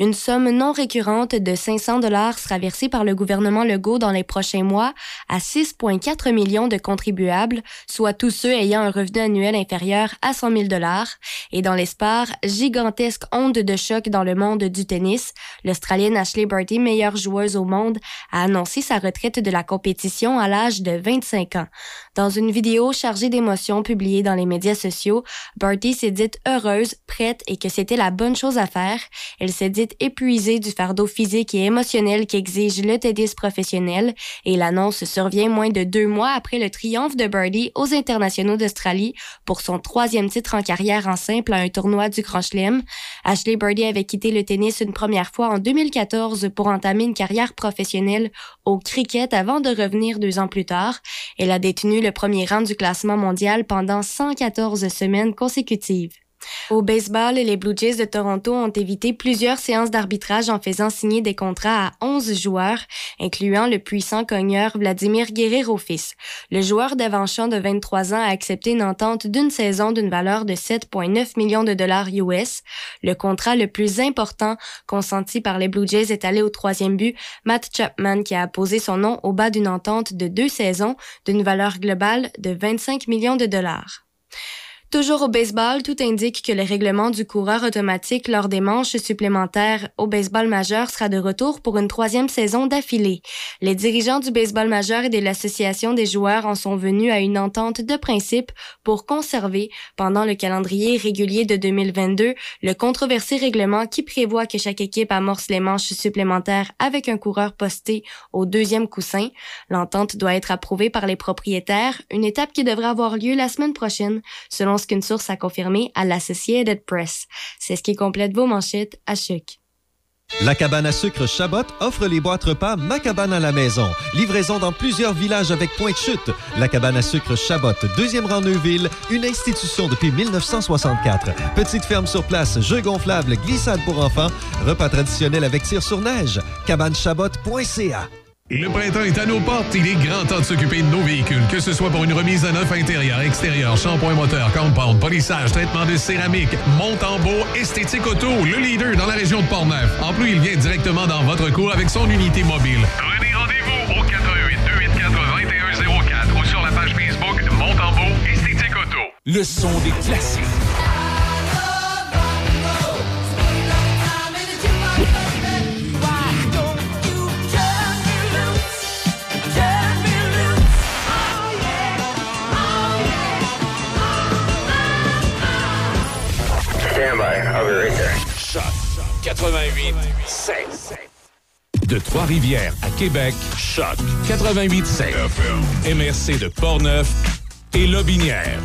Une 0.00 0.12
somme 0.12 0.50
non 0.50 0.72
récurrente 0.72 1.36
de 1.36 1.54
500 1.54 2.00
dollars 2.00 2.36
sera 2.36 2.58
versée 2.58 2.88
par 2.88 3.04
le 3.04 3.14
gouvernement 3.14 3.62
Legault 3.62 4.00
dans 4.00 4.10
les 4.10 4.24
prochains 4.24 4.64
mois 4.64 4.92
à 5.28 5.38
6,4 5.38 6.32
millions 6.32 6.66
de 6.66 6.78
contribuables, 6.78 7.62
soit 7.86 8.12
tous 8.12 8.30
ceux 8.30 8.50
ayant 8.50 8.80
un 8.80 8.90
revenu 8.90 9.20
annuel 9.20 9.54
inférieur 9.54 10.12
à 10.22 10.32
100 10.32 10.50
000 10.50 10.62
dollars. 10.64 11.06
Et 11.52 11.62
dans 11.62 11.74
l'espoir, 11.74 12.26
gigantesque 12.42 13.22
onde 13.30 13.54
de 13.54 13.76
choc 13.76 14.08
dans 14.08 14.24
le 14.24 14.34
monde 14.34 14.64
du 14.64 14.84
tennis, 14.84 15.32
l'Australienne 15.62 16.16
Ashley 16.16 16.46
Barty, 16.46 16.80
meilleure 16.80 17.16
joueuse 17.16 17.56
au 17.56 17.64
monde, 17.64 17.98
a 18.32 18.39
annoncé 18.42 18.82
sa 18.82 18.98
retraite 18.98 19.38
de 19.38 19.50
la 19.50 19.62
compétition 19.62 20.38
à 20.38 20.48
l'âge 20.48 20.82
de 20.82 20.92
25 20.92 21.56
ans. 21.56 21.66
Dans 22.16 22.28
une 22.28 22.50
vidéo 22.50 22.92
chargée 22.92 23.28
d'émotions 23.28 23.84
publiée 23.84 24.24
dans 24.24 24.34
les 24.34 24.44
médias 24.44 24.74
sociaux, 24.74 25.22
Barty 25.56 25.94
s'est 25.94 26.10
dite 26.10 26.40
heureuse, 26.48 26.96
prête 27.06 27.44
et 27.46 27.56
que 27.56 27.68
c'était 27.68 27.96
la 27.96 28.10
bonne 28.10 28.34
chose 28.34 28.58
à 28.58 28.66
faire. 28.66 28.98
Elle 29.38 29.52
s'est 29.52 29.70
dite 29.70 29.94
épuisée 30.00 30.58
du 30.58 30.72
fardeau 30.72 31.06
physique 31.06 31.54
et 31.54 31.66
émotionnel 31.66 32.26
qu'exige 32.26 32.82
le 32.82 32.98
tennis 32.98 33.36
professionnel 33.36 34.16
et 34.44 34.56
l'annonce 34.56 35.04
survient 35.04 35.48
moins 35.48 35.68
de 35.68 35.84
deux 35.84 36.08
mois 36.08 36.30
après 36.30 36.58
le 36.58 36.68
triomphe 36.68 37.14
de 37.14 37.28
Birdie 37.28 37.70
aux 37.76 37.94
internationaux 37.94 38.56
d'Australie 38.56 39.14
pour 39.44 39.60
son 39.60 39.78
troisième 39.78 40.28
titre 40.28 40.56
en 40.56 40.62
carrière 40.62 41.06
en 41.06 41.14
simple 41.14 41.52
à 41.52 41.58
un 41.58 41.68
tournoi 41.68 42.08
du 42.08 42.22
Grand 42.22 42.42
Chelem. 42.42 42.82
Ashley 43.24 43.54
Birdie 43.54 43.84
avait 43.84 44.02
quitté 44.02 44.32
le 44.32 44.42
tennis 44.42 44.80
une 44.80 44.92
première 44.92 45.30
fois 45.30 45.50
en 45.50 45.58
2014 45.60 46.50
pour 46.56 46.66
entamer 46.66 47.04
une 47.04 47.14
carrière 47.14 47.54
professionnelle 47.54 48.32
au 48.64 48.78
cricket 48.78 49.32
avant 49.32 49.60
de 49.60 49.68
revenir 49.68 50.18
deux 50.18 50.40
ans 50.40 50.48
plus 50.48 50.64
tard. 50.64 50.98
Elle 51.38 51.52
a 51.52 51.60
détenu 51.60 51.99
le 52.00 52.12
premier 52.12 52.44
rang 52.44 52.62
du 52.62 52.74
classement 52.74 53.16
mondial 53.16 53.64
pendant 53.64 54.02
114 54.02 54.88
semaines 54.88 55.34
consécutives. 55.34 56.12
Au 56.70 56.82
baseball, 56.82 57.34
les 57.34 57.56
Blue 57.56 57.74
Jays 57.76 57.96
de 57.96 58.04
Toronto 58.04 58.54
ont 58.54 58.70
évité 58.70 59.12
plusieurs 59.12 59.58
séances 59.58 59.90
d'arbitrage 59.90 60.48
en 60.48 60.60
faisant 60.60 60.88
signer 60.88 61.20
des 61.20 61.34
contrats 61.34 61.86
à 61.86 61.92
11 62.00 62.40
joueurs, 62.40 62.78
incluant 63.18 63.66
le 63.66 63.78
puissant 63.78 64.24
cogneur 64.24 64.78
Vladimir 64.78 65.32
Guerrero 65.32 65.78
fils. 65.78 66.14
Le 66.50 66.62
joueur 66.62 66.96
d'avant-champ 66.96 67.48
de 67.48 67.56
23 67.56 68.14
ans 68.14 68.22
a 68.22 68.30
accepté 68.30 68.70
une 68.70 68.82
entente 68.82 69.26
d'une 69.26 69.50
saison 69.50 69.92
d'une 69.92 70.10
valeur 70.10 70.44
de 70.44 70.54
7,9 70.54 71.32
millions 71.36 71.64
de 71.64 71.74
dollars 71.74 72.08
US. 72.12 72.62
Le 73.02 73.14
contrat 73.14 73.56
le 73.56 73.66
plus 73.66 74.00
important 74.00 74.56
consenti 74.86 75.40
par 75.40 75.58
les 75.58 75.68
Blue 75.68 75.86
Jays 75.86 76.12
est 76.12 76.24
allé 76.24 76.42
au 76.42 76.50
troisième 76.50 76.96
but, 76.96 77.16
Matt 77.44 77.70
Chapman 77.76 78.22
qui 78.22 78.34
a 78.34 78.46
posé 78.46 78.78
son 78.78 78.96
nom 78.96 79.18
au 79.22 79.32
bas 79.32 79.50
d'une 79.50 79.68
entente 79.68 80.14
de 80.14 80.28
deux 80.28 80.48
saisons 80.48 80.96
d'une 81.26 81.42
valeur 81.42 81.78
globale 81.78 82.30
de 82.38 82.50
25 82.50 83.08
millions 83.08 83.36
de 83.36 83.46
dollars. 83.46 84.06
Toujours 84.90 85.22
au 85.22 85.28
baseball, 85.28 85.84
tout 85.84 85.94
indique 86.00 86.42
que 86.44 86.50
le 86.50 86.64
règlement 86.64 87.10
du 87.10 87.24
coureur 87.24 87.62
automatique 87.62 88.26
lors 88.26 88.48
des 88.48 88.60
manches 88.60 88.96
supplémentaires 88.96 89.88
au 89.98 90.08
baseball 90.08 90.48
majeur 90.48 90.90
sera 90.90 91.08
de 91.08 91.16
retour 91.16 91.60
pour 91.60 91.78
une 91.78 91.86
troisième 91.86 92.28
saison 92.28 92.66
d'affilée. 92.66 93.22
Les 93.60 93.76
dirigeants 93.76 94.18
du 94.18 94.32
baseball 94.32 94.66
majeur 94.66 95.04
et 95.04 95.08
de 95.08 95.20
l'association 95.20 95.94
des 95.94 96.06
joueurs 96.06 96.44
en 96.44 96.56
sont 96.56 96.74
venus 96.74 97.12
à 97.12 97.20
une 97.20 97.38
entente 97.38 97.80
de 97.80 97.96
principe 97.96 98.50
pour 98.82 99.06
conserver, 99.06 99.70
pendant 99.94 100.24
le 100.24 100.34
calendrier 100.34 100.96
régulier 100.96 101.44
de 101.44 101.54
2022, 101.54 102.34
le 102.60 102.74
controversé 102.74 103.36
règlement 103.36 103.86
qui 103.86 104.02
prévoit 104.02 104.46
que 104.46 104.58
chaque 104.58 104.80
équipe 104.80 105.12
amorce 105.12 105.50
les 105.50 105.60
manches 105.60 105.92
supplémentaires 105.92 106.72
avec 106.80 107.08
un 107.08 107.16
coureur 107.16 107.52
posté 107.52 108.02
au 108.32 108.44
deuxième 108.44 108.88
coussin. 108.88 109.28
L'entente 109.68 110.16
doit 110.16 110.34
être 110.34 110.50
approuvée 110.50 110.90
par 110.90 111.06
les 111.06 111.14
propriétaires, 111.14 112.02
une 112.10 112.24
étape 112.24 112.52
qui 112.52 112.64
devrait 112.64 112.86
avoir 112.86 113.16
lieu 113.16 113.36
la 113.36 113.48
semaine 113.48 113.72
prochaine, 113.72 114.20
selon 114.48 114.79
qu'une 114.86 115.02
source 115.02 115.30
a 115.30 115.36
confirmé 115.36 115.90
à 115.94 116.04
l'Associated 116.04 116.84
Press. 116.84 117.26
C'est 117.58 117.76
ce 117.76 117.82
qui 117.82 117.94
complète 117.94 118.34
vos 118.34 118.46
manchettes 118.46 119.00
à 119.06 119.14
Chuck. 119.14 119.60
La 120.42 120.54
cabane 120.54 120.86
à 120.86 120.92
sucre 120.92 121.26
Chabot 121.26 121.64
offre 121.80 122.06
les 122.06 122.20
boîtes 122.20 122.44
repas 122.44 122.76
Ma 122.76 122.98
cabane 122.98 123.32
à 123.32 123.40
la 123.40 123.52
maison. 123.52 123.88
Livraison 124.14 124.58
dans 124.58 124.72
plusieurs 124.72 125.12
villages 125.12 125.50
avec 125.50 125.70
point 125.76 125.90
de 125.90 125.96
chute. 125.96 126.30
La 126.56 126.68
cabane 126.68 126.96
à 126.96 127.02
sucre 127.02 127.36
Chabot, 127.36 127.74
deuxième 127.96 128.26
rang 128.26 128.40
Neuville, 128.40 128.88
une 129.10 129.24
institution 129.24 129.88
depuis 129.88 130.10
1964. 130.10 131.54
Petite 131.54 131.84
ferme 131.84 132.06
sur 132.06 132.24
place, 132.24 132.60
jeux 132.60 132.80
gonflables, 132.80 133.36
glissade 133.44 133.80
pour 133.84 133.98
enfants, 133.98 134.30
repas 134.64 134.88
traditionnel 134.88 135.44
avec 135.44 135.62
tir 135.62 135.82
sur 135.82 136.00
neige. 136.00 136.40
Cabanechabot.ca 136.66 138.08
Le 138.52 138.68
printemps 138.68 139.04
est 139.04 139.16
à 139.16 139.26
nos 139.26 139.38
portes. 139.38 139.76
Il 139.76 139.86
est 139.86 139.94
grand 139.94 140.24
temps 140.24 140.40
de 140.40 140.44
s'occuper 140.44 140.82
de 140.82 140.88
nos 140.88 141.02
véhicules, 141.02 141.46
que 141.48 141.60
ce 141.60 141.72
soit 141.72 141.88
pour 141.88 142.02
une 142.02 142.12
remise 142.12 142.44
à 142.44 142.50
neuf 142.50 142.72
intérieur, 142.72 143.20
extérieur, 143.20 143.76
shampoing 143.76 144.14
moteur, 144.14 144.52
compound, 144.52 144.98
polissage, 144.98 145.52
traitement 145.52 145.86
de 145.86 145.96
céramique, 145.96 146.50
monte 146.76 147.04
en 147.04 147.20
beau, 147.20 147.46
esthétique 147.54 148.04
auto, 148.04 148.26
le 148.44 148.58
leader 148.58 148.96
dans 148.96 149.06
la 149.06 149.14
région 149.14 149.40
de 149.40 149.46
Portneuf. 149.46 149.96
En 150.02 150.12
plus, 150.12 150.32
il 150.32 150.40
vient 150.40 150.56
directement 150.56 151.06
dans 151.06 151.22
votre 151.22 151.48
cours 151.52 151.72
avec 151.72 151.88
son 151.88 152.10
unité 152.10 152.42
mobile. 152.42 152.80
Prenez 152.98 153.32
rendez-vous 153.32 154.00
au 154.00 154.02
88 154.02 154.58
284 154.88 155.48
2104 155.76 156.40
ou 156.40 156.44
sur 156.44 156.60
la 156.60 156.72
page 156.72 156.90
Facebook 156.90 157.52
Montembeau 157.52 158.12
Esthétique 158.32 158.76
Auto. 158.76 158.98
Le 159.26 159.44
son 159.44 159.78
des 159.78 159.92
classiques. 160.04 160.59
88 179.22 179.94
7. 180.26 180.56
De 181.86 181.98
Trois-Rivières 181.98 182.72
à 182.82 182.90
Québec, 182.98 183.34
Choc 183.56 183.96
88 184.26 184.86
7. 184.86 185.14
MRC 185.84 186.38
de 186.38 186.48
Portneuf 186.48 187.08
et 187.74 187.86
Lobinière. 187.86 188.58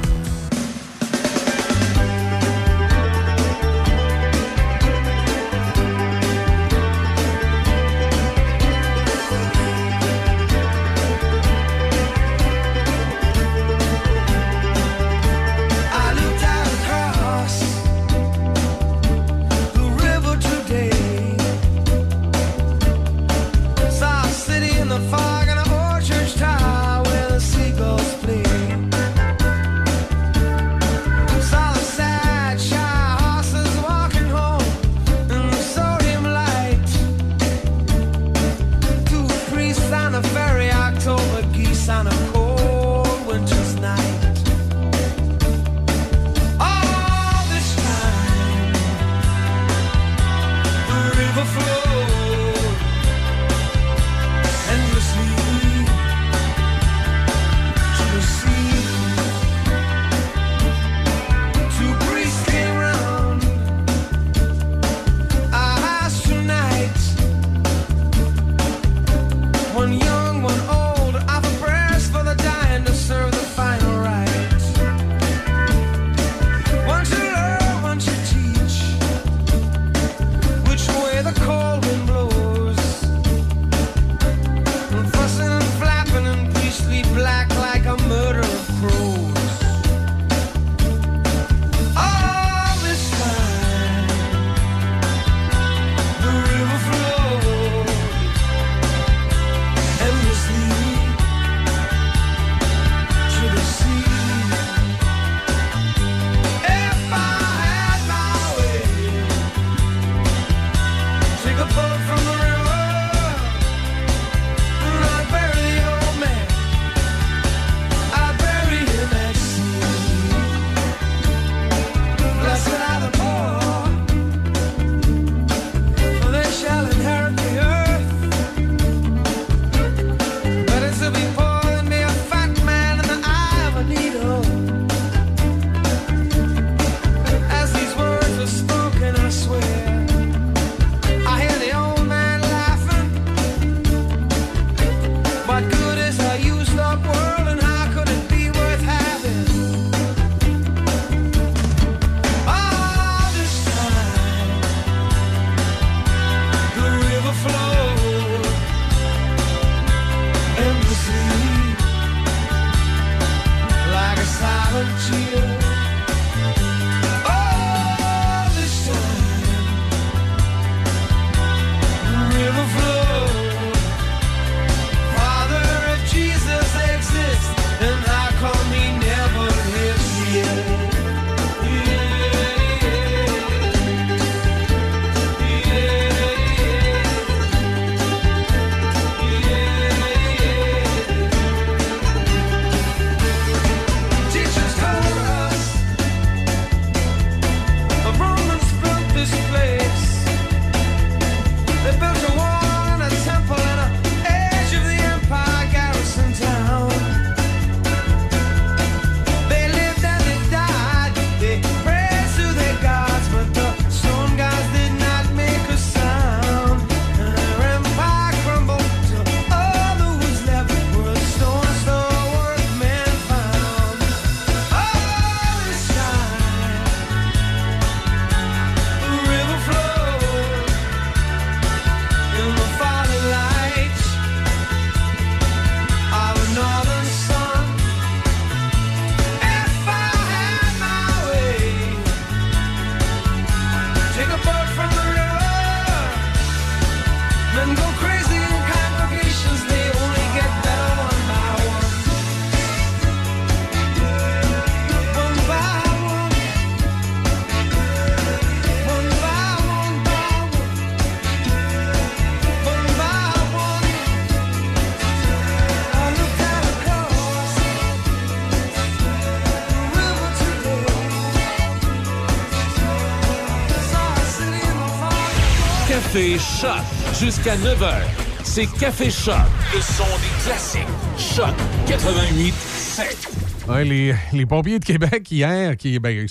Jusqu'à 277.20 277.56
9h. 277.56 278.02
C'est 278.44 278.68
Café 278.68 279.10
Choc, 279.10 279.36
le 279.74 279.82
son 279.82 280.04
des 280.04 280.44
classiques. 280.44 280.82
Choc 281.18 281.56
88 281.88 282.54
7. 282.54 283.30
Ouais, 283.68 283.86
les, 283.86 284.14
les 284.34 284.46
pompiers 284.46 284.80
de 284.80 284.86
Québec 284.86 285.30
hier, 285.32 285.76
qui, 285.78 285.98
ben, 286.00 286.28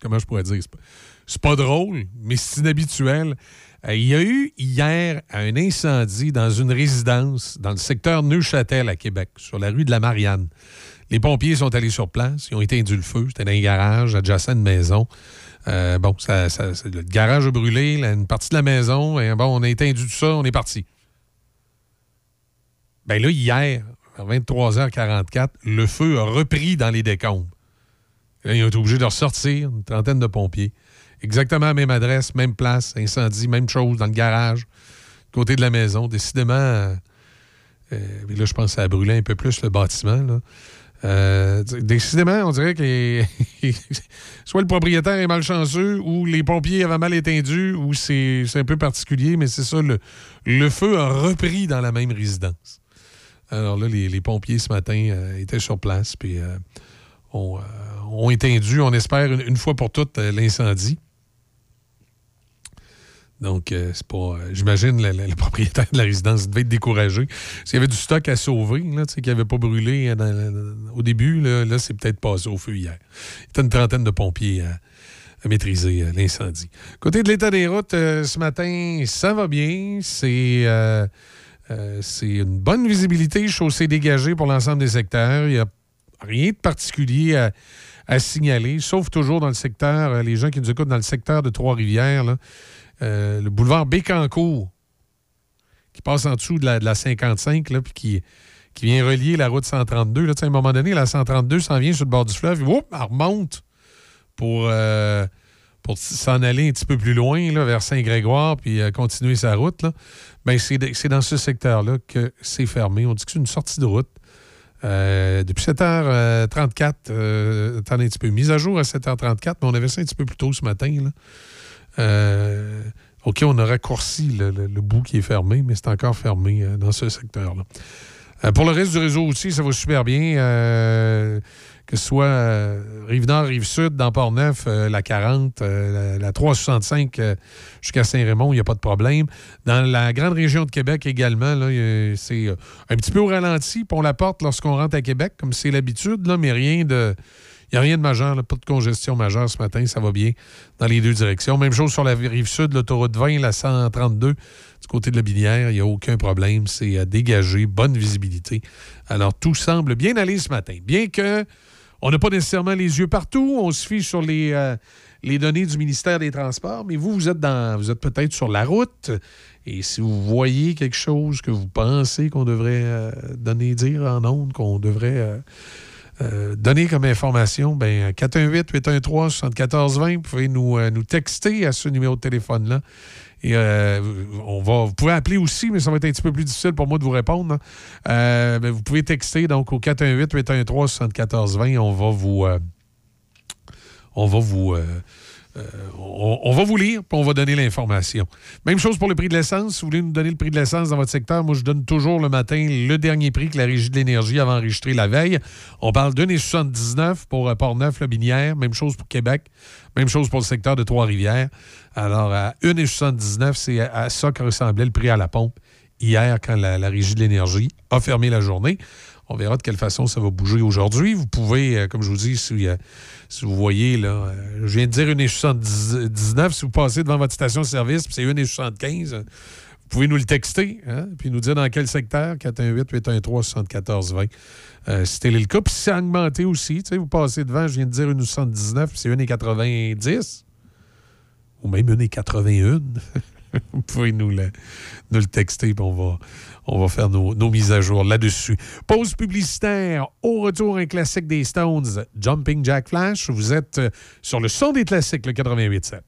comment 0.00 0.18
je 0.18 0.26
pourrais 0.26 0.42
dire, 0.42 0.60
c'est 1.26 1.40
pas, 1.40 1.50
pas 1.50 1.56
drôle, 1.56 2.04
mais 2.20 2.36
c'est 2.36 2.60
inhabituel. 2.60 3.36
Euh, 3.86 3.94
il 3.94 4.06
y 4.06 4.14
a 4.14 4.22
eu 4.22 4.52
hier 4.56 5.22
un 5.30 5.56
incendie 5.56 6.32
dans 6.32 6.50
une 6.50 6.72
résidence 6.72 7.58
dans 7.60 7.70
le 7.70 7.76
secteur 7.76 8.22
Neuchâtel 8.22 8.88
à 8.88 8.96
Québec, 8.96 9.30
sur 9.36 9.58
la 9.58 9.70
rue 9.70 9.84
de 9.84 9.90
la 9.90 10.00
Marianne. 10.00 10.48
Les 11.10 11.20
pompiers 11.20 11.56
sont 11.56 11.74
allés 11.74 11.90
sur 11.90 12.08
place, 12.08 12.48
ils 12.50 12.56
ont 12.56 12.62
éteint 12.62 12.82
le 12.88 13.02
feu, 13.02 13.26
c'était 13.28 13.44
dans 13.44 13.52
un 13.52 13.60
garage 13.60 14.14
adjacent 14.14 14.48
à 14.48 14.52
une 14.52 14.62
maison. 14.62 15.06
Euh, 15.68 15.98
bon, 15.98 16.14
ça, 16.18 16.48
le 16.48 17.02
garage 17.02 17.46
a 17.46 17.50
brûlé, 17.50 18.02
une 18.02 18.26
partie 18.26 18.48
de 18.48 18.54
la 18.54 18.62
maison, 18.62 19.20
et 19.20 19.34
bon, 19.34 19.44
on 19.44 19.62
a 19.62 19.68
éteint 19.68 19.92
tout 19.92 20.08
ça, 20.08 20.28
on 20.28 20.44
est 20.44 20.52
parti. 20.52 20.84
Ben 23.06 23.20
là, 23.20 23.30
hier, 23.30 23.84
à 24.16 24.24
23h44, 24.24 25.48
le 25.64 25.86
feu 25.86 26.18
a 26.18 26.24
repris 26.24 26.76
dans 26.76 26.90
les 26.90 27.02
décombres. 27.02 27.48
Là, 28.44 28.54
ils 28.54 28.64
ont 28.64 28.68
été 28.68 28.76
obligés 28.76 28.98
de 28.98 29.04
ressortir, 29.04 29.70
une 29.70 29.84
trentaine 29.84 30.18
de 30.18 30.26
pompiers. 30.26 30.72
Exactement 31.22 31.66
la 31.66 31.74
même 31.74 31.90
adresse, 31.90 32.34
même 32.34 32.54
place, 32.54 32.94
incendie, 32.96 33.46
même 33.46 33.68
chose 33.68 33.96
dans 33.98 34.06
le 34.06 34.12
garage, 34.12 34.66
côté 35.32 35.54
de 35.54 35.60
la 35.60 35.70
maison. 35.70 36.08
Décidément, 36.08 36.54
euh, 36.54 36.94
euh, 37.92 37.98
là, 38.28 38.44
je 38.44 38.52
pense 38.52 38.72
que 38.72 38.76
ça 38.76 38.82
a 38.82 38.88
brûlé 38.88 39.16
un 39.16 39.22
peu 39.22 39.36
plus 39.36 39.62
le 39.62 39.68
bâtiment. 39.68 40.22
là. 40.22 40.40
Euh, 41.04 41.64
décidément, 41.64 42.44
on 42.44 42.52
dirait 42.52 42.74
que 42.74 43.22
soit 44.44 44.60
le 44.60 44.66
propriétaire 44.66 45.18
est 45.18 45.26
malchanceux 45.26 46.00
ou 46.00 46.26
les 46.26 46.44
pompiers 46.44 46.84
avaient 46.84 46.98
mal 46.98 47.12
éteindu 47.12 47.72
ou 47.72 47.92
c'est 47.92 48.46
un 48.54 48.64
peu 48.64 48.76
particulier, 48.76 49.36
mais 49.36 49.48
c'est 49.48 49.64
ça, 49.64 49.78
le, 49.82 50.70
feu 50.70 50.98
a 50.98 51.08
repris 51.08 51.66
dans 51.66 51.80
la 51.80 51.90
même 51.90 52.12
résidence. 52.12 52.80
Alors 53.50 53.76
là, 53.76 53.88
les, 53.88 54.20
pompiers 54.20 54.58
ce 54.58 54.72
matin 54.72 55.08
euh, 55.10 55.38
étaient 55.38 55.58
sur 55.58 55.78
place, 55.78 56.16
puis 56.16 56.38
euh, 56.38 56.56
ont, 57.32 57.58
ont 58.10 58.30
éteindu, 58.30 58.80
on 58.80 58.92
espère, 58.92 59.32
une, 59.32 59.56
fois 59.56 59.74
pour 59.74 59.90
toutes, 59.90 60.18
l'incendie. 60.18 60.98
Donc, 63.42 63.72
euh, 63.72 63.90
c'est 63.92 64.06
pas. 64.06 64.16
euh, 64.16 64.50
J'imagine 64.52 65.02
le, 65.02 65.10
le- 65.10 65.34
propriétaire 65.34 65.86
de 65.92 65.98
la 65.98 66.04
résidence 66.04 66.48
devait 66.48 66.60
être 66.60 66.68
découragé. 66.68 67.26
S'il 67.64 67.74
y 67.74 67.76
avait 67.78 67.88
du 67.88 67.96
stock 67.96 68.28
à 68.28 68.36
sauver, 68.36 68.84
là, 68.94 69.04
qui 69.04 69.28
n'avait 69.28 69.44
pas 69.44 69.58
brûlé 69.58 70.14
euh, 70.16 70.74
au 70.94 71.02
début, 71.02 71.40
là, 71.40 71.64
là, 71.64 71.78
c'est 71.80 71.94
peut-être 71.94 72.20
passé 72.20 72.48
au 72.48 72.56
feu 72.56 72.76
hier. 72.76 72.96
Il 73.50 73.56
y 73.56 73.60
a 73.60 73.64
une 73.64 73.68
trentaine 73.68 74.04
de 74.04 74.10
pompiers 74.10 74.62
à, 74.62 75.48
maîtriser 75.48 76.04
l'incendie. 76.14 76.70
Côté 77.00 77.24
de 77.24 77.28
l'état 77.28 77.50
des 77.50 77.66
routes, 77.66 77.90
ce 77.90 78.38
matin, 78.38 79.02
ça 79.06 79.34
va 79.34 79.48
bien. 79.48 79.98
C'est. 80.00 80.64
c'est 82.00 82.28
une 82.28 82.60
bonne 82.60 82.86
visibilité, 82.86 83.48
chaussée 83.48 83.88
dégagée 83.88 84.36
pour 84.36 84.46
l'ensemble 84.46 84.78
des 84.78 84.88
secteurs. 84.90 85.48
Il 85.48 85.54
n'y 85.54 85.58
a 85.58 85.66
rien 86.20 86.50
de 86.50 86.56
particulier 86.56 87.50
à, 88.06 88.18
signaler, 88.20 88.78
sauf 88.78 89.10
toujours 89.10 89.40
dans 89.40 89.48
le 89.48 89.54
secteur, 89.54 90.22
les 90.22 90.36
gens 90.36 90.50
qui 90.50 90.60
nous 90.60 90.70
écoutent 90.70 90.86
dans 90.86 90.94
le 90.96 91.02
secteur 91.02 91.42
de 91.42 91.50
Trois-Rivières, 91.50 92.36
euh, 93.02 93.40
le 93.40 93.50
boulevard 93.50 93.86
Bécancourt, 93.86 94.70
qui 95.92 96.02
passe 96.02 96.24
en 96.26 96.34
dessous 96.34 96.58
de 96.58 96.64
la, 96.64 96.78
de 96.78 96.84
la 96.84 96.94
55, 96.94 97.70
là, 97.70 97.82
puis 97.82 97.92
qui, 97.92 98.22
qui 98.74 98.86
vient 98.86 99.04
relier 99.04 99.36
la 99.36 99.48
route 99.48 99.64
132. 99.64 100.24
Là, 100.24 100.34
à 100.40 100.44
un 100.44 100.50
moment 100.50 100.72
donné, 100.72 100.94
la 100.94 101.06
132 101.06 101.60
s'en 101.60 101.78
vient 101.78 101.92
sur 101.92 102.04
le 102.04 102.10
bord 102.10 102.24
du 102.24 102.34
fleuve, 102.34 102.62
et 102.62 102.82
elle 102.92 103.02
remonte 103.02 103.62
pour, 104.36 104.68
euh, 104.68 105.26
pour 105.82 105.98
s'en 105.98 106.42
aller 106.42 106.68
un 106.68 106.72
petit 106.72 106.86
peu 106.86 106.96
plus 106.96 107.14
loin, 107.14 107.52
là, 107.52 107.64
vers 107.64 107.82
Saint-Grégoire, 107.82 108.56
puis 108.56 108.80
euh, 108.80 108.90
continuer 108.90 109.36
sa 109.36 109.54
route. 109.54 109.82
Là. 109.82 109.92
Ben, 110.44 110.58
c'est 110.58 111.08
dans 111.08 111.20
ce 111.20 111.36
secteur-là 111.36 111.98
que 112.06 112.32
c'est 112.40 112.66
fermé. 112.66 113.06
On 113.06 113.14
dit 113.14 113.24
que 113.24 113.32
c'est 113.32 113.38
une 113.38 113.46
sortie 113.46 113.80
de 113.80 113.86
route. 113.86 114.08
Depuis 114.82 115.64
7h34, 115.64 116.94
euh, 117.10 117.78
attendez 117.78 118.06
un 118.06 118.08
petit 118.08 118.18
peu, 118.18 118.28
mise 118.30 118.50
à 118.50 118.58
jour 118.58 118.80
à 118.80 118.82
7h34, 118.82 119.54
mais 119.62 119.68
on 119.68 119.74
avait 119.74 119.86
ça 119.86 120.00
un 120.00 120.04
petit 120.04 120.16
peu 120.16 120.24
plus 120.24 120.36
tôt 120.36 120.52
ce 120.52 120.64
matin. 120.64 120.90
Là. 121.04 121.10
Euh, 121.98 122.82
OK, 123.24 123.42
on 123.44 123.56
a 123.58 123.64
raccourci 123.64 124.28
le, 124.38 124.66
bout 124.80 125.02
qui 125.02 125.18
est 125.18 125.22
fermé, 125.22 125.62
mais 125.62 125.74
c'est 125.74 125.88
encore 125.88 126.16
fermé 126.16 126.62
euh, 126.62 126.76
dans 126.76 126.92
ce 126.92 127.08
secteur-là. 127.08 127.64
Euh, 128.44 128.52
pour 128.52 128.64
le 128.64 128.72
reste 128.72 128.92
du 128.92 128.98
réseau 128.98 129.24
aussi, 129.24 129.52
ça 129.52 129.62
va 129.62 129.72
super 129.72 130.04
bien. 130.04 130.34
que 131.86 131.96
ce 131.96 132.04
soit 132.04 132.76
Rive-Nord, 133.06 133.46
Rive-Sud, 133.46 133.96
dans 133.96 134.10
Port-Neuf, 134.10 134.66
la 134.66 135.02
40, 135.02 135.62
euh, 135.62 136.18
la, 136.18 136.18
la 136.18 136.32
365 136.32 137.18
euh, 137.18 137.34
jusqu'à 137.80 138.04
Saint-Raymond, 138.04 138.52
il 138.52 138.56
n'y 138.56 138.60
a 138.60 138.64
pas 138.64 138.74
de 138.74 138.80
problème. 138.80 139.26
Dans 139.66 139.82
la 139.82 140.12
grande 140.12 140.32
région 140.32 140.64
de 140.64 140.70
Québec 140.70 141.06
également, 141.06 141.54
c'est 142.16 142.48
un 142.88 142.96
petit 142.96 143.10
peu 143.10 143.20
au 143.20 143.26
ralenti, 143.26 143.84
pour 143.84 144.02
la 144.02 144.14
porte 144.14 144.42
lorsqu'on 144.42 144.76
rentre 144.76 144.96
à 144.96 145.02
Québec, 145.02 145.34
comme 145.38 145.52
c'est 145.52 145.70
l'habitude, 145.70 146.26
mais 146.38 146.52
rien 146.52 146.84
de. 146.84 147.14
N'y 147.72 147.78
a 147.78 147.80
rien 147.80 147.96
de 147.96 148.02
majeur, 148.02 148.36
pas 148.44 148.56
de 148.56 148.64
congestion 148.64 149.16
majeure 149.16 149.48
ce 149.48 149.56
matin, 149.58 149.86
ça 149.86 149.98
va 149.98 150.12
bien 150.12 150.32
dans 150.78 150.86
les 150.86 151.00
deux 151.00 151.14
directions. 151.14 151.56
Même 151.56 151.72
chose 151.72 151.90
sur 151.92 152.04
la 152.04 152.14
rive 152.14 152.46
sud, 152.46 152.74
l'autoroute 152.74 153.16
20, 153.16 153.38
la 153.38 153.52
132, 153.52 154.34
du 154.34 154.36
côté 154.88 155.10
de 155.10 155.16
la 155.16 155.22
Binière, 155.22 155.70
il 155.70 155.74
n'y 155.74 155.80
a 155.80 155.86
aucun 155.86 156.16
problème, 156.18 156.66
c'est 156.66 156.98
euh, 156.98 157.04
dégagé, 157.04 157.66
bonne 157.66 157.96
visibilité. 157.96 158.60
Alors 159.08 159.32
tout 159.32 159.54
semble 159.54 159.94
bien 159.94 160.16
aller 160.16 160.38
ce 160.38 160.50
matin. 160.50 160.76
Bien 160.84 161.06
que 161.06 161.46
on 162.02 162.10
n'a 162.10 162.18
pas 162.18 162.30
nécessairement 162.30 162.74
les 162.74 162.98
yeux 162.98 163.06
partout, 163.06 163.60
on 163.62 163.70
se 163.70 163.86
fie 163.86 164.02
sur 164.02 164.20
les, 164.20 164.50
euh, 164.52 164.76
données 165.38 165.64
du 165.64 165.78
ministère 165.78 166.18
des 166.18 166.32
Transports, 166.32 166.84
mais 166.84 166.96
vous, 166.96 167.12
vous 167.12 167.28
êtes 167.28 167.38
dans 167.38 167.78
vous 167.78 167.92
êtes 167.92 168.00
peut-être 168.00 168.32
sur 168.32 168.48
la 168.48 168.64
route. 168.64 169.12
Et 169.64 169.82
si 169.82 170.00
vous 170.00 170.22
voyez 170.24 170.74
quelque 170.74 170.96
chose 170.96 171.40
que 171.40 171.52
vous 171.52 171.68
pensez 171.68 172.28
qu'on 172.28 172.44
devrait 172.44 172.82
euh, 172.82 173.12
donner, 173.36 173.76
dire 173.76 174.02
en 174.02 174.24
ondes, 174.24 174.52
qu'on 174.52 174.80
devrait 174.80 175.16
euh, 175.16 175.38
euh, 176.22 176.56
donner 176.56 176.86
comme 176.86 177.04
information, 177.04 177.76
ben 177.76 178.10
418-813-7420, 178.12 180.14
vous 180.16 180.22
pouvez 180.22 180.48
nous, 180.48 180.78
euh, 180.78 180.90
nous 180.90 181.04
texter 181.04 181.66
à 181.66 181.72
ce 181.72 181.88
numéro 181.88 182.16
de 182.16 182.20
téléphone-là. 182.20 182.80
Euh, 183.44 184.00
on 184.46 184.62
va, 184.62 184.84
vous 184.84 184.94
pouvez 184.94 185.10
appeler 185.12 185.36
aussi, 185.36 185.70
mais 185.70 185.80
ça 185.80 185.90
va 185.90 185.96
être 185.96 186.04
un 186.04 186.12
petit 186.12 186.22
peu 186.22 186.30
plus 186.32 186.44
difficile 186.44 186.72
pour 186.74 186.86
moi 186.86 186.98
de 186.98 187.04
vous 187.04 187.10
répondre. 187.10 187.54
hein. 187.54 187.58
Euh, 188.08 188.58
ben, 188.60 188.70
vous 188.70 188.82
pouvez 188.82 189.02
texter 189.02 189.48
donc 189.48 189.72
au 189.72 189.80
418-813-7420. 189.80 191.78
On 191.78 191.92
va 191.92 192.10
vous. 192.10 192.44
euh, 192.44 192.58
on 194.14 194.26
va 194.26 194.38
vous. 194.38 194.76
Euh, 195.56 195.62
on, 195.98 196.52
va 196.52 196.64
vous 196.64 196.76
lire, 196.76 197.02
puis 197.04 197.18
on 197.18 197.22
va 197.22 197.34
donner 197.34 197.54
l'information. 197.54 198.26
Même 198.64 198.78
chose 198.78 198.96
pour 198.96 199.08
le 199.08 199.14
prix 199.14 199.28
de 199.28 199.34
l'essence. 199.34 199.76
Si 199.76 199.80
vous 199.82 199.88
voulez 199.88 200.02
nous 200.02 200.12
donner 200.12 200.30
le 200.30 200.36
prix 200.36 200.50
de 200.50 200.58
l'essence 200.58 200.88
dans 200.88 200.96
votre 200.96 201.10
secteur, 201.10 201.44
moi, 201.44 201.54
je 201.54 201.62
donne 201.62 201.84
toujours 201.84 202.20
le 202.20 202.28
matin 202.28 202.66
le 202.68 202.96
dernier 202.96 203.30
prix 203.30 203.50
que 203.50 203.58
la 203.58 203.66
Régie 203.66 203.90
de 203.90 203.96
l'énergie 203.96 204.40
avait 204.40 204.50
enregistré 204.50 204.94
la 204.94 205.08
veille. 205.08 205.38
On 205.80 205.92
parle 205.92 206.14
de 206.14 206.24
1,79 206.24 207.26
pour 207.28 207.48
euh, 207.48 207.54
Port-Neuf, 207.54 208.00
la 208.00 208.06
Binière. 208.06 208.56
Même 208.56 208.72
chose 208.72 208.96
pour 208.96 209.08
Québec. 209.08 209.46
Même 209.96 210.08
chose 210.08 210.30
pour 210.30 210.40
le 210.40 210.44
secteur 210.44 210.74
de 210.74 210.84
Trois-Rivières. 210.84 211.48
Alors, 211.94 212.32
à 212.32 212.54
1,79, 212.62 213.52
c'est 213.54 213.80
à, 213.80 214.08
ça 214.08 214.32
que 214.32 214.42
ressemblait 214.42 214.86
le 214.86 214.90
prix 214.90 215.10
à 215.10 215.16
la 215.18 215.28
pompe 215.28 215.58
hier 216.00 216.38
quand 216.44 216.56
la 216.56 216.88
Régie 216.88 217.14
de 217.14 217.20
l'énergie 217.20 217.68
a 217.90 218.00
fermé 218.00 218.30
la 218.30 218.40
journée. 218.40 218.78
On 219.32 219.36
verra 219.36 219.56
de 219.56 219.62
quelle 219.62 219.78
façon 219.78 220.06
ça 220.06 220.20
va 220.20 220.28
bouger 220.28 220.60
aujourd'hui. 220.60 221.14
Vous 221.14 221.26
pouvez, 221.26 221.78
euh, 221.78 221.88
comme 221.88 222.02
je 222.02 222.10
vous 222.10 222.18
dis, 222.18 222.36
si, 222.36 222.68
euh, 222.68 222.76
vous 223.40 223.56
voyez, 223.56 223.96
là, 223.96 224.08
euh, 224.08 224.66
je 224.66 224.78
viens 224.78 224.86
de 224.86 224.92
dire 224.92 225.08
1,79. 225.08 226.52
Si 226.52 226.66
vous 226.66 226.70
passez 226.70 227.02
devant 227.02 227.16
votre 227.16 227.32
station-service, 227.32 228.04
puis 228.04 228.12
c'est 228.12 228.26
1,75, 228.26 229.14
euh, 229.14 229.20
vous 229.20 229.88
pouvez 229.88 230.06
nous 230.06 230.18
le 230.18 230.24
texter, 230.24 230.82
hein, 230.86 231.06
puis 231.16 231.30
nous 231.30 231.40
dire 231.40 231.54
dans 231.54 231.66
quel 231.70 231.88
secteur, 231.88 232.36
418-813-7420. 232.36 234.28
Euh, 234.88 235.06
si 235.06 235.26
est 235.26 235.30
le 235.30 235.46
cas. 235.46 235.62
Puis 235.62 235.72
c'est 235.74 235.94
augmenté 235.94 236.44
aussi, 236.44 236.82
vous 236.90 237.06
passez 237.06 237.44
devant, 237.44 237.66
je 237.68 237.74
viens 237.76 237.86
de 237.86 237.90
dire 237.90 238.08
1,79, 238.08 238.88
puis 238.88 238.98
c'est 238.98 239.08
1,90 239.08 240.44
ou 241.62 241.68
même 241.68 241.86
1,81. 241.86 242.82
Vous 243.72 243.82
pouvez 243.82 244.12
nous 244.12 244.30
le, 244.30 244.50
nous 245.10 245.20
le 245.20 245.26
texter, 245.26 245.74
puis 245.74 245.84
on 245.84 245.92
va, 245.92 246.18
on 246.66 246.80
va 246.80 246.88
faire 246.88 247.08
nos, 247.08 247.50
mises 247.50 247.72
à 247.72 247.80
jour 247.80 248.04
là-dessus. 248.04 248.56
Pause 248.86 249.14
publicitaire. 249.14 250.08
Au 250.22 250.40
retour, 250.40 250.76
un 250.76 250.86
classique 250.86 251.26
des 251.26 251.44
Stones, 251.44 252.04
Jumping 252.18 252.64
Jack 252.64 252.88
Flash. 252.88 253.30
Vous 253.30 253.52
êtes 253.52 253.78
euh, 253.78 253.90
sur 254.22 254.40
le 254.40 254.48
son 254.48 254.72
des 254.72 254.84
classiques, 254.84 255.26
le 255.26 255.32
88.7. 255.32 256.00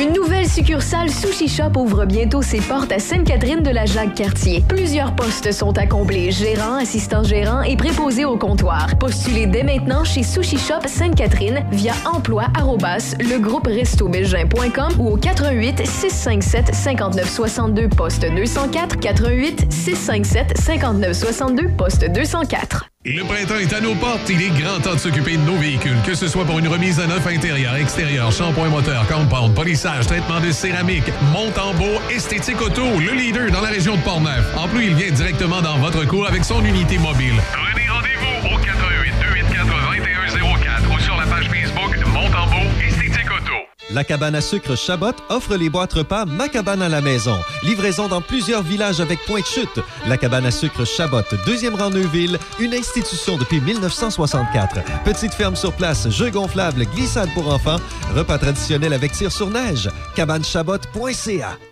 Une 0.00 0.14
nouvelle 0.14 0.48
succursale 0.48 1.10
Sushi 1.10 1.48
Shop 1.48 1.72
ouvre 1.76 2.06
bientôt 2.06 2.40
ses 2.40 2.60
portes 2.60 2.90
à 2.92 2.98
Sainte-Catherine 2.98 3.62
de 3.62 3.70
la 3.70 3.84
Jacques-Cartier. 3.84 4.64
Plusieurs 4.66 5.14
postes 5.14 5.52
sont 5.52 5.76
à 5.76 5.86
combler, 5.86 6.30
gérant, 6.30 6.76
assistant 6.76 7.22
gérant 7.22 7.60
et 7.60 7.76
préposé 7.76 8.24
au 8.24 8.38
comptoir. 8.38 8.96
Postulez 8.98 9.46
dès 9.46 9.62
maintenant 9.62 10.02
chez 10.02 10.22
Sushi 10.22 10.56
Shop 10.56 10.86
Sainte-Catherine 10.86 11.66
via 11.72 11.92
emploi 12.06 12.46
arrobas 12.58 13.14
legrouperestobelgin.com 13.20 14.94
ou 14.98 15.10
au 15.10 15.16
88 15.18 15.86
657 15.86 16.74
59 16.74 17.28
62 17.28 17.88
poste 17.90 18.24
204 18.24 18.98
88 18.98 19.70
657 19.70 20.56
59 20.58 21.12
62 21.12 21.68
poste 21.76 22.10
204. 22.10 22.91
Le 23.04 23.24
printemps 23.24 23.58
est 23.58 23.72
à 23.72 23.80
nos 23.80 23.96
portes. 23.96 24.30
Il 24.30 24.40
est 24.40 24.50
grand 24.50 24.78
temps 24.78 24.94
de 24.94 25.00
s'occuper 25.00 25.36
de 25.36 25.42
nos 25.42 25.56
véhicules, 25.56 26.00
que 26.06 26.14
ce 26.14 26.28
soit 26.28 26.44
pour 26.44 26.60
une 26.60 26.68
remise 26.68 27.00
à 27.00 27.08
neuf 27.08 27.26
intérieur, 27.26 27.74
extérieur, 27.74 28.30
shampoing 28.30 28.68
moteur, 28.68 29.04
compound, 29.08 29.52
polissage, 29.56 30.06
traitement 30.06 30.38
de 30.38 30.52
céramique, 30.52 31.10
monte 31.32 31.58
en 31.58 31.74
beau, 31.74 32.00
esthétique 32.14 32.60
auto, 32.60 32.84
le 33.00 33.12
leader 33.14 33.50
dans 33.50 33.60
la 33.60 33.70
région 33.70 33.96
de 33.96 34.02
Portneuf. 34.02 34.56
En 34.56 34.68
plus, 34.68 34.86
il 34.86 34.94
vient 34.94 35.10
directement 35.10 35.60
dans 35.60 35.78
votre 35.78 36.06
cours 36.06 36.28
avec 36.28 36.44
son 36.44 36.64
unité 36.64 36.96
mobile. 36.98 37.42
La 43.92 44.04
cabane 44.04 44.34
à 44.34 44.40
sucre 44.40 44.74
Chabot 44.74 45.12
offre 45.28 45.56
les 45.56 45.68
boîtes 45.68 45.92
repas 45.92 46.24
Ma 46.24 46.48
cabane 46.48 46.80
à 46.80 46.88
la 46.88 47.00
maison. 47.00 47.36
Livraison 47.62 48.08
dans 48.08 48.22
plusieurs 48.22 48.62
villages 48.62 49.00
avec 49.00 49.20
point 49.26 49.40
de 49.40 49.46
chute. 49.46 49.80
La 50.06 50.16
cabane 50.16 50.46
à 50.46 50.50
sucre 50.50 50.86
Chabot, 50.86 51.22
deuxième 51.44 51.74
rang 51.74 51.90
Neuville, 51.90 52.38
une 52.58 52.74
institution 52.74 53.36
depuis 53.36 53.60
1964. 53.60 55.02
Petite 55.04 55.34
ferme 55.34 55.56
sur 55.56 55.72
place, 55.72 56.08
jeux 56.08 56.30
gonflables, 56.30 56.86
glissade 56.94 57.28
pour 57.34 57.52
enfants, 57.52 57.80
repas 58.14 58.38
traditionnel 58.38 58.94
avec 58.94 59.12
tir 59.12 59.30
sur 59.30 59.50
neige. 59.50 59.90
Cabanechabot.ca 60.14 61.71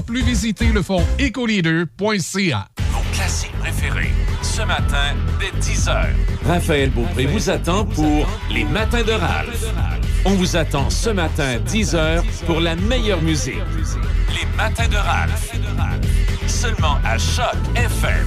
plus, 0.01 0.23
visitez 0.23 0.67
le 0.67 0.81
fonds 0.81 1.05
ecoleader.ca. 1.19 2.67
Vos 2.91 2.99
classiques 3.13 3.57
préférés. 3.59 4.11
Ce 4.41 4.61
matin, 4.61 5.15
dès 5.39 5.57
10h. 5.59 6.07
Raphaël 6.45 6.89
Beaupré 6.89 7.25
vous 7.25 7.49
attend 7.49 7.85
pour 7.85 8.27
Les 8.51 8.63
Matins 8.65 9.03
de 9.03 9.11
Ralph. 9.11 9.65
On 10.25 10.31
vous 10.31 10.55
attend 10.55 10.89
ce 10.89 11.09
matin, 11.09 11.57
10h, 11.67 12.23
pour 12.45 12.59
la 12.59 12.75
meilleure 12.75 13.21
musique. 13.21 13.55
Les 14.29 14.45
Matins 14.57 14.87
de 14.87 14.97
Ralph. 14.97 15.51
Seulement 16.47 16.97
à 17.03 17.17
Choc 17.17 17.55
FM. 17.75 18.25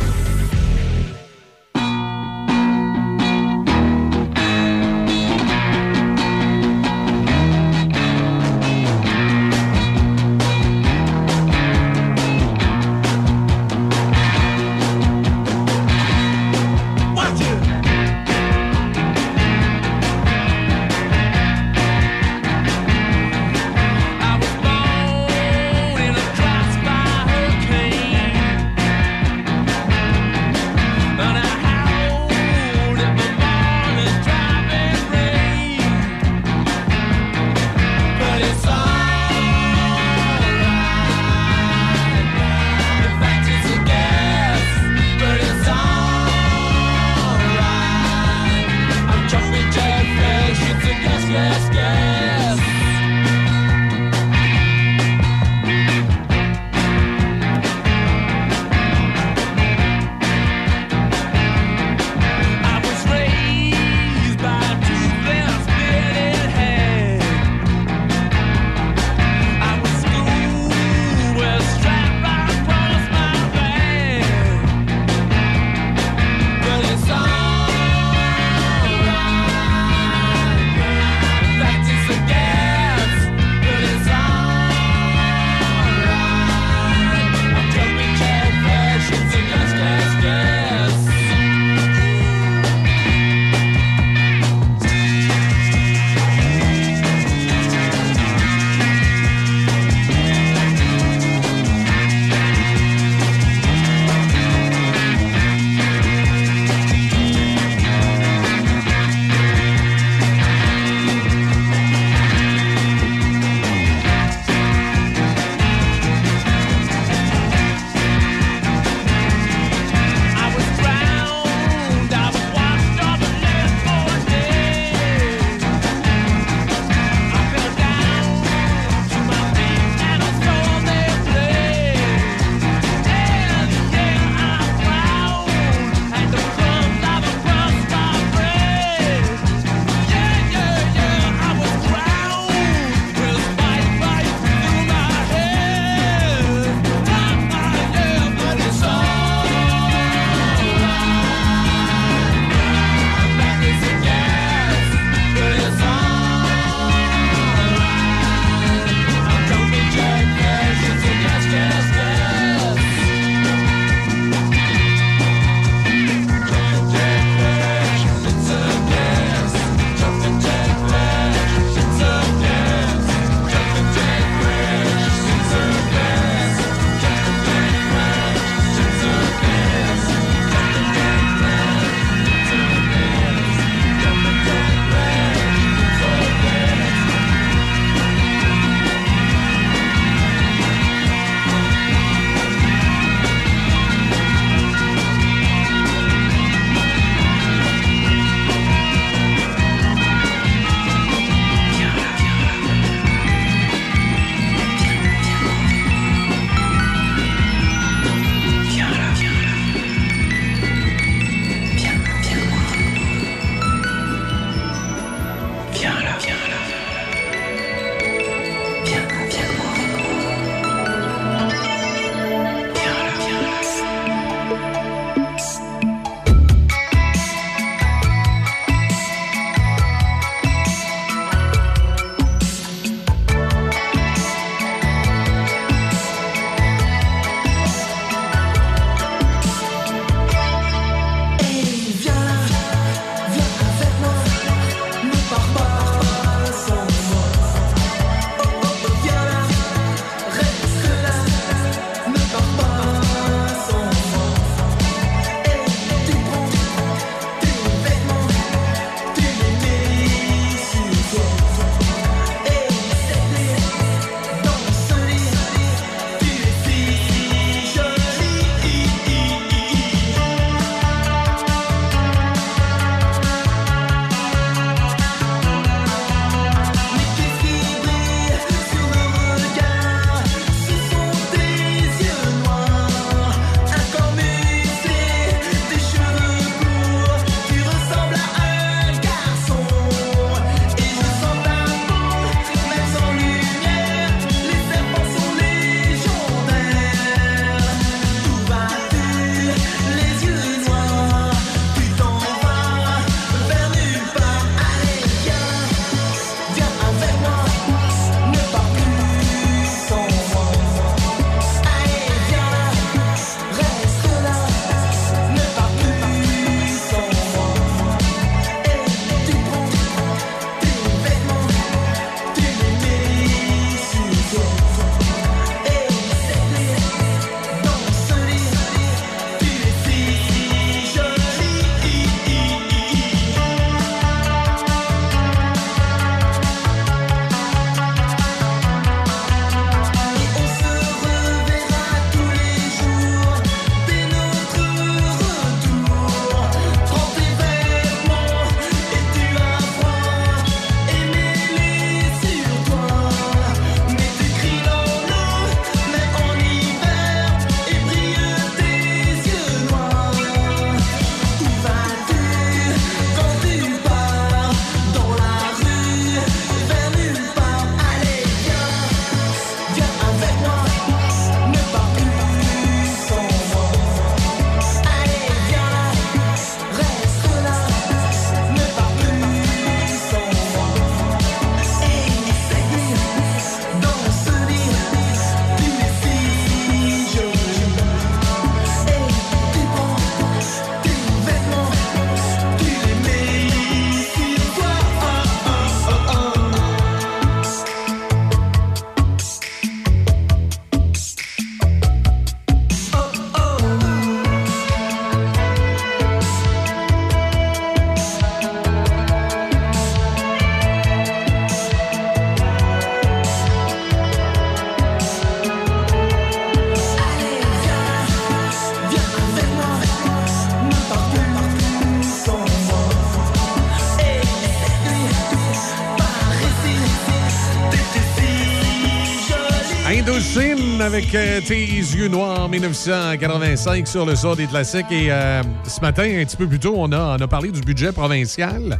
Avec 430.94 431.12
euh, 431.16 431.40
tes 431.40 431.56
yeux 431.66 432.06
noirs 432.06 432.48
1985 432.48 433.88
sur 433.88 434.06
le 434.06 434.14
sort 434.14 434.36
des 434.36 434.46
classiques. 434.46 434.86
Et 434.92 435.10
euh, 435.10 435.42
ce 435.66 435.80
matin, 435.80 436.04
un 436.04 436.24
petit 436.24 436.36
peu 436.36 436.46
plus 436.46 436.60
tôt, 436.60 436.74
on 436.76 436.92
a, 436.92 437.18
parlé 437.26 437.50
du 437.50 437.60
budget 437.60 437.90
provincial. 437.90 438.78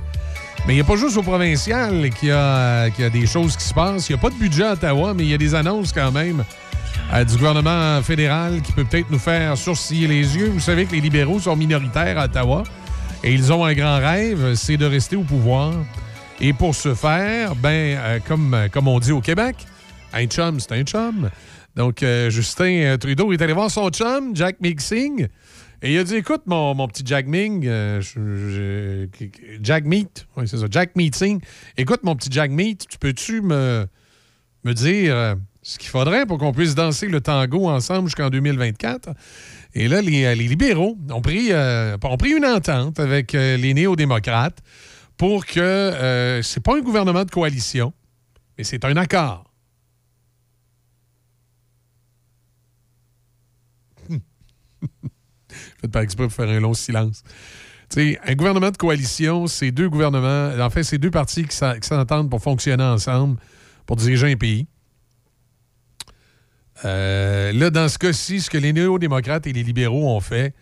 Mais 0.65 0.75
il 0.75 0.77
n'y 0.77 0.81
a 0.81 0.85
pas 0.85 0.95
juste 0.95 1.17
au 1.17 1.23
provincial 1.23 2.09
qu'il 2.11 2.29
y, 2.29 2.33
a- 2.33 2.89
qu'il 2.91 3.03
y 3.03 3.07
a 3.07 3.11
des 3.11 3.27
choses 3.27 3.57
qui 3.57 3.65
se 3.65 3.75
passent. 3.75 4.09
Il 4.09 4.13
n'y 4.13 4.19
a 4.19 4.23
pas 4.23 4.31
de 4.31 4.37
budget 4.37 4.63
à 4.63 4.73
Ottawa, 4.75 5.13
mais 5.13 5.25
il 5.25 5.31
y 5.31 5.35
a 5.35 5.39
des 5.39 5.57
annonces 5.57 5.93
quand 5.93 6.13
même 6.13 6.45
euh, 7.13 7.25
du 7.25 7.35
gouvernement 7.37 8.01
fédéral 8.03 8.63
qui 8.63 8.71
peut 8.71 8.85
peut-être 8.85 9.11
nous 9.11 9.19
faire 9.19 9.59
sourciller 9.59 10.07
les 10.07 10.37
yeux. 10.37 10.51
Vous 10.51 10.61
savez 10.61 10.85
que 10.87 10.93
les 10.93 11.01
libéraux 11.01 11.41
sont 11.41 11.57
minoritaires 11.57 12.17
à 12.21 12.27
Ottawa 12.27 12.63
et 13.25 13.33
ils 13.35 13.53
ont 13.53 13.65
un 13.65 13.75
grand 13.75 13.99
rêve, 13.99 14.55
c'est 14.55 14.77
de 14.77 14.87
rester 14.87 15.17
au 15.17 15.23
pouvoir. 15.25 15.73
Et 16.41 16.53
pour 16.53 16.77
ce 16.77 16.95
faire, 16.95 17.57
ben, 17.57 17.99
euh, 17.99 18.19
comme, 18.29 18.57
comme 18.71 18.87
on 18.87 19.01
dit 19.01 19.11
au 19.11 19.21
Québec, 19.21 19.57
un 20.13 20.27
chum, 20.27 20.61
c'est 20.61 20.71
un 20.71 20.83
chum. 20.85 21.29
Donc, 21.77 22.03
euh, 22.03 22.31
Justin 22.31 22.83
euh, 22.83 22.97
Trudeau 22.97 23.33
est 23.33 23.43
allé 23.43 23.53
voir 23.53 23.71
son 23.71 23.89
chum, 23.91 24.35
Jack 24.35 24.61
Mixing, 24.61 25.27
et 25.83 25.95
il 25.95 25.99
a 25.99 26.05
dit 26.05 26.17
Écoute, 26.17 26.43
mon, 26.47 26.75
mon 26.75 26.87
petit 26.87 27.03
Jack 27.05 27.27
Ming, 27.27 27.67
euh, 27.67 28.01
Jack 29.61 29.85
Meat, 29.85 30.27
oui, 30.37 30.47
c'est 30.47 30.59
ça, 30.59 30.67
Jack 30.71 30.95
Meeting. 30.95 31.41
Écoute, 31.77 32.01
mon 32.05 32.15
petit 32.15 32.29
Jack 32.31 32.51
Meat, 32.51 32.87
tu 32.89 32.99
peux-tu 32.99 33.41
me, 33.43 33.87
me 34.63 34.73
dire 34.73 35.37
ce 35.63 35.79
qu'il 35.79 35.89
faudrait 35.89 36.27
pour 36.27 36.39
qu'on 36.39 36.53
puisse 36.53 36.75
danser 36.75 37.09
le 37.09 37.21
tango 37.21 37.69
ensemble 37.69 38.09
jusqu'en 38.09 38.31
2024 38.31 39.11
Et 39.75 39.89
là, 39.89 40.01
les, 40.01 40.35
les 40.35 40.49
libéraux 40.49 40.97
ont 41.11 41.21
pris, 41.21 41.51
ont 41.53 42.17
pris 42.17 42.31
une 42.31 42.47
entente 42.47 43.01
avec 43.01 43.33
les 43.33 43.75
néo-démocrates 43.75 44.59
pour 45.17 45.45
que 45.45 46.41
c'est 46.43 46.63
pas 46.63 46.77
un 46.77 46.81
gouvernement 46.81 47.25
de 47.25 47.31
coalition, 47.31 47.93
mais 48.57 48.65
c'est 48.65 48.85
un 48.85 48.97
accord. 48.97 49.54
Faites 55.85 55.93
par 55.93 56.01
exprès 56.01 56.25
pour 56.25 56.33
faire 56.33 56.49
un 56.49 56.61
long 56.61 56.73
silence. 56.73 57.23
Un 57.95 58.35
gouvernement 58.35 58.71
de 58.71 58.77
coalition, 58.79 59.47
c'est 59.47 59.71
deux 59.71 59.91
gouvernements, 59.91 60.51
en 60.59 60.71
fait, 60.71 60.83
c'est 60.83 60.97
deux 60.97 61.11
partis 61.11 61.45
qui 61.45 61.55
s'en- 61.55 61.75
qui 61.79 61.87
s'entendent 61.87 62.31
pour 62.31 62.41
fonctionner 62.41 62.83
ensemble, 62.83 63.37
pour 63.85 63.97
diriger 63.97 64.33
un 64.33 64.37
pays. 64.37 64.67
Euh, 66.87 67.53
là, 67.53 67.69
dans 67.69 67.87
ce 67.89 67.99
cas-ci, 67.99 68.41
ce 68.41 68.49
que 68.49 68.57
les 68.57 68.73
néo-démocrates 68.73 69.47
et 69.47 69.53
les 69.53 69.63
libéraux 69.63 70.09
ont 70.17 70.21
fait, 70.21 70.55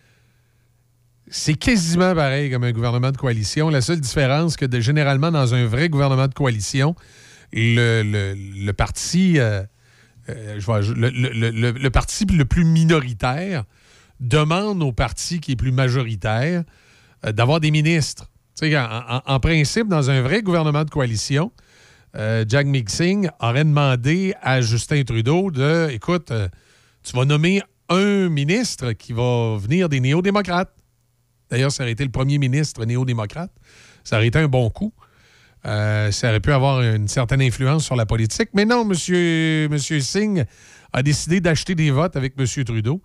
c'est 1.29 1.55
quasiment 1.55 2.17
pareil 2.17 2.51
comme 2.51 2.65
un 2.65 2.73
gouvernement 2.73 3.13
de 3.13 3.17
coalition. 3.17 3.71
La 3.71 3.81
seule 3.81 4.01
différence, 4.01 4.57
que 4.57 4.67
de- 4.67 4.81
généralement, 4.81 5.31
dans 5.31 5.55
un 5.55 5.67
vrai 5.67 5.89
gouvernement 5.89 6.27
de 6.27 6.35
coalition, 6.35 6.97
le, 7.53 8.73
parti, 8.73 9.39
euh, 9.39 9.63
euh, 10.29 10.57
je 10.59 10.65
vois, 10.67 10.81
le 10.83 11.89
parti 11.91 12.25
le 12.27 12.45
plus 12.45 12.65
minoritaire 12.65 13.65
demande 14.23 14.83
au 14.83 14.93
parti 14.93 15.41
qui 15.41 15.53
est 15.53 15.57
plus 15.57 15.73
majoritaire 15.73 16.65
euh, 17.27 17.33
d'avoir 17.33 17.61
des 17.61 17.71
ministres. 17.71 18.29
En- 18.63 19.21
en 19.27 19.41
principe, 19.41 19.89
dans 19.89 20.09
un 20.11 20.23
vrai 20.23 20.41
gouvernement 20.43 20.85
de 20.85 20.91
coalition, 20.91 21.51
euh, 22.17 22.45
Jack 22.47 22.67
Mixing 22.67 23.29
aurait 23.41 23.65
demandé 23.65 24.35
à 24.41 24.61
Justin 24.61 25.03
Trudeau 25.03 25.51
de, 25.51 25.89
écoute, 25.91 26.31
euh, 26.31 26.49
tu 27.03 27.17
vas 27.17 27.25
nommer 27.25 27.61
un 27.89 28.29
ministre 28.29 28.93
qui 28.93 29.13
va 29.13 29.57
venir 29.59 29.89
des 29.89 29.99
néo-démocrates. 30.01 30.73
D'ailleurs, 31.51 31.73
ça 31.73 31.83
aurait 31.83 31.93
été 31.93 32.05
le 32.05 32.11
premier 32.11 32.39
ministre 32.39 32.85
néo-démocrate. 32.85 33.51
Ça 34.05 34.17
aurait 34.17 34.29
été 34.29 34.39
un 34.39 34.49
bon 34.49 34.71
coup. 34.71 34.93
Euh, 35.67 36.11
ça 36.13 36.29
aurait 36.29 36.41
pu 36.41 36.53
avoir 36.53 36.81
une 36.83 37.09
certaine 37.09 37.43
influence 37.43 37.85
sur 37.85 37.97
la 37.97 38.07
politique. 38.07 38.49
Mais 38.55 38.65
non, 38.65 38.83
M. 38.83 38.89
Monsieur, 39.71 40.01
Singh 40.01 40.45
a 40.93 41.03
décidé 41.03 41.41
d'acheter 41.41 41.75
des 41.75 41.91
votes 41.91 42.17
avec 42.17 42.35
M. 42.39 42.47
Trudeau 42.65 43.03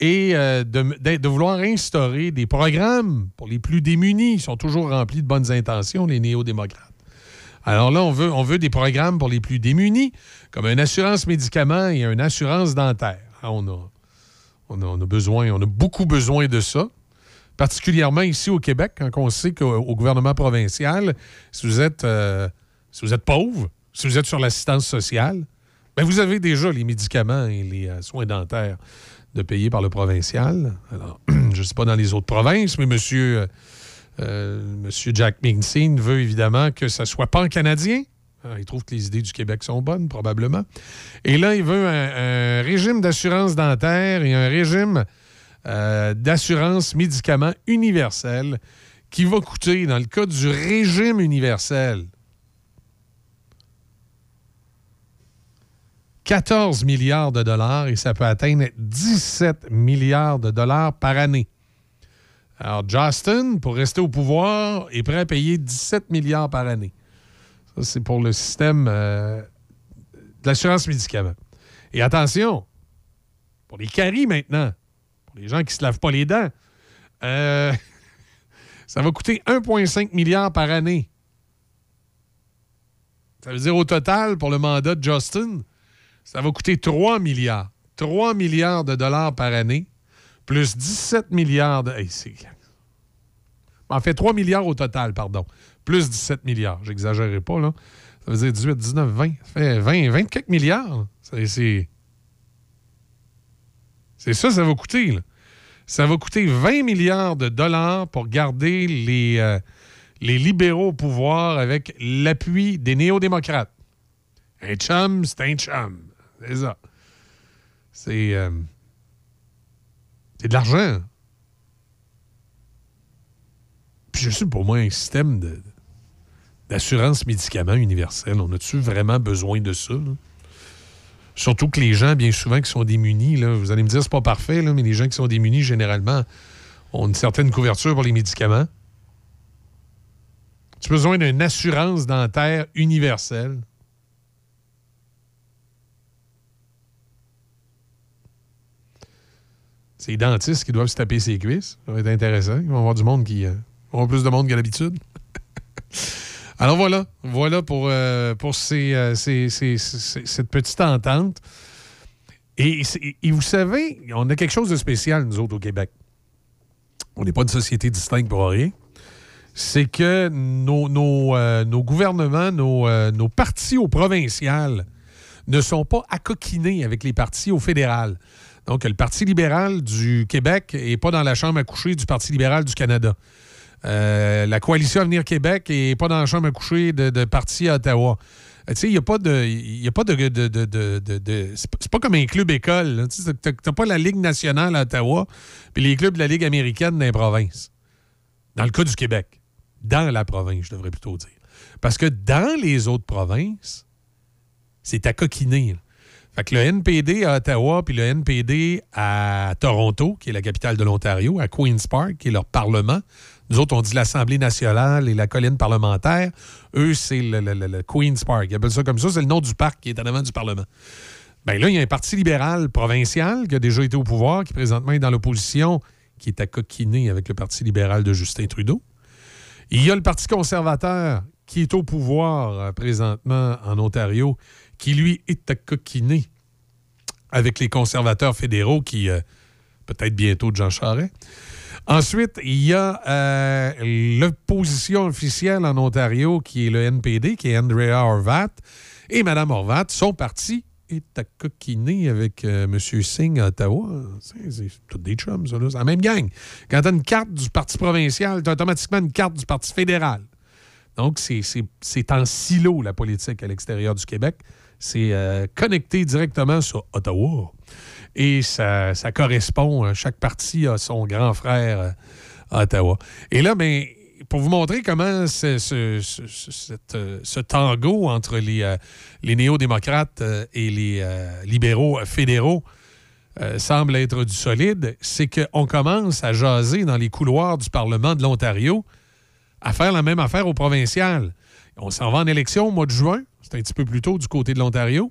et 0.00 0.32
euh, 0.34 0.64
de, 0.64 1.28
vouloir 1.28 1.58
instaurer 1.58 2.30
des 2.30 2.46
programmes 2.46 3.28
pour 3.36 3.48
les 3.48 3.58
plus 3.58 3.80
démunis. 3.80 4.34
Ils 4.34 4.40
sont 4.40 4.56
toujours 4.56 4.90
remplis 4.90 5.22
de 5.22 5.26
bonnes 5.26 5.50
intentions, 5.50 6.06
les 6.06 6.20
néo-démocrates. 6.20 6.92
Alors 7.64 7.90
là, 7.90 8.02
on 8.02 8.12
veut, 8.12 8.58
des 8.58 8.70
programmes 8.70 9.18
pour 9.18 9.28
les 9.28 9.40
plus 9.40 9.58
démunis, 9.58 10.12
comme 10.52 10.66
une 10.66 10.78
assurance 10.78 11.26
médicaments 11.26 11.88
et 11.88 12.04
une 12.04 12.20
assurance 12.20 12.74
dentaire. 12.76 13.18
Ah, 13.42 13.50
On 13.50 13.66
a, 13.68 15.06
besoin, 15.06 15.50
on 15.50 15.60
a 15.60 15.66
beaucoup 15.66 16.06
besoin 16.06 16.46
de 16.46 16.60
ça 16.60 16.88
particulièrement 17.56 18.22
ici 18.22 18.50
au 18.50 18.58
Québec, 18.58 18.92
quand 18.98 19.10
on 19.16 19.30
sait 19.30 19.52
qu'au 19.52 19.76
au 19.76 19.96
gouvernement 19.96 20.34
provincial, 20.34 21.14
si 21.52 21.66
vous 21.66 21.80
êtes, 21.80 22.04
euh, 22.04 22.48
si 22.92 23.04
vous 23.04 23.14
êtes 23.14 23.24
pauvre, 23.24 23.68
si 23.92 24.06
vous 24.06 24.18
êtes 24.18 24.26
sur 24.26 24.38
l'assistance 24.38 24.86
sociale, 24.86 25.46
ben 25.96 26.04
vous 26.04 26.18
avez 26.18 26.38
déjà 26.38 26.70
les 26.70 26.84
médicaments 26.84 27.46
et 27.46 27.62
les 27.62 27.88
euh, 27.88 28.02
soins 28.02 28.26
dentaires 28.26 28.76
de 29.36 29.42
payer 29.42 29.70
par 29.70 29.82
le 29.82 29.90
provincial. 29.90 30.74
Je 31.28 31.58
ne 31.58 31.62
sais 31.62 31.74
pas 31.74 31.84
dans 31.84 31.94
les 31.94 32.14
autres 32.14 32.26
provinces, 32.26 32.78
mais 32.78 32.86
monsieur, 32.86 33.40
euh, 33.40 33.46
euh, 34.20 34.76
monsieur 34.82 35.12
Jack 35.14 35.36
Mincin 35.44 35.96
veut 35.98 36.20
évidemment 36.20 36.70
que 36.72 36.88
ça 36.88 37.04
soit 37.04 37.28
pas 37.28 37.42
en 37.42 37.48
canadien. 37.48 38.02
Alors, 38.44 38.58
il 38.58 38.64
trouve 38.64 38.84
que 38.84 38.94
les 38.94 39.06
idées 39.06 39.22
du 39.22 39.32
Québec 39.32 39.62
sont 39.64 39.82
bonnes, 39.82 40.08
probablement. 40.08 40.62
Et 41.24 41.36
là, 41.36 41.54
il 41.54 41.62
veut 41.64 41.86
un, 41.86 42.60
un 42.60 42.62
régime 42.62 43.00
d'assurance 43.00 43.54
dentaire 43.54 44.22
et 44.22 44.34
un 44.34 44.48
régime 44.48 45.04
euh, 45.66 46.14
d'assurance 46.14 46.94
médicaments 46.94 47.54
universel 47.66 48.58
qui 49.10 49.24
va 49.24 49.40
coûter, 49.40 49.86
dans 49.86 49.98
le 49.98 50.04
cas 50.04 50.24
du 50.24 50.48
régime 50.48 51.18
universel, 51.18 52.06
14 56.26 56.84
milliards 56.84 57.30
de 57.30 57.44
dollars 57.44 57.86
et 57.86 57.94
ça 57.94 58.12
peut 58.12 58.24
atteindre 58.24 58.64
17 58.76 59.70
milliards 59.70 60.40
de 60.40 60.50
dollars 60.50 60.92
par 60.92 61.16
année. 61.16 61.48
Alors, 62.58 62.82
Justin, 62.88 63.58
pour 63.58 63.76
rester 63.76 64.00
au 64.00 64.08
pouvoir, 64.08 64.88
est 64.90 65.04
prêt 65.04 65.20
à 65.20 65.26
payer 65.26 65.56
17 65.56 66.10
milliards 66.10 66.50
par 66.50 66.66
année. 66.66 66.92
Ça, 67.76 67.84
c'est 67.84 68.00
pour 68.00 68.20
le 68.20 68.32
système 68.32 68.88
euh, 68.88 69.40
de 70.14 70.46
l'assurance 70.46 70.88
médicaments. 70.88 71.34
Et 71.92 72.02
attention, 72.02 72.66
pour 73.68 73.78
les 73.78 73.86
caries 73.86 74.26
maintenant, 74.26 74.72
pour 75.26 75.36
les 75.36 75.46
gens 75.46 75.58
qui 75.58 75.66
ne 75.66 75.78
se 75.78 75.82
lavent 75.82 76.00
pas 76.00 76.10
les 76.10 76.24
dents, 76.24 76.48
euh, 77.22 77.72
ça 78.88 79.00
va 79.00 79.12
coûter 79.12 79.42
1,5 79.46 80.12
milliard 80.12 80.52
par 80.52 80.70
année. 80.70 81.08
Ça 83.44 83.52
veut 83.52 83.60
dire 83.60 83.76
au 83.76 83.84
total, 83.84 84.38
pour 84.38 84.50
le 84.50 84.58
mandat 84.58 84.96
de 84.96 85.04
Justin, 85.04 85.60
ça 86.26 86.40
va 86.40 86.50
coûter 86.50 86.76
3 86.76 87.20
milliards. 87.20 87.70
3 87.94 88.34
milliards 88.34 88.82
de 88.84 88.96
dollars 88.96 89.32
par 89.34 89.52
année, 89.54 89.86
plus 90.44 90.76
17 90.76 91.30
milliards 91.30 91.84
de. 91.84 91.92
Hey, 91.92 92.08
en 93.88 94.00
fait, 94.00 94.12
3 94.12 94.32
milliards 94.32 94.66
au 94.66 94.74
total, 94.74 95.14
pardon. 95.14 95.46
Plus 95.84 96.10
17 96.10 96.44
milliards. 96.44 96.80
J'exagérerai 96.84 97.40
pas, 97.40 97.60
là. 97.60 97.72
Ça 98.24 98.32
veut 98.32 98.38
dire 98.38 98.52
18, 98.52 98.76
19, 98.76 99.08
20. 99.08 99.28
Ça 99.44 99.52
fait 99.54 99.78
20, 99.78 100.10
20 100.10 100.24
quelques 100.28 100.48
milliards. 100.48 101.06
C'est- 101.22 101.46
C'est. 104.18 104.34
Ça, 104.34 104.50
ça 104.50 104.64
va 104.64 104.74
coûter. 104.74 105.12
là. 105.12 105.20
Ça 105.86 106.06
va 106.06 106.16
coûter 106.16 106.46
20 106.46 106.82
milliards 106.82 107.36
de 107.36 107.48
dollars 107.48 108.08
pour 108.08 108.26
garder 108.26 108.88
les, 108.88 109.36
euh, 109.38 109.60
les 110.20 110.38
libéraux 110.40 110.88
au 110.88 110.92
pouvoir 110.92 111.58
avec 111.58 111.94
l'appui 112.00 112.78
des 112.80 112.96
néo-démocrates. 112.96 113.70
Un 114.60 114.74
chum, 114.74 115.24
c'est 115.24 115.40
un 115.42 115.54
chum. 115.54 116.05
C'est 116.40 116.56
ça. 116.56 116.76
C'est. 117.92 118.34
euh, 118.34 118.50
c'est 120.40 120.48
de 120.48 120.52
l'argent. 120.52 121.00
Puis 124.12 124.22
je 124.22 124.30
sais 124.30 124.46
pour 124.46 124.64
moi, 124.64 124.78
un 124.78 124.90
système 124.90 125.40
d'assurance 126.68 127.26
médicaments 127.26 127.74
universel, 127.74 128.40
on 128.40 128.50
a-tu 128.52 128.78
vraiment 128.78 129.18
besoin 129.18 129.60
de 129.60 129.72
ça? 129.72 129.94
Surtout 131.34 131.68
que 131.68 131.80
les 131.80 131.92
gens, 131.92 132.16
bien 132.16 132.32
souvent, 132.32 132.60
qui 132.60 132.70
sont 132.70 132.84
démunis, 132.84 133.36
là, 133.36 133.54
vous 133.54 133.70
allez 133.70 133.82
me 133.82 133.88
dire 133.88 134.02
c'est 134.02 134.10
pas 134.10 134.22
parfait, 134.22 134.62
là, 134.62 134.72
mais 134.72 134.82
les 134.82 134.94
gens 134.94 135.06
qui 135.06 135.14
sont 135.14 135.26
démunis, 135.26 135.62
généralement, 135.62 136.24
ont 136.92 137.08
une 137.08 137.14
certaine 137.14 137.50
couverture 137.50 137.92
pour 137.94 138.02
les 138.02 138.12
médicaments. 138.12 138.66
Tu 140.80 140.88
as 140.88 140.94
besoin 140.94 141.18
d'une 141.18 141.42
assurance 141.42 142.06
dentaire 142.06 142.66
universelle. 142.74 143.58
C'est 149.98 150.12
les 150.12 150.16
dentistes 150.16 150.64
qui 150.64 150.72
doivent 150.72 150.88
se 150.88 150.94
taper 150.94 151.18
ses 151.20 151.38
cuisses. 151.38 151.78
Ça 151.86 151.92
va 151.92 152.00
être 152.00 152.06
intéressant. 152.06 152.58
Ils 152.58 152.68
vont 152.68 152.78
avoir 152.78 152.94
du 152.94 153.02
monde 153.04 153.24
qui. 153.24 153.44
euh, 153.44 153.52
avoir 153.92 154.08
plus 154.08 154.22
de 154.22 154.28
monde 154.28 154.48
qu'à 154.48 154.56
l'habitude. 154.56 154.98
Alors 156.58 156.76
voilà, 156.76 157.04
voilà 157.22 157.62
pour, 157.62 157.88
euh, 157.90 158.34
euh, 158.42 159.14
cette 159.14 160.50
petite 160.50 160.80
entente. 160.80 161.38
Et, 162.56 162.82
vous 163.30 163.42
savez, 163.42 164.00
on 164.14 164.30
a 164.30 164.36
quelque 164.36 164.52
chose 164.52 164.70
de 164.70 164.76
spécial, 164.76 165.24
nous 165.24 165.38
autres, 165.38 165.56
au 165.56 165.58
Québec. 165.58 165.90
On 167.14 167.24
n'est 167.24 167.32
pas 167.32 167.42
une 167.42 167.48
société 167.48 167.90
distincte 167.90 168.30
pour 168.30 168.48
rien. 168.48 168.70
C'est 169.52 169.84
que 169.84 170.28
nos, 170.30 171.36
euh, 171.36 171.64
gouvernements, 171.64 172.50
nos, 172.50 172.88
nos 173.10 173.28
partis 173.28 173.76
au 173.76 173.88
provincial 173.88 174.86
ne 175.48 175.60
sont 175.60 175.84
pas 175.84 176.04
accoquinés 176.08 176.84
avec 176.84 177.04
les 177.04 177.12
partis 177.12 177.50
au 177.52 177.58
fédéral. 177.58 178.18
Donc, 178.66 178.84
le 178.84 178.94
Parti 178.94 179.24
libéral 179.24 179.82
du 179.82 180.26
Québec 180.28 180.72
n'est 180.74 180.96
pas 180.96 181.10
dans 181.10 181.22
la 181.22 181.34
chambre 181.34 181.58
à 181.60 181.64
coucher 181.64 181.94
du 181.94 182.04
Parti 182.06 182.32
libéral 182.32 182.64
du 182.64 182.74
Canada. 182.74 183.14
Euh, 183.84 184.46
la 184.46 184.58
coalition 184.58 185.02
Avenir 185.02 185.22
Québec 185.24 185.68
n'est 185.68 185.94
pas 185.96 186.08
dans 186.08 186.18
la 186.18 186.26
chambre 186.26 186.48
à 186.48 186.50
coucher 186.50 186.92
de, 186.92 187.24
parti 187.24 187.68
à 187.68 187.74
Ottawa. 187.76 188.18
Euh, 188.68 188.74
Tu 188.74 188.80
sais, 188.80 188.88
il 188.88 188.92
n'y 188.92 188.96
a 188.96 189.02
pas 189.02 189.18
de. 189.18 189.44
Y 189.46 189.86
a 189.86 189.92
pas 189.92 190.02
de, 190.02 190.14
de- 190.28 190.48
de- 190.48 191.52
c'est 191.54 191.70
pas- 191.90 191.98
comme 192.00 192.14
un 192.14 192.26
club 192.26 192.50
école. 192.50 193.06
Tu 193.08 193.22
n'as 193.22 193.72
pas 193.72 193.84
la 193.84 193.98
Ligue 193.98 194.16
nationale 194.16 194.74
à 194.74 194.82
Ottawa 194.82 195.26
puis 195.72 195.84
les 195.84 195.94
clubs 195.94 196.14
de 196.14 196.18
la 196.18 196.26
Ligue 196.26 196.44
américaine 196.44 196.98
dans 196.98 197.04
les 197.04 197.12
provinces. 197.12 197.70
Dans 198.56 198.64
le 198.64 198.70
cas 198.70 198.82
du 198.82 198.94
Québec. 198.96 199.40
Dans 199.82 200.10
la 200.12 200.24
province, 200.24 200.64
je 200.64 200.70
devrais 200.70 200.90
plutôt 200.90 201.16
dire. 201.16 201.28
Parce 201.80 201.96
que 201.98 202.06
dans 202.06 202.58
les 202.60 202.88
autres 202.88 203.04
provinces, 203.04 203.86
c'est 204.82 205.06
à 205.06 205.12
coquiner. 205.12 205.76
Fait 206.36 206.44
que 206.44 206.54
le 206.54 206.60
NPD 206.60 207.24
à 207.24 207.36
Ottawa 207.36 207.82
puis 207.82 207.94
le 207.94 208.02
NPD 208.02 208.82
à 208.92 209.54
Toronto, 209.58 210.16
qui 210.20 210.30
est 210.30 210.32
la 210.32 210.42
capitale 210.42 210.76
de 210.76 210.84
l'Ontario, 210.84 211.40
à 211.40 211.48
Queen's 211.48 211.86
Park, 211.86 212.16
qui 212.18 212.28
est 212.28 212.30
leur 212.30 212.44
parlement. 212.44 213.00
Nous 213.48 213.58
autres, 213.58 213.74
on 213.74 213.80
dit 213.80 213.94
l'Assemblée 213.94 214.38
nationale 214.38 215.08
et 215.08 215.14
la 215.14 215.26
colline 215.28 215.56
parlementaire. 215.56 216.30
Eux, 216.74 216.92
c'est 216.94 217.22
le, 217.22 217.40
le- 217.40 217.54
le- 217.54 217.66
le 217.68 217.82
Queen's 217.82 218.24
Park. 218.24 218.48
Ils 218.50 218.54
appellent 218.56 218.70
ça 218.70 218.82
comme 218.82 218.98
ça. 218.98 219.08
C'est 219.10 219.20
le 219.20 219.26
nom 219.26 219.40
du 219.40 219.54
parc 219.54 219.80
qui 219.80 219.88
est 219.90 219.98
en 219.98 220.04
avant 220.04 220.20
du 220.22 220.32
Parlement. 220.32 220.64
Bien 221.46 221.58
là, 221.58 221.68
il 221.68 221.74
y 221.76 221.78
a 221.78 221.80
un 221.82 221.86
parti 221.86 222.16
libéral 222.16 222.68
provincial 222.70 223.46
qui 223.48 223.54
a 223.54 223.58
déjà 223.58 223.82
été 223.84 223.96
au 223.96 224.02
pouvoir, 224.02 224.44
qui 224.44 224.52
présentement 224.52 224.92
est 224.92 224.98
dans 224.98 225.10
l'opposition, 225.10 225.80
qui 226.18 226.28
est 226.28 226.40
à 226.40 226.46
coquiner 226.46 227.08
avec 227.08 227.28
le 227.28 227.34
Parti 227.34 227.62
libéral 227.64 228.02
de 228.02 228.12
Justin 228.12 228.46
Trudeau. 228.46 228.82
Il 229.70 229.84
y 229.84 229.90
a 229.90 229.94
le 229.94 230.02
Parti 230.02 230.26
conservateur 230.26 231.22
qui 231.46 231.62
est 231.62 231.74
au 231.74 231.84
pouvoir 231.84 232.58
euh, 232.58 232.72
présentement 232.72 233.56
en 233.64 233.78
Ontario, 233.78 234.36
qui 234.78 234.94
lui 234.94 235.22
est 235.28 235.50
à 235.50 235.54
coquiner 235.54 236.26
avec 237.30 237.58
les 237.58 237.68
conservateurs 237.68 238.36
fédéraux 238.36 238.80
qui, 238.80 239.08
euh, 239.08 239.20
peut-être 239.86 240.14
bientôt 240.14 240.50
Jean 240.54 240.70
Charest. 240.70 241.12
Ensuite, 241.86 242.40
il 242.42 242.64
y 242.64 242.74
a 242.74 243.00
euh, 243.06 244.18
l'opposition 244.18 245.06
officielle 245.06 245.64
en 245.64 245.76
Ontario 245.78 246.40
qui 246.40 246.66
est 246.66 246.70
le 246.70 246.82
NPD, 246.82 247.36
qui 247.36 247.50
est 247.50 247.58
Andrea 247.58 248.04
Horvat. 248.04 248.48
Et 249.08 249.22
Mme 249.22 249.50
Horvat, 249.52 249.84
son 249.88 250.12
parti 250.12 250.64
est 250.88 251.18
à 251.18 251.24
coquiner 251.24 252.08
avec 252.08 252.44
euh, 252.44 252.64
M. 252.64 252.78
Singh 252.78 253.38
à 253.38 253.46
Ottawa. 253.46 254.02
C'est 254.20 254.68
tous 254.88 254.98
des 254.98 255.14
chums, 255.14 255.46
ça. 255.46 255.58
C'est 255.60 255.78
la 255.78 255.84
même 255.84 256.00
gang. 256.00 256.28
Quand 256.68 256.82
tu 256.82 256.88
as 256.88 256.90
une 256.90 257.02
carte 257.02 257.32
du 257.32 257.50
parti 257.50 257.78
provincial, 257.78 258.42
tu 258.42 258.50
as 258.50 258.54
automatiquement 258.54 258.98
une 258.98 259.12
carte 259.12 259.34
du 259.34 259.46
parti 259.46 259.72
fédéral. 259.72 260.22
Donc, 260.96 261.18
c'est 261.18 262.12
en 262.12 262.24
silo, 262.24 262.82
la 262.82 262.94
politique 262.94 263.42
à 263.42 263.46
l'extérieur 263.46 263.94
du 263.94 264.04
Québec. 264.06 264.38
C'est 264.78 265.12
euh, 265.12 265.46
connecté 265.54 266.04
directement 266.04 266.60
sur 266.60 266.84
Ottawa. 266.92 267.52
Et 268.16 268.40
ça, 268.40 268.94
ça 268.94 269.12
correspond, 269.12 269.84
euh, 269.84 269.94
chaque 269.94 270.16
parti 270.16 270.66
a 270.66 270.78
son 270.78 271.06
grand 271.06 271.34
frère 271.34 271.80
euh, 271.80 271.90
à 272.50 272.62
Ottawa. 272.62 272.96
Et 273.30 273.42
là, 273.42 273.54
ben, 273.54 273.84
pour 274.30 274.40
vous 274.40 274.48
montrer 274.48 274.82
comment 274.82 275.26
ce, 275.26 276.00
euh, 276.94 277.42
tango 277.42 278.08
entre 278.08 278.38
les, 278.38 278.74
les 279.22 279.36
néo-démocrates 279.36 280.22
et 280.54 280.70
les 280.70 281.06
libéraux 281.44 282.00
fédéraux 282.04 282.64
semble 283.58 283.94
être 283.94 284.24
du 284.24 284.32
solide, 284.32 284.96
c'est 285.00 285.28
qu'on 285.28 285.66
commence 285.66 286.24
à 286.24 286.32
jaser 286.32 286.84
dans 286.84 286.96
les 286.96 287.10
couloirs 287.10 287.58
du 287.58 287.68
Parlement 287.68 288.14
de 288.14 288.22
l'Ontario 288.22 288.84
à 289.60 289.72
faire 289.72 289.92
la 289.92 290.02
même 290.02 290.18
affaire 290.18 290.48
au 290.48 290.54
provincial. 290.54 291.34
On 291.76 291.90
s'en 291.90 292.10
va 292.10 292.18
en 292.18 292.26
élection 292.26 292.68
au 292.68 292.70
mois 292.70 292.86
de 292.86 292.92
juin, 292.92 293.22
c'est 293.50 293.56
un 293.58 293.62
petit 293.62 293.74
peu 293.74 293.84
plus 293.84 294.00
tôt 294.00 294.18
du 294.18 294.28
côté 294.28 294.54
de 294.54 294.58
l'Ontario. 294.58 295.10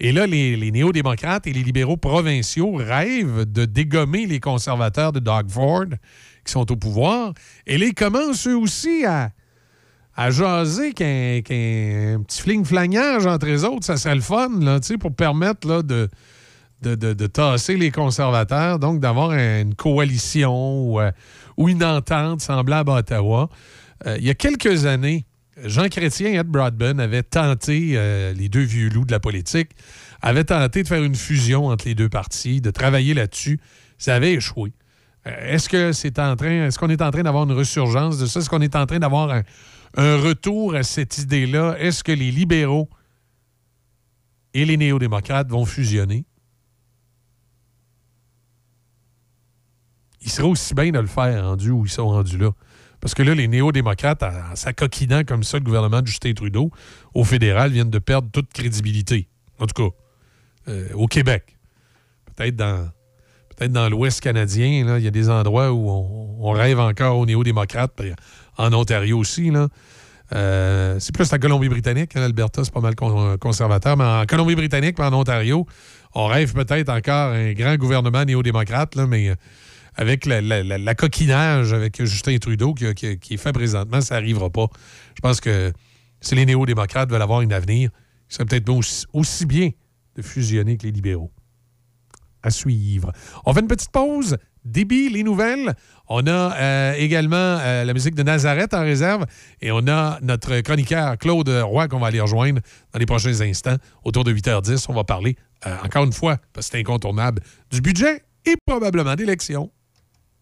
Et 0.00 0.12
là, 0.12 0.26
les, 0.26 0.70
néo-démocrates 0.70 1.46
et 1.46 1.52
les 1.52 1.62
libéraux 1.62 1.96
provinciaux 1.96 2.74
rêvent 2.74 3.44
de 3.50 3.64
dégommer 3.64 4.26
les 4.26 4.40
conservateurs 4.40 5.12
de 5.12 5.18
Doug 5.20 5.48
Ford 5.50 5.86
qui 6.44 6.52
sont 6.52 6.70
au 6.70 6.76
pouvoir. 6.76 7.32
Et 7.66 7.78
là, 7.78 7.86
ils 7.86 7.94
commencent 7.94 8.46
eux 8.46 8.56
aussi 8.56 9.04
à, 9.04 9.30
à 10.16 10.30
jaser 10.30 10.92
qu'un 10.92 11.42
petit 12.22 12.42
fling-flagnage 12.42 13.26
entre 13.26 13.46
les 13.46 13.64
autres, 13.64 13.84
ça 13.84 13.96
serait 13.96 14.14
le 14.14 14.20
fun, 14.20 14.48
là, 14.60 14.78
pour 15.00 15.14
permettre 15.14 15.66
là, 15.68 15.82
de, 15.82 16.08
de, 16.82 16.94
de- 16.94 17.12
de 17.12 17.26
tasser 17.26 17.76
les 17.76 17.90
conservateurs, 17.90 18.78
donc 18.78 19.00
d'avoir 19.00 19.32
une 19.32 19.74
coalition 19.74 20.82
ou, 20.84 21.00
euh, 21.00 21.10
une 21.58 21.82
entente 21.84 22.40
semblable 22.40 22.90
à 22.90 22.94
Ottawa. 22.98 23.48
Euh, 24.06 24.16
il 24.18 24.24
y 24.24 24.30
a 24.30 24.34
quelques 24.34 24.86
années, 24.86 25.26
Jean 25.64 25.88
Chrétien 25.88 26.28
et 26.28 26.36
Ed 26.36 26.46
Broadbent 26.46 26.98
avaient 26.98 27.22
tenté, 27.22 27.92
euh, 27.94 28.32
les 28.32 28.48
deux 28.48 28.62
vieux 28.62 28.88
loups 28.88 29.04
de 29.04 29.12
la 29.12 29.20
politique, 29.20 29.70
avaient 30.22 30.44
tenté 30.44 30.82
de 30.82 30.88
faire 30.88 31.02
une 31.02 31.14
fusion 31.14 31.66
entre 31.66 31.86
les 31.86 31.94
deux 31.94 32.08
partis, 32.08 32.60
de 32.60 32.70
travailler 32.70 33.14
là-dessus. 33.14 33.60
Ça 33.98 34.14
avait 34.14 34.34
échoué. 34.34 34.72
Euh, 35.26 35.54
Est-ce 35.54 35.68
que 35.68 35.92
c'est 35.92 36.18
en 36.18 36.36
train, 36.36 36.66
est-ce 36.66 36.78
qu'on 36.78 36.90
est 36.90 37.02
en 37.02 37.10
train 37.10 37.22
d'avoir 37.22 37.44
une 37.44 37.52
resurgence 37.52 38.18
de 38.18 38.26
ça? 38.26 38.40
Est-ce 38.40 38.48
qu'on 38.48 38.60
est 38.60 38.76
en 38.76 38.86
train 38.86 38.98
d'avoir 38.98 39.30
un, 39.30 39.42
un 39.96 40.16
retour 40.16 40.74
à 40.74 40.82
cette 40.82 41.18
idée-là? 41.18 41.76
Est-ce 41.78 42.04
que 42.04 42.12
les 42.12 42.30
libéraux 42.30 42.88
et 44.54 44.64
les 44.64 44.76
néo-démocrates 44.76 45.50
vont 45.50 45.64
fusionner? 45.64 46.24
Il 50.20 50.30
serait 50.30 50.48
aussi 50.48 50.74
bien 50.74 50.90
de 50.90 50.98
le 50.98 51.06
faire 51.06 51.44
rendu 51.44 51.70
où 51.70 51.84
ils 51.84 51.90
sont 51.90 52.08
rendus 52.08 52.38
là. 52.38 52.50
Parce 53.00 53.14
que 53.14 53.22
là, 53.22 53.34
les 53.34 53.48
néo-démocrates, 53.48 54.22
en 54.22 54.56
s'acoquinant 54.56 55.22
comme 55.24 55.44
ça 55.44 55.58
le 55.58 55.64
gouvernement 55.64 56.02
de 56.02 56.06
Justin 56.06 56.32
Trudeau, 56.32 56.70
au 57.14 57.24
fédéral, 57.24 57.70
viennent 57.70 57.90
de 57.90 57.98
perdre 57.98 58.28
toute 58.32 58.52
crédibilité. 58.52 59.28
En 59.60 59.66
tout 59.66 59.90
cas, 59.90 59.94
euh, 60.68 60.88
au 60.94 61.06
Québec. 61.06 61.56
Peut-être 62.36 62.56
dans, 62.56 62.88
peut-être 63.56 63.72
dans 63.72 63.88
l'Ouest 63.88 64.20
canadien, 64.20 64.96
il 64.98 65.04
y 65.04 65.06
a 65.06 65.10
des 65.10 65.30
endroits 65.30 65.72
où 65.72 65.88
on, 65.88 66.50
rêve 66.52 66.80
encore 66.80 67.18
aux 67.18 67.26
néo-démocrates. 67.26 68.00
En 68.56 68.72
Ontario 68.72 69.18
aussi, 69.18 69.50
là. 69.50 69.68
Euh, 70.34 70.96
c'est 70.98 71.14
plus 71.14 71.30
la 71.32 71.38
Colombie-Britannique. 71.38 72.14
hein, 72.14 72.20
L'Alberta, 72.20 72.62
c'est 72.62 72.72
pas 72.72 72.80
mal 72.80 72.94
con- 72.94 73.36
conservateur. 73.38 73.96
Mais 73.96 74.04
en 74.04 74.26
Colombie-Britannique 74.26 74.98
et 74.98 75.02
en 75.02 75.12
Ontario, 75.14 75.66
on 76.14 76.26
rêve 76.26 76.52
peut-être 76.52 76.90
encore 76.90 77.32
un 77.32 77.52
grand 77.52 77.76
gouvernement 77.76 78.24
néo-démocrate, 78.24 78.96
mais 78.96 79.30
euh, 79.30 79.34
avec 79.98 80.26
la, 80.26 80.94
coquinage 80.94 81.72
avec 81.72 82.02
Justin 82.04 82.38
Trudeau 82.38 82.72
qui, 82.72 82.86
est 82.86 83.36
fait 83.36 83.52
présentement, 83.52 84.00
ça 84.00 84.14
n'arrivera 84.14 84.48
pas. 84.48 84.68
Je 85.16 85.20
pense 85.20 85.40
que 85.40 85.72
si 86.20 86.36
les 86.36 86.46
néo-démocrates 86.46 87.10
veulent 87.10 87.20
avoir 87.20 87.40
un 87.40 87.50
avenir, 87.50 87.90
il 88.30 88.34
serait 88.34 88.44
peut-être 88.44 88.68
aussi, 88.68 89.06
aussi 89.12 89.44
bien 89.44 89.70
de 90.14 90.22
fusionner 90.22 90.76
que 90.76 90.84
les 90.84 90.92
libéraux. 90.92 91.32
À 92.44 92.50
suivre. 92.50 93.12
On 93.44 93.52
fait 93.52 93.60
une 93.60 93.66
petite 93.66 93.90
pause. 93.90 94.38
Débit, 94.64 95.08
les 95.08 95.24
nouvelles. 95.24 95.74
On 96.08 96.24
a 96.28 96.56
euh, 96.56 96.94
également 96.96 97.36
euh, 97.36 97.84
la 97.84 97.92
musique 97.92 98.14
de 98.14 98.22
Nazareth 98.22 98.74
en 98.74 98.82
réserve 98.82 99.26
et 99.60 99.72
on 99.72 99.86
a 99.88 100.18
notre 100.22 100.60
chroniqueur 100.60 101.18
Claude 101.18 101.48
Roy 101.48 101.88
qu'on 101.88 101.98
va 101.98 102.06
aller 102.08 102.20
rejoindre 102.20 102.60
dans 102.92 102.98
les 103.00 103.06
prochains 103.06 103.40
instants. 103.40 103.76
Autour 104.04 104.22
de 104.22 104.32
8h10, 104.32 104.86
on 104.88 104.94
va 104.94 105.02
parler, 105.02 105.36
euh, 105.66 105.74
encore 105.84 106.04
une 106.04 106.12
fois, 106.12 106.38
parce 106.52 106.68
que 106.68 106.72
c'est 106.72 106.80
incontournable, 106.80 107.42
du 107.72 107.80
budget 107.80 108.22
et 108.44 108.54
probablement 108.64 109.16
d'élections. 109.16 109.72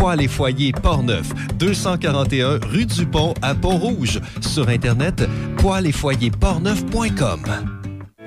Poêles 0.00 0.22
et 0.22 0.28
foyers 0.28 0.72
Portneuf, 0.72 1.28
241 1.58 2.60
rue 2.66 2.86
du 2.86 3.04
Pont 3.04 3.34
à 3.42 3.54
Pont-Rouge. 3.54 4.18
Sur 4.40 4.70
Internet, 4.70 5.28
poêles 5.58 5.88
et 5.88 5.92
foyers 5.92 6.30
portneuf.com. 6.30 7.79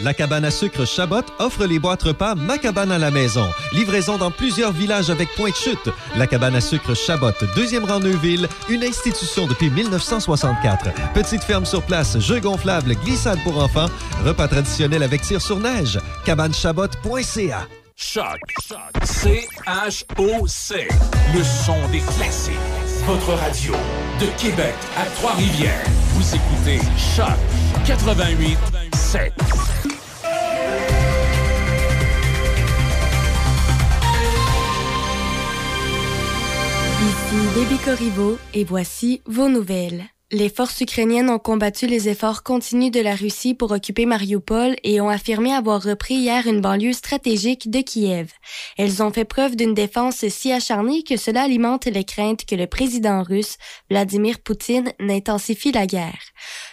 La 0.00 0.12
cabane 0.12 0.44
à 0.44 0.50
sucre 0.50 0.84
Chabot 0.84 1.22
offre 1.38 1.66
les 1.66 1.78
boîtes 1.78 2.02
repas 2.02 2.34
Ma 2.34 2.58
cabane 2.58 2.90
à 2.90 2.98
la 2.98 3.12
maison. 3.12 3.48
Livraison 3.72 4.18
dans 4.18 4.32
plusieurs 4.32 4.72
villages 4.72 5.08
avec 5.08 5.28
point 5.36 5.50
de 5.50 5.54
chute. 5.54 5.88
La 6.16 6.26
cabane 6.26 6.56
à 6.56 6.60
sucre 6.60 6.94
Chabot, 6.94 7.30
deuxième 7.54 7.84
rang 7.84 8.00
Neuville, 8.00 8.48
une 8.68 8.82
institution 8.82 9.46
depuis 9.46 9.70
1964. 9.70 11.12
Petite 11.14 11.44
ferme 11.44 11.64
sur 11.64 11.82
place, 11.82 12.18
jeux 12.18 12.40
gonflables, 12.40 12.96
glissade 13.04 13.38
pour 13.44 13.62
enfants, 13.62 13.86
repas 14.24 14.48
traditionnel 14.48 15.04
avec 15.04 15.22
tir 15.22 15.40
sur 15.40 15.60
neige. 15.60 16.00
Cabanechabot.ca. 16.24 17.68
Choc. 17.96 18.40
C-H-O-C. 19.04 20.88
Le 21.32 21.44
son 21.44 21.88
des 21.92 22.00
classiques. 22.00 22.54
Votre 23.06 23.34
radio. 23.34 23.72
De 24.18 24.26
Québec 24.42 24.74
à 24.96 25.04
Trois-Rivières. 25.16 25.84
Vous 26.14 26.34
écoutez 26.34 26.80
Choc 27.16 27.38
88 27.86 28.56
7. 28.94 29.32
Ici 37.02 37.36
Déby 37.54 37.76
Corriveau 37.84 38.38
et 38.54 38.64
voici 38.64 39.20
vos 39.26 39.50
nouvelles. 39.50 40.04
Les 40.32 40.48
forces 40.48 40.80
ukrainiennes 40.80 41.30
ont 41.30 41.38
combattu 41.38 41.86
les 41.86 42.08
efforts 42.08 42.42
continus 42.42 42.90
de 42.90 43.00
la 43.00 43.14
Russie 43.14 43.54
pour 43.54 43.70
occuper 43.70 44.06
Mariupol 44.06 44.74
et 44.82 45.00
ont 45.00 45.08
affirmé 45.08 45.52
avoir 45.52 45.82
repris 45.82 46.14
hier 46.14 46.46
une 46.46 46.60
banlieue 46.60 46.94
stratégique 46.94 47.70
de 47.70 47.82
Kiev. 47.82 48.32
Elles 48.76 49.00
ont 49.02 49.12
fait 49.12 49.26
preuve 49.26 49.54
d'une 49.54 49.74
défense 49.74 50.26
si 50.28 50.50
acharnée 50.50 51.04
que 51.04 51.16
cela 51.16 51.42
alimente 51.42 51.84
les 51.84 52.02
craintes 52.02 52.46
que 52.46 52.56
le 52.56 52.66
président 52.66 53.22
russe, 53.22 53.58
Vladimir 53.90 54.40
Poutine, 54.40 54.92
n'intensifie 54.98 55.70
la 55.70 55.86
guerre. 55.86 56.18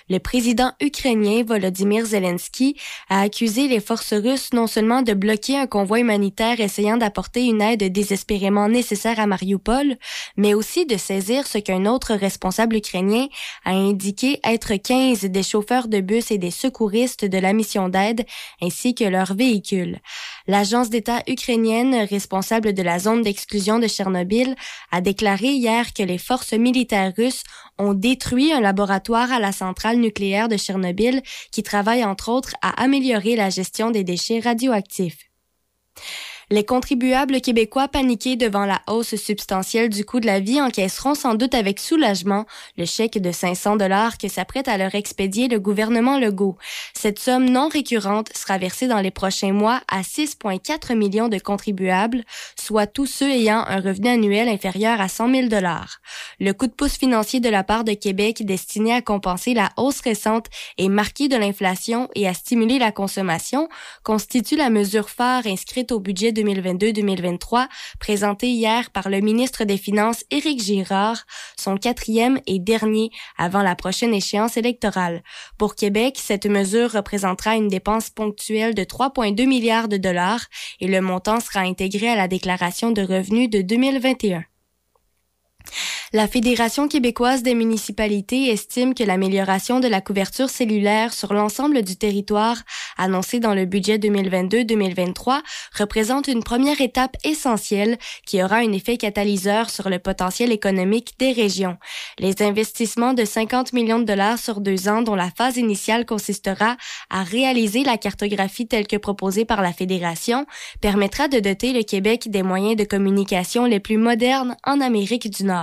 Le 0.09 0.19
président 0.19 0.71
ukrainien 0.81 1.43
Volodymyr 1.43 2.05
Zelensky 2.05 2.75
a 3.09 3.21
accusé 3.21 3.67
les 3.67 3.79
forces 3.79 4.13
russes 4.13 4.53
non 4.53 4.67
seulement 4.67 5.01
de 5.01 5.13
bloquer 5.13 5.57
un 5.57 5.67
convoi 5.67 5.99
humanitaire 5.99 6.59
essayant 6.59 6.97
d'apporter 6.97 7.45
une 7.45 7.61
aide 7.61 7.91
désespérément 7.91 8.67
nécessaire 8.67 9.19
à 9.19 9.27
Mariupol, 9.27 9.97
mais 10.37 10.53
aussi 10.53 10.85
de 10.85 10.97
saisir 10.97 11.47
ce 11.47 11.57
qu'un 11.57 11.85
autre 11.85 12.13
responsable 12.13 12.77
ukrainien 12.77 13.27
a 13.65 13.71
indiqué 13.71 14.39
être 14.43 14.75
15 14.75 15.21
des 15.25 15.43
chauffeurs 15.43 15.87
de 15.87 15.99
bus 15.99 16.31
et 16.31 16.37
des 16.37 16.51
secouristes 16.51 17.25
de 17.25 17.37
la 17.37 17.53
mission 17.53 17.89
d'aide 17.89 18.25
ainsi 18.61 18.95
que 18.95 19.03
leurs 19.03 19.33
véhicules. 19.33 19.99
L'agence 20.47 20.89
d'État 20.89 21.21
ukrainienne 21.27 22.07
responsable 22.09 22.73
de 22.73 22.81
la 22.81 22.99
zone 22.99 23.21
d'exclusion 23.21 23.79
de 23.79 23.87
Tchernobyl 23.87 24.55
a 24.91 25.01
déclaré 25.01 25.47
hier 25.47 25.93
que 25.93 26.03
les 26.03 26.17
forces 26.17 26.53
militaires 26.53 27.13
russes 27.17 27.43
ont 27.81 27.93
détruit 27.93 28.51
un 28.53 28.61
laboratoire 28.61 29.31
à 29.31 29.39
la 29.39 29.51
centrale 29.51 29.97
nucléaire 29.97 30.47
de 30.47 30.57
Tchernobyl 30.57 31.21
qui 31.51 31.63
travaille 31.63 32.05
entre 32.05 32.29
autres 32.29 32.53
à 32.61 32.81
améliorer 32.81 33.35
la 33.35 33.49
gestion 33.49 33.91
des 33.91 34.03
déchets 34.03 34.39
radioactifs. 34.39 35.29
Les 36.51 36.65
contribuables 36.65 37.39
québécois 37.39 37.87
paniqués 37.87 38.35
devant 38.35 38.65
la 38.65 38.81
hausse 38.87 39.15
substantielle 39.15 39.87
du 39.87 40.03
coût 40.03 40.19
de 40.19 40.25
la 40.25 40.41
vie 40.41 40.59
encaisseront 40.59 41.15
sans 41.15 41.33
doute 41.33 41.53
avec 41.53 41.79
soulagement 41.79 42.45
le 42.77 42.83
chèque 42.83 43.21
de 43.21 43.31
500 43.31 43.77
dollars 43.77 44.17
que 44.17 44.27
s'apprête 44.27 44.67
à 44.67 44.77
leur 44.77 44.93
expédier 44.93 45.47
le 45.47 45.61
gouvernement 45.61 46.19
Legault. 46.19 46.57
Cette 46.93 47.19
somme 47.19 47.49
non 47.49 47.69
récurrente 47.69 48.35
sera 48.35 48.57
versée 48.57 48.89
dans 48.89 48.99
les 48.99 49.11
prochains 49.11 49.53
mois 49.53 49.79
à 49.89 50.01
6,4 50.01 50.93
millions 50.93 51.29
de 51.29 51.39
contribuables, 51.39 52.25
soit 52.59 52.85
tous 52.85 53.05
ceux 53.05 53.29
ayant 53.29 53.63
un 53.65 53.79
revenu 53.79 54.09
annuel 54.09 54.49
inférieur 54.49 54.99
à 54.99 55.07
100 55.07 55.33
000 55.33 55.47
dollars. 55.47 56.01
Le 56.41 56.51
coup 56.51 56.67
de 56.67 56.73
pouce 56.73 56.97
financier 56.97 57.39
de 57.39 57.47
la 57.47 57.63
part 57.63 57.85
de 57.85 57.93
Québec 57.93 58.45
destiné 58.45 58.91
à 58.91 59.01
compenser 59.01 59.53
la 59.53 59.69
hausse 59.77 60.01
récente 60.01 60.47
et 60.77 60.89
marquée 60.89 61.29
de 61.29 61.37
l'inflation 61.37 62.09
et 62.13 62.27
à 62.27 62.33
stimuler 62.33 62.77
la 62.77 62.91
consommation 62.91 63.69
constitue 64.03 64.57
la 64.57 64.69
mesure 64.69 65.09
phare 65.09 65.47
inscrite 65.47 65.93
au 65.93 66.01
budget 66.01 66.33
2022-2023 66.43 67.67
présenté 67.99 68.49
hier 68.49 68.91
par 68.91 69.09
le 69.09 69.19
ministre 69.19 69.63
des 69.63 69.77
Finances 69.77 70.23
Éric 70.31 70.61
Girard, 70.61 71.25
son 71.57 71.77
quatrième 71.77 72.39
et 72.47 72.59
dernier 72.59 73.09
avant 73.37 73.63
la 73.63 73.75
prochaine 73.75 74.13
échéance 74.13 74.57
électorale. 74.57 75.23
Pour 75.57 75.75
Québec, 75.75 76.17
cette 76.17 76.45
mesure 76.45 76.91
représentera 76.91 77.55
une 77.55 77.67
dépense 77.67 78.09
ponctuelle 78.09 78.75
de 78.75 78.83
3,2 78.83 79.45
milliards 79.45 79.87
de 79.87 79.97
dollars 79.97 80.45
et 80.79 80.87
le 80.87 81.01
montant 81.01 81.39
sera 81.39 81.61
intégré 81.61 82.09
à 82.09 82.15
la 82.15 82.27
déclaration 82.27 82.91
de 82.91 83.01
revenus 83.01 83.49
de 83.49 83.61
2021. 83.61 84.43
La 86.13 86.27
Fédération 86.27 86.89
québécoise 86.89 87.41
des 87.41 87.55
municipalités 87.55 88.49
estime 88.49 88.93
que 88.93 89.03
l'amélioration 89.03 89.79
de 89.79 89.87
la 89.87 90.01
couverture 90.01 90.49
cellulaire 90.49 91.13
sur 91.13 91.33
l'ensemble 91.33 91.83
du 91.83 91.95
territoire 91.95 92.57
annoncée 92.97 93.39
dans 93.39 93.53
le 93.53 93.65
budget 93.65 93.97
2022-2023 93.97 95.39
représente 95.77 96.27
une 96.27 96.43
première 96.43 96.81
étape 96.81 97.15
essentielle 97.23 97.97
qui 98.25 98.43
aura 98.43 98.57
un 98.57 98.73
effet 98.73 98.97
catalyseur 98.97 99.69
sur 99.69 99.89
le 99.89 99.99
potentiel 99.99 100.51
économique 100.51 101.13
des 101.17 101.31
régions. 101.31 101.77
Les 102.19 102.41
investissements 102.41 103.13
de 103.13 103.23
50 103.23 103.71
millions 103.71 103.99
de 103.99 104.05
dollars 104.05 104.37
sur 104.37 104.59
deux 104.59 104.89
ans 104.89 105.01
dont 105.01 105.15
la 105.15 105.31
phase 105.31 105.57
initiale 105.57 106.05
consistera 106.05 106.75
à 107.09 107.23
réaliser 107.23 107.83
la 107.83 107.97
cartographie 107.97 108.67
telle 108.67 108.87
que 108.87 108.97
proposée 108.97 109.45
par 109.45 109.61
la 109.61 109.71
Fédération 109.71 110.45
permettra 110.81 111.27
de 111.27 111.39
doter 111.39 111.71
le 111.71 111.83
Québec 111.83 112.29
des 112.29 112.43
moyens 112.43 112.75
de 112.75 112.83
communication 112.83 113.65
les 113.65 113.79
plus 113.79 113.97
modernes 113.97 114.57
en 114.65 114.81
Amérique 114.81 115.29
du 115.29 115.45
Nord. 115.45 115.60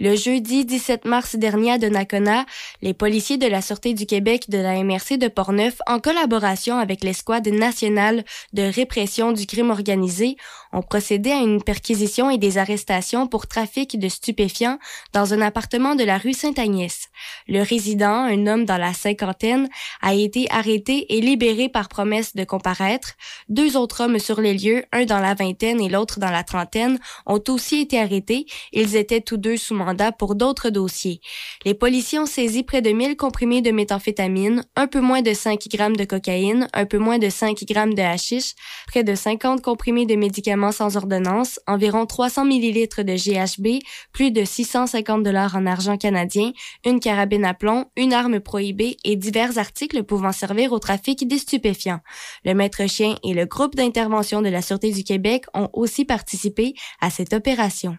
Le 0.00 0.16
jeudi 0.16 0.64
17 0.64 1.04
mars 1.04 1.36
dernier 1.36 1.72
à 1.72 1.78
Donnacona, 1.78 2.44
les 2.80 2.94
policiers 2.94 3.36
de 3.36 3.46
la 3.46 3.62
Sûreté 3.62 3.94
du 3.94 4.06
Québec 4.06 4.48
de 4.48 4.58
la 4.58 4.82
MRC 4.82 5.16
de 5.16 5.28
Portneuf, 5.28 5.76
en 5.86 6.00
collaboration 6.00 6.78
avec 6.78 7.04
l'escouade 7.04 7.46
nationale 7.46 8.24
de 8.52 8.62
répression 8.62 9.32
du 9.32 9.46
crime 9.46 9.70
organisé, 9.70 10.36
ont 10.72 10.82
procédé 10.82 11.30
à 11.30 11.40
une 11.40 11.62
perquisition 11.62 12.30
et 12.30 12.38
des 12.38 12.58
arrestations 12.58 13.26
pour 13.26 13.46
trafic 13.46 13.98
de 13.98 14.08
stupéfiants 14.08 14.78
dans 15.12 15.34
un 15.34 15.40
appartement 15.40 15.94
de 15.94 16.04
la 16.04 16.18
rue 16.18 16.32
Sainte-Agnès. 16.32 17.08
Le 17.48 17.62
résident, 17.62 18.24
un 18.24 18.46
homme 18.46 18.64
dans 18.64 18.78
la 18.78 18.94
cinquantaine, 18.94 19.68
a 20.00 20.14
été 20.14 20.46
arrêté 20.50 21.14
et 21.14 21.20
libéré 21.20 21.68
par 21.68 21.88
promesse 21.88 22.34
de 22.34 22.44
comparaître. 22.44 23.12
Deux 23.48 23.76
autres 23.76 24.02
hommes 24.02 24.18
sur 24.18 24.40
les 24.40 24.54
lieux, 24.54 24.84
un 24.92 25.04
dans 25.04 25.18
la 25.18 25.34
vingtaine 25.34 25.80
et 25.80 25.88
l'autre 25.88 26.18
dans 26.18 26.30
la 26.30 26.44
trentaine, 26.44 26.98
ont 27.26 27.42
aussi 27.48 27.80
été 27.80 27.98
arrêtés. 27.98 28.46
Ils 28.72 28.96
étaient 28.96 29.20
tous 29.20 29.36
deux 29.36 29.56
sous 29.56 29.74
mandat 29.74 30.12
pour 30.12 30.34
d'autres 30.34 30.70
dossiers. 30.70 31.20
Les 31.64 31.74
policiers 31.74 32.18
ont 32.18 32.26
saisi 32.26 32.62
près 32.62 32.82
de 32.82 32.90
1000 32.90 33.16
comprimés 33.16 33.60
de 33.60 33.70
méthamphétamine, 33.70 34.64
un 34.76 34.86
peu 34.86 35.00
moins 35.00 35.22
de 35.22 35.34
5 35.34 35.60
grammes 35.68 35.96
de 35.96 36.04
cocaïne, 36.04 36.68
un 36.72 36.86
peu 36.86 36.98
moins 36.98 37.18
de 37.18 37.28
5 37.28 37.64
grammes 37.64 37.94
de 37.94 38.02
hashish, 38.02 38.54
près 38.86 39.04
de 39.04 39.14
50 39.14 39.60
comprimés 39.60 40.06
de 40.06 40.14
médicaments 40.14 40.61
sans 40.70 40.96
ordonnance, 40.96 41.58
environ 41.66 42.06
300 42.06 42.44
millilitres 42.44 43.02
de 43.02 43.14
GHB, 43.14 43.82
plus 44.12 44.30
de 44.30 44.44
650 44.44 45.22
dollars 45.24 45.56
en 45.56 45.66
argent 45.66 45.96
canadien, 45.96 46.52
une 46.84 47.00
carabine 47.00 47.44
à 47.44 47.54
plomb, 47.54 47.86
une 47.96 48.12
arme 48.12 48.38
prohibée 48.38 48.96
et 49.04 49.16
divers 49.16 49.58
articles 49.58 50.04
pouvant 50.04 50.32
servir 50.32 50.72
au 50.72 50.78
trafic 50.78 51.26
des 51.26 51.38
stupéfiants. 51.38 52.00
Le 52.44 52.54
maître 52.54 52.86
chien 52.86 53.16
et 53.24 53.34
le 53.34 53.46
groupe 53.46 53.74
d'intervention 53.74 54.42
de 54.42 54.48
la 54.48 54.62
Sûreté 54.62 54.92
du 54.92 55.02
Québec 55.02 55.46
ont 55.54 55.70
aussi 55.72 56.04
participé 56.04 56.74
à 57.00 57.10
cette 57.10 57.32
opération. 57.32 57.96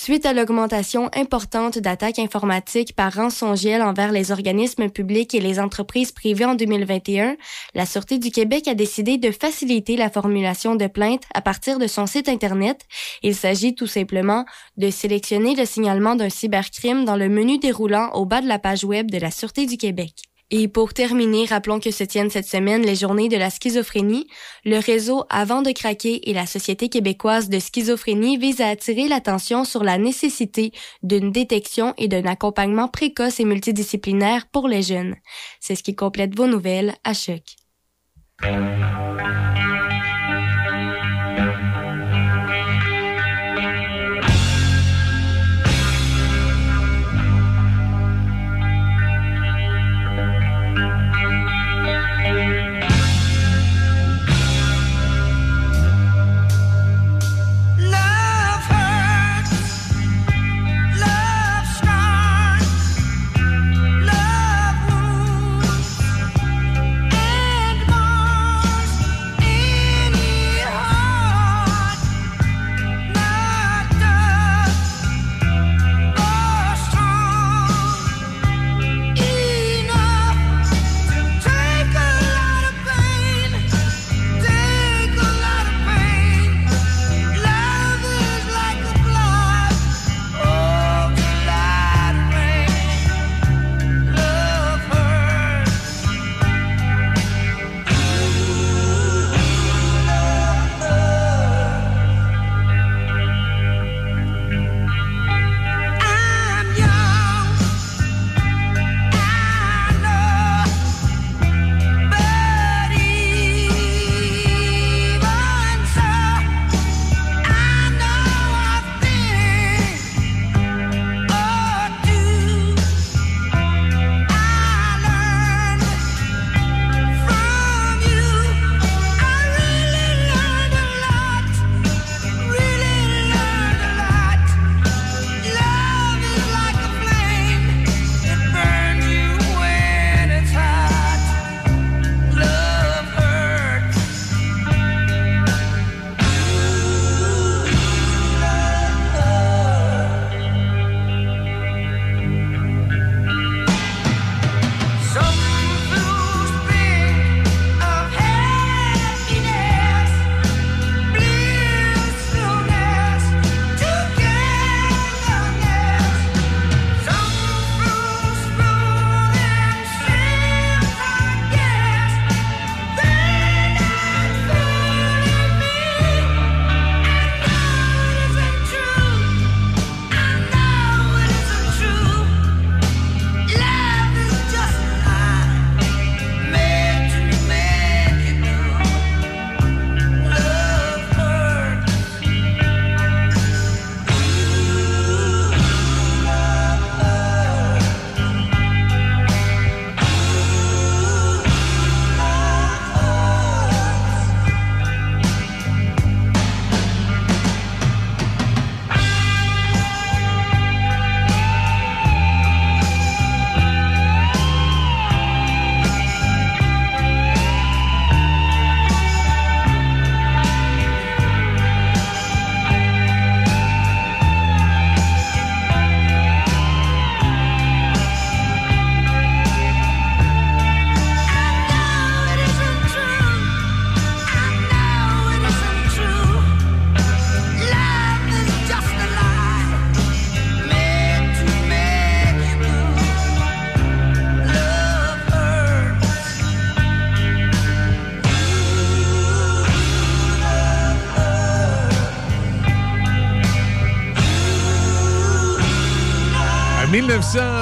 Suite 0.00 0.26
à 0.26 0.32
l'augmentation 0.32 1.10
importante 1.12 1.76
d'attaques 1.76 2.20
informatiques 2.20 2.94
par 2.94 3.12
rançongiciel 3.12 3.82
envers 3.82 4.12
les 4.12 4.30
organismes 4.30 4.88
publics 4.88 5.34
et 5.34 5.40
les 5.40 5.58
entreprises 5.58 6.12
privées 6.12 6.44
en 6.44 6.54
2021, 6.54 7.36
la 7.74 7.84
Sûreté 7.84 8.20
du 8.20 8.30
Québec 8.30 8.68
a 8.68 8.74
décidé 8.74 9.18
de 9.18 9.32
faciliter 9.32 9.96
la 9.96 10.08
formulation 10.08 10.76
de 10.76 10.86
plaintes 10.86 11.24
à 11.34 11.42
partir 11.42 11.80
de 11.80 11.88
son 11.88 12.06
site 12.06 12.28
Internet. 12.28 12.86
Il 13.24 13.34
s'agit 13.34 13.74
tout 13.74 13.88
simplement 13.88 14.44
de 14.76 14.88
sélectionner 14.88 15.56
le 15.56 15.64
signalement 15.64 16.14
d'un 16.14 16.30
cybercrime 16.30 17.04
dans 17.04 17.16
le 17.16 17.28
menu 17.28 17.58
déroulant 17.58 18.10
au 18.12 18.24
bas 18.24 18.40
de 18.40 18.46
la 18.46 18.60
page 18.60 18.84
web 18.84 19.10
de 19.10 19.18
la 19.18 19.32
Sûreté 19.32 19.66
du 19.66 19.76
Québec. 19.78 20.27
Et 20.50 20.66
pour 20.66 20.94
terminer, 20.94 21.44
rappelons 21.44 21.78
que 21.78 21.90
se 21.90 22.04
tiennent 22.04 22.30
cette 22.30 22.46
semaine 22.46 22.82
les 22.82 22.94
journées 22.94 23.28
de 23.28 23.36
la 23.36 23.50
schizophrénie. 23.50 24.26
Le 24.64 24.78
réseau 24.78 25.24
Avant 25.28 25.60
de 25.60 25.72
craquer 25.72 26.30
et 26.30 26.32
la 26.32 26.46
Société 26.46 26.88
québécoise 26.88 27.50
de 27.50 27.58
schizophrénie 27.58 28.38
visent 28.38 28.62
à 28.62 28.68
attirer 28.68 29.08
l'attention 29.08 29.64
sur 29.64 29.84
la 29.84 29.98
nécessité 29.98 30.72
d'une 31.02 31.32
détection 31.32 31.92
et 31.98 32.08
d'un 32.08 32.24
accompagnement 32.24 32.88
précoce 32.88 33.40
et 33.40 33.44
multidisciplinaire 33.44 34.46
pour 34.50 34.68
les 34.68 34.82
jeunes. 34.82 35.16
C'est 35.60 35.74
ce 35.74 35.82
qui 35.82 35.94
complète 35.94 36.34
vos 36.34 36.46
nouvelles 36.46 36.94
à 37.04 37.12
Choc. 37.12 37.42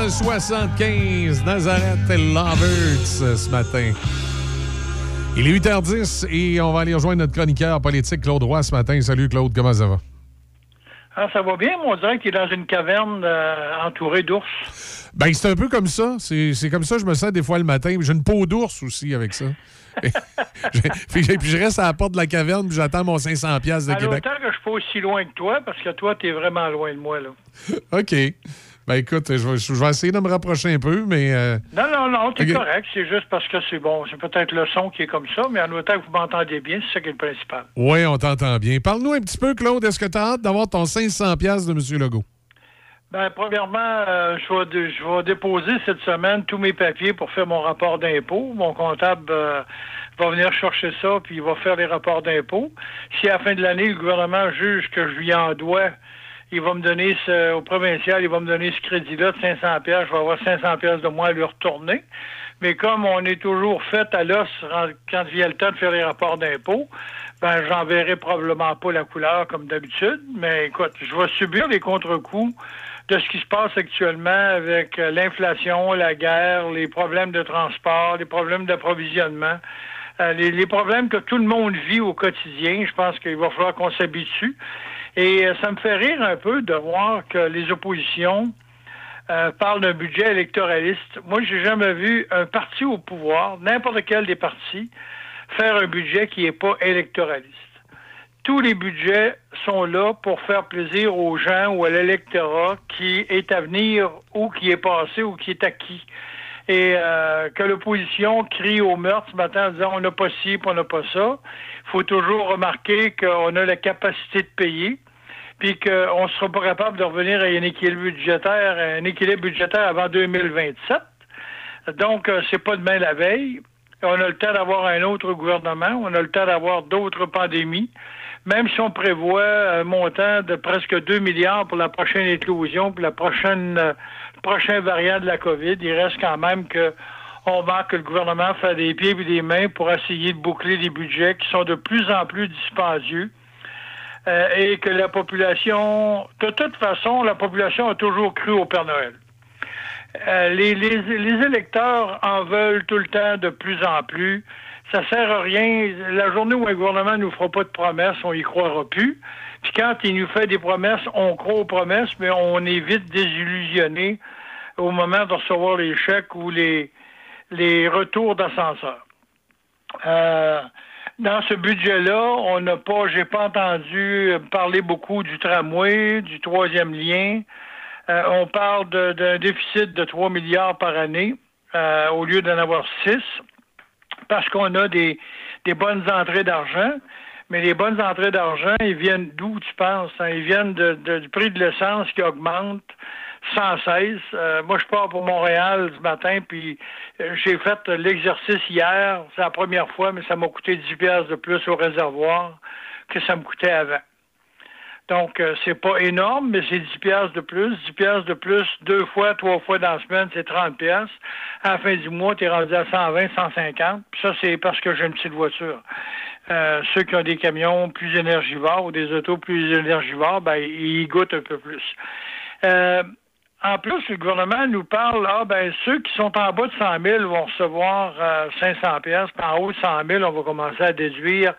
1975, 0.07 1.45
Nazareth 1.45 1.99
et 2.09 2.17
Lovers 2.17 3.23
euh, 3.23 3.35
ce 3.35 3.51
matin. 3.51 3.93
Il 5.37 5.49
est 5.49 5.59
8h10 5.59 6.29
et 6.31 6.61
on 6.61 6.73
va 6.73 6.83
aller 6.83 6.95
rejoindre 6.95 7.19
notre 7.19 7.33
chroniqueur 7.33 7.81
politique 7.81 8.21
Claude 8.21 8.45
Roy 8.45 8.63
ce 8.63 8.73
matin. 8.73 9.01
Salut 9.01 9.29
Claude, 9.29 9.53
comment 9.53 9.73
ça 9.73 9.89
va? 9.89 9.97
Ah, 11.17 11.27
ça 11.33 11.43
va 11.43 11.57
bien, 11.57 11.71
mais 11.83 11.91
on 11.93 11.97
dirait 11.97 12.21
qu'il 12.21 12.29
est 12.33 12.39
dans 12.39 12.49
une 12.49 12.67
caverne 12.67 13.23
euh, 13.25 13.55
entourée 13.85 14.23
d'ours. 14.23 14.47
Ben, 15.13 15.35
c'est 15.35 15.51
un 15.51 15.57
peu 15.57 15.69
comme 15.69 15.89
ça. 15.89 16.15
C'est 16.21 16.71
comme 16.71 16.85
ça 16.85 16.95
que 16.95 17.01
je 17.01 17.07
me 17.07 17.15
sens 17.15 17.33
des 17.33 17.43
fois 17.43 17.59
le 17.59 17.65
matin. 17.65 17.97
J'ai 18.01 18.13
une 18.13 18.23
peau 18.23 18.47
d'ours 18.47 18.81
aussi 18.85 19.13
avec 19.13 19.35
ça. 19.35 19.47
puis, 21.11 21.25
je- 21.25 21.33
puis 21.33 21.49
je 21.49 21.57
reste 21.57 21.81
à 21.81 21.85
la 21.87 21.95
porte 21.95 22.13
de 22.13 22.19
la 22.19 22.27
caverne 22.29 22.69
puis 22.69 22.77
j'attends 22.77 23.03
mon 23.03 23.17
500$ 23.17 23.61
piastres 23.61 23.89
de 23.91 23.95
À 23.97 23.97
Québec. 23.97 24.23
que 24.23 24.31
je 24.47 24.53
suis 24.53 24.63
pas 24.63 24.71
aussi 24.71 25.01
loin 25.01 25.25
que 25.25 25.33
toi, 25.35 25.59
parce 25.67 25.83
que 25.83 25.91
toi, 25.91 26.15
t'es 26.15 26.31
vraiment 26.31 26.69
loin 26.69 26.95
de 26.95 26.99
moi, 27.01 27.19
là. 27.21 27.31
OK. 27.93 28.15
Ben 28.87 28.95
écoute, 28.95 29.25
je 29.29 29.49
vais, 29.49 29.57
je 29.57 29.73
vais 29.75 29.89
essayer 29.91 30.13
de 30.13 30.21
me 30.21 30.29
rapprocher 30.29 30.73
un 30.75 30.79
peu, 30.79 31.05
mais... 31.07 31.33
euh, 31.35 31.59
Non, 31.75 31.85
non, 31.93 32.09
non, 32.09 32.33
t'es 32.33 32.45
Ok. 32.49 32.53
correct. 32.57 32.87
C'est 32.95 33.07
juste 33.09 33.27
parce 33.29 33.47
que 33.49 33.57
c'est 33.69 33.81
bon. 33.81 34.05
C'est 34.09 34.17
peut-être 34.17 34.53
le 34.53 34.65
son 34.67 34.91
qui 34.91 35.03
est 35.03 35.07
comme 35.09 35.27
ça, 35.35 35.43
mais 35.51 35.61
en 35.61 35.73
autant 35.73 35.95
que 35.99 36.07
vous 36.07 36.13
m'entendez 36.13 36.61
bien, 36.61 36.79
c'est 36.87 36.95
ça 36.95 37.01
qui 37.01 37.09
est 37.09 37.13
le 37.13 37.17
principal. 37.19 37.65
Oui, 37.77 38.07
on 38.07 38.17
t'entend 38.17 38.57
bien. 38.59 38.79
Parle-nous 38.79 39.15
un 39.15 39.21
petit 39.21 39.39
peu, 39.39 39.55
Claude. 39.55 39.83
Est-ce 39.85 39.99
que 39.99 40.07
tu 40.07 40.17
as 40.17 40.35
hâte 40.35 40.43
d'avoir 40.43 40.69
ton 40.69 40.85
500$ 40.85 41.37
piastres 41.37 41.75
de 41.75 41.79
M. 41.95 42.01
Legault? 42.01 42.23
Ben, 43.11 43.31
premièrement, 43.35 43.79
euh, 44.09 44.37
je, 44.39 44.55
vais 44.55 44.91
je 44.93 45.17
vais 45.17 45.23
déposer 45.25 45.73
cette 45.85 46.01
semaine 46.01 46.45
tous 46.45 46.59
mes 46.59 46.73
papiers 46.73 47.13
pour 47.13 47.31
faire 47.33 47.47
mon 47.47 47.63
rapport 47.63 47.99
d'impôt. 47.99 48.53
Mon 48.55 48.73
comptable 48.75 49.27
euh, 49.31 49.63
va 50.19 50.31
venir 50.31 50.53
chercher 50.53 50.93
ça, 51.03 51.19
puis 51.25 51.37
il 51.37 51.43
va 51.43 51.55
faire 51.57 51.75
les 51.77 51.87
rapports 51.87 52.23
d'impôt. 52.23 52.73
Si 53.21 53.29
à 53.29 53.35
la 53.35 53.39
fin 53.41 53.55
de 53.55 53.63
l'année, 53.63 53.89
le 53.89 53.95
gouvernement 53.95 54.51
juge 54.53 54.91
que 54.91 55.09
je 55.09 55.15
lui 55.15 55.33
en 55.35 55.55
dois, 55.55 55.91
il 56.53 56.61
va 56.61 56.75
me 56.75 56.81
donner 56.81 57.17
ce, 57.27 57.53
au 57.53 57.61
provincial, 57.61 58.23
il 58.23 58.29
va 58.29 58.41
me 58.41 58.47
donner 58.47 58.73
ce 58.73 58.81
crédit-là 58.83 59.33
de 59.33 59.41
500 59.41 59.81
pièces. 59.81 60.07
Je 60.07 60.13
vais 60.13 60.19
avoir 60.19 60.39
500 60.45 60.77
pièces 60.79 61.01
de 61.01 61.09
moins 61.09 61.29
à 61.29 61.33
lui 61.33 61.43
retourner. 61.43 62.05
Mais 62.63 62.75
comme 62.75 63.05
on 63.05 63.25
est 63.25 63.41
toujours 63.41 63.83
fait 63.85 64.15
à 64.15 64.25
l'os 64.25 64.49
quand 65.11 65.25
vient 65.25 65.49
le 65.49 65.55
temps 65.55 65.71
de 65.73 65.77
faire 65.77 65.91
les 65.91 66.05
rapports 66.05 66.39
d'impôt, 66.39 66.89
ben 67.43 67.63
j'enverrai 67.69 68.17
probablement 68.17 68.75
pas 68.77 68.93
la 68.93 69.05
couleur 69.05 69.47
comme 69.47 69.67
d'habitude. 69.67 70.21
Mais 70.35 70.67
écoute, 70.67 70.93
je 71.01 71.15
vais 71.15 71.29
subir 71.37 71.69
les 71.69 71.81
contre-coups 71.81 72.55
de 73.09 73.19
ce 73.19 73.29
qui 73.29 73.39
se 73.39 73.47
passe 73.47 73.77
actuellement 73.77 74.31
avec 74.31 74.99
euh, 74.99 75.11
l'inflation, 75.11 75.93
la 75.93 76.15
guerre, 76.15 76.71
les 76.71 76.89
problèmes 76.89 77.31
de 77.31 77.43
transport, 77.43 78.17
les 78.17 78.25
problèmes 78.25 78.67
d'approvisionnement, 78.67 79.59
euh, 80.21 80.33
les 80.33 80.67
problèmes 80.67 81.09
que 81.09 81.19
tout 81.19 81.39
le 81.39 81.45
monde 81.45 81.77
vit 81.89 82.01
au 82.01 82.15
quotidien. 82.15 82.85
Je 82.87 82.93
pense 82.95 83.19
qu'il 83.19 83.37
va 83.37 83.51
falloir 83.51 83.75
qu'on 83.75 83.91
s'habitue. 83.93 84.57
Et 85.17 85.47
euh, 85.47 85.55
ça 85.63 85.71
me 85.71 85.77
fait 85.77 85.97
rire 85.97 86.23
un 86.23 86.37
peu 86.37 86.63
de 86.63 86.75
voir 86.75 87.27
que 87.29 87.39
les 87.39 87.71
oppositions 87.71 88.53
euh, 89.31 89.51
parlent 89.51 89.81
d'un 89.81 89.95
budget 89.95 90.31
électoraliste. 90.31 91.21
Moi, 91.25 91.41
j'ai 91.43 91.65
jamais 91.65 91.95
vu 91.95 92.27
un 92.31 92.47
parti 92.47 92.85
au 92.85 92.99
pouvoir, 92.99 93.59
n'importe 93.59 94.05
quel 94.05 94.27
des 94.27 94.37
partis, 94.37 94.91
faire 95.57 95.77
un 95.77 95.87
budget 95.87 96.29
qui 96.29 96.45
n'est 96.45 96.53
pas 96.53 96.77
électoraliste. 96.81 97.51
Tous 98.45 98.61
les 98.61 98.75
budgets 98.75 99.37
sont 99.65 99.85
là 99.87 100.15
pour 100.23 100.41
faire 100.43 100.67
plaisir 100.67 101.17
aux 101.17 101.37
gens 101.37 101.75
ou 101.75 101.85
à 101.85 101.91
l'électorat 101.91 102.77
qui 102.97 103.27
est 103.29 103.51
à 103.51 103.63
venir 103.63 104.11
ou 104.35 104.51
qui 104.51 104.71
est 104.71 104.77
passé 104.77 105.23
ou 105.23 105.35
qui 105.35 105.51
est 105.51 105.65
acquis. 105.65 106.07
Et 106.69 106.95
euh, 106.97 107.49
que 107.51 107.63
l'opposition 107.63 108.45
crie 108.45 108.81
au 108.81 108.97
meurtre 108.97 109.29
ce 109.33 109.37
matin 109.37 109.69
en 109.69 109.71
disant 109.73 109.91
on 109.95 110.01
n'a 110.01 110.11
pas 110.11 110.29
ci, 110.43 110.59
on 110.65 110.75
n'a 110.75 110.85
pas 110.85 111.03
ça. 111.13 111.39
Il 111.87 111.91
faut 111.91 112.03
toujours 112.05 112.49
remarquer 112.49 113.13
qu'on 113.13 113.57
a 113.57 113.65
la 113.65 113.77
capacité 113.77 114.43
de 114.43 114.49
payer, 114.57 114.99
puis 115.59 115.79
qu'on 115.79 116.25
ne 116.25 116.29
sera 116.29 116.49
pas 116.51 116.61
capable 116.61 116.99
de 116.99 117.05
revenir 117.05 117.41
à 117.41 117.45
un 117.45 117.63
équilibre 117.63 118.03
budgétaire, 118.03 118.77
un 119.01 119.05
équilibre 119.05 119.43
budgétaire 119.43 119.89
avant 119.89 120.09
2027. 120.09 120.99
Donc, 121.99 122.29
euh, 122.29 122.43
c'est 122.51 122.59
pas 122.59 122.77
demain 122.77 122.99
la 122.99 123.15
veille. 123.15 123.61
On 124.03 124.21
a 124.21 124.29
le 124.29 124.37
temps 124.37 124.53
d'avoir 124.53 124.87
un 124.87 125.03
autre 125.03 125.33
gouvernement, 125.33 126.01
on 126.03 126.13
a 126.13 126.21
le 126.21 126.31
temps 126.31 126.47
d'avoir 126.47 126.83
d'autres 126.83 127.27
pandémies. 127.27 127.91
Même 128.45 128.69
si 128.69 128.81
on 128.81 128.91
prévoit 128.91 129.71
un 129.73 129.85
montant 129.85 130.43
de 130.43 130.55
presque 130.57 130.95
2 131.05 131.19
milliards 131.19 131.67
pour 131.67 131.77
la 131.77 131.89
prochaine 131.89 132.29
éclosion, 132.29 132.93
pour 132.93 133.01
la 133.01 133.11
prochaine, 133.11 133.79
euh, 133.79 133.93
le 134.37 134.41
prochain 134.43 134.81
de 134.81 135.27
la 135.27 135.39
COVID, 135.39 135.79
il 135.81 135.93
reste 135.93 136.21
quand 136.21 136.37
même 136.37 136.67
que 136.69 136.93
on 137.47 137.63
manque 137.63 137.89
que 137.89 137.97
le 137.97 138.03
gouvernement 138.03 138.55
fait 138.55 138.75
des 138.75 138.93
pieds 138.95 139.11
et 139.11 139.25
des 139.25 139.43
mains 139.43 139.69
pour 139.69 139.91
essayer 139.91 140.33
de 140.33 140.39
boucler 140.39 140.79
des 140.79 140.91
budgets 140.91 141.37
qui 141.37 141.49
sont 141.49 141.63
de 141.63 141.77
plus 141.77 142.11
en 142.11 142.27
plus 142.27 142.49
dispendieux. 142.49 143.31
Euh, 144.29 144.49
et 144.57 144.79
que 144.79 144.91
la 144.91 145.09
population, 145.09 146.27
de 146.41 146.51
toute 146.51 146.77
façon, 146.77 147.23
la 147.23 147.37
population 147.37 147.89
a 147.89 147.95
toujours 147.95 148.35
cru 148.35 148.51
au 148.51 148.65
Père 148.65 148.85
Noël. 148.85 149.15
Euh, 150.27 150.49
les, 150.49 150.75
les, 150.75 150.97
les 151.01 151.47
électeurs 151.47 152.19
en 152.23 152.43
veulent 152.43 152.85
tout 152.87 152.99
le 152.99 153.07
temps 153.07 153.37
de 153.37 153.51
plus 153.51 153.79
en 153.85 154.03
plus. 154.03 154.45
Ça 154.93 155.07
sert 155.09 155.31
à 155.31 155.43
rien. 155.43 155.93
La 156.11 156.33
journée 156.33 156.55
où 156.57 156.67
un 156.67 156.75
gouvernement 156.75 157.13
ne 157.13 157.19
nous 157.19 157.31
fera 157.31 157.49
pas 157.49 157.63
de 157.65 157.69
promesses, 157.69 158.17
on 158.25 158.33
y 158.33 158.43
croira 158.43 158.89
plus. 158.89 159.21
Puis 159.63 159.73
quand 159.77 159.97
il 160.03 160.17
nous 160.17 160.29
fait 160.29 160.47
des 160.49 160.59
promesses, 160.59 161.01
on 161.15 161.37
croit 161.37 161.55
aux 161.55 161.65
promesses, 161.65 162.11
mais 162.19 162.31
on 162.31 162.65
est 162.67 162.81
vite 162.81 163.09
désillusionné 163.11 164.19
au 164.77 164.91
moment 164.91 165.25
de 165.25 165.35
recevoir 165.35 165.77
les 165.77 165.97
chèques 165.97 166.35
ou 166.35 166.51
les, 166.51 166.91
les 167.51 167.89
retours 167.89 168.35
d'ascenseur. 168.35 169.07
Euh, 170.05 170.63
dans 171.19 171.41
ce 171.43 171.55
budget-là, 171.55 172.21
on 172.21 172.61
n'a 172.61 172.77
pas, 172.77 173.09
j'ai 173.09 173.25
pas 173.25 173.47
entendu 173.47 174.33
parler 174.51 174.83
beaucoup 174.83 175.23
du 175.23 175.39
tramway, 175.39 176.21
du 176.23 176.41
troisième 176.41 176.93
lien. 176.95 177.43
Euh, 178.09 178.23
on 178.31 178.47
parle 178.47 178.89
d'un 179.15 179.39
déficit 179.39 179.95
de 179.95 180.05
3 180.05 180.31
milliards 180.31 180.79
par 180.79 180.97
année 180.97 181.35
euh, 181.75 182.09
au 182.11 182.25
lieu 182.25 182.41
d'en 182.43 182.57
avoir 182.59 182.85
6 183.05 183.17
parce 184.29 184.49
qu'on 184.49 184.75
a 184.75 184.89
des, 184.89 185.19
des 185.65 185.75
bonnes 185.75 186.05
entrées 186.11 186.45
d'argent. 186.45 186.93
Mais 187.49 187.63
les 187.63 187.75
bonnes 187.75 188.01
entrées 188.01 188.33
d'argent, 188.33 188.75
ils 188.81 188.97
viennent 188.97 189.31
d'où, 189.37 189.59
tu 189.61 189.73
penses? 189.75 190.11
hein? 190.19 190.29
Ils 190.31 190.43
viennent 190.45 190.75
de- 190.75 191.19
du 191.21 191.29
prix 191.29 191.51
de 191.51 191.59
l'essence 191.61 192.11
qui 192.13 192.23
augmente 192.23 192.83
sans 193.55 193.79
cesse. 193.79 194.21
Euh, 194.35 194.63
moi, 194.63 194.79
je 194.79 194.87
pars 194.87 195.09
pour 195.09 195.25
Montréal 195.25 195.93
ce 195.97 196.01
matin, 196.01 196.39
puis 196.47 196.79
euh, 197.21 197.35
j'ai 197.45 197.59
fait 197.59 197.89
l'exercice 197.89 198.69
hier. 198.69 199.23
C'est 199.35 199.43
la 199.43 199.51
première 199.51 199.89
fois, 199.91 200.13
mais 200.13 200.23
ça 200.29 200.37
m'a 200.37 200.49
coûté 200.49 200.77
10 200.77 200.97
piastres 200.97 201.29
de 201.29 201.37
plus 201.37 201.67
au 201.69 201.77
réservoir 201.77 202.59
que 203.09 203.21
ça 203.21 203.37
me 203.37 203.43
coûtait 203.43 203.71
avant. 203.71 204.01
Donc, 205.09 205.39
euh, 205.39 205.55
c'est 205.65 205.77
pas 205.77 205.99
énorme, 206.01 206.51
mais 206.51 206.63
c'est 206.69 206.81
10 206.81 206.99
piastres 206.99 207.33
de 207.35 207.41
plus. 207.41 207.77
10 207.87 207.93
piastres 207.93 208.25
de 208.25 208.35
plus, 208.35 208.67
deux 208.83 209.05
fois, 209.07 209.35
trois 209.35 209.61
fois 209.61 209.79
dans 209.79 209.93
la 209.93 210.03
semaine, 210.03 210.29
c'est 210.35 210.45
30 210.45 210.77
piastres. 210.77 211.15
À 211.63 211.73
la 211.73 211.79
fin 211.79 211.95
du 211.95 212.11
mois, 212.11 212.35
tu 212.35 212.45
es 212.45 212.49
rendu 212.49 212.75
à 212.75 212.85
120, 212.91 213.29
150. 213.37 214.03
Puis 214.11 214.21
ça, 214.21 214.35
c'est 214.41 214.57
parce 214.57 214.81
que 214.81 214.95
j'ai 214.97 215.07
une 215.07 215.13
petite 215.13 215.33
voiture. 215.33 215.81
Euh, 216.51 216.83
ceux 216.95 217.03
qui 217.03 217.15
ont 217.15 217.23
des 217.23 217.37
camions 217.37 217.89
plus 217.91 218.17
énergivores 218.17 218.85
ou 218.85 218.93
des 218.93 219.13
autos 219.13 219.37
plus 219.37 219.77
énergivores, 219.79 220.41
ben, 220.41 220.57
ils 220.57 221.07
goûtent 221.07 221.35
un 221.35 221.41
peu 221.41 221.59
plus. 221.59 221.83
Euh, 222.65 223.03
en 223.67 223.79
plus, 223.79 224.09
le 224.09 224.17
gouvernement 224.17 224.67
nous 224.67 224.85
parle, 224.85 225.27
ah 225.29 225.45
ben 225.45 225.73
ceux 225.85 226.01
qui 226.01 226.13
sont 226.15 226.37
en 226.39 226.53
bas 226.53 226.67
de 226.67 226.73
100 226.79 227.03
000 227.03 227.29
vont 227.29 227.45
recevoir 227.45 228.15
euh, 228.21 228.49
500 228.61 229.01
pièces, 229.03 229.31
en 229.43 229.59
haut 229.59 229.73
de 229.73 229.77
100 229.79 230.07
000, 230.09 230.25
on 230.25 230.31
va 230.31 230.43
commencer 230.43 230.83
à 230.83 230.93
déduire 230.93 231.55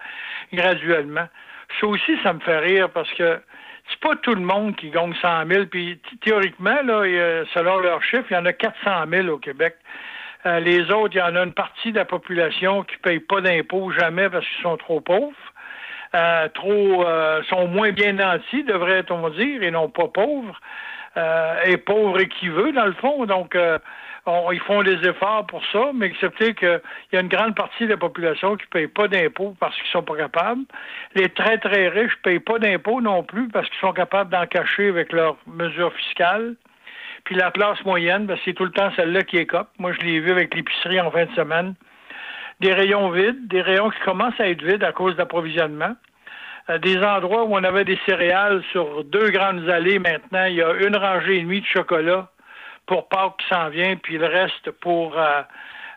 graduellement. 0.54 1.28
Ça 1.80 1.88
aussi, 1.88 2.18
ça 2.24 2.34
me 2.34 2.40
fait 2.40 2.60
rire 2.60 2.90
parce 2.90 3.12
que 3.14 3.40
c'est 3.90 4.00
pas 4.00 4.16
tout 4.16 4.36
le 4.36 4.42
monde 4.42 4.76
qui 4.76 4.90
gagne 4.90 5.14
100 5.22 5.48
000. 5.48 5.66
Puis 5.66 6.00
théoriquement, 6.22 6.82
là, 6.84 7.04
selon 7.54 7.80
leurs 7.80 8.04
chiffres, 8.04 8.28
il 8.30 8.34
y 8.34 8.38
en 8.38 8.46
a 8.46 8.54
400 8.54 9.06
000 9.10 9.28
au 9.28 9.38
Québec. 9.38 9.76
Euh, 10.46 10.60
les 10.60 10.92
autres, 10.92 11.16
il 11.16 11.20
y 11.20 11.22
en 11.22 11.36
a 11.36 11.44
une 11.44 11.54
partie 11.54 11.92
de 11.92 11.98
la 11.98 12.06
population 12.06 12.84
qui 12.84 12.98
paye 12.98 13.20
pas 13.20 13.42
d'impôts 13.42 13.92
jamais 13.92 14.30
parce 14.30 14.46
qu'ils 14.46 14.64
sont 14.64 14.78
trop 14.78 15.02
pauvres. 15.02 15.36
Euh, 16.16 16.48
trop 16.54 17.06
euh, 17.06 17.44
sont 17.50 17.68
moins 17.68 17.92
bien 17.92 18.14
nantis, 18.14 18.64
devrait-on 18.64 19.30
dire, 19.30 19.62
et 19.62 19.72
non 19.72 19.90
pas 19.90 20.08
pauvres. 20.08 20.60
Euh, 21.18 21.56
et 21.66 21.78
pauvres 21.78 22.20
et 22.20 22.28
qui 22.28 22.48
veut, 22.48 22.72
dans 22.74 22.86
le 22.86 22.94
fond. 22.94 23.26
Donc, 23.26 23.56
euh, 23.56 23.80
ils 24.52 24.60
font 24.60 24.84
des 24.84 24.98
efforts 25.08 25.48
pour 25.48 25.64
ça, 25.72 25.92
mais 25.94 26.08
acceptez 26.08 26.54
qu'il 26.54 26.80
y 27.12 27.18
a 27.18 27.22
une 27.22 27.28
grande 27.28 27.56
partie 27.56 27.86
de 27.86 27.92
la 27.92 27.98
population 27.98 28.56
qui 28.56 28.66
ne 28.66 28.70
paye 28.70 28.88
pas 28.88 29.08
d'impôts 29.08 29.56
parce 29.60 29.76
qu'ils 29.78 29.90
sont 29.90 30.04
pas 30.04 30.16
capables. 30.16 30.62
Les 31.16 31.30
très, 31.30 31.58
très 31.58 31.88
riches 31.88 32.16
ne 32.18 32.22
payent 32.22 32.40
pas 32.40 32.60
d'impôts 32.60 33.02
non 33.02 33.24
plus 33.24 33.48
parce 33.48 33.68
qu'ils 33.68 33.80
sont 33.80 33.94
capables 33.94 34.30
d'en 34.30 34.46
cacher 34.46 34.90
avec 34.90 35.12
leurs 35.12 35.38
mesures 35.48 35.94
fiscales. 35.94 36.56
Puis 37.24 37.36
la 37.36 37.50
classe 37.50 37.84
moyenne, 37.84 38.28
ben, 38.28 38.38
c'est 38.46 38.54
tout 38.54 38.66
le 38.66 38.72
temps 38.72 38.92
celle-là 38.96 39.24
qui 39.24 39.38
est 39.38 39.48
cop. 39.48 39.68
Moi, 39.80 39.94
je 39.94 40.06
l'ai 40.06 40.20
vu 40.20 40.30
avec 40.30 40.54
l'épicerie 40.54 41.02
en 41.02 41.10
fin 41.10 41.26
de 41.26 41.32
semaine. 41.32 41.74
Des 42.60 42.74
rayons 42.74 43.10
vides, 43.10 43.48
des 43.48 43.62
rayons 43.62 43.90
qui 43.90 44.00
commencent 44.02 44.40
à 44.40 44.50
être 44.50 44.62
vides 44.62 44.84
à 44.84 44.92
cause 44.92 45.16
d'approvisionnement. 45.16 45.96
Des 46.82 46.98
endroits 47.02 47.44
où 47.46 47.56
on 47.56 47.64
avait 47.64 47.86
des 47.86 47.98
céréales 48.06 48.62
sur 48.72 49.04
deux 49.06 49.30
grandes 49.30 49.70
allées, 49.70 50.00
maintenant, 50.00 50.46
il 50.46 50.56
y 50.56 50.62
a 50.62 50.74
une 50.74 50.98
rangée 50.98 51.38
et 51.38 51.42
demie 51.42 51.62
de 51.62 51.66
chocolat 51.66 52.28
pour 52.86 53.08
Pâques 53.08 53.38
qui 53.40 53.48
s'en 53.48 53.70
vient, 53.70 53.96
puis 53.96 54.18
le 54.18 54.26
reste 54.26 54.72
pour 54.82 55.18
euh, 55.18 55.42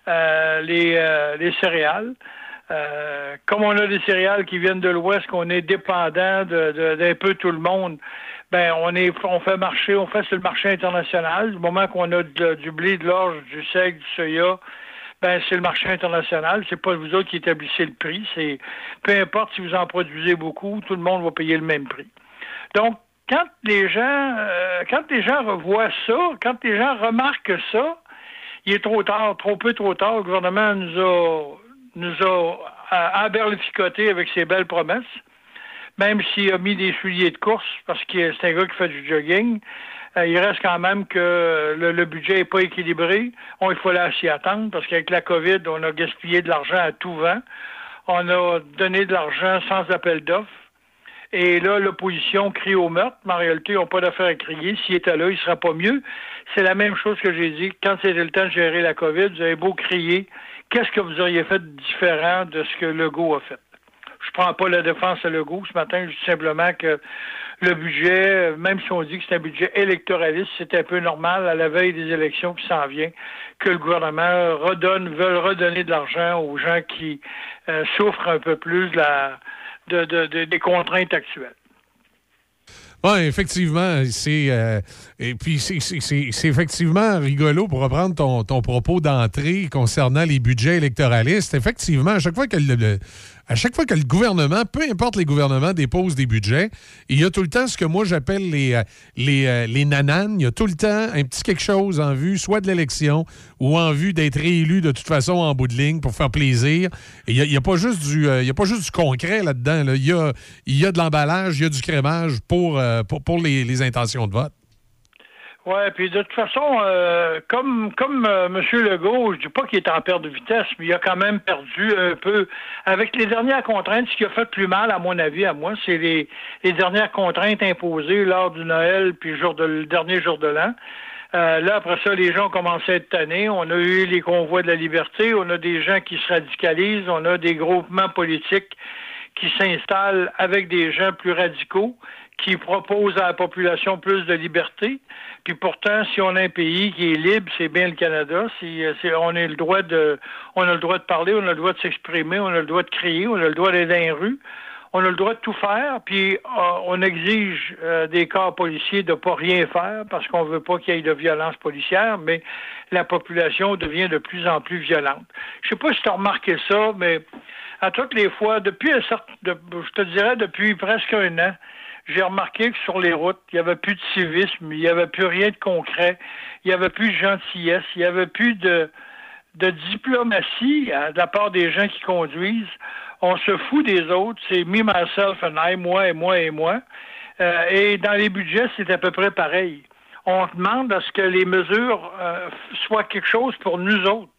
euh, 0.09 0.61
les, 0.63 0.95
euh, 0.97 1.37
les 1.37 1.53
céréales. 1.61 2.15
Euh, 2.71 3.37
comme 3.47 3.65
on 3.65 3.77
a 3.77 3.87
des 3.89 3.99
céréales 4.07 4.45
qui 4.45 4.59
viennent 4.59 4.81
de 4.81 4.91
l'Ouest, 4.91 5.27
qu'on 5.27 5.51
est 5.51 5.63
dépendant 5.63 6.45
de- 6.45 6.71
de- 6.71 6.95
d'un 6.95 7.15
peu 7.17 7.35
tout 7.35 7.51
le 7.51 7.59
monde, 7.59 7.99
ben 8.53 8.73
on 8.79 8.95
est 8.95 9.13
on 9.25 9.41
fait 9.41 9.57
marcher, 9.57 9.97
on 9.97 10.07
fait 10.07 10.23
sur 10.25 10.37
le 10.37 10.43
marché 10.43 10.71
international. 10.71 11.51
Du 11.51 11.59
moment 11.59 11.89
qu'on 11.89 12.11
a 12.13 12.23
de- 12.23 12.55
du 12.55 12.71
blé, 12.71 12.97
de 12.97 13.07
l'orge, 13.07 13.37
du 13.51 13.65
seigle, 13.73 13.99
du 13.99 14.05
soya, 14.15 14.59
ben 15.23 15.41
c'est 15.49 15.55
le 15.55 15.61
marché 15.61 15.89
international. 15.89 16.65
C'est 16.69 16.81
pas 16.81 16.95
vous 16.95 17.15
autres 17.15 17.29
qui 17.29 17.37
établissez 17.37 17.87
le 17.87 17.93
prix. 17.93 18.27
C'est 18.35 18.59
peu 19.03 19.13
importe 19.19 19.55
si 19.55 19.61
vous 19.61 19.75
en 19.75 19.87
produisez 19.87 20.35
beaucoup, 20.35 20.81
tout 20.87 20.95
le 20.95 21.03
monde 21.03 21.23
va 21.25 21.31
payer 21.31 21.57
le 21.57 21.65
même 21.65 21.87
prix. 21.87 22.09
Donc 22.75 22.99
quand 23.29 23.45
les 23.65 23.89
gens 23.89 24.35
euh, 24.39 24.83
quand 24.89 25.11
les 25.11 25.23
gens 25.23 25.45
revoient 25.45 25.91
ça, 26.07 26.19
quand 26.43 26.63
les 26.65 26.77
gens 26.77 26.97
remarquent 26.97 27.61
ça, 27.73 27.99
il 28.67 28.75
est 28.75 28.85
trop 28.85 29.03
tard, 29.03 29.37
trop 29.37 29.57
peu 29.57 29.75
trop 29.75 29.95
tard. 29.95 30.17
Le 30.17 30.23
gouvernement 30.23 30.75
nous 30.75 31.01
a 31.01 31.57
nous 31.97 32.15
a 32.23 32.59
euh, 32.93 33.27
emberlificoté 33.27 34.11
avec 34.11 34.29
ses 34.35 34.45
belles 34.45 34.67
promesses 34.67 35.05
même 36.01 36.23
s'il 36.33 36.53
a 36.53 36.59
mis 36.59 36.77
des 36.77 36.95
souliers 37.01 37.31
de 37.31 37.37
course 37.37 37.67
parce 37.87 38.03
que 38.07 38.33
c'est 38.33 38.49
un 38.49 38.55
gars 38.55 38.67
qui 38.67 38.77
fait 38.77 38.89
du 38.89 39.07
jogging, 39.07 39.61
euh, 39.61 40.00
il 40.17 40.39
reste 40.39 40.61
quand 40.63 40.79
même 40.79 41.07
que 41.07 41.77
le, 41.79 41.93
le 41.93 42.05
budget 42.05 42.35
n'est 42.35 42.45
pas 42.45 42.63
équilibré. 42.63 43.31
On, 43.61 43.71
il 43.71 43.77
faut 43.77 43.93
là 43.93 44.11
s'y 44.13 44.29
attendre 44.29 44.71
parce 44.71 44.87
qu'avec 44.87 45.11
la 45.11 45.21
COVID, 45.21 45.61
on 45.67 45.83
a 45.83 45.93
gaspillé 45.93 46.43
de 46.43 46.49
l'argent 46.49 46.79
à 46.79 46.93
tout 46.93 47.15
vent. 47.15 47.41
On 48.09 48.29
a 48.29 48.59
donné 48.77 49.07
de 49.07 49.13
l'argent 49.13 49.61
sans 49.69 49.89
appel 49.91 50.23
d'offres. 50.25 50.49
Et 51.33 51.61
là, 51.61 51.79
l'opposition 51.79 52.51
crie 52.51 52.75
au 52.75 52.89
meurtre, 52.89 53.17
mais 53.25 53.35
en 53.35 53.37
réalité, 53.37 53.73
ils 53.73 53.77
n'ont 53.77 53.87
pas 53.87 54.01
d'affaire 54.01 54.27
à 54.27 54.35
crier. 54.35 54.77
S'il 54.85 54.97
était 54.97 55.17
là, 55.17 55.27
il 55.27 55.35
ne 55.35 55.37
sera 55.37 55.55
pas 55.55 55.73
mieux. 55.73 56.03
C'est 56.55 56.65
la 56.65 56.75
même 56.75 56.97
chose 56.97 57.21
que 57.21 57.33
j'ai 57.33 57.51
dit. 57.51 57.71
Quand 57.81 57.97
c'était 58.03 58.15
le 58.15 58.31
temps 58.31 58.47
de 58.47 58.51
gérer 58.51 58.83
la 58.83 58.95
COVID, 58.95 59.29
vous 59.29 59.41
avez 59.43 59.55
beau 59.55 59.73
crier, 59.75 60.27
qu'est-ce 60.71 60.91
que 60.91 61.01
vous 61.01 61.21
auriez 61.21 61.45
fait 61.45 61.61
de 61.61 61.81
différent 61.83 62.47
de 62.47 62.65
ce 62.65 62.77
que 62.79 62.87
Legault 62.87 63.37
a 63.37 63.41
fait? 63.43 63.61
Je 64.27 64.33
prends 64.33 64.53
pas 64.55 64.69
la 64.69 64.83
défense 64.83 65.25
à 65.25 65.31
Legault 65.31 65.63
ce 65.71 65.79
matin, 65.79 66.05
je 66.05 66.11
dis 66.11 66.25
simplement 66.27 66.73
que 66.73 67.01
le 67.63 67.75
budget, 67.75 68.57
même 68.57 68.81
si 68.81 68.91
on 68.93 69.03
dit 69.03 69.19
que 69.19 69.25
c'est 69.29 69.35
un 69.37 69.39
budget 69.41 69.71
électoraliste, 69.75 70.49
c'est 70.59 70.75
un 70.75 70.83
peu 70.83 70.99
normal 71.01 71.47
à 71.49 71.55
la 71.55 71.69
veille 71.69 71.93
des 71.93 72.09
élections 72.09 72.55
qui 72.55 72.67
s'en 72.67 72.87
vient, 72.87 73.11
que 73.59 73.69
le 73.71 73.79
gouvernement 73.79 74.57
redonne, 74.59 75.11
veut 75.15 75.39
redonner 75.39 75.85
de 75.85 75.91
l'argent 75.91 76.41
aux 76.41 76.57
gens 76.57 76.81
qui 76.97 77.21
euh, 77.69 77.85
souffrent 77.97 78.29
un 78.29 78.39
peu 78.39 78.57
plus 78.57 78.91
de 78.91 80.45
des 80.45 80.59
contraintes 80.59 81.13
actuelles. 81.13 81.55
Oui, 83.03 83.21
effectivement, 83.21 84.03
c'est 84.11 84.51
euh, 84.51 84.81
et 85.19 85.35
puis 85.35 85.59
c'est- 85.59 86.47
effectivement 86.47 87.19
rigolo 87.19 87.67
pour 87.67 87.81
reprendre 87.81 88.15
ton, 88.15 88.45
ton 88.45 88.61
propos 88.61 89.01
d'entrée 89.01 89.69
concernant 89.73 90.25
les 90.25 90.39
budgets 90.39 90.77
électoralistes. 90.77 91.55
Effectivement, 91.55 92.11
à 92.11 92.19
chaque 92.19 92.35
fois 92.35 92.47
que 92.47 92.59
le- 92.59 92.99
à 93.51 93.57
chaque 93.57 93.75
fois 93.75 93.85
que 93.85 93.95
le 93.95 94.05
gouvernement, 94.05 94.63
peu 94.65 94.81
importe 94.89 95.17
les 95.17 95.25
gouvernements, 95.25 95.73
dépose 95.73 96.15
des 96.15 96.27
budgets, 96.27 96.71
il 97.09 97.19
y 97.19 97.25
a 97.25 97.31
tout 97.31 97.43
le 97.43 97.49
temps 97.49 97.67
ce 97.67 97.77
que 97.77 97.85
moi 97.85 98.05
j'appelle 98.05 98.49
les, 98.49 98.75
euh, 98.75 98.85
euh, 99.19 99.67
les 99.67 99.85
nananes. 99.85 100.37
Il 100.39 100.45
y 100.45 100.47
a 100.47 100.53
tout 100.53 100.69
le 100.69 100.75
temps 100.75 101.09
un 101.13 101.25
petit 101.25 101.43
quelque 101.43 101.61
chose 101.61 101.99
en 101.99 102.15
vue, 102.15 102.39
soit 102.39 102.61
de 102.61 102.69
l'élection 102.69 103.25
ou 103.59 103.77
en 103.77 103.91
vue 103.91 104.13
d'être 104.13 104.39
réélu 104.39 104.81
de 104.81 104.93
toute 104.93 105.07
façon 105.07 105.33
en 105.33 105.53
bout 105.57 105.67
de 105.67 105.75
ligne 105.75 105.99
pour 105.99 106.15
faire 106.15 106.31
plaisir. 106.31 106.91
Il 107.27 107.43
n'y 107.43 107.57
a, 107.57 107.61
pas 107.61 107.75
juste 107.75 107.99
du, 108.07 108.29
euh, 108.29 108.49
a 108.49 108.55
pas 108.55 108.67
juste 108.67 108.85
du 108.85 108.93
concret 108.93 109.43
là-dedans. 109.43 109.83
là. 109.83 109.97
Il, 109.97 110.05
y 110.79 110.87
a, 110.87 110.93
de 110.93 110.99
l'emballage, 110.99 111.59
il 111.59 111.63
y 111.63 111.67
a 111.67 111.71
du 111.71 111.81
crémage 111.83 112.35
pour, 112.47 112.81
les 113.43 113.83
intentions 113.83 114.29
de 114.29 114.33
vote. 114.33 114.53
Ouais, 115.67 115.91
puis 115.91 116.09
de 116.09 116.23
toute 116.23 116.33
façon, 116.33 116.79
euh, 116.83 117.39
comme 117.49 117.93
comme 117.95 118.25
euh, 118.25 118.47
M. 118.47 118.63
Legault, 118.73 119.35
je 119.35 119.41
dis 119.41 119.49
pas 119.51 119.67
qu'il 119.67 119.79
est 119.79 119.91
en 119.91 120.01
perte 120.01 120.23
de 120.23 120.31
vitesse, 120.31 120.67
mais 120.79 120.87
il 120.87 120.93
a 120.95 120.99
quand 120.99 121.17
même 121.17 121.39
perdu 121.41 121.93
un 121.99 122.17
peu. 122.17 122.49
Avec 122.87 123.15
les 123.15 123.27
dernières 123.27 123.63
contraintes, 123.63 124.09
ce 124.09 124.17
qui 124.17 124.25
a 124.25 124.31
fait 124.31 124.51
plus 124.51 124.67
mal, 124.67 124.91
à 124.91 124.99
mon 124.99 125.19
avis, 125.19 125.45
à 125.45 125.53
moi, 125.53 125.75
c'est 125.85 125.99
les, 125.99 126.29
les 126.65 126.73
dernières 126.73 127.13
contraintes 127.13 127.63
imposées 127.63 128.25
lors 128.25 128.53
du 128.53 128.65
Noël 128.65 129.13
puis 129.15 129.37
jour 129.37 129.55
de, 129.55 129.65
le 129.65 129.85
dernier 129.85 130.23
jour 130.23 130.39
de 130.39 130.49
l'an. 130.49 130.75
Euh, 131.35 131.61
là, 131.61 131.77
après 131.77 131.99
ça, 132.03 132.15
les 132.15 132.33
gens 132.33 132.49
commencé 132.49 132.93
à 132.93 132.95
être 132.97 133.11
tannés. 133.11 133.51
On 133.51 133.71
a 133.71 133.77
eu 133.77 134.07
les 134.07 134.23
convois 134.23 134.63
de 134.63 134.67
la 134.67 134.75
liberté. 134.77 135.35
On 135.35 135.49
a 135.51 135.59
des 135.59 135.83
gens 135.83 136.01
qui 136.01 136.17
se 136.17 136.33
radicalisent. 136.33 137.09
On 137.09 137.25
a 137.27 137.37
des 137.37 137.55
groupements 137.55 138.09
politiques 138.09 138.77
qui 139.37 139.51
s'installent 139.59 140.33
avec 140.39 140.69
des 140.69 140.93
gens 140.93 141.13
plus 141.13 141.33
radicaux, 141.33 141.97
qui 142.45 142.57
proposent 142.57 143.17
à 143.19 143.29
la 143.29 143.33
population 143.35 143.99
plus 143.99 144.23
de 144.25 144.35
liberté. 144.35 144.99
Puis 145.45 145.55
pourtant, 145.55 146.05
si 146.13 146.21
on 146.21 146.37
a 146.37 146.43
un 146.43 146.49
pays 146.49 146.93
qui 146.93 147.13
est 147.13 147.17
libre, 147.17 147.51
c'est 147.59 147.69
bien 147.69 147.89
le 147.89 147.95
Canada. 147.95 148.47
Si, 148.59 148.85
euh, 148.85 148.93
c'est- 149.01 149.15
on 149.15 149.29
a 149.31 149.47
le 149.47 149.57
droit 149.57 149.83
de, 149.83 150.19
on 150.57 150.63
a 150.63 150.73
le 150.75 150.79
droit 150.81 150.99
de 150.99 151.05
parler, 151.05 151.35
on 151.35 151.47
a 151.47 151.53
le 151.53 151.55
droit 151.55 151.73
de 151.73 151.79
s'exprimer, 151.81 152.39
on 152.39 152.49
a 152.49 152.61
le 152.61 152.67
droit 152.67 152.83
de 152.83 152.91
crier, 152.91 153.27
on 153.27 153.35
a 153.37 153.49
le 153.49 153.55
droit 153.55 153.73
d'aller 153.73 153.87
dans 153.87 153.95
les 153.95 154.11
rues. 154.11 154.39
On 154.93 154.99
a 155.05 155.09
le 155.09 155.15
droit 155.15 155.35
de 155.35 155.39
tout 155.39 155.53
faire, 155.53 156.01
puis 156.05 156.35
euh, 156.35 156.39
on 156.87 157.01
exige 157.01 157.77
euh, 157.81 158.09
des 158.09 158.27
corps 158.27 158.57
policiers 158.57 159.05
de 159.05 159.15
pas 159.15 159.37
rien 159.37 159.65
faire 159.69 160.03
parce 160.11 160.27
qu'on 160.27 160.43
veut 160.43 160.59
pas 160.59 160.79
qu'il 160.79 160.97
y 160.97 160.99
ait 160.99 161.03
de 161.03 161.13
violence 161.13 161.55
policière, 161.59 162.19
mais 162.19 162.43
la 162.91 163.05
population 163.05 163.77
devient 163.77 164.09
de 164.09 164.19
plus 164.19 164.49
en 164.49 164.61
plus 164.61 164.79
violente. 164.79 165.25
Je 165.63 165.69
sais 165.69 165.77
pas 165.77 165.93
si 165.93 166.03
tu 166.03 166.09
as 166.09 166.15
remarqué 166.15 166.57
ça, 166.69 166.93
mais 166.97 167.21
à 167.81 167.93
toutes 167.93 168.15
les 168.15 168.29
fois, 168.31 168.59
depuis 168.59 168.91
un 168.93 169.01
certain, 169.03 169.33
de- 169.45 169.57
je 169.73 169.91
te 169.93 170.03
dirais 170.03 170.35
depuis 170.35 170.75
presque 170.75 171.15
un 171.15 171.39
an, 171.39 171.55
j'ai 172.15 172.23
remarqué 172.23 172.71
que 172.71 172.79
sur 172.85 173.01
les 173.01 173.13
routes, 173.13 173.41
il 173.53 173.57
n'y 173.57 173.61
avait 173.61 173.77
plus 173.77 173.95
de 173.95 174.01
civisme, 174.15 174.73
il 174.73 174.79
n'y 174.79 174.89
avait 174.89 175.07
plus 175.07 175.27
rien 175.27 175.51
de 175.51 175.57
concret, 175.57 176.19
il 176.65 176.69
n'y 176.69 176.75
avait 176.75 176.89
plus 176.89 177.11
de 177.11 177.17
gentillesse, 177.17 177.85
il 177.95 178.01
n'y 178.01 178.05
avait 178.05 178.27
plus 178.27 178.55
de, 178.55 178.91
diplomatie 179.55 180.91
euh, 180.93 181.13
de 181.13 181.19
la 181.19 181.27
part 181.27 181.51
des 181.51 181.71
gens 181.71 181.89
qui 181.89 182.01
conduisent. 182.01 182.67
On 183.23 183.37
se 183.37 183.57
fout 183.69 183.85
des 183.85 184.03
autres, 184.11 184.41
c'est 184.49 184.65
me, 184.65 184.83
myself 184.83 185.43
and 185.43 185.57
I, 185.57 185.77
moi 185.77 186.09
et 186.09 186.13
moi 186.13 186.39
et 186.39 186.51
moi. 186.51 186.81
Euh, 187.41 187.65
et 187.71 187.99
dans 187.99 188.13
les 188.13 188.29
budgets, 188.29 188.69
c'est 188.77 188.91
à 188.91 188.99
peu 188.99 189.11
près 189.11 189.31
pareil. 189.31 189.83
On 190.27 190.47
demande 190.55 190.93
à 190.93 191.01
ce 191.01 191.13
que 191.13 191.23
les 191.23 191.45
mesures 191.45 192.13
euh, 192.21 192.49
soient 192.87 193.05
quelque 193.05 193.27
chose 193.27 193.55
pour 193.57 193.79
nous 193.79 194.05
autres. 194.05 194.33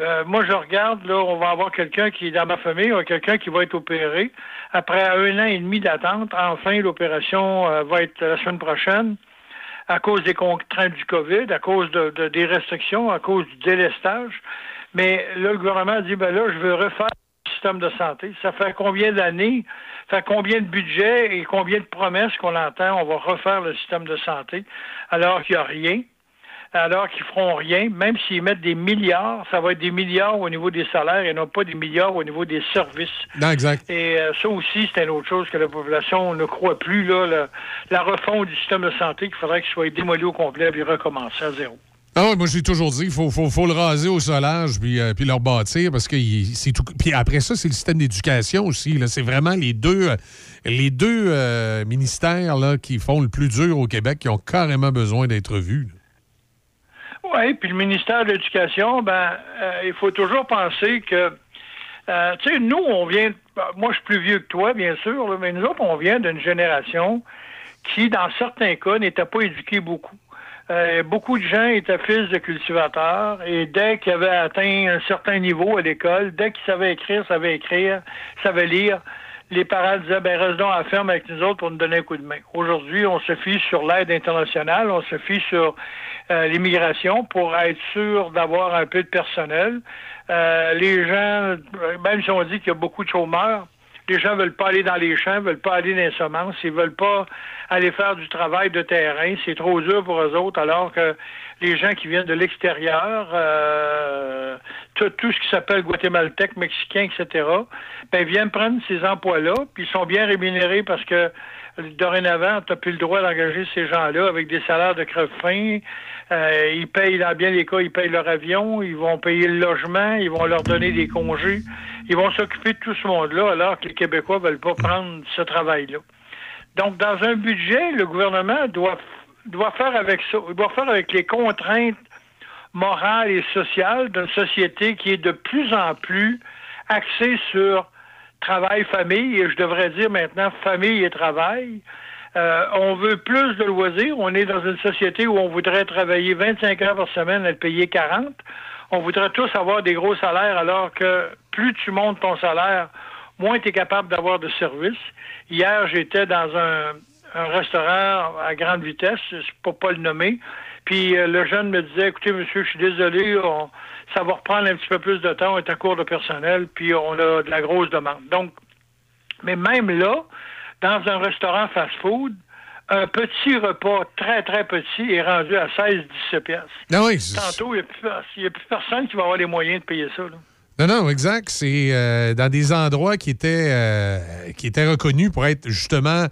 Euh, 0.00 0.24
moi, 0.24 0.44
je 0.44 0.52
regarde, 0.52 1.04
là, 1.04 1.18
on 1.18 1.36
va 1.36 1.50
avoir 1.50 1.70
quelqu'un 1.70 2.10
qui 2.10 2.28
est 2.28 2.30
dans 2.30 2.46
ma 2.46 2.56
famille, 2.56 2.92
a 2.92 3.04
quelqu'un 3.04 3.38
qui 3.38 3.50
va 3.50 3.62
être 3.62 3.74
opéré. 3.74 4.30
Après 4.72 5.02
un 5.02 5.38
an 5.38 5.44
et 5.44 5.58
demi 5.58 5.80
d'attente, 5.80 6.32
enfin, 6.34 6.78
l'opération 6.80 7.68
euh, 7.68 7.82
va 7.84 8.02
être 8.02 8.20
la 8.20 8.38
semaine 8.38 8.58
prochaine 8.58 9.16
à 9.88 9.98
cause 9.98 10.22
des 10.22 10.34
contraintes 10.34 10.94
du 10.94 11.04
COVID, 11.04 11.52
à 11.52 11.58
cause 11.58 11.90
de, 11.90 12.10
de- 12.10 12.28
des 12.28 12.46
restrictions, 12.46 13.10
à 13.10 13.18
cause 13.18 13.46
du 13.48 13.56
délestage. 13.56 14.32
Mais 14.94 15.26
là, 15.36 15.52
le 15.52 15.58
gouvernement 15.58 16.00
dit, 16.00 16.16
ben 16.16 16.34
là, 16.34 16.42
je 16.48 16.58
veux 16.58 16.74
refaire 16.74 17.08
le 17.46 17.50
système 17.50 17.78
de 17.78 17.90
santé. 17.98 18.32
Ça 18.40 18.52
fait 18.52 18.72
combien 18.74 19.12
d'années, 19.12 19.64
ça 20.08 20.18
fait 20.18 20.24
combien 20.26 20.60
de 20.60 20.66
budget 20.66 21.36
et 21.36 21.44
combien 21.44 21.80
de 21.80 21.84
promesses 21.84 22.34
qu'on 22.38 22.54
entend, 22.56 23.00
on 23.02 23.04
va 23.04 23.16
refaire 23.16 23.60
le 23.60 23.74
système 23.74 24.04
de 24.04 24.16
santé, 24.18 24.64
alors 25.10 25.42
qu'il 25.42 25.56
n'y 25.56 25.60
a 25.62 25.64
rien 25.64 26.02
alors 26.72 27.08
qu'ils 27.10 27.24
feront 27.24 27.56
rien, 27.56 27.88
même 27.90 28.16
s'ils 28.26 28.42
mettent 28.42 28.60
des 28.60 28.74
milliards, 28.74 29.44
ça 29.50 29.60
va 29.60 29.72
être 29.72 29.78
des 29.78 29.90
milliards 29.90 30.40
au 30.40 30.48
niveau 30.48 30.70
des 30.70 30.86
salaires 30.90 31.24
et 31.24 31.34
non 31.34 31.46
pas 31.46 31.64
des 31.64 31.74
milliards 31.74 32.16
au 32.16 32.24
niveau 32.24 32.44
des 32.44 32.62
services. 32.72 33.08
Non, 33.40 33.50
exact. 33.50 33.88
Et 33.90 34.18
euh, 34.18 34.32
ça 34.40 34.48
aussi, 34.48 34.88
c'est 34.94 35.04
une 35.04 35.10
autre 35.10 35.28
chose 35.28 35.46
que 35.50 35.58
la 35.58 35.68
population 35.68 36.34
ne 36.34 36.44
croit 36.44 36.78
plus, 36.78 37.04
là, 37.04 37.26
la, 37.26 37.48
la 37.90 38.02
refonte 38.02 38.48
du 38.48 38.56
système 38.56 38.82
de 38.82 38.92
santé, 38.98 39.26
qu'il 39.26 39.36
faudrait 39.36 39.60
qu'il 39.60 39.70
soit 39.70 39.90
démoli 39.90 40.24
au 40.24 40.32
complet 40.32 40.70
et 40.74 40.82
recommencer 40.82 41.44
à 41.44 41.52
zéro. 41.52 41.78
Ah 42.14 42.24
ouais, 42.24 42.36
moi, 42.36 42.46
j'ai 42.46 42.62
toujours 42.62 42.90
dit 42.90 43.04
qu'il 43.04 43.10
faut, 43.10 43.30
faut, 43.30 43.48
faut 43.48 43.66
le 43.66 43.72
raser 43.72 44.08
au 44.08 44.20
solage 44.20 44.78
puis, 44.78 45.00
euh, 45.00 45.14
puis 45.14 45.24
le 45.24 45.32
rebâtir 45.32 45.90
parce 45.90 46.06
que 46.06 46.16
c'est 46.54 46.72
tout. 46.72 46.84
Puis 46.98 47.12
après 47.14 47.40
ça, 47.40 47.56
c'est 47.56 47.68
le 47.68 47.74
système 47.74 47.96
d'éducation 47.98 48.66
aussi. 48.66 48.98
C'est 49.06 49.22
vraiment 49.22 49.54
les 49.54 49.72
deux, 49.72 50.10
les 50.66 50.90
deux 50.90 51.26
euh, 51.28 51.86
ministères 51.86 52.58
là, 52.58 52.76
qui 52.76 52.98
font 52.98 53.22
le 53.22 53.28
plus 53.28 53.48
dur 53.48 53.78
au 53.78 53.86
Québec 53.86 54.18
qui 54.18 54.28
ont 54.28 54.36
carrément 54.36 54.92
besoin 54.92 55.26
d'être 55.26 55.56
vus. 55.56 55.88
là. 55.90 56.01
Oui, 57.24 57.54
puis 57.54 57.68
le 57.68 57.76
ministère 57.76 58.24
de 58.24 58.32
l'Éducation, 58.32 59.02
ben, 59.02 59.36
euh, 59.60 59.82
il 59.84 59.92
faut 59.94 60.10
toujours 60.10 60.44
penser 60.46 61.00
que, 61.02 61.32
euh, 62.08 62.36
tu 62.40 62.50
sais, 62.50 62.58
nous, 62.58 62.82
on 62.84 63.06
vient, 63.06 63.30
ben, 63.54 63.62
moi, 63.76 63.90
je 63.92 63.96
suis 63.96 64.04
plus 64.04 64.20
vieux 64.20 64.38
que 64.40 64.48
toi, 64.48 64.74
bien 64.74 64.96
sûr, 64.96 65.28
là, 65.28 65.36
mais 65.40 65.52
nous 65.52 65.64
autres, 65.64 65.80
on 65.80 65.96
vient 65.96 66.18
d'une 66.18 66.40
génération 66.40 67.22
qui, 67.94 68.10
dans 68.10 68.28
certains 68.38 68.74
cas, 68.74 68.98
n'était 68.98 69.24
pas 69.24 69.42
éduquée 69.42 69.80
beaucoup. 69.80 70.16
Euh, 70.70 71.02
beaucoup 71.02 71.38
de 71.38 71.44
gens 71.44 71.66
étaient 71.66 71.98
fils 71.98 72.28
de 72.30 72.38
cultivateurs 72.38 73.40
et 73.46 73.66
dès 73.66 73.98
qu'ils 73.98 74.12
avaient 74.12 74.28
atteint 74.28 74.86
un 74.88 75.00
certain 75.06 75.38
niveau 75.38 75.76
à 75.76 75.82
l'école, 75.82 76.34
dès 76.34 76.52
qu'ils 76.52 76.64
savaient 76.64 76.92
écrire, 76.92 77.26
savaient 77.26 77.56
écrire, 77.56 78.02
savaient 78.42 78.66
lire, 78.66 79.00
les 79.50 79.64
parents 79.64 79.98
disaient, 79.98 80.20
ben, 80.20 80.40
reste 80.40 80.56
donc 80.56 80.72
à 80.72 80.84
ferme 80.84 81.10
avec 81.10 81.28
nous 81.28 81.42
autres 81.42 81.58
pour 81.58 81.70
nous 81.70 81.76
donner 81.76 81.98
un 81.98 82.02
coup 82.02 82.16
de 82.16 82.24
main. 82.24 82.38
Aujourd'hui, 82.54 83.06
on 83.06 83.20
se 83.20 83.34
fie 83.36 83.60
sur 83.68 83.86
l'aide 83.86 84.10
internationale, 84.10 84.90
on 84.90 85.02
se 85.02 85.18
fie 85.18 85.42
sur 85.48 85.74
euh, 86.30 86.46
l'immigration 86.48 87.24
pour 87.24 87.56
être 87.56 87.78
sûr 87.92 88.30
d'avoir 88.30 88.74
un 88.74 88.86
peu 88.86 89.02
de 89.02 89.08
personnel. 89.08 89.80
Euh, 90.30 90.74
les 90.74 91.06
gens, 91.06 91.56
même 92.04 92.22
si 92.22 92.30
on 92.30 92.42
dit 92.44 92.58
qu'il 92.60 92.68
y 92.68 92.70
a 92.70 92.74
beaucoup 92.74 93.04
de 93.04 93.08
chômeurs, 93.08 93.66
les 94.08 94.18
gens 94.18 94.36
veulent 94.36 94.54
pas 94.54 94.68
aller 94.68 94.82
dans 94.82 94.96
les 94.96 95.16
champs, 95.16 95.40
veulent 95.40 95.60
pas 95.60 95.74
aller 95.74 95.94
dans 95.94 96.00
les 96.00 96.12
semences, 96.12 96.56
ils 96.64 96.72
veulent 96.72 96.94
pas 96.94 97.26
aller 97.70 97.92
faire 97.92 98.16
du 98.16 98.28
travail 98.28 98.70
de 98.70 98.82
terrain. 98.82 99.34
C'est 99.44 99.54
trop 99.54 99.80
dur 99.80 100.04
pour 100.04 100.20
eux 100.20 100.34
autres, 100.36 100.60
alors 100.60 100.92
que 100.92 101.16
les 101.60 101.76
gens 101.76 101.90
qui 101.90 102.08
viennent 102.08 102.26
de 102.26 102.34
l'extérieur, 102.34 103.28
euh, 103.32 104.56
tout, 104.94 105.10
ce 105.20 105.40
qui 105.40 105.48
s'appelle 105.50 105.82
guatémaltèque, 105.82 106.56
mexicain, 106.56 107.08
etc., 107.16 107.46
ben, 108.10 108.24
viennent 108.26 108.50
prendre 108.50 108.80
ces 108.88 109.04
emplois-là, 109.04 109.54
puis 109.74 109.84
ils 109.84 109.90
sont 109.90 110.04
bien 110.04 110.26
rémunérés 110.26 110.82
parce 110.82 111.04
que 111.04 111.30
Dorénavant, 111.78 112.60
tu 112.60 112.72
n'as 112.72 112.76
plus 112.76 112.92
le 112.92 112.98
droit 112.98 113.22
d'engager 113.22 113.66
ces 113.74 113.86
gens-là 113.88 114.26
avec 114.28 114.46
des 114.46 114.60
salaires 114.66 114.94
de 114.94 115.04
creve-fin. 115.04 115.78
Euh, 116.32 116.72
ils 116.74 116.88
payent, 116.88 117.18
dans 117.18 117.34
bien 117.36 117.50
les 117.50 117.66
cas, 117.66 117.80
ils 117.80 117.90
payent 117.90 118.08
leur 118.08 118.26
avion, 118.26 118.82
ils 118.82 118.96
vont 118.96 119.18
payer 119.18 119.46
le 119.46 119.58
logement, 119.58 120.14
ils 120.14 120.30
vont 120.30 120.46
leur 120.46 120.62
donner 120.62 120.90
des 120.90 121.06
congés. 121.06 121.60
Ils 122.08 122.16
vont 122.16 122.30
s'occuper 122.32 122.72
de 122.72 122.78
tout 122.78 122.94
ce 122.94 123.06
monde-là, 123.06 123.52
alors 123.52 123.78
que 123.78 123.88
les 123.88 123.94
Québécois 123.94 124.38
veulent 124.38 124.58
pas 124.58 124.74
prendre 124.74 125.22
ce 125.36 125.42
travail-là. 125.42 125.98
Donc, 126.76 126.96
dans 126.96 127.22
un 127.22 127.34
budget, 127.34 127.92
le 127.92 128.06
gouvernement 128.06 128.66
doit, 128.68 128.98
faire 129.76 129.94
avec 129.94 130.20
ça, 130.30 130.38
doit 130.56 130.70
faire 130.70 130.88
avec 130.88 131.12
les 131.12 131.24
contraintes 131.24 131.96
morales 132.72 133.30
et 133.30 133.44
sociales 133.52 134.08
d'une 134.10 134.28
société 134.28 134.96
qui 134.96 135.10
est 135.10 135.22
de 135.22 135.32
plus 135.32 135.72
en 135.74 135.94
plus 135.94 136.40
axée 136.88 137.38
sur 137.50 137.86
travail, 138.40 138.84
famille, 138.84 139.38
et 139.38 139.50
je 139.50 139.56
devrais 139.56 139.90
dire 139.90 140.08
maintenant 140.08 140.50
famille 140.64 141.04
et 141.04 141.10
travail. 141.10 141.82
Euh, 142.34 142.66
on 142.74 142.94
veut 142.94 143.18
plus 143.18 143.54
de 143.56 143.64
loisirs. 143.64 144.18
On 144.18 144.34
est 144.34 144.46
dans 144.46 144.64
une 144.64 144.78
société 144.78 145.26
où 145.26 145.38
on 145.38 145.48
voudrait 145.48 145.84
travailler 145.84 146.34
25 146.34 146.80
heures 146.82 146.96
par 146.96 147.08
semaine, 147.08 147.44
être 147.44 147.60
payé 147.60 147.88
40. 147.88 148.34
On 148.90 149.00
voudrait 149.00 149.30
tous 149.30 149.50
avoir 149.54 149.82
des 149.82 149.94
gros 149.94 150.14
salaires, 150.16 150.56
alors 150.58 150.92
que 150.92 151.28
plus 151.50 151.74
tu 151.74 151.90
montes 151.90 152.20
ton 152.20 152.36
salaire, 152.38 152.88
moins 153.38 153.58
tu 153.58 153.68
es 153.68 153.72
capable 153.72 154.08
d'avoir 154.08 154.38
de 154.38 154.48
services. 154.58 154.98
Hier, 155.50 155.86
j'étais 155.88 156.26
dans 156.26 156.48
un, 156.56 156.92
restaurant 157.34 158.36
à 158.46 158.54
grande 158.54 158.82
vitesse, 158.82 159.18
pour 159.62 159.78
pas 159.78 159.92
le 159.92 159.96
nommer, 159.96 160.38
puis 160.84 161.16
euh, 161.16 161.26
le 161.26 161.46
jeune 161.46 161.70
me 161.70 161.80
disait, 161.82 162.08
écoutez, 162.08 162.30
monsieur, 162.30 162.62
je 162.62 162.68
suis 162.68 162.78
désolé, 162.78 163.40
ça 164.14 164.22
va 164.22 164.34
reprendre 164.34 164.68
un 164.68 164.76
petit 164.76 164.88
peu 164.88 164.98
plus 164.98 165.18
de 165.20 165.32
temps, 165.32 165.54
on 165.54 165.58
est 165.58 165.70
à 165.70 165.74
court 165.76 165.96
de 165.96 166.02
personnel, 166.02 166.68
puis 166.74 166.92
on 166.94 167.14
a 167.14 167.42
de 167.42 167.50
la 167.50 167.62
grosse 167.62 167.88
demande. 167.88 168.20
Donc, 168.30 168.52
mais 169.42 169.56
même 169.56 169.90
là, 169.98 170.24
dans 170.82 171.00
un 171.06 171.18
restaurant 171.18 171.68
fast-food, 171.68 172.34
un 172.88 173.06
petit 173.06 173.56
repas 173.56 174.04
très, 174.16 174.42
très 174.42 174.64
petit 174.66 175.12
est 175.14 175.22
rendu 175.22 175.56
à 175.56 175.66
16-17 175.68 176.40
piastres. 176.40 176.68
Ah 176.92 177.02
oui, 177.04 177.18
Tantôt, 177.34 177.74
il 177.74 177.78
n'y 177.78 177.80
a, 177.80 177.82
plus- 177.84 178.46
a 178.46 178.50
personne 178.68 179.08
qui 179.08 179.16
va 179.16 179.22
avoir 179.22 179.38
les 179.38 179.46
moyens 179.46 179.80
de 179.80 179.84
payer 179.86 180.08
ça. 180.16 180.22
là. 180.24 180.36
Non, 180.78 180.86
non, 180.86 181.08
exact. 181.10 181.48
C'est 181.50 181.90
euh, 181.92 182.34
dans 182.34 182.48
des 182.50 182.72
endroits 182.72 183.16
qui 183.16 183.30
étaient, 183.30 183.68
euh, 183.70 184.18
qui 184.56 184.66
étaient 184.66 184.88
reconnus 184.88 185.30
pour 185.30 185.46
être 185.46 185.68
justement 185.68 186.26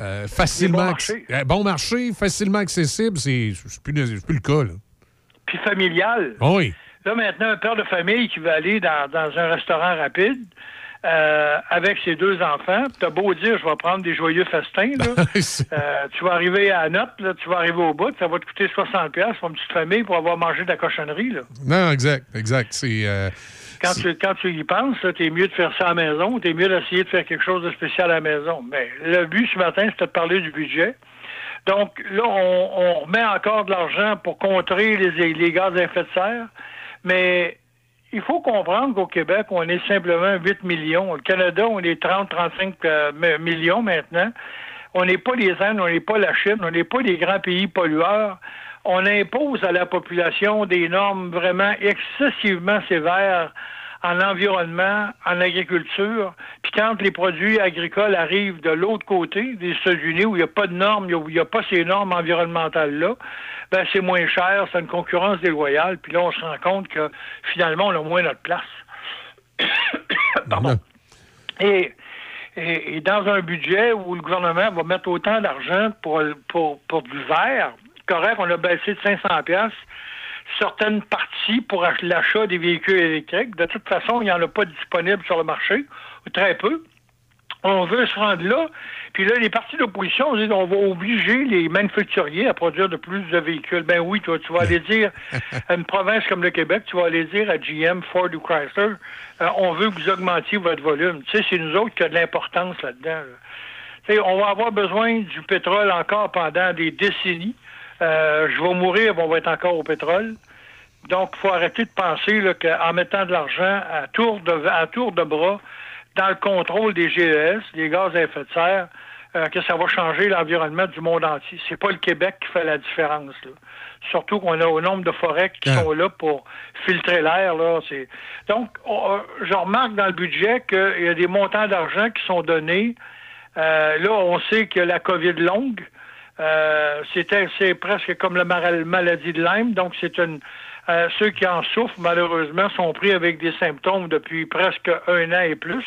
euh, 0.00 0.26
facilement. 0.28 0.78
Des 0.78 0.82
bons 0.84 0.90
marchés. 0.90 1.24
Euh, 1.30 1.44
bon 1.44 1.64
marché, 1.64 2.12
facilement 2.12 2.58
accessible. 2.58 3.16
C'est 3.18 3.52
plus, 3.82 4.20
plus 4.22 4.34
le 4.34 4.40
cas, 4.40 4.64
là. 4.64 4.72
Puis 5.46 5.58
familial. 5.58 6.34
Ah 6.40 6.50
oui. 6.52 6.74
Là, 7.04 7.14
maintenant, 7.14 7.50
un 7.50 7.56
père 7.56 7.76
de 7.76 7.84
famille 7.84 8.28
qui 8.28 8.40
veut 8.40 8.50
aller 8.50 8.80
dans, 8.80 9.08
dans 9.10 9.30
un 9.38 9.48
restaurant 9.54 9.96
rapide 9.96 10.44
euh, 11.04 11.58
avec 11.70 11.98
ses 12.04 12.16
deux 12.16 12.40
enfants, 12.40 12.84
tu 12.98 13.04
as 13.04 13.10
beau 13.10 13.34
dire, 13.34 13.58
je 13.58 13.64
vais 13.64 13.76
prendre 13.76 14.02
des 14.02 14.14
joyeux 14.14 14.44
festins, 14.44 14.92
là. 14.98 15.24
Euh, 15.72 16.06
tu 16.12 16.24
vas 16.24 16.32
arriver 16.32 16.70
à 16.70 16.88
note, 16.88 17.10
là, 17.18 17.34
tu 17.34 17.48
vas 17.48 17.56
arriver 17.58 17.82
au 17.82 17.92
bout, 17.94 18.14
ça 18.18 18.26
va 18.26 18.38
te 18.38 18.46
coûter 18.46 18.66
60$ 18.68 19.10
piastres 19.10 19.38
pour 19.40 19.48
une 19.50 19.54
petite 19.56 19.72
famille 19.72 20.02
pour 20.02 20.16
avoir 20.16 20.36
mangé 20.36 20.62
de 20.64 20.68
la 20.68 20.76
cochonnerie. 20.76 21.30
Là. 21.30 21.40
Non, 21.66 21.90
exact, 21.90 22.26
exact. 22.34 22.68
C'est. 22.72 23.06
euh, 23.06 23.28
Quand, 23.82 23.92
tu, 24.00 24.14
quand 24.16 24.34
tu 24.36 24.50
y 24.52 24.64
penses, 24.64 24.96
tu 25.16 25.26
es 25.26 25.30
mieux 25.30 25.48
de 25.48 25.52
faire 25.52 25.72
ça 25.78 25.86
à 25.88 25.94
la 25.94 25.94
maison, 25.94 26.38
tu 26.40 26.48
es 26.48 26.54
mieux 26.54 26.68
d'essayer 26.68 27.04
de 27.04 27.08
faire 27.08 27.24
quelque 27.26 27.44
chose 27.44 27.62
de 27.62 27.70
spécial 27.72 28.10
à 28.10 28.14
la 28.14 28.20
maison. 28.20 28.64
Mais 28.70 28.88
le 29.04 29.26
but 29.26 29.46
ce 29.52 29.58
matin, 29.58 29.86
c'était 29.90 30.06
de 30.06 30.10
parler 30.10 30.40
du 30.40 30.50
budget. 30.52 30.94
Donc 31.66 32.02
là, 32.10 32.22
on, 32.24 32.70
on 32.76 32.94
remet 33.00 33.24
encore 33.24 33.64
de 33.66 33.70
l'argent 33.70 34.16
pour 34.22 34.38
contrer 34.38 34.96
les, 34.96 35.34
les 35.34 35.52
gaz 35.52 35.74
à 35.76 35.82
effet 35.82 36.02
de 36.02 36.08
serre, 36.14 36.46
mais 37.04 37.58
il 38.14 38.22
faut 38.22 38.40
comprendre 38.40 38.94
qu'au 38.94 39.06
Québec, 39.06 39.46
on 39.50 39.68
est 39.68 39.84
simplement 39.88 40.36
8 40.42 40.62
millions. 40.62 41.12
Au 41.12 41.18
Canada, 41.18 41.66
on 41.68 41.80
est 41.80 42.00
30-35 42.00 42.74
euh, 42.84 43.12
mi- 43.12 43.52
millions 43.52 43.82
maintenant. 43.82 44.30
On 44.94 45.04
n'est 45.04 45.18
pas 45.18 45.34
les 45.34 45.52
Indes, 45.60 45.80
on 45.80 45.88
n'est 45.88 45.98
pas 45.98 46.18
la 46.18 46.32
Chine, 46.34 46.58
on 46.62 46.70
n'est 46.70 46.84
pas 46.84 47.00
les 47.00 47.18
grands 47.18 47.40
pays 47.40 47.66
pollueurs. 47.66 48.38
On 48.84 49.04
impose 49.04 49.64
à 49.64 49.72
la 49.72 49.84
population 49.86 50.64
des 50.64 50.88
normes 50.88 51.30
vraiment 51.30 51.72
excessivement 51.80 52.78
sévères 52.88 53.52
en 54.04 54.20
environnement, 54.20 55.08
en 55.26 55.40
agriculture. 55.40 56.34
Puis 56.62 56.70
quand 56.76 57.00
les 57.00 57.10
produits 57.10 57.58
agricoles 57.58 58.14
arrivent 58.14 58.60
de 58.60 58.70
l'autre 58.70 59.06
côté 59.06 59.54
des 59.56 59.70
États-Unis, 59.72 60.26
où 60.26 60.36
il 60.36 60.38
n'y 60.38 60.44
a 60.44 60.46
pas 60.46 60.66
de 60.68 60.74
normes, 60.74 61.06
où 61.06 61.28
il 61.28 61.34
n'y 61.34 61.40
a 61.40 61.44
pas 61.46 61.62
ces 61.70 61.84
normes 61.84 62.12
environnementales-là, 62.12 63.16
ben 63.74 63.86
c'est 63.92 64.00
moins 64.00 64.26
cher, 64.28 64.66
c'est 64.70 64.78
une 64.78 64.86
concurrence 64.86 65.40
déloyale. 65.40 65.98
Puis 65.98 66.12
là, 66.12 66.20
on 66.20 66.30
se 66.30 66.40
rend 66.40 66.58
compte 66.62 66.88
que 66.88 67.10
finalement, 67.52 67.88
on 67.88 67.90
a 67.90 68.02
moins 68.02 68.22
notre 68.22 68.40
place. 68.40 68.62
Pardon. 70.48 70.78
Et, 71.60 71.92
et, 72.56 72.96
et 72.96 73.00
dans 73.00 73.26
un 73.26 73.40
budget 73.40 73.92
où 73.92 74.14
le 74.14 74.20
gouvernement 74.20 74.70
va 74.70 74.82
mettre 74.84 75.08
autant 75.08 75.40
d'argent 75.40 75.90
pour, 76.02 76.22
pour, 76.48 76.80
pour 76.82 77.02
du 77.02 77.18
verre, 77.24 77.72
correct, 78.06 78.36
on 78.38 78.48
a 78.50 78.56
baissé 78.56 78.94
de 78.94 79.00
500 79.02 79.42
pièces 79.44 79.72
certaines 80.58 81.02
parties 81.02 81.62
pour 81.62 81.84
ach- 81.84 82.02
l'achat 82.02 82.46
des 82.46 82.58
véhicules 82.58 83.00
électriques. 83.00 83.56
De 83.56 83.64
toute 83.64 83.88
façon, 83.88 84.20
il 84.20 84.24
n'y 84.24 84.30
en 84.30 84.40
a 84.42 84.46
pas 84.46 84.66
disponible 84.66 85.24
sur 85.24 85.38
le 85.38 85.44
marché, 85.44 85.84
ou 86.26 86.30
très 86.30 86.54
peu. 86.56 86.84
On 87.66 87.86
veut 87.86 88.06
se 88.06 88.14
rendre 88.14 88.44
là. 88.44 88.66
Puis 89.14 89.24
là, 89.24 89.36
les 89.40 89.48
partis 89.48 89.78
d'opposition 89.78 90.36
disent 90.36 90.52
on 90.52 90.66
va 90.66 90.76
obliger 90.76 91.44
les 91.44 91.68
manufacturiers 91.70 92.46
à 92.46 92.52
produire 92.52 92.90
de 92.90 92.96
plus 92.96 93.22
de 93.22 93.38
véhicules. 93.38 93.82
Ben 93.82 94.00
oui, 94.00 94.20
toi, 94.20 94.38
tu 94.38 94.52
vas 94.52 94.62
aller 94.62 94.80
dire 94.80 95.10
à 95.68 95.74
une 95.74 95.84
province 95.84 96.24
comme 96.28 96.42
le 96.42 96.50
Québec, 96.50 96.82
tu 96.86 96.96
vas 96.96 97.06
aller 97.06 97.24
dire 97.24 97.48
à 97.48 97.56
GM, 97.56 98.02
Ford 98.12 98.28
ou 98.34 98.38
Chrysler, 98.38 98.94
euh, 99.40 99.48
on 99.56 99.72
veut 99.72 99.88
que 99.88 99.94
vous 99.94 100.10
augmentiez 100.10 100.58
votre 100.58 100.82
volume. 100.82 101.22
Tu 101.24 101.38
sais, 101.38 101.44
c'est 101.48 101.58
nous 101.58 101.74
autres 101.76 101.94
qui 101.94 102.02
a 102.02 102.08
de 102.10 102.14
l'importance 102.14 102.80
là-dedans. 102.82 103.10
là. 103.10 103.36
Tu 104.06 104.12
sais, 104.12 104.20
on 104.20 104.38
va 104.38 104.48
avoir 104.48 104.70
besoin 104.70 105.20
du 105.20 105.40
pétrole 105.42 105.90
encore 105.90 106.30
pendant 106.30 106.74
des 106.74 106.90
décennies. 106.90 107.54
Euh, 108.02 108.48
je 108.54 108.62
vais 108.62 108.74
mourir, 108.74 109.14
on 109.18 109.28
va 109.28 109.38
être 109.38 109.48
encore 109.48 109.78
au 109.78 109.82
pétrole. 109.82 110.34
Donc, 111.08 111.30
il 111.34 111.38
faut 111.38 111.52
arrêter 111.52 111.84
de 111.84 111.90
penser 111.94 112.42
qu'en 112.60 112.92
mettant 112.92 113.24
de 113.24 113.32
l'argent 113.32 113.80
à 113.90 114.06
tour 114.12 114.40
de, 114.40 114.66
à 114.66 114.86
tour 114.86 115.12
de 115.12 115.22
bras 115.22 115.60
dans 116.16 116.28
le 116.28 116.34
contrôle 116.36 116.94
des 116.94 117.08
GES, 117.08 117.60
les 117.74 117.88
gaz 117.88 118.14
à 118.14 118.22
effet 118.22 118.40
de 118.40 118.46
serre, 118.54 118.88
euh, 119.36 119.46
que 119.46 119.60
ça 119.62 119.74
va 119.76 119.86
changer 119.88 120.28
l'environnement 120.28 120.86
du 120.86 121.00
monde 121.00 121.24
entier. 121.24 121.58
C'est 121.68 121.76
pas 121.76 121.88
le 121.90 121.96
Québec 121.96 122.36
qui 122.40 122.48
fait 122.52 122.64
la 122.64 122.78
différence. 122.78 123.34
là. 123.44 123.50
Surtout 124.10 124.38
qu'on 124.38 124.60
a 124.60 124.66
au 124.66 124.80
nombre 124.80 125.02
de 125.02 125.10
forêts 125.12 125.50
qui 125.60 125.70
sont 125.82 125.92
là 125.92 126.08
pour 126.08 126.44
filtrer 126.86 127.20
l'air. 127.22 127.54
Là, 127.56 127.80
c'est... 127.88 128.08
Donc, 128.48 128.68
on- 128.84 129.18
je 129.42 129.54
remarque 129.54 129.94
dans 129.94 130.06
le 130.06 130.12
budget 130.12 130.62
qu'il 130.68 131.04
y 131.04 131.08
a 131.08 131.14
des 131.14 131.26
montants 131.26 131.66
d'argent 131.66 132.10
qui 132.10 132.22
sont 132.26 132.42
donnés. 132.42 132.94
Euh, 133.56 133.98
là, 133.98 134.10
on 134.12 134.38
sait 134.50 134.66
que 134.66 134.80
la 134.80 134.98
COVID 135.00 135.32
longue, 135.32 135.80
euh, 136.40 137.02
c'était, 137.14 137.48
c'est 137.58 137.74
presque 137.74 138.16
comme 138.18 138.36
la 138.36 138.44
maladie 138.44 139.32
de 139.32 139.42
Lyme. 139.42 139.72
Donc, 139.72 139.94
c'est 140.00 140.18
une. 140.18 140.40
Euh, 140.88 141.08
ceux 141.18 141.30
qui 141.30 141.46
en 141.46 141.62
souffrent, 141.62 141.98
malheureusement, 141.98 142.68
sont 142.70 142.92
pris 142.92 143.12
avec 143.12 143.38
des 143.38 143.52
symptômes 143.58 144.08
depuis 144.08 144.46
presque 144.46 144.90
un 145.08 145.32
an 145.32 145.40
et 145.40 145.56
plus. 145.56 145.84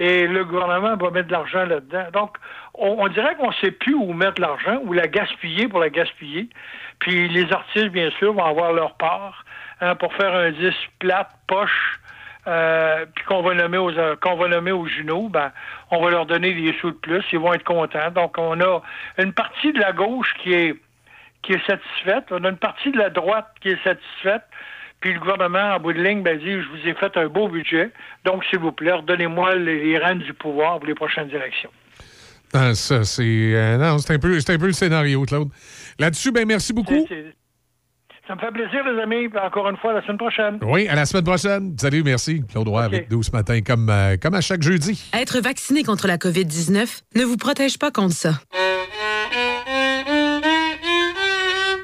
Et 0.00 0.26
le 0.26 0.44
gouvernement 0.44 0.96
va 0.96 1.10
mettre 1.10 1.28
de 1.28 1.32
l'argent 1.32 1.64
là-dedans. 1.64 2.04
Donc, 2.12 2.36
on, 2.74 2.96
on 3.00 3.08
dirait 3.08 3.34
qu'on 3.36 3.48
ne 3.48 3.54
sait 3.54 3.72
plus 3.72 3.94
où 3.94 4.12
mettre 4.12 4.40
l'argent, 4.40 4.78
ou 4.84 4.92
la 4.92 5.08
gaspiller 5.08 5.66
pour 5.66 5.80
la 5.80 5.90
gaspiller. 5.90 6.48
Puis 7.00 7.28
les 7.28 7.52
artistes, 7.52 7.88
bien 7.88 8.10
sûr, 8.12 8.32
vont 8.32 8.44
avoir 8.44 8.72
leur 8.72 8.94
part 8.94 9.44
hein, 9.80 9.94
pour 9.96 10.14
faire 10.14 10.34
un 10.34 10.50
disque 10.50 10.90
plate, 10.98 11.30
poche, 11.46 11.98
euh, 12.46 13.04
puis 13.14 13.24
qu'on 13.24 13.42
va 13.42 13.54
nommer 13.54 13.76
aux 13.78 13.90
euh, 13.90 14.16
qu'on 14.16 14.36
va 14.36 14.48
nommer 14.48 14.72
aux 14.72 14.86
Juno, 14.86 15.28
ben, 15.28 15.52
on 15.90 16.02
va 16.02 16.10
leur 16.10 16.24
donner 16.24 16.54
des 16.54 16.72
sous 16.80 16.92
de 16.92 16.96
plus, 16.96 17.22
ils 17.32 17.38
vont 17.38 17.52
être 17.52 17.64
contents. 17.64 18.10
Donc 18.10 18.38
on 18.38 18.58
a 18.60 18.80
une 19.18 19.32
partie 19.32 19.72
de 19.72 19.80
la 19.80 19.92
gauche 19.92 20.32
qui 20.42 20.54
est 20.54 20.74
qui 21.48 21.54
est 21.54 21.66
satisfaite, 21.66 22.24
on 22.30 22.44
a 22.44 22.50
une 22.50 22.58
partie 22.58 22.90
de 22.92 22.98
la 22.98 23.08
droite 23.10 23.46
qui 23.62 23.70
est 23.70 23.82
satisfaite, 23.82 24.42
puis 25.00 25.14
le 25.14 25.18
gouvernement, 25.20 25.74
en 25.76 25.80
bout 25.80 25.92
de 25.94 26.02
ligne, 26.02 26.22
ben, 26.22 26.38
dit 26.38 26.52
Je 26.52 26.68
vous 26.68 26.86
ai 26.88 26.94
fait 26.94 27.16
un 27.16 27.28
beau 27.28 27.48
budget, 27.48 27.90
donc 28.24 28.44
s'il 28.44 28.58
vous 28.58 28.72
plaît, 28.72 28.92
redonnez-moi 28.92 29.54
les, 29.56 29.82
les 29.84 29.98
rênes 29.98 30.18
du 30.18 30.34
pouvoir 30.34 30.78
pour 30.78 30.86
les 30.86 30.94
prochaines 30.94 31.30
élections. 31.30 31.70
Ah, 32.52 32.74
ça, 32.74 33.04
c'est. 33.04 33.22
euh, 33.24 33.76
non, 33.78 33.98
c'est 33.98 34.14
un, 34.14 34.18
peu- 34.18 34.38
c'est 34.40 34.52
un 34.54 34.58
peu 34.58 34.66
le 34.66 34.72
scénario, 34.72 35.22
Claude. 35.24 35.48
Là-dessus, 35.98 36.32
ben 36.32 36.46
merci 36.46 36.72
beaucoup. 36.72 37.06
C'est- 37.08 37.14
c'est- 37.14 37.34
Ça 38.26 38.34
me 38.34 38.40
fait 38.40 38.52
plaisir, 38.52 38.84
les 38.84 39.00
amis, 39.02 39.28
encore 39.42 39.70
une 39.70 39.78
fois, 39.78 39.94
la 39.94 40.02
semaine 40.02 40.18
prochaine. 40.18 40.58
Oui, 40.60 40.86
à 40.88 40.94
la 40.94 41.06
semaine 41.06 41.24
prochaine. 41.24 41.74
Salut, 41.78 42.02
merci. 42.02 42.42
Claude 42.50 42.68
Roy 42.68 42.82
avec 42.84 43.10
nous 43.10 43.22
ce 43.22 43.30
matin, 43.30 43.60
comme, 43.62 43.88
euh, 43.88 44.16
comme 44.20 44.34
à 44.34 44.42
chaque 44.42 44.60
jeudi. 44.62 45.02
Être 45.14 45.40
vacciné 45.40 45.82
contre 45.82 46.06
la 46.06 46.18
COVID-19 46.18 47.00
ne 47.16 47.24
vous 47.24 47.38
protège 47.38 47.78
pas 47.78 47.90
contre 47.90 48.12
ça. 48.14 48.32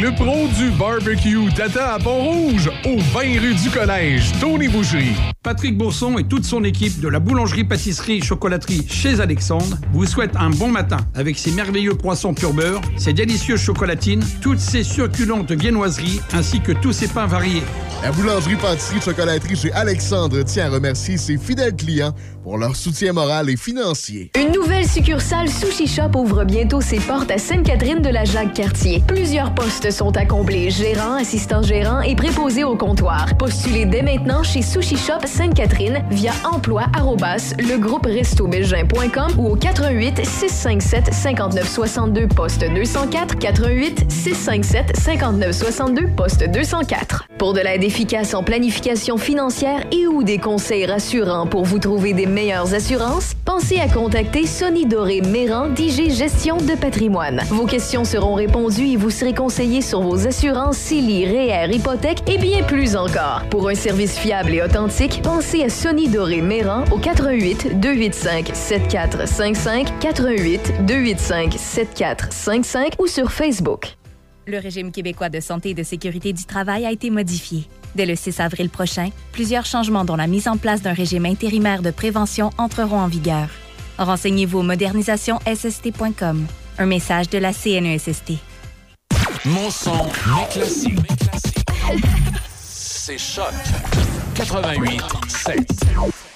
Le 0.00 0.10
pro 0.14 0.48
du 0.56 0.70
barbecue 0.70 1.52
Tata 1.54 1.94
à 1.94 1.98
Pont-Rouge, 1.98 2.70
au 2.86 2.96
20 2.98 3.40
rue 3.40 3.54
du 3.54 3.68
Collège, 3.68 4.32
Tony 4.40 4.68
Boucherie. 4.68 5.14
Patrick 5.42 5.76
Bourson 5.76 6.16
et 6.16 6.24
toute 6.24 6.44
son 6.44 6.64
équipe 6.64 6.98
de 7.00 7.08
la 7.08 7.18
boulangerie-pâtisserie-chocolaterie 7.18 8.86
chez 8.88 9.20
Alexandre 9.20 9.76
vous 9.92 10.06
souhaitent 10.06 10.36
un 10.36 10.48
bon 10.48 10.68
matin 10.68 10.96
avec 11.14 11.36
ses 11.36 11.50
merveilleux 11.50 11.94
croissants 11.94 12.32
pur 12.32 12.54
beurre, 12.54 12.80
ses 12.96 13.12
délicieuses 13.12 13.60
chocolatines, 13.60 14.24
toutes 14.40 14.60
ses 14.60 14.82
succulentes 14.82 15.52
viennoiseries 15.52 16.20
ainsi 16.32 16.60
que 16.60 16.72
tous 16.72 16.92
ses 16.92 17.08
pains 17.08 17.26
variés. 17.26 17.62
La 18.02 18.12
boulangerie-pâtisserie-chocolaterie 18.12 19.56
chez 19.56 19.72
Alexandre 19.72 20.42
tient 20.42 20.66
à 20.66 20.70
remercier 20.70 21.18
ses 21.18 21.36
fidèles 21.36 21.76
clients 21.76 22.14
pour 22.42 22.58
leur 22.58 22.76
soutien 22.76 23.12
moral 23.12 23.48
et 23.50 23.56
financier. 23.56 24.30
Une 24.38 24.52
nouvelle 24.52 24.86
succursale 24.86 25.48
Sushi 25.48 25.86
Shop 25.86 26.10
ouvre 26.16 26.44
bientôt 26.44 26.80
ses 26.80 26.98
portes 26.98 27.30
à 27.30 27.38
Sainte-Catherine 27.38 28.00
de 28.00 28.08
la 28.08 28.24
Jacques-Cartier. 28.24 29.02
Plusieurs 29.06 29.54
postes 29.54 29.90
sont 29.90 30.16
à 30.16 30.24
combler, 30.24 30.70
gérant, 30.70 31.14
assistant 31.14 31.62
gérant 31.62 32.00
et 32.00 32.16
préposé 32.16 32.64
au 32.64 32.76
comptoir. 32.76 33.26
Postulez 33.38 33.86
dès 33.86 34.02
maintenant 34.02 34.42
chez 34.42 34.62
Sushi 34.62 34.96
Shop 34.96 35.24
Sainte-Catherine 35.24 36.04
via 36.10 36.32
emploi 36.44 36.84
ou 39.38 39.46
au 39.46 39.56
88 39.56 40.24
657 40.24 41.12
59 41.12 41.68
62 41.68 42.28
poste 42.28 42.64
204 42.64 43.38
88 43.38 44.10
657 44.10 44.96
59 44.96 45.52
62 45.52 46.06
poste 46.16 46.44
204. 46.48 47.26
Pour 47.38 47.52
de 47.52 47.60
l'aide 47.60 47.84
efficace 47.84 48.34
en 48.34 48.42
planification 48.42 49.18
financière 49.18 49.84
et 49.92 50.06
ou 50.06 50.22
des 50.22 50.38
conseils 50.38 50.86
rassurants 50.86 51.46
pour 51.46 51.64
vous 51.64 51.78
trouver 51.78 52.12
des 52.12 52.26
meilleures 52.32 52.74
assurances, 52.74 53.34
pensez 53.44 53.78
à 53.78 53.88
contacter 53.88 54.46
Sonny 54.46 54.86
Doré 54.86 55.20
Méran 55.20 55.68
d'IG 55.68 56.10
Gestion 56.10 56.56
de 56.56 56.74
patrimoine. 56.74 57.42
Vos 57.48 57.66
questions 57.66 58.04
seront 58.04 58.34
répondues 58.34 58.88
et 58.88 58.96
vous 58.96 59.10
serez 59.10 59.34
conseillé 59.34 59.82
sur 59.82 60.00
vos 60.00 60.26
assurances 60.26 60.78
CELI, 60.78 61.26
REER, 61.26 61.72
hypothèque 61.72 62.28
et 62.28 62.38
bien 62.38 62.62
plus 62.62 62.96
encore. 62.96 63.44
Pour 63.50 63.68
un 63.68 63.74
service 63.74 64.18
fiable 64.18 64.52
et 64.54 64.62
authentique, 64.62 65.20
pensez 65.22 65.62
à 65.62 65.68
Sonny 65.68 66.08
Doré 66.08 66.40
Méran 66.40 66.84
au 66.90 66.98
88 66.98 67.80
285 67.80 68.50
7455 68.54 69.98
88 70.00 70.86
285 70.86 71.52
7455 71.58 72.94
ou 72.98 73.06
sur 73.06 73.30
Facebook. 73.30 73.96
Le 74.46 74.58
régime 74.58 74.90
québécois 74.90 75.28
de 75.28 75.38
santé 75.38 75.70
et 75.70 75.74
de 75.74 75.84
sécurité 75.84 76.32
du 76.32 76.44
travail 76.44 76.84
a 76.84 76.90
été 76.90 77.10
modifié. 77.10 77.68
Dès 77.94 78.06
le 78.06 78.16
6 78.16 78.40
avril 78.40 78.70
prochain, 78.70 79.10
plusieurs 79.32 79.66
changements 79.66 80.04
dont 80.04 80.16
la 80.16 80.26
mise 80.26 80.48
en 80.48 80.56
place 80.56 80.82
d'un 80.82 80.92
régime 80.94 81.26
intérimaire 81.26 81.82
de 81.82 81.90
prévention 81.90 82.50
entreront 82.58 83.00
en 83.00 83.08
vigueur. 83.08 83.48
Renseignez-vous 83.98 84.60
au 84.60 84.62
modernisationsSST.com. 84.62 86.46
Un 86.78 86.86
message 86.86 87.28
de 87.28 87.38
la 87.38 87.52
CNESST. 87.52 88.32
Mon 89.44 89.70
son, 89.70 89.92
mes 90.04 90.46
classiques. 90.50 90.98
C'est 92.56 93.18
Choc 93.18 93.52
88 94.34 95.02
7. 95.28 96.31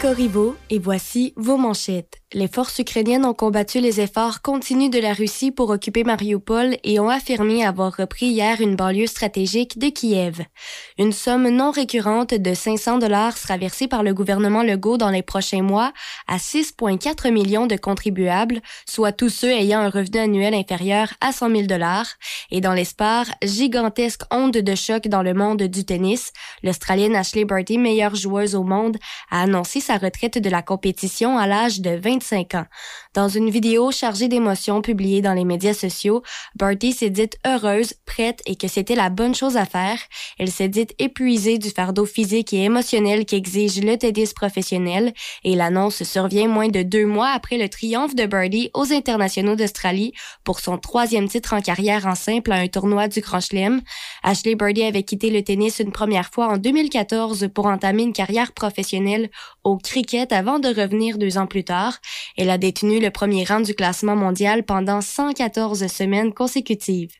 Corriveau 0.00 0.56
et 0.68 0.78
voici 0.78 1.32
vos 1.36 1.56
manchettes. 1.56 2.20
Les 2.34 2.48
forces 2.48 2.80
ukrainiennes 2.80 3.24
ont 3.24 3.34
combattu 3.34 3.78
les 3.78 4.00
efforts 4.00 4.42
continus 4.42 4.90
de 4.90 4.98
la 4.98 5.12
Russie 5.12 5.52
pour 5.52 5.70
occuper 5.70 6.02
Mariupol 6.02 6.76
et 6.82 6.98
ont 6.98 7.08
affirmé 7.08 7.64
avoir 7.64 7.94
repris 7.96 8.26
hier 8.26 8.60
une 8.60 8.74
banlieue 8.74 9.06
stratégique 9.06 9.78
de 9.78 9.90
Kiev. 9.90 10.44
Une 10.98 11.12
somme 11.12 11.48
non 11.48 11.70
récurrente 11.70 12.34
de 12.34 12.52
500 12.52 12.98
dollars 12.98 13.38
sera 13.38 13.56
versée 13.56 13.86
par 13.86 14.02
le 14.02 14.12
gouvernement 14.12 14.64
Legault 14.64 14.96
dans 14.96 15.10
les 15.10 15.22
prochains 15.22 15.62
mois 15.62 15.92
à 16.26 16.38
6,4 16.38 17.30
millions 17.30 17.68
de 17.68 17.76
contribuables, 17.76 18.60
soit 18.90 19.12
tous 19.12 19.28
ceux 19.28 19.52
ayant 19.52 19.78
un 19.78 19.88
revenu 19.90 20.18
annuel 20.18 20.54
inférieur 20.54 21.14
à 21.20 21.30
100 21.30 21.50
000 21.50 21.62
dollars. 21.68 22.08
Et 22.50 22.60
dans 22.60 22.72
l'espoir, 22.72 23.26
gigantesque 23.44 24.22
onde 24.32 24.56
de 24.56 24.74
choc 24.74 25.06
dans 25.06 25.22
le 25.22 25.32
monde 25.32 25.62
du 25.62 25.84
tennis, 25.84 26.32
l'Australienne 26.64 27.14
Ashley 27.14 27.44
Barty, 27.44 27.78
meilleure 27.78 28.16
joueuse 28.16 28.56
au 28.56 28.64
monde, 28.64 28.96
a 29.30 29.42
annoncé 29.42 29.78
sa 29.78 29.96
retraite 29.96 30.38
de 30.38 30.50
la 30.50 30.62
compétition 30.62 31.38
à 31.38 31.46
l'âge 31.46 31.80
de 31.80 31.90
25 32.16 32.54
ans. 32.54 32.66
Dans 33.14 33.28
une 33.28 33.50
vidéo 33.50 33.90
chargée 33.90 34.28
d'émotions 34.28 34.80
publiée 34.80 35.20
dans 35.20 35.34
les 35.34 35.44
médias 35.44 35.74
sociaux, 35.74 36.22
Barty 36.54 36.92
s'est 36.92 37.10
dite 37.10 37.38
heureuse, 37.46 37.94
prête 38.06 38.40
et 38.46 38.56
que 38.56 38.68
c'était 38.68 38.94
la 38.94 39.10
bonne 39.10 39.34
chose 39.34 39.56
à 39.56 39.66
faire. 39.66 39.98
Elle 40.38 40.50
s'est 40.50 40.68
dite 40.68 40.94
épuisée 40.98 41.58
du 41.58 41.70
fardeau 41.70 42.06
physique 42.06 42.52
et 42.52 42.64
émotionnel 42.64 43.26
qu'exige 43.26 43.82
le 43.82 43.96
tennis 43.96 44.32
professionnel 44.32 45.12
et 45.44 45.56
l'annonce 45.56 46.02
survient 46.04 46.48
moins 46.48 46.68
de 46.68 46.82
deux 46.82 47.06
mois 47.06 47.28
après 47.28 47.58
le 47.58 47.68
triomphe 47.68 48.14
de 48.14 48.26
Birdie 48.26 48.70
aux 48.74 48.92
internationaux 48.92 49.56
d'Australie 49.56 50.12
pour 50.44 50.60
son 50.60 50.78
troisième 50.78 51.28
titre 51.28 51.52
en 51.52 51.60
carrière 51.60 52.06
en 52.06 52.14
simple 52.14 52.52
à 52.52 52.56
un 52.56 52.68
tournoi 52.68 53.08
du 53.08 53.20
Grand 53.20 53.40
Chelem. 53.40 53.82
Ashley 54.22 54.54
Birdie 54.54 54.84
avait 54.84 55.02
quitté 55.02 55.30
le 55.30 55.42
tennis 55.42 55.80
une 55.80 55.92
première 55.92 56.30
fois 56.30 56.48
en 56.48 56.56
2014 56.56 57.48
pour 57.54 57.66
entamer 57.66 58.04
une 58.04 58.12
carrière 58.12 58.52
professionnelle 58.52 59.30
au 59.66 59.78
cricket 59.78 60.30
avant 60.30 60.60
de 60.60 60.68
revenir 60.68 61.18
deux 61.18 61.38
ans 61.38 61.48
plus 61.48 61.64
tard. 61.64 61.98
Elle 62.36 62.50
a 62.50 62.58
détenu 62.58 63.00
le 63.00 63.10
premier 63.10 63.44
rang 63.44 63.60
du 63.60 63.74
classement 63.74 64.14
mondial 64.14 64.62
pendant 64.62 65.00
114 65.00 65.88
semaines 65.88 66.32
consécutives. 66.32 67.10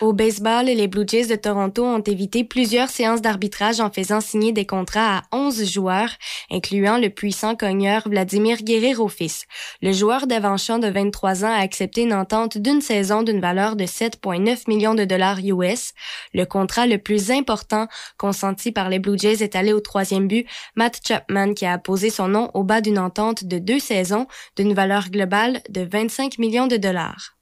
Au 0.00 0.12
baseball, 0.12 0.66
les 0.66 0.86
Blue 0.86 1.06
Jays 1.06 1.26
de 1.26 1.36
Toronto 1.36 1.84
ont 1.84 2.00
évité 2.00 2.44
plusieurs 2.44 2.88
séances 2.88 3.22
d'arbitrage 3.22 3.80
en 3.80 3.90
faisant 3.90 4.20
signer 4.20 4.52
des 4.52 4.66
contrats 4.66 5.18
à 5.18 5.22
11 5.32 5.70
joueurs, 5.70 6.10
incluant 6.50 6.98
le 6.98 7.10
puissant 7.10 7.56
cogneur 7.56 8.08
Vladimir 8.08 8.58
Guerrero 8.62 9.08
fils. 9.08 9.46
Le 9.82 9.92
joueur 9.92 10.26
d'avant-champ 10.26 10.78
de 10.78 10.88
23 10.88 11.44
ans 11.44 11.52
a 11.52 11.60
accepté 11.60 12.02
une 12.02 12.14
entente 12.14 12.58
d'une 12.58 12.80
saison 12.80 13.22
d'une 13.22 13.40
valeur 13.40 13.76
de 13.76 13.84
7,9 13.84 14.68
millions 14.68 14.94
de 14.94 15.04
dollars 15.04 15.38
US. 15.44 15.92
Le 16.32 16.44
contrat 16.44 16.86
le 16.86 16.98
plus 16.98 17.30
important 17.30 17.88
consenti 18.16 18.72
par 18.72 18.88
les 18.88 18.98
Blue 18.98 19.18
Jays 19.18 19.42
est 19.42 19.56
allé 19.56 19.72
au 19.72 19.80
troisième 19.80 20.28
but, 20.28 20.46
Matt 20.76 21.00
Chapman 21.06 21.54
qui 21.54 21.66
a 21.66 21.72
apposé 21.72 22.10
son 22.10 22.28
nom 22.28 22.50
au 22.54 22.62
bas 22.62 22.80
d'une 22.80 22.98
entente 22.98 23.44
de 23.44 23.58
deux 23.58 23.80
saisons 23.80 24.26
d'une 24.56 24.74
valeur 24.74 25.10
globale 25.10 25.60
de 25.68 25.82
25 25.82 26.38
millions 26.38 26.66
de 26.66 26.76
dollars. 26.76 27.36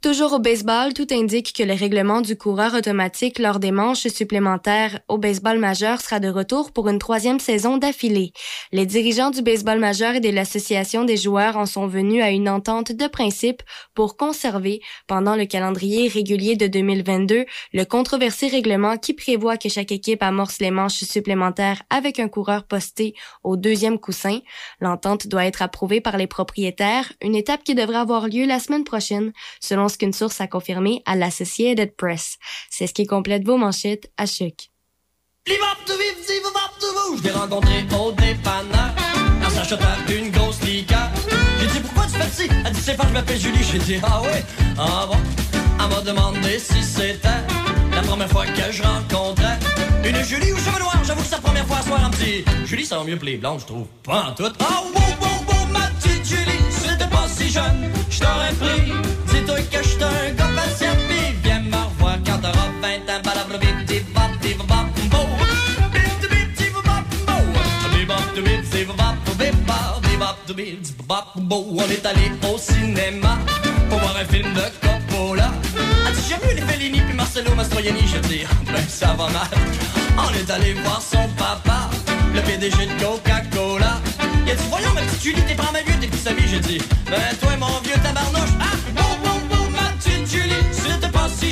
Toujours 0.00 0.32
au 0.32 0.38
baseball, 0.38 0.94
tout 0.94 1.08
indique 1.10 1.52
que 1.52 1.64
le 1.64 1.74
règlement 1.74 2.20
du 2.20 2.36
coureur 2.36 2.74
automatique 2.74 3.40
lors 3.40 3.58
des 3.58 3.72
manches 3.72 4.06
supplémentaires 4.06 5.00
au 5.08 5.18
baseball 5.18 5.58
majeur 5.58 6.00
sera 6.00 6.20
de 6.20 6.28
retour 6.28 6.70
pour 6.70 6.88
une 6.88 7.00
troisième 7.00 7.40
saison 7.40 7.78
d'affilée. 7.78 8.32
Les 8.70 8.86
dirigeants 8.86 9.32
du 9.32 9.42
baseball 9.42 9.80
majeur 9.80 10.14
et 10.14 10.20
de 10.20 10.30
l'association 10.30 11.02
des 11.02 11.16
joueurs 11.16 11.56
en 11.56 11.66
sont 11.66 11.88
venus 11.88 12.22
à 12.22 12.30
une 12.30 12.48
entente 12.48 12.92
de 12.92 13.08
principe 13.08 13.60
pour 13.92 14.16
conserver, 14.16 14.80
pendant 15.08 15.34
le 15.34 15.46
calendrier 15.46 16.06
régulier 16.06 16.54
de 16.54 16.68
2022, 16.68 17.44
le 17.72 17.84
controversé 17.84 18.46
règlement 18.46 18.98
qui 18.98 19.14
prévoit 19.14 19.56
que 19.56 19.68
chaque 19.68 19.90
équipe 19.90 20.22
amorce 20.22 20.60
les 20.60 20.70
manches 20.70 21.02
supplémentaires 21.02 21.82
avec 21.90 22.20
un 22.20 22.28
coureur 22.28 22.62
posté 22.68 23.14
au 23.42 23.56
deuxième 23.56 23.98
coussin. 23.98 24.38
L'entente 24.80 25.26
doit 25.26 25.46
être 25.46 25.60
approuvée 25.60 26.00
par 26.00 26.18
les 26.18 26.28
propriétaires, 26.28 27.12
une 27.20 27.34
étape 27.34 27.64
qui 27.64 27.74
devrait 27.74 27.96
avoir 27.96 28.28
lieu 28.28 28.46
la 28.46 28.60
semaine 28.60 28.84
prochaine, 28.84 29.32
selon 29.60 29.87
ce 29.88 29.98
qu'une 29.98 30.12
source 30.12 30.40
a 30.40 30.46
confirmé 30.46 31.02
à 31.06 31.16
l'Associated 31.16 31.94
Press. 31.96 32.36
C'est 32.70 32.86
ce 32.86 32.94
qui 32.94 33.06
complète 33.06 33.44
vos 33.44 33.56
manchettes 33.56 34.10
à 34.16 34.26
Chuck. 34.26 34.70
Je 35.46 37.22
l'ai 37.22 37.30
rencontré 37.30 37.86
au 37.98 38.12
dépanneur 38.12 38.90
En 39.44 39.50
s'achetant 39.50 39.78
une 40.08 40.30
grosse 40.30 40.60
liqueur 40.62 41.08
J'ai 41.60 41.66
dit 41.66 41.80
pourquoi 41.80 42.04
tu 42.04 42.12
fais 42.18 42.42
ci? 42.44 42.50
Elle 42.66 42.72
dit 42.72 42.80
c'est 42.80 42.96
pas 42.96 43.06
je 43.08 43.12
m'appelle 43.14 43.40
Julie. 43.40 43.64
J'ai 43.64 43.78
dit 43.78 43.98
ah 44.02 44.20
ouais, 44.22 44.44
ah 44.78 45.06
bon. 45.08 45.16
Elle 45.80 45.88
m'a 45.88 46.00
demandé 46.02 46.58
si 46.58 46.82
c'était 46.82 47.28
La 47.94 48.02
première 48.02 48.28
fois 48.28 48.44
que 48.46 48.70
je 48.70 48.82
rencontrais 48.82 49.58
Une 50.04 50.22
Julie 50.22 50.52
aux 50.52 50.58
cheveux 50.58 50.78
noirs. 50.80 51.02
J'avoue 51.04 51.22
que 51.22 51.26
c'est 51.28 51.36
la 51.36 51.40
première 51.40 51.66
fois 51.66 51.78
à 51.78 51.82
soir 51.82 52.04
un 52.04 52.10
petit. 52.10 52.44
Julie 52.66 52.84
ça 52.84 52.98
va 52.98 53.04
mieux 53.04 53.16
que 53.16 53.24
les 53.24 53.36
blondes 53.38 53.60
je 53.60 53.66
trouve 53.66 53.86
Pas 54.04 54.26
en 54.30 54.34
tout. 54.34 54.52
Ah 54.60 54.82
wow 54.84 54.92
wow 54.92 55.60
wow 55.60 55.66
ma 55.72 55.86
petite 55.98 56.24
Julie 56.26 56.60
Si 56.70 56.82
t'étais 56.88 57.08
pas 57.10 57.26
si 57.26 57.48
jeune. 57.50 57.90
Je 58.10 58.20
t'aurais 58.20 58.52
pris 58.52 58.92
un 60.02 60.32
gars 60.32 60.50
patient 60.56 60.96
Pis 61.08 61.34
viens 61.42 61.60
me 61.60 61.76
revoir 61.76 62.16
quand 62.24 62.38
t'auras 62.38 62.70
20 62.82 63.12
ans 63.12 63.20
Balabla 63.24 63.58
bip 63.58 63.84
dip 63.86 64.12
bop 64.14 64.32
dip 64.40 64.58
bop 64.58 64.68
bo 65.10 65.22
Bip 65.92 66.30
bip 66.30 66.56
dip 66.56 66.72
bop 66.72 67.04
bo 67.26 67.34
Bip 67.92 68.08
bop 68.08 68.18
bip 68.34 68.62
dip 68.70 68.88
bop 68.88 69.16
bip 69.38 69.56
bop 69.66 70.02
Bip 70.06 70.18
bop 70.18 71.34
bip 71.34 71.48
bo 71.48 71.66
On 71.78 71.90
est 71.90 72.06
allé 72.06 72.30
au 72.52 72.58
cinéma 72.58 73.38
Pour 73.88 73.98
voir 73.98 74.16
un 74.16 74.24
film 74.24 74.52
de 74.54 74.62
Coppola 74.82 75.50
As-tu 76.06 76.30
jamais 76.30 76.54
vu 76.54 76.60
les 76.60 76.66
Fellini 76.66 77.00
puis 77.00 77.14
Marcelo 77.14 77.54
Mastroianni 77.54 78.02
Je 78.06 78.18
dis, 78.28 78.44
ben 78.66 78.84
ça 78.88 79.14
va 79.18 79.28
mal 79.28 79.48
On 80.16 80.34
est 80.34 80.50
allé 80.50 80.74
voir 80.74 81.00
son 81.00 81.28
papa 81.36 81.90
Le 82.34 82.40
PDG 82.42 82.86
de 82.86 83.02
Coca-Cola 83.02 84.00
Il 84.46 84.52
a 84.52 84.54
dit, 84.54 84.64
voyons 84.70 84.92
ma 84.94 85.02
petite 85.02 85.22
Julie, 85.22 85.42
t'es 85.42 85.54
pas 85.54 85.70
vieux, 85.84 85.94
t'es 86.00 86.06
plus 86.06 86.18
vie 86.18 86.48
J'ai 86.48 86.60
dit, 86.60 86.78
ben 87.06 87.36
toi 87.40 87.56
mon 87.58 87.80
vieux 87.80 87.96
tabarnouche 88.02 88.67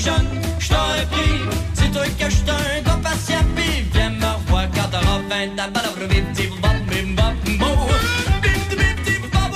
jeune, 0.07 0.29
je 0.59 0.69
t'aurais 0.69 1.07
pris 1.11 1.37
Dis-toi 1.75 2.07
que 2.19 2.31
j'suis 2.31 2.51
un 2.51 2.83
gars 2.83 3.01
patient 3.03 3.45
Pis 3.57 3.83
viens 3.93 4.11
me 4.11 4.31
revoir 4.39 4.67
quand 4.75 4.89
t'auras 4.93 5.21
20 5.29 5.61
ans 5.63 5.73
dip 6.35 6.53
bop 6.63 6.79
bim 6.89 7.09
bo 7.61 7.71
Bip 8.43 8.63
dip 8.71 8.79
bip 8.79 8.99
dip 9.05 9.23
bop 9.33 9.53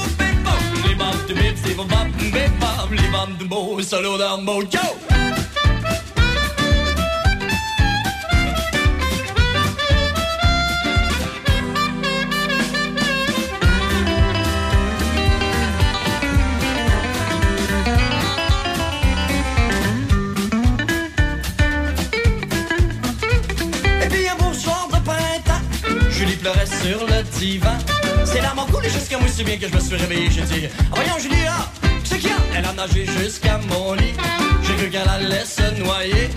sur 26.82 27.06
le 27.06 27.22
divan. 27.38 27.76
C'est 28.24 28.40
larmes 28.40 28.60
ont 28.60 28.72
coulé 28.72 28.88
jusqu'à 28.88 29.18
moi 29.18 29.28
si 29.28 29.44
bien 29.44 29.56
que 29.58 29.68
je 29.68 29.74
me 29.74 29.80
suis 29.80 29.96
réveillé. 29.96 30.30
J'ai 30.30 30.42
dit, 30.42 30.68
voyons 30.90 31.18
Julie, 31.18 31.46
ah, 31.48 31.70
c'est 32.04 32.24
a? 32.24 32.36
Elle 32.56 32.64
a 32.64 32.72
nagé 32.72 33.06
jusqu'à 33.06 33.58
mon 33.68 33.94
lit. 33.94 34.14
J'ai 34.62 34.74
cru 34.74 34.90
qu'elle 34.90 35.08
allait 35.08 35.44
se 35.44 35.80
noyer. 35.80 36.30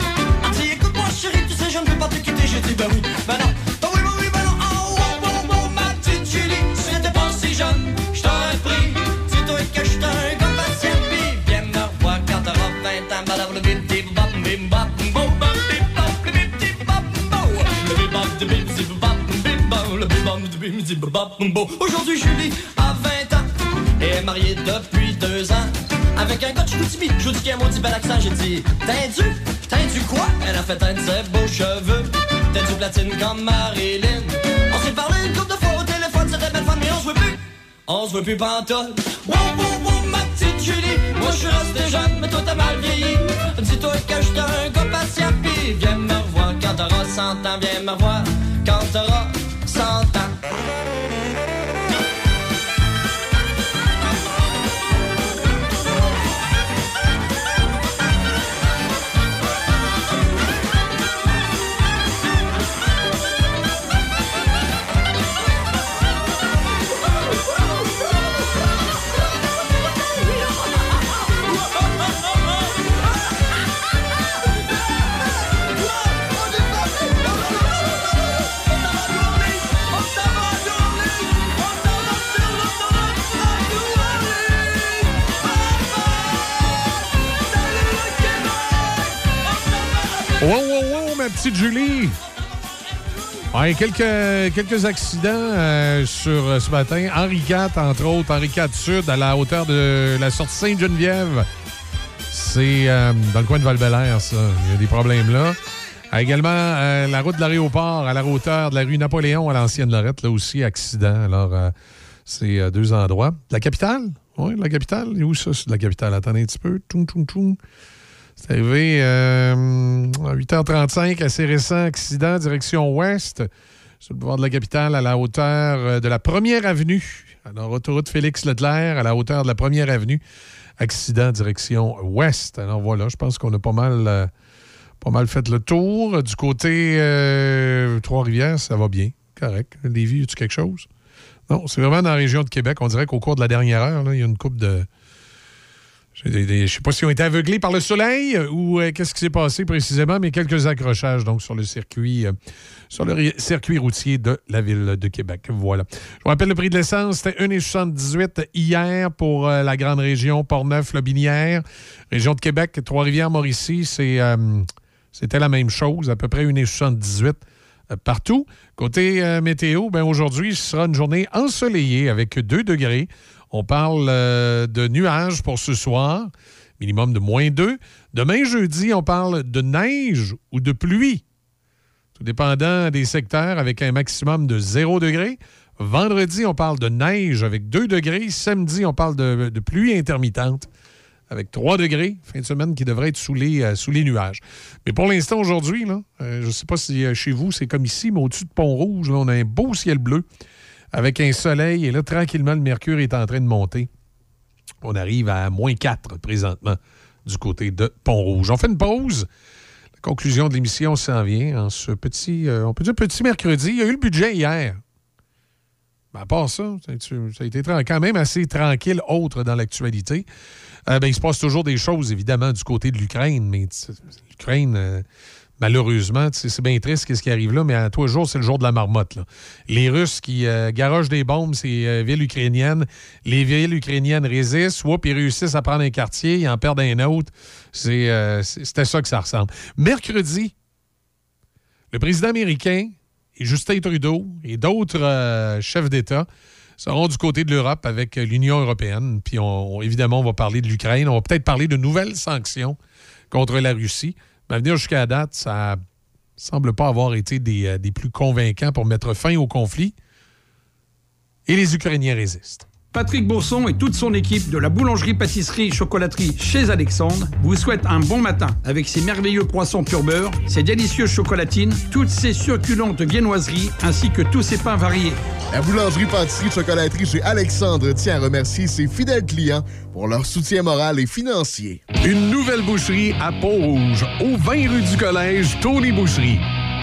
Elle 0.43 0.51
dit, 0.51 0.71
écoute-moi 0.73 1.05
chérie, 1.15 1.45
tu 1.47 1.55
sais, 1.55 1.69
je 1.69 1.79
ne 1.79 1.85
veux 1.89 1.97
pas 1.97 2.07
te 2.07 2.15
quitter. 2.15 2.47
J'ai 2.47 2.59
dit, 2.61 2.73
ben 2.75 2.87
oui, 2.91 3.01
ben 3.27 3.37
non, 3.39 3.53
De 20.63 20.85
zip 20.85 20.99
bop 20.99 21.35
bo. 21.53 21.67
Aujourd'hui 21.81 22.17
Julie 22.17 22.53
a 22.77 22.93
20 22.93 23.37
ans 23.37 23.43
et 23.99 24.19
est 24.19 24.21
mariée 24.21 24.55
depuis 24.55 25.13
deux 25.15 25.51
ans. 25.51 25.67
Avec 26.17 26.41
un 26.41 26.53
gars 26.53 26.63
de 26.63 26.69
Chicoutimi, 26.69 27.09
je 27.19 27.25
vous 27.25 27.31
dis 27.33 27.39
qu'il 27.41 27.51
a 27.51 27.55
un 27.55 27.57
maudit 27.57 27.81
bel 27.81 27.93
accent, 27.93 28.17
j'ai 28.21 28.29
dit 28.29 28.63
T'as 28.79 29.07
du, 29.07 29.93
du 29.93 30.05
quoi? 30.05 30.25
Elle 30.47 30.55
a 30.55 30.63
fait 30.63 30.77
teindre 30.77 31.01
ses 31.01 31.29
beaux 31.31 31.47
cheveux. 31.47 32.03
Du 32.53 32.75
platine 32.77 33.09
comme 33.19 33.43
Marilyn. 33.43 34.21
On 34.73 34.85
s'est 34.85 34.93
parlé 34.93 35.27
une 35.27 35.33
couple 35.33 35.51
de 35.51 35.57
fois 35.57 35.81
au 35.81 35.83
téléphone, 35.83 36.29
c'était 36.31 36.49
belle 36.49 36.63
femme, 36.63 36.79
mais 36.79 36.91
on 36.91 36.99
se 36.99 37.03
voit 37.03 37.13
plus. 37.13 37.37
On 37.87 38.05
se 38.05 38.11
voit 38.13 38.23
plus 38.23 38.37
pantoute. 38.37 38.99
Wow, 39.27 39.35
wow, 39.57 39.65
wow, 39.83 40.07
ma 40.09 40.19
petite 40.19 40.63
Julie. 40.63 40.97
Moi 41.19 41.31
je 41.31 41.37
suis 41.39 41.47
resté 41.47 41.91
jeune, 41.91 42.19
mais 42.21 42.29
toi 42.29 42.39
t'as 42.45 42.55
mal 42.55 42.77
vieilli. 42.79 43.17
Dis-toi 43.59 43.91
que 44.07 44.15
j'étais 44.21 44.39
un 44.39 44.69
gars 44.69 44.89
patient 44.89 45.33
viens 45.77 45.97
me 45.97 46.13
revoir. 46.13 46.53
Quand 46.61 46.75
t'auras 46.75 47.05
100 47.05 47.21
ans 47.21 47.59
Viens 47.59 47.81
me 47.83 47.91
revoir. 47.91 48.23
Quand 48.65 48.79
t'auras 48.93 49.27
petite 91.29 91.55
Julie. 91.55 92.09
Quelques, 93.77 94.53
quelques 94.53 94.85
accidents 94.85 95.29
euh, 95.29 96.05
sur 96.05 96.47
euh, 96.47 96.59
ce 96.59 96.69
matin. 96.69 97.07
Henri 97.15 97.37
IV, 97.37 97.77
entre 97.77 98.05
autres, 98.05 98.31
Henri 98.31 98.47
IV 98.47 98.73
Sud, 98.73 99.09
à 99.09 99.15
la 99.15 99.37
hauteur 99.37 99.65
de 99.65 100.17
la 100.19 100.31
sortie 100.31 100.55
Sainte-Geneviève. 100.55 101.45
C'est 102.31 102.89
euh, 102.89 103.13
dans 103.33 103.39
le 103.39 103.45
coin 103.45 103.59
de 103.59 103.63
val 103.63 103.77
ça. 104.19 104.35
Il 104.65 104.71
y 104.71 104.75
a 104.75 104.77
des 104.77 104.87
problèmes 104.87 105.31
là. 105.31 105.53
également, 106.19 106.49
la 106.49 107.21
route 107.21 107.35
de 107.35 107.41
l'aéroport 107.41 108.07
à 108.07 108.13
la 108.13 108.25
hauteur 108.25 108.69
de 108.69 108.75
la 108.75 108.81
rue 108.81 108.97
Napoléon 108.97 109.49
à 109.49 109.53
l'ancienne 109.53 109.91
Lorette, 109.91 110.23
là 110.23 110.29
aussi, 110.29 110.63
accident. 110.63 111.23
Alors, 111.23 111.51
c'est 112.25 112.71
deux 112.71 112.91
endroits. 112.91 113.31
La 113.51 113.59
capitale? 113.59 114.09
Oui, 114.37 114.55
la 114.57 114.67
capitale. 114.67 115.09
Où 115.23 115.35
ça, 115.35 115.51
c'est 115.53 115.67
de 115.67 115.71
la 115.71 115.77
capitale? 115.77 116.13
Attendez 116.13 116.41
un 116.41 116.45
petit 116.45 116.59
peu. 116.59 116.79
Toum, 116.89 117.05
toum, 117.05 117.25
toum. 117.25 117.55
C'est 118.45 118.51
arrivé 118.51 119.01
euh, 119.01 119.53
à 120.25 120.35
8h35, 120.35 121.23
assez 121.23 121.45
récent 121.45 121.85
accident, 121.85 122.37
direction 122.37 122.93
ouest, 122.93 123.41
sur 123.99 124.13
le 124.13 124.19
pouvoir 124.19 124.35
de 124.35 124.41
la 124.41 124.49
capitale, 124.49 124.95
à 124.95 125.01
la 125.01 125.17
hauteur 125.17 125.79
euh, 125.79 125.99
de 126.01 126.09
la 126.09 126.19
première 126.19 126.65
avenue. 126.65 127.25
Alors, 127.45 127.71
autoroute 127.71 128.09
Félix 128.09 128.43
Leclerc, 128.43 128.97
à 128.97 129.03
la 129.03 129.15
hauteur 129.15 129.43
de 129.43 129.47
la 129.47 129.55
première 129.55 129.89
avenue. 129.89 130.19
Accident, 130.77 131.31
direction 131.31 131.95
ouest. 132.03 132.59
Alors 132.59 132.81
voilà, 132.81 133.07
je 133.07 133.15
pense 133.15 133.37
qu'on 133.37 133.53
a 133.53 133.59
pas 133.59 133.71
mal, 133.71 134.03
euh, 134.07 134.27
pas 134.99 135.09
mal 135.09 135.27
fait 135.27 135.47
le 135.47 135.59
tour. 135.59 136.21
Du 136.21 136.35
côté 136.35 136.97
Trois-Rivières, 138.03 138.59
ça 138.59 138.75
va 138.75 138.89
bien. 138.89 139.11
Correct. 139.39 139.77
Lévis, 139.85 140.23
as-tu 140.23 140.35
quelque 140.35 140.51
chose? 140.51 140.87
Non, 141.49 141.65
c'est 141.67 141.79
vraiment 141.79 142.01
dans 142.01 142.09
la 142.09 142.15
région 142.15 142.43
de 142.43 142.49
Québec. 142.49 142.79
On 142.81 142.87
dirait 142.87 143.05
qu'au 143.05 143.21
cours 143.21 143.35
de 143.35 143.41
la 143.41 143.47
dernière 143.47 143.81
heure, 143.81 144.13
il 144.13 144.19
y 144.19 144.21
a 144.21 144.25
une 144.25 144.37
coupe 144.37 144.57
de 144.57 144.83
je 146.13 146.29
ne 146.29 146.67
sais 146.67 146.79
pas 146.81 146.91
si 146.91 147.05
on 147.05 147.09
été 147.09 147.23
aveuglés 147.23 147.57
par 147.57 147.71
le 147.71 147.79
soleil 147.79 148.37
ou 148.51 148.79
euh, 148.79 148.91
qu'est-ce 148.91 149.15
qui 149.15 149.19
s'est 149.19 149.31
passé 149.31 149.65
précisément, 149.65 150.19
mais 150.21 150.29
quelques 150.29 150.67
accrochages 150.67 151.23
donc 151.23 151.41
sur 151.41 151.55
le 151.55 151.63
circuit, 151.63 152.27
euh, 152.27 152.33
sur 152.87 153.03
le 153.03 153.31
circuit 153.37 153.79
routier 153.79 154.19
de 154.19 154.39
la 154.47 154.61
ville 154.61 154.95
de 154.95 155.07
Québec. 155.07 155.47
Voilà. 155.49 155.85
Je 155.91 156.23
vous 156.23 156.29
rappelle 156.29 156.49
le 156.49 156.55
prix 156.55 156.69
de 156.69 156.77
l'essence, 156.77 157.21
c'était 157.21 157.43
1,78 157.43 158.47
hier 158.53 159.11
pour 159.11 159.47
euh, 159.47 159.63
la 159.63 159.75
grande 159.75 159.99
région 159.99 160.43
Portneuf-Lobinière, 160.43 161.63
région 162.11 162.35
de 162.35 162.39
Québec, 162.39 162.79
Trois-Rivières, 162.85 163.31
Mauricie, 163.31 163.83
c'était 163.85 165.39
la 165.39 165.49
même 165.49 165.71
chose, 165.71 166.11
à 166.11 166.15
peu 166.15 166.27
près 166.27 166.45
1,78 166.45 167.33
partout. 168.03 168.45
Côté 168.75 169.39
météo, 169.41 169.89
ben 169.89 170.03
aujourd'hui, 170.03 170.55
ce 170.55 170.71
sera 170.71 170.85
une 170.85 170.95
journée 170.95 171.27
ensoleillée 171.33 172.09
avec 172.09 172.39
2 172.39 172.63
degrés. 172.63 173.07
On 173.55 173.63
parle 173.63 174.07
euh, 174.09 174.65
de 174.65 174.87
nuages 174.87 175.43
pour 175.43 175.59
ce 175.59 175.75
soir, 175.75 176.27
minimum 176.81 177.13
de 177.13 177.19
moins 177.19 177.51
2. 177.51 177.77
Demain, 178.15 178.43
jeudi, 178.45 178.95
on 178.95 179.03
parle 179.03 179.43
de 179.43 179.61
neige 179.61 180.33
ou 180.51 180.59
de 180.59 180.71
pluie, 180.71 181.23
tout 182.15 182.23
dépendant 182.23 182.89
des 182.89 183.05
secteurs, 183.05 183.59
avec 183.59 183.83
un 183.83 183.91
maximum 183.91 184.47
de 184.47 184.57
0 184.57 184.99
degré. 184.99 185.37
Vendredi, 185.77 186.47
on 186.47 186.55
parle 186.55 186.79
de 186.79 186.89
neige 186.89 187.43
avec 187.43 187.69
2 187.69 187.87
degrés. 187.87 188.31
Samedi, 188.31 188.87
on 188.87 188.93
parle 188.95 189.15
de, 189.15 189.59
pluie 189.59 189.95
intermittente 189.95 190.67
avec 191.29 191.51
3 191.51 191.77
degrés. 191.77 192.17
Fin 192.23 192.39
de 192.39 192.45
semaine 192.45 192.73
qui 192.73 192.85
devrait 192.85 193.09
être 193.09 193.17
sous 193.17 193.35
les, 193.35 193.61
euh, 193.61 194.03
nuages. 194.03 194.39
Mais 194.87 194.93
pour 194.93 195.05
l'instant, 195.05 195.39
aujourd'hui, 195.39 195.85
euh, 196.21 196.41
je 196.41 196.47
ne 196.47 196.51
sais 196.51 196.65
pas 196.65 196.77
si 196.77 197.05
chez 197.13 197.31
vous 197.31 197.51
c'est 197.51 197.67
comme 197.67 197.85
ici, 197.85 198.09
mais 198.09 198.19
au-dessus 198.19 198.45
de 198.45 198.53
Pont-Rouge, 198.55 199.11
on 199.11 199.27
a 199.27 199.33
un 199.33 199.43
beau 199.45 199.75
ciel 199.75 199.99
bleu 199.99 200.25
avec 200.93 201.19
un 201.19 201.33
soleil. 201.33 201.85
Et 201.85 201.91
là, 201.91 202.03
tranquillement, 202.03 202.53
le 202.53 202.61
mercure 202.61 202.99
est 202.99 203.13
en 203.13 203.25
train 203.25 203.41
de 203.41 203.47
monter. 203.47 203.89
On 204.81 204.95
arrive 204.95 205.29
à 205.29 205.49
moins 205.49 205.73
4 205.73 206.19
présentement 206.19 206.75
du 207.25 207.37
côté 207.37 207.71
de 207.71 207.91
Pont-Rouge. 208.03 208.51
On 208.51 208.57
fait 208.57 208.67
une 208.67 208.77
pause. 208.77 209.27
La 209.93 209.99
conclusion 210.01 210.49
de 210.49 210.53
l'émission 210.53 210.95
s'en 210.95 211.23
vient 211.23 211.65
en 211.65 211.69
ce 211.69 211.91
petit, 211.91 212.47
euh, 212.47 212.65
on 212.65 212.73
peut 212.73 212.83
dire 212.83 212.95
petit 212.95 213.23
mercredi. 213.23 213.69
Il 213.69 213.77
y 213.77 213.81
a 213.81 213.85
eu 213.85 213.91
le 213.91 213.97
budget 213.97 214.35
hier. 214.35 214.75
Ben, 216.13 216.21
à 216.21 216.25
part 216.25 216.49
ça, 216.49 216.75
ça 216.85 216.91
a 217.43 217.45
été 217.45 217.61
quand 217.63 217.99
même 217.99 218.15
assez 218.15 218.45
tranquille, 218.45 219.01
autre 219.07 219.43
dans 219.43 219.55
l'actualité. 219.55 220.25
Euh, 220.89 220.99
ben, 220.99 221.07
il 221.07 221.15
se 221.15 221.21
passe 221.21 221.39
toujours 221.39 221.63
des 221.63 221.77
choses, 221.77 222.11
évidemment, 222.11 222.51
du 222.51 222.63
côté 222.63 222.91
de 222.91 222.97
l'Ukraine, 222.97 223.49
mais 223.49 223.67
l'Ukraine, 224.29 224.75
euh, 224.75 225.01
malheureusement, 225.59 226.29
c'est 226.31 226.61
bien 226.61 226.79
triste 226.79 227.13
ce 227.13 227.21
qui 227.21 227.29
arrive 227.29 227.53
là, 227.53 227.63
mais 227.63 227.73
à 227.73 227.89
toi 227.89 228.07
jour, 228.07 228.27
c'est 228.27 228.37
le 228.37 228.43
jour 228.43 228.57
de 228.57 228.63
la 228.63 228.71
marmotte. 228.71 229.17
Les 229.67 229.89
Russes 229.89 230.21
qui 230.21 230.45
euh, 230.45 230.71
garagent 230.71 231.09
des 231.09 231.23
bombes, 231.23 231.55
ces 231.55 231.85
euh, 231.85 232.03
villes 232.03 232.23
ukrainiennes, 232.23 232.85
les 233.25 233.43
villes 233.43 233.73
ukrainiennes 233.73 234.25
résistent, 234.25 234.83
ou 234.85 234.97
ils 235.03 235.13
réussissent 235.13 235.55
à 235.55 235.61
prendre 235.61 235.83
un 235.83 235.89
quartier, 235.89 236.37
ils 236.37 236.47
en 236.47 236.57
perdent 236.57 236.79
un 236.79 236.99
autre. 236.99 237.31
Euh, 237.85 238.41
c'était 238.43 238.85
ça 238.85 239.01
que 239.01 239.07
ça 239.07 239.19
ressemble. 239.19 239.53
Mercredi, 239.77 240.55
le 241.91 241.99
président 241.99 242.29
américain 242.29 242.89
et 243.37 243.45
Justin 243.45 243.79
Trudeau 243.79 244.25
et 244.43 244.57
d'autres 244.57 245.59
chefs 245.61 245.89
d'État 245.89 246.25
seront 246.77 247.07
du 247.07 247.17
côté 247.17 247.43
de 247.43 247.51
l'Europe 247.51 247.85
avec 247.85 248.15
l'Union 248.15 248.59
européenne. 248.59 249.21
Puis 249.23 249.37
évidemment, 249.81 250.19
on 250.19 250.23
va 250.23 250.33
parler 250.33 250.61
de 250.61 250.67
l'Ukraine. 250.67 251.07
On 251.07 251.15
va 251.15 251.21
peut-être 251.21 251.43
parler 251.43 251.67
de 251.67 251.77
nouvelles 251.77 252.15
sanctions 252.15 252.77
contre 253.29 253.59
la 253.59 253.73
Russie. 253.73 254.15
Mais 254.49 254.57
venir 254.57 254.75
jusqu'à 254.75 255.05
date, 255.05 255.33
ça 255.33 255.77
semble 256.35 256.73
pas 256.73 256.87
avoir 256.87 257.15
été 257.15 257.39
euh, 257.47 257.77
des, 257.77 257.91
plus 257.91 258.09
convaincants 258.09 258.71
pour 258.71 258.85
mettre 258.85 259.13
fin 259.13 259.35
au 259.35 259.47
conflit. 259.47 259.93
Et 261.47 261.55
les 261.55 261.75
Ukrainiens 261.75 262.15
résistent. 262.15 262.67
Patrick 262.93 263.27
Bourson 263.27 263.67
et 263.67 263.73
toute 263.73 263.95
son 263.95 264.13
équipe 264.13 264.51
de 264.51 264.59
la 264.59 264.69
boulangerie-pâtisserie-chocolaterie 264.69 266.37
chez 266.37 266.69
Alexandre 266.69 267.27
vous 267.41 267.55
souhaitent 267.55 267.87
un 267.87 267.99
bon 267.99 268.19
matin 268.19 268.47
avec 268.63 268.87
ses 268.87 269.01
merveilleux 269.01 269.45
croissants 269.45 269.83
pur 269.83 270.03
beurre, 270.03 270.29
ses 270.45 270.61
délicieuses 270.61 271.09
chocolatines, 271.09 271.73
toutes 271.91 272.09
ses 272.09 272.33
succulentes 272.33 273.01
viennoiseries 273.01 273.71
ainsi 273.81 274.11
que 274.11 274.21
tous 274.21 274.43
ses 274.43 274.57
pains 274.59 274.75
variés. 274.75 275.13
La 275.51 275.61
boulangerie-pâtisserie-chocolaterie 275.61 277.07
chez 277.07 277.21
Alexandre 277.23 277.91
tient 277.93 278.17
à 278.17 278.19
remercier 278.19 278.67
ses 278.67 278.87
fidèles 278.87 279.25
clients 279.25 279.63
pour 279.91 280.07
leur 280.07 280.23
soutien 280.25 280.61
moral 280.61 280.99
et 280.99 281.07
financier. 281.07 281.81
Une 282.05 282.29
nouvelle 282.29 282.61
boucherie 282.61 283.13
à 283.19 283.31
Pont-Rouge, 283.31 284.05
au 284.21 284.37
20 284.37 284.69
rue 284.69 284.81
du 284.83 284.97
Collège, 284.97 285.57
Tony 285.61 285.91
Boucherie. 285.91 286.39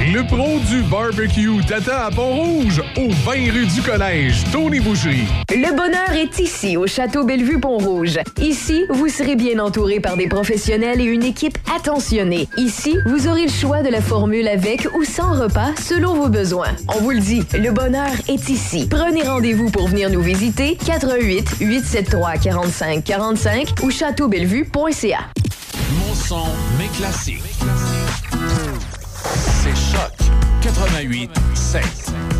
Le 0.00 0.26
pro 0.26 0.58
du 0.68 0.82
barbecue 0.82 1.64
Tata 1.66 2.06
à 2.06 2.10
Pont-Rouge, 2.10 2.82
au 2.96 3.08
20 3.08 3.52
rue 3.52 3.66
du 3.66 3.82
Collège, 3.82 4.42
Tony 4.50 4.80
Boucherie. 4.80 5.26
Le 5.50 5.76
bonheur 5.76 6.10
est 6.12 6.40
ici, 6.40 6.76
au 6.76 6.86
Château 6.86 7.24
Bellevue 7.24 7.60
Pont-Rouge. 7.60 8.18
Ici, 8.40 8.84
vous 8.90 9.08
serez 9.08 9.36
bien 9.36 9.58
entouré 9.60 10.00
par 10.00 10.16
des 10.16 10.26
professionnels 10.26 11.00
et 11.00 11.04
une 11.04 11.22
équipe 11.22 11.56
attentionnée. 11.76 12.48
Ici, 12.56 12.96
vous 13.06 13.28
aurez 13.28 13.44
le 13.44 13.52
choix 13.52 13.82
de 13.82 13.90
la 13.90 14.00
formule 14.00 14.48
avec 14.48 14.88
ou 14.96 15.04
sans 15.04 15.40
repas 15.40 15.70
selon 15.80 16.14
vos 16.14 16.28
besoins. 16.28 16.74
On 16.88 17.00
vous 17.00 17.10
le 17.10 17.20
dit, 17.20 17.42
le 17.52 17.70
bonheur 17.70 18.10
est 18.28 18.48
ici. 18.48 18.88
Prenez 18.90 19.22
rendez-vous 19.22 19.70
pour 19.70 19.88
venir 19.88 20.10
nous 20.10 20.22
visiter 20.22 20.76
88 20.84 21.56
873 21.60 22.40
45 22.42 23.04
45 23.04 23.68
ou 23.82 23.90
châteaubellevue.ca. 23.90 25.18
Mon 25.98 26.14
son, 26.14 26.44
mes 26.78 26.88
classiques. 26.96 27.42
C'est 29.24 29.76
Choc 29.76 30.12
88 30.62 31.30
7. 31.54 32.31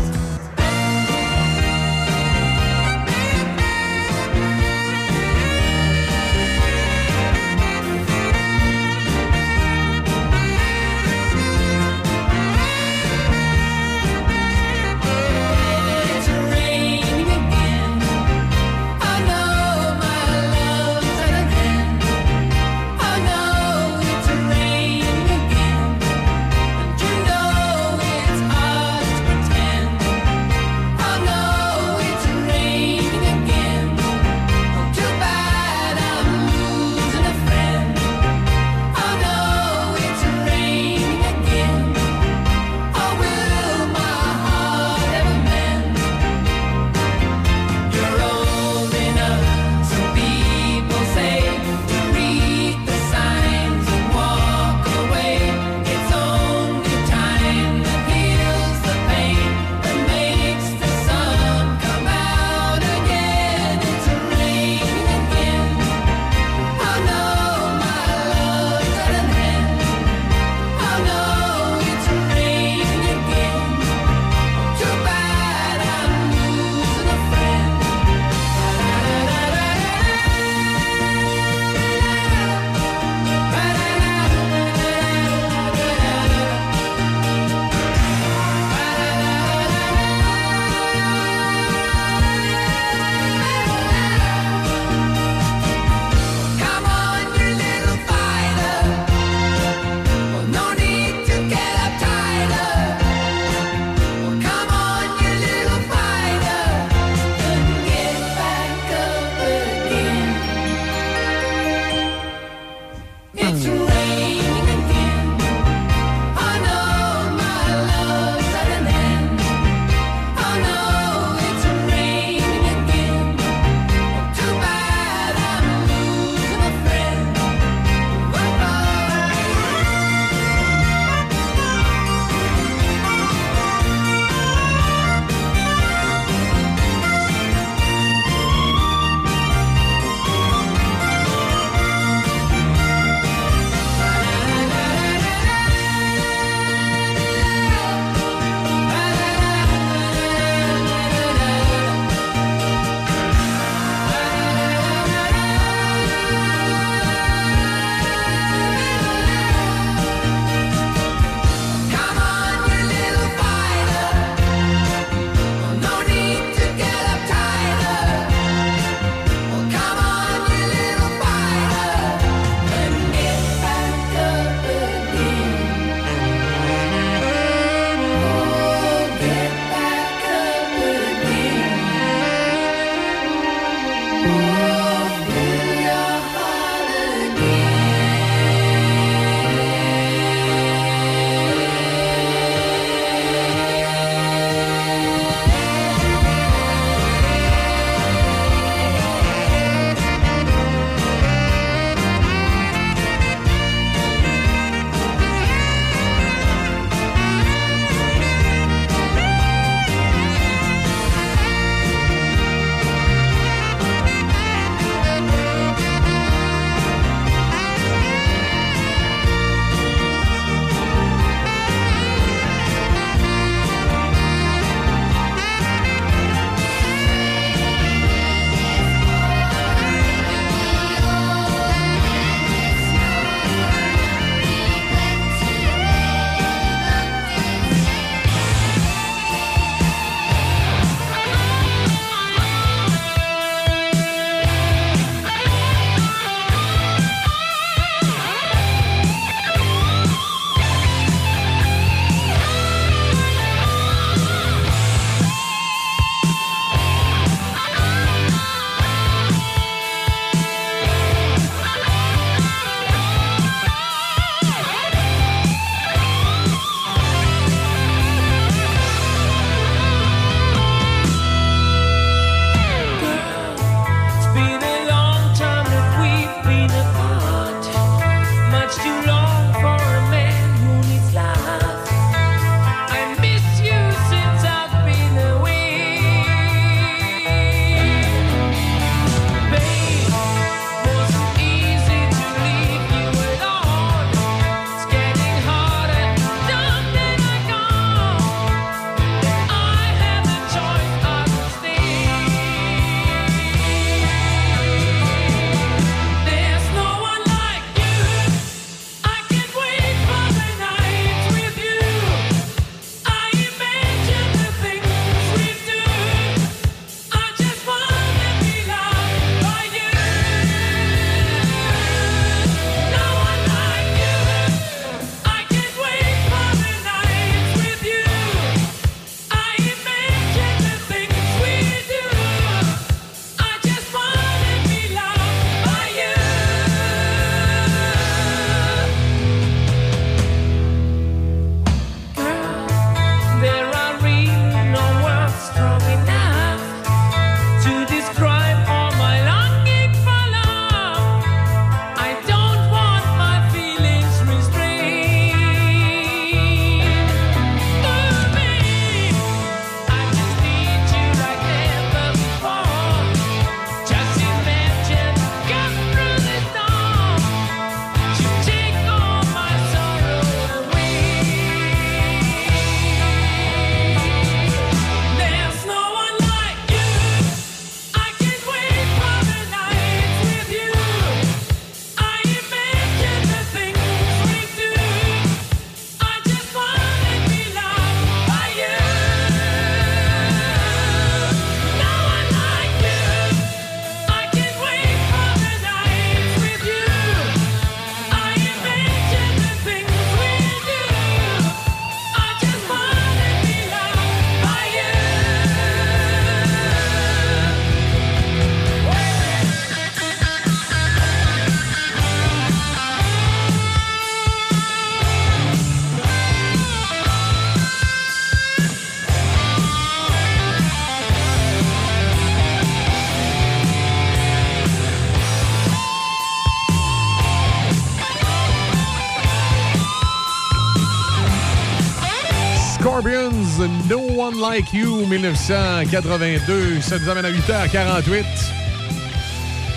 No 433.89 433.99
One 433.99 434.39
Like 434.39 434.73
You, 434.73 435.05
1982. 435.05 436.81
Ça 436.81 436.99
nous 436.99 437.09
amène 437.09 437.25
à 437.25 437.31
8h48. 437.31 438.23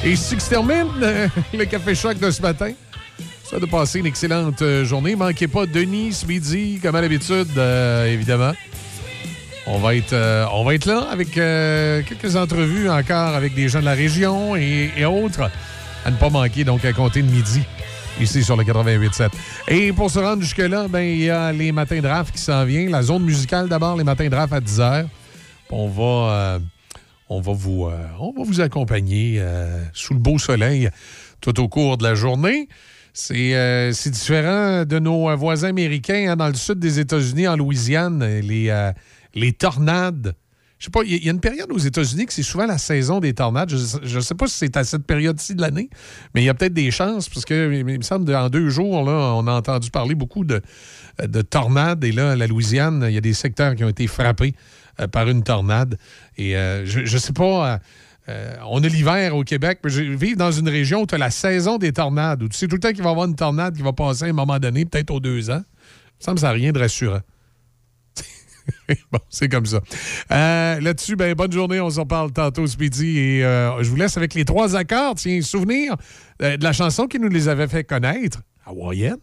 Et 0.05 0.13
ici 0.13 0.37
que 0.37 0.43
se 0.43 0.51
termine 0.51 0.89
euh, 1.03 1.29
le 1.55 1.65
Café 1.65 1.95
Choc 1.95 2.19
de 2.19 2.31
ce 2.31 2.43
matin. 2.43 2.73
Ça 3.45 3.59
de 3.59 3.67
passer 3.67 4.01
une 4.01 4.07
excellente 4.07 4.63
euh, 4.63 4.85
journée. 4.85 5.15
Manquez 5.15 5.47
pas 5.47 5.67
Denis 5.67 6.25
midi, 6.27 6.81
comme 6.83 6.97
à 6.97 7.01
l'habitude, 7.01 7.49
euh, 7.57 8.13
évidemment. 8.13 8.53
On 9.67 9.79
va 9.79 9.95
être, 9.95 10.15
on 10.53 10.65
va 10.65 10.75
être 10.75 10.87
là 10.87 11.09
avec 11.11 11.33
quelques 11.33 12.37
entrevues 12.37 12.89
encore 12.89 13.35
avec 13.35 13.53
des 13.55 13.69
gens 13.69 13.81
de 13.81 13.85
la 13.85 13.95
région 13.95 14.55
et, 14.55 14.93
et 14.97 15.05
autres 15.05 15.51
à 16.05 16.11
ne 16.11 16.17
pas 16.17 16.31
manquer, 16.31 16.63
donc 16.63 16.85
à 16.85 16.93
compter 16.93 17.21
de 17.23 17.31
midi, 17.31 17.63
ici 18.21 18.45
sur 18.45 18.57
le 18.57 18.63
88.7. 18.63 19.29
Et 19.69 19.93
pour 19.93 20.13
se 20.13 20.21
rendre 20.21 20.43
jusque-là, 20.43 20.87
ben, 20.87 21.01
il 21.01 21.23
y 21.23 21.31
a 21.31 21.53
les 21.53 21.73
matins 21.73 22.01
de 22.01 22.07
raf 22.07 22.31
qui 22.31 22.39
s'en 22.39 22.65
viennent. 22.65 22.91
La 22.91 23.03
zone 23.03 23.25
musicale 23.25 23.69
d'abord, 23.69 23.97
les 23.97 24.05
matins 24.05 24.29
de 24.29 24.35
raf 24.35 24.53
à 24.53 24.61
10 24.61 24.79
h. 24.79 25.07
On 25.71 25.89
va, 25.89 26.03
euh, 26.05 26.59
on 27.29 27.41
va, 27.41 27.53
vous, 27.53 27.87
euh, 27.87 27.99
on 28.21 28.31
va 28.31 28.45
vous 28.45 28.61
accompagner 28.61 29.39
euh, 29.41 29.83
sous 29.93 30.15
le 30.15 30.21
beau 30.21 30.39
soleil 30.39 30.89
tout 31.41 31.59
au 31.61 31.69
cours 31.69 31.99
de 31.99 32.05
la 32.05 32.15
journée. 32.15 32.69
C'est 33.13 33.91
différent 34.07 34.85
de 34.85 34.99
nos 35.01 35.35
voisins 35.37 35.71
américains 35.71 36.27
hein, 36.31 36.37
dans 36.37 36.49
le 36.49 36.55
sud 36.55 36.79
des 36.79 37.01
États-Unis, 37.01 37.49
en 37.49 37.57
Louisiane, 37.57 38.23
les, 38.23 38.93
les 39.35 39.53
tornades. 39.53 40.35
Je 40.79 40.85
sais 40.85 40.91
pas, 40.91 41.01
il 41.05 41.25
y, 41.25 41.29
a 41.29 41.33
une 41.33 41.41
période 41.41 41.73
aux 41.73 41.79
États-Unis 41.79 42.27
que 42.27 42.35
c'est 42.35 42.43
souvent 42.43 42.67
la 42.67 42.77
saison 42.77 43.19
des 43.19 43.33
tornades. 43.33 43.71
Je 43.71 44.17
ne 44.17 44.21
sais 44.21 44.35
pas 44.35 44.47
si 44.47 44.59
c'est 44.59 44.77
à 44.77 44.85
cette 44.85 45.07
période-ci 45.07 45.55
de 45.55 45.63
l'année, 45.63 45.89
mais 46.35 46.43
il 46.43 46.45
y 46.45 46.51
a 46.51 46.55
peut-être 46.55 46.75
des 46.75 46.91
chances, 46.91 47.31
parce 47.31 47.47
que 47.47 47.73
il 47.73 47.85
me 47.85 48.03
semble 48.03 48.31
qu'en 48.31 48.51
deux 48.51 48.69
jours, 48.69 49.03
là, 49.03 49.33
on 49.37 49.47
a 49.47 49.53
entendu 49.53 49.91
parler 49.91 50.15
beaucoup 50.15 50.45
de, 50.45 50.61
de 51.23 51.43
tornades. 51.43 52.05
Et 52.05 52.13
là, 52.13 52.37
la 52.37 52.47
Louisiane, 52.47 53.07
il 53.09 53.15
y 53.15 53.19
a 53.19 53.23
des 53.23 53.33
secteurs 53.33 53.75
qui 53.75 53.85
ont 53.85 53.89
été 53.89 54.07
frappés 54.07 54.55
euh, 55.01 55.09
par 55.09 55.29
une 55.29 55.43
tornade. 55.43 55.97
Et 56.37 56.57
euh, 56.57 56.85
je 56.85 57.01
ne 57.01 57.19
sais 57.19 57.33
pas. 57.33 57.81
euh, 58.29 58.55
on 58.69 58.83
a 58.83 58.89
l'hiver 58.89 59.35
au 59.35 59.45
Québec, 59.45 59.79
mais 59.83 59.89
je 59.89 60.03
vis 60.03 60.37
dans 60.37 60.53
une 60.53 60.69
région 60.69 61.03
où 61.03 61.07
tu 61.07 61.15
as 61.15 61.19
la 61.19 61.31
saison 61.31 61.79
des 61.79 61.93
tornades, 61.93 62.43
où 62.43 62.49
tu 62.49 62.57
sais 62.57 62.69
tout 62.69 62.77
le 62.77 62.81
temps 62.81 62.93
qu'il 62.93 63.03
va 63.03 63.09
y 63.09 63.13
avoir 63.13 63.27
une 63.27 63.37
tornade 63.37 63.75
qui 63.77 63.83
va 63.83 63.95
passer 63.95 64.25
à 64.25 64.29
un 64.29 64.33
moment 64.35 64.59
donné, 64.59 64.85
peut-être 64.85 65.11
aux 65.11 65.21
deux 65.21 65.49
ans. 65.49 65.63
Ça 66.19 66.33
me 66.33 66.37
semble 66.37 66.39
ça 66.41 66.51
rien 66.51 66.73
de 66.73 66.79
rassurant. 66.79 67.21
bon, 69.13 69.19
c'est 69.29 69.49
comme 69.49 69.67
ça. 69.67 69.81
Euh, 70.31 70.81
Là-dessus, 70.81 71.17
ben, 71.17 71.35
bonne 71.35 71.53
journée. 71.53 71.81
On 71.81 71.91
s'en 71.91 72.07
parle 72.07 72.33
tantôt 72.33 72.65
midi. 72.79 73.19
Et 73.19 73.45
euh, 73.45 73.83
je 73.83 73.91
vous 73.91 73.97
laisse 73.97 74.17
avec 74.17 74.35
les 74.35 74.45
trois 74.45 74.77
accords. 74.77 75.15
Tiens, 75.17 75.41
souvenir 75.43 75.97
euh, 76.43 76.57
de 76.57 76.65
la 76.65 76.73
chanson 76.73 77.07
qui 77.07 77.19
nous 77.19 77.29
les 77.29 77.49
avait 77.49 77.69
fait 77.69 77.85
connaître, 77.85 78.41
hawaïenne. 78.65 79.17